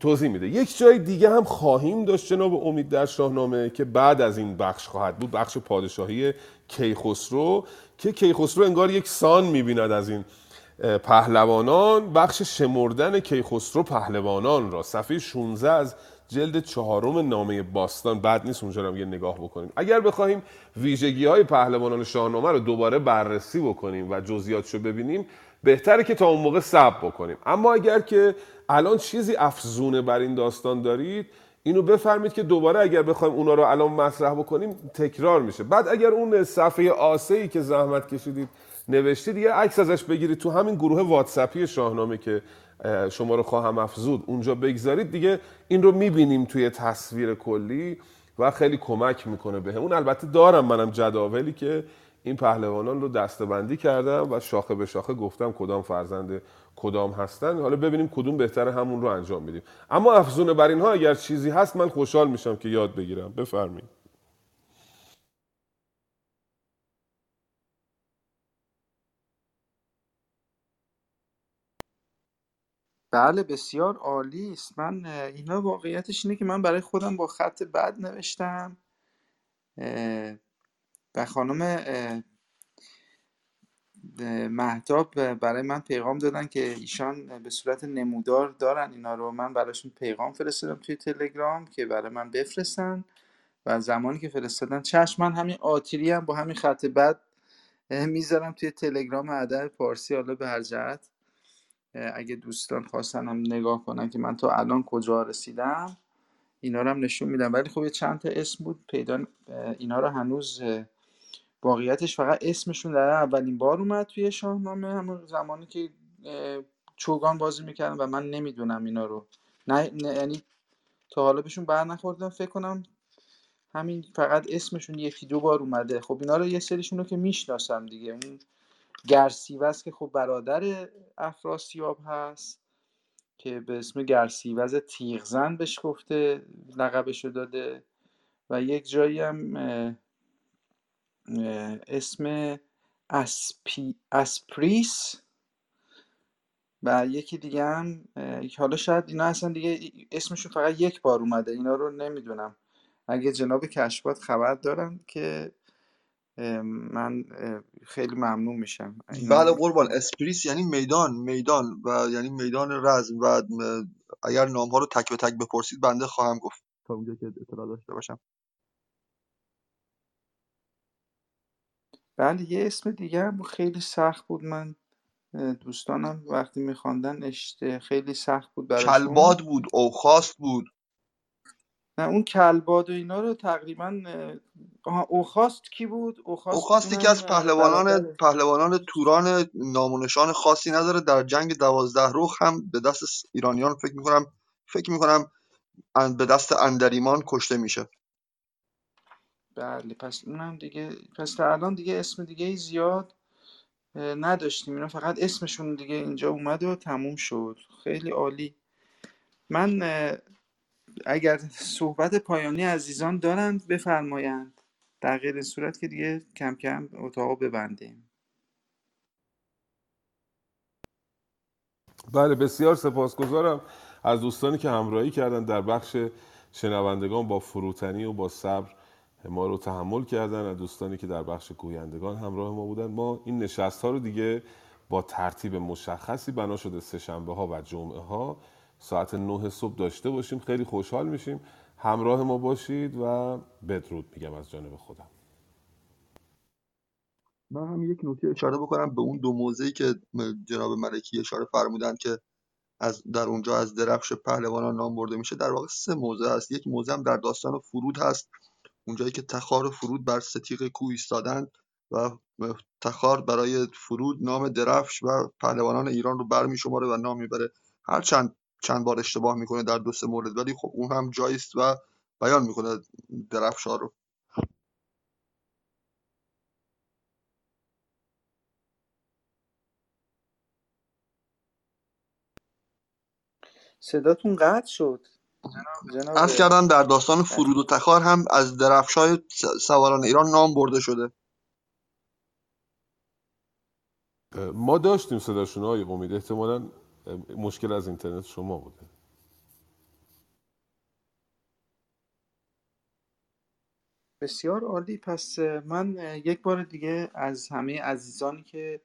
توضیح 0.00 0.28
میده. 0.30 0.48
یک 0.48 0.78
جای 0.78 0.98
دیگه 0.98 1.30
هم 1.30 1.44
خواهیم 1.44 2.04
داشت 2.04 2.26
جناب 2.26 2.66
امید 2.66 2.88
در 2.88 3.06
شاهنامه 3.06 3.70
که 3.70 3.84
بعد 3.84 4.20
از 4.20 4.38
این 4.38 4.56
بخش 4.56 4.88
خواهد 4.88 5.18
بود 5.18 5.30
بخش 5.30 5.58
پادشاهی 5.58 6.32
کیخسرو 6.68 7.64
که 7.98 8.12
کیخسرو 8.12 8.64
انگار 8.64 8.90
یک 8.90 9.08
سان 9.08 9.44
می‌بیند 9.44 9.92
از 9.92 10.08
این 10.08 10.24
پهلوانان. 11.02 12.12
بخش 12.12 12.42
شمردن 12.42 13.20
کیخسرو 13.20 13.82
پهلوانان 13.82 14.70
را. 14.70 14.82
صفحه 14.82 15.18
16 15.18 15.70
از 15.70 15.94
جلد 16.28 16.64
چهارم 16.64 17.28
نامه 17.28 17.62
باستان. 17.62 18.20
بعد 18.20 18.46
نیست 18.46 18.62
اونجا 18.62 18.88
رو 18.88 18.98
یه 18.98 19.04
نگاه 19.04 19.34
بکنیم. 19.34 19.72
اگر 19.76 20.00
بخوایم 20.00 20.42
ویژگی 20.76 21.26
های 21.26 21.42
پهلوانان 21.42 22.04
شاهنامه 22.04 22.50
رو 22.50 22.58
دوباره 22.58 22.98
بررسی 22.98 23.60
بکنیم 23.60 24.10
و 24.10 24.20
جزئیاتشو 24.20 24.78
ببینیم 24.78 25.26
بهتره 25.62 26.04
که 26.04 26.14
تا 26.14 26.26
اون 26.26 26.40
موقع 26.40 26.60
صبر 26.60 27.08
بکنیم. 27.08 27.36
اما 27.46 27.74
اگر 27.74 28.00
که 28.00 28.34
الان 28.68 28.98
چیزی 28.98 29.36
افزونه 29.36 30.02
بر 30.02 30.18
این 30.18 30.34
داستان 30.34 30.82
دارید 30.82 31.26
اینو 31.66 31.82
بفرمید 31.82 32.32
که 32.32 32.42
دوباره 32.42 32.80
اگر 32.80 33.02
بخوایم 33.02 33.34
اونا 33.34 33.54
رو 33.54 33.62
الان 33.62 33.92
مطرح 33.92 34.34
بکنیم 34.34 34.90
تکرار 34.94 35.42
میشه. 35.42 35.64
بعد 35.64 35.88
اگر 35.88 36.08
اون 36.08 36.44
صفحه 36.44 36.90
آسه 36.90 37.34
ای 37.34 37.48
که 37.48 37.60
زحمت 37.60 38.14
کشیدید 38.14 38.48
نوشتید 38.88 39.36
یه 39.36 39.52
عکس 39.52 39.78
ازش 39.78 40.04
بگیرید 40.04 40.38
تو 40.38 40.50
همین 40.50 40.74
گروه 40.74 41.02
واتسپی 41.02 41.66
شاهنامه 41.66 42.18
که 42.18 42.42
شما 43.10 43.34
رو 43.34 43.42
خواهم 43.42 43.78
افزود. 43.78 44.22
اونجا 44.26 44.54
بگذارید. 44.54 45.10
دیگه 45.10 45.40
این 45.68 45.82
رو 45.82 45.92
می‌بینیم 45.92 46.44
توی 46.44 46.70
تصویر 46.70 47.34
کلی 47.34 47.98
و 48.38 48.50
خیلی 48.50 48.76
کمک 48.76 49.26
می‌کنه 49.26 49.60
به 49.60 49.76
اون 49.76 49.92
البته 49.92 50.26
دارم 50.26 50.64
منم 50.64 50.90
جداولی 50.90 51.52
که 51.52 51.84
این 52.24 52.36
پهلوانان 52.36 53.02
رو 53.02 53.08
دستبندی 53.10 53.78
کردم 53.78 54.32
و 54.32 54.40
شاخه 54.40 54.76
به 54.76 54.86
شاخه 54.86 55.14
گفتم 55.14 55.52
کدام 55.52 55.82
فرزند 55.82 56.42
کدام 56.76 57.12
هستن. 57.12 57.60
حالا 57.60 57.76
ببینیم 57.76 58.08
کدوم 58.08 58.38
بهتره 58.38 58.72
همون 58.72 59.02
رو 59.02 59.08
انجام 59.08 59.44
میدیم. 59.44 59.62
اما 59.90 60.14
افزون 60.14 60.54
بر 60.54 60.68
اینها 60.68 60.92
اگر 60.92 61.14
چیزی 61.14 61.50
هست 61.50 61.76
من 61.76 61.90
خوشحال 61.90 62.28
میشم 62.30 62.56
که 62.56 62.70
یاد 62.70 62.96
بگیرم. 62.96 63.34
بفرمایید. 63.34 63.90
بله 73.12 73.42
بسیار 73.42 73.96
عالی 73.96 74.52
است. 74.52 74.78
من 74.78 75.06
اینا 75.06 75.62
واقعیتش 75.62 76.26
اینه 76.26 76.36
که 76.38 76.46
من 76.46 76.62
برای 76.62 76.80
خودم 76.82 77.16
با 77.18 77.28
خط 77.28 77.64
بد 77.64 77.96
نوشتم. 78.00 78.78
و 81.14 81.24
خانم 81.24 81.84
مهتاب 84.50 85.34
برای 85.34 85.62
من 85.62 85.80
پیغام 85.80 86.18
دادن 86.18 86.46
که 86.46 86.64
ایشان 86.68 87.42
به 87.42 87.50
صورت 87.50 87.84
نمودار 87.84 88.50
دارن 88.50 88.92
اینا 88.92 89.14
رو. 89.14 89.30
من 89.30 89.52
براشون 89.52 89.92
پیغام 89.98 90.32
فرستادم 90.32 90.80
توی 90.80 90.96
تلگرام 90.96 91.66
که 91.66 91.86
برای 91.86 92.10
من 92.10 92.30
بفرستن 92.30 93.04
و 93.66 93.80
زمانی 93.80 94.18
که 94.18 94.28
فرستادن 94.28 94.82
چشم 94.82 95.22
من 95.22 95.32
همین 95.32 95.56
آتیری 95.60 96.10
هم 96.10 96.24
با 96.24 96.34
همین 96.34 96.56
خط 96.56 96.86
بد 96.86 97.20
می‌ذارم 97.90 98.52
توی 98.52 98.70
تلگرام 98.70 99.28
ادب 99.28 99.68
پارسی 99.68 100.14
حالا 100.14 100.34
به 100.34 100.46
هر 100.48 100.62
جهت. 100.62 101.08
اگه 101.94 102.36
دوستان 102.36 102.84
خواستن 102.84 103.28
هم 103.28 103.38
نگاه 103.38 103.84
کنن 103.84 104.10
که 104.10 104.18
من 104.18 104.36
تا 104.36 104.50
الان 104.50 104.82
کجا 104.82 105.22
رسیدم 105.22 105.96
اینا 106.60 106.82
رو 106.82 106.90
هم 106.90 107.04
نشون 107.04 107.28
میدم. 107.28 107.52
ولی 107.52 107.68
خب 107.68 107.82
یه 107.84 107.90
چند 107.90 108.18
تا 108.18 108.28
اسم 108.28 108.64
بود 108.64 108.84
پیدا 108.88 109.24
اینا 109.78 110.00
رو 110.00 110.08
هنوز 110.08 110.62
واقعیتش 111.64 112.16
فقط 112.16 112.38
اسمشون 112.42 112.92
در 112.92 113.10
اولین 113.10 113.58
بار 113.58 113.78
اومد 113.78 114.06
توی 114.06 114.32
شاهنامه 114.32 114.88
همون 114.88 115.26
زمانی 115.26 115.66
که 115.66 115.90
چوگان 116.96 117.38
بازی 117.38 117.62
می‌کردن 117.64 117.96
و 117.96 118.06
من 118.06 118.30
نمی‌دونم 118.30 118.84
اینا 118.84 119.06
رو. 119.06 119.26
نه 119.66 119.90
یعنی 119.94 120.42
تا 121.10 121.22
حالا 121.22 121.42
بهشون 121.42 121.64
بر 121.64 121.84
نخوردم 121.84 122.28
فکر 122.28 122.50
کنم 122.50 122.82
همین 123.74 124.04
فقط 124.14 124.46
اسمشون 124.48 124.98
یکی 124.98 125.26
دو 125.26 125.40
بار 125.40 125.60
اومده. 125.60 126.00
خب 126.00 126.18
اینا 126.20 126.36
رو 126.36 126.46
یه 126.46 126.58
سریشون 126.58 126.98
رو 126.98 127.04
که 127.04 127.16
می‌شناسم 127.16 127.86
دیگه. 127.86 128.12
اون 128.12 128.38
گرسیوز 129.08 129.82
که 129.82 129.90
خب 129.90 130.10
برادر 130.14 130.88
افراسیاب 131.18 131.98
هست 132.06 132.60
که 133.38 133.60
به 133.60 133.78
اسم 133.78 134.02
گرسیوز 134.02 134.74
تیغزن 134.74 135.56
بهش 135.56 135.78
گفته 135.82 136.42
لقبشو 136.76 137.28
داده 137.28 137.82
و 138.50 138.62
یک 138.62 138.88
جایی 138.88 139.20
هم 139.20 139.56
اسم 141.88 142.56
اسپی 143.10 143.94
اسپریس 144.12 145.14
و 146.82 147.06
یکی 147.06 147.38
دیگه 147.38 147.64
هم 147.64 148.04
حالا 148.58 148.76
شاید 148.76 149.04
اینا 149.08 149.24
اصلا 149.24 149.52
دیگه 149.52 149.92
اسمشون 150.12 150.52
فقط 150.52 150.80
یک 150.80 151.02
بار 151.02 151.20
اومده 151.20 151.52
اینا 151.52 151.74
رو 151.74 151.90
نمی‌دونم. 151.90 152.56
اگه 153.08 153.32
جناب 153.32 153.66
کشفات 153.66 154.18
خبر 154.18 154.54
دارن 154.54 155.00
که 155.06 155.52
من 156.64 157.24
خیلی 157.82 158.14
ممنون 158.16 158.56
میشم. 158.56 158.98
بله 159.30 159.52
قربان 159.52 159.92
اسپریس 159.92 160.44
یعنی 160.44 160.62
میدان 160.62 161.14
میدان 161.16 161.82
و 161.84 162.08
یعنی 162.12 162.30
میدان 162.30 162.72
رزم 162.86 163.18
و 163.20 163.42
اگر 164.22 164.46
نام 164.46 164.68
ها 164.68 164.78
رو 164.78 164.86
تک 164.86 165.10
به 165.10 165.16
تک 165.16 165.34
بپرسید 165.40 165.80
بنده 165.80 166.06
خواهم 166.06 166.38
گفت. 166.38 166.62
تا 166.86 166.94
اونجا 166.94 167.14
که 167.14 167.26
اطلاع 167.40 167.66
داشته 167.68 167.94
باشم. 167.94 168.18
بله 172.16 172.52
یه 172.52 172.66
اسم 172.66 172.90
دیگه 172.90 173.24
هم 173.24 173.42
خیلی 173.42 173.80
سخت 173.80 174.26
بود. 174.26 174.44
من 174.44 174.74
دوستانم 175.60 176.22
وقتی 176.26 176.60
میخواندن 176.60 177.30
خیلی 177.82 178.14
سخت 178.14 178.54
بود 178.54 178.68
براشون. 178.68 178.92
کلباد 178.92 179.40
بود 179.40 179.64
اوخاست 179.72 180.36
بود. 180.36 180.64
نه 181.98 182.04
اون 182.04 182.22
کلباد 182.22 182.90
و 182.90 182.92
اینا 182.92 183.20
رو 183.20 183.34
تقریبا 183.34 184.02
اوخاست 185.08 185.62
کی 185.72 185.86
بود؟ 185.86 186.16
اوخاست, 186.24 186.54
اوخاست 186.54 186.92
یکی 186.92 187.06
از 187.06 187.26
پهلوانان 187.26 188.02
پهلوانان 188.20 188.78
توران 188.78 189.50
نامونشان 189.54 190.32
خاصی 190.32 190.70
نداره. 190.70 191.00
در 191.00 191.22
جنگ 191.22 191.58
دوازده 191.58 192.10
رخ 192.14 192.42
هم 192.42 192.70
به 192.70 192.80
دست 192.80 193.02
ایرانیان 193.32 193.74
فکر 193.74 193.96
می‌کنم 193.96 194.26
فکر 194.66 194.90
می‌کنم 194.90 195.30
به 195.94 196.26
دست 196.26 196.52
اندریمان 196.52 197.22
کشته 197.26 197.56
میشه. 197.56 197.88
بله 199.56 199.94
پس 199.94 200.24
اونم 200.26 200.56
دیگه 200.56 200.90
پس 201.16 201.34
تا 201.34 201.52
الان 201.52 201.74
دیگه 201.74 201.94
اسم 201.94 202.24
دیگه 202.24 202.56
زیاد 202.56 203.14
نداشتیم. 203.96 204.74
اینا 204.74 204.88
فقط 204.88 205.22
اسمشون 205.22 205.74
دیگه 205.74 205.94
اینجا 205.94 206.30
اومد 206.30 206.62
و 206.62 206.74
تموم 206.76 207.16
شد. 207.16 207.58
خیلی 207.84 208.10
عالی. 208.10 208.54
من 209.50 209.82
اگر 211.06 211.38
صحبت 211.50 212.14
پایانی 212.14 212.62
عزیزان 212.62 213.18
دارند 213.18 213.66
بفرمایند. 213.68 214.60
در 215.00 215.18
غیر 215.18 215.42
صورت 215.42 215.80
که 215.80 215.88
دیگه 215.88 216.22
کم 216.36 216.54
کم 216.54 216.88
اتاق 216.92 217.38
ببندیم. 217.40 218.08
بله 222.12 222.34
بسیار 222.34 222.74
سپاسگزارم 222.74 223.60
از 224.02 224.20
دوستانی 224.20 224.58
که 224.58 224.70
همراهی 224.70 225.10
کردن 225.10 225.44
در 225.44 225.60
بخش 225.60 225.96
شنوندگان 226.52 227.28
با 227.28 227.38
فروتنی 227.38 228.04
و 228.04 228.12
با 228.12 228.28
صبر 228.28 228.74
ما 229.28 229.46
رو 229.46 229.58
تحمل 229.58 230.04
کردن 230.04 230.44
از 230.46 230.56
دوستانی 230.56 230.96
که 230.96 231.06
در 231.06 231.22
بخش 231.22 231.52
گویندگان 231.52 232.16
همراه 232.16 232.54
ما 232.54 232.66
بودن. 232.66 232.86
ما 232.86 233.20
این 233.24 233.38
نشست 233.38 233.82
ها 233.82 233.90
رو 233.90 233.98
دیگه 233.98 234.42
با 234.88 235.02
ترتیب 235.02 235.56
مشخصی 235.56 236.32
بنا 236.32 236.56
شده 236.56 236.80
سهشنبه 236.80 237.34
ها 237.34 237.46
و 237.46 237.60
جمعه 237.60 238.00
ها. 238.00 238.36
ساعت 238.78 239.14
9 239.14 239.50
صبح 239.50 239.74
داشته 239.74 240.10
باشیم 240.10 240.38
خیلی 240.38 240.64
خوشحال 240.64 241.08
میشیم. 241.08 241.40
همراه 241.76 242.22
ما 242.22 242.38
باشید 242.38 242.96
و 242.96 243.38
بدرود 243.68 244.06
میگم 244.16 244.34
از 244.34 244.50
جانب 244.50 244.76
خودم. 244.76 245.06
من 247.50 247.68
هم 247.68 247.90
یک 247.90 248.00
نکته 248.02 248.28
اشاره 248.28 248.58
بکنم 248.58 248.94
به 248.94 249.02
اون 249.02 249.18
دو 249.18 249.32
موضعی 249.32 249.72
که 249.72 249.94
جناب 250.48 250.72
ملکی 250.78 251.20
اشاره 251.20 251.44
فرمودن 251.52 251.94
که 251.96 252.18
از 252.80 253.02
در 253.12 253.26
اونجا 253.26 253.56
از 253.56 253.74
درفش 253.74 254.12
پهلوانان 254.12 254.76
نام 254.76 254.94
برده 254.94 255.16
میشه. 255.16 255.36
در 255.36 255.50
واقع 255.50 255.66
سه 255.70 255.94
موضع 255.94 256.36
هست 256.36 256.52
یک 256.52 256.66
موضع 256.66 256.92
هم 256.92 257.02
در 257.02 257.16
داستان 257.16 257.58
فرود 257.58 257.98
هست. 257.98 258.28
اونجایی 258.88 259.12
که 259.12 259.22
تخار 259.22 259.70
فرود 259.70 260.04
بر 260.04 260.20
ستیق 260.20 260.68
کوه 260.68 260.90
ایستادند 260.90 261.52
و 261.90 262.10
تخار 262.80 263.20
برای 263.22 263.68
فرود 263.74 264.18
نام 264.22 264.48
درفش 264.48 265.02
و 265.02 265.28
پهلوانان 265.40 265.88
ایران 265.88 266.18
رو 266.18 266.28
برمیشماره 266.28 266.88
و 266.88 266.96
نام 266.96 267.18
می‌بره. 267.20 267.48
هر 267.88 268.00
چند 268.00 268.36
چند 268.62 268.84
بار 268.84 269.00
اشتباه 269.00 269.36
می‌کنه 269.36 269.62
در 269.62 269.78
دو 269.78 269.92
سه 269.92 270.06
مورد 270.06 270.38
ولی 270.38 270.54
خب 270.62 270.70
اون 270.74 270.92
هم 270.92 271.10
جاییست 271.10 271.56
و 271.56 271.76
بیان 272.20 272.42
می‌کنه 272.42 272.78
درفش 273.30 273.64
ها 273.66 273.76
رو. 273.76 273.94
صداتون 283.80 284.36
قطع 284.36 284.66
شد. 284.66 285.06
عرض 286.16 286.36
کردم 286.36 286.66
در 286.66 286.82
داستان. 286.82 287.22
فرود 287.22 287.56
و 287.56 287.64
تخار 287.64 288.02
هم 288.02 288.24
از 288.30 288.56
درفش 288.56 288.94
های 288.94 289.18
سواران 289.60 290.04
ایران 290.04 290.26
نام 290.30 290.54
برده 290.54 290.80
شده. 290.80 291.12
ما 294.54 294.78
داشتیم 294.78 295.18
صداشون 295.18 295.64
های 295.64 295.82
امید. 295.82 296.12
احتمالا 296.12 296.70
مشکل 297.36 297.72
از 297.72 297.88
اینترنت 297.88 298.24
شما 298.24 298.58
بوده. 298.58 298.86
بسیار 304.20 304.64
عالی. 304.64 304.98
پس 304.98 305.38
من 305.38 305.96
یک 306.24 306.42
بار 306.42 306.62
دیگه 306.62 307.10
از 307.14 307.48
همه 307.48 307.82
عزیزانی 307.82 308.42
که 308.42 308.80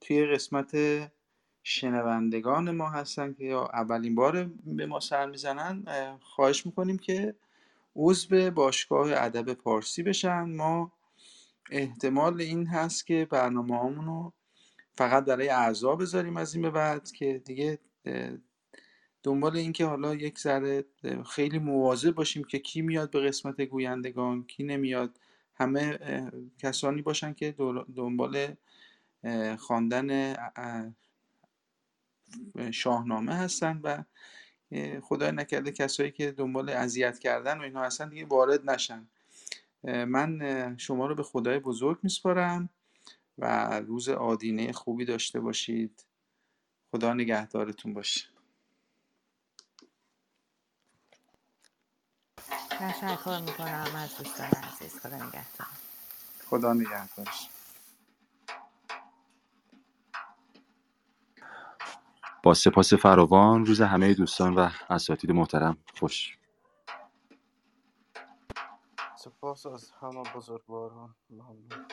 توی 0.00 0.26
قسمت 0.26 0.76
شنوندگان 1.62 2.70
ما 2.70 2.90
هستن 2.90 3.32
که 3.32 3.44
یا 3.44 3.66
اولین 3.66 4.14
بار 4.14 4.50
به 4.64 4.86
ما 4.86 5.00
سر 5.00 5.26
می‌زنن 5.26 5.84
خواهش 6.20 6.66
می‌کنیم 6.66 6.98
که 6.98 7.34
عضو 7.96 8.50
باشگاه 8.50 9.08
ادب 9.12 9.52
پارسی 9.52 10.02
بشن. 10.02 10.42
ما 10.42 10.92
احتمال 11.70 12.40
این 12.40 12.66
هست 12.66 13.06
که 13.06 13.26
برنامه 13.30 14.04
رو 14.04 14.32
فقط 14.94 15.24
برای 15.24 15.48
اعضا 15.48 15.96
بذاریم 15.96 16.36
از 16.36 16.54
این 16.54 16.62
به 16.62 16.70
بعد 16.70 17.10
که 17.10 17.42
دیگه 17.44 17.78
دنبال 19.22 19.56
این 19.56 19.72
که 19.72 19.86
حالا 19.86 20.14
یک 20.14 20.38
ذره 20.38 20.84
خیلی 21.26 21.58
مواظب 21.58 22.10
باشیم 22.10 22.44
که 22.44 22.58
کی 22.58 22.82
میاد 22.82 23.10
به 23.10 23.20
قسمت 23.20 23.60
گویندگان 23.60 24.44
کی 24.44 24.64
نمیاد. 24.64 25.18
همه 25.54 25.98
کسانی 26.58 27.02
باشن 27.02 27.32
که 27.32 27.54
دنبال 27.96 28.54
خواندن 29.58 30.34
شاهنامه 32.70 33.34
هستن 33.34 33.80
و 33.82 34.04
خدای 35.00 35.32
نکرده 35.32 35.72
کسایی 35.72 36.10
که 36.10 36.30
دنبال 36.30 36.68
اذیت 36.68 37.18
کردن 37.18 37.58
و 37.58 37.62
اینها 37.62 37.84
هستن 37.84 38.08
دیگه 38.08 38.26
وارد 38.26 38.70
نشن. 38.70 39.08
من 39.84 40.76
شما 40.78 41.06
رو 41.06 41.14
به 41.14 41.22
خدای 41.22 41.58
بزرگ 41.58 41.98
میسپارم 42.02 42.68
و 43.38 43.70
روز 43.80 44.08
آدینه 44.08 44.72
خوبی 44.72 45.04
داشته 45.04 45.40
باشید. 45.40 46.04
خدا 46.90 47.14
نگهدارتون 47.14 47.94
باشه. 47.94 48.26
تشکر 52.70 53.40
می‌کنم 53.46 53.92
از 53.94 54.16
دوستان 54.18 54.46
عزیز. 54.46 55.00
خدا 55.00 55.16
نگهدار. 55.16 55.68
خدا 56.46 56.72
نگهدارش 56.72 57.48
با 62.42 62.54
سپاس 62.54 62.94
فراوان 62.94 63.66
روز 63.66 63.80
همه 63.80 64.14
دوستان 64.14 64.54
و 64.54 64.70
اساتید 64.90 65.32
محترم 65.32 65.78
خوش. 66.00 66.38
سپاس 69.16 69.66
از 69.66 69.92
همه 70.00 70.22
بزرگواران. 70.36 71.14
ممنون. 71.30 71.86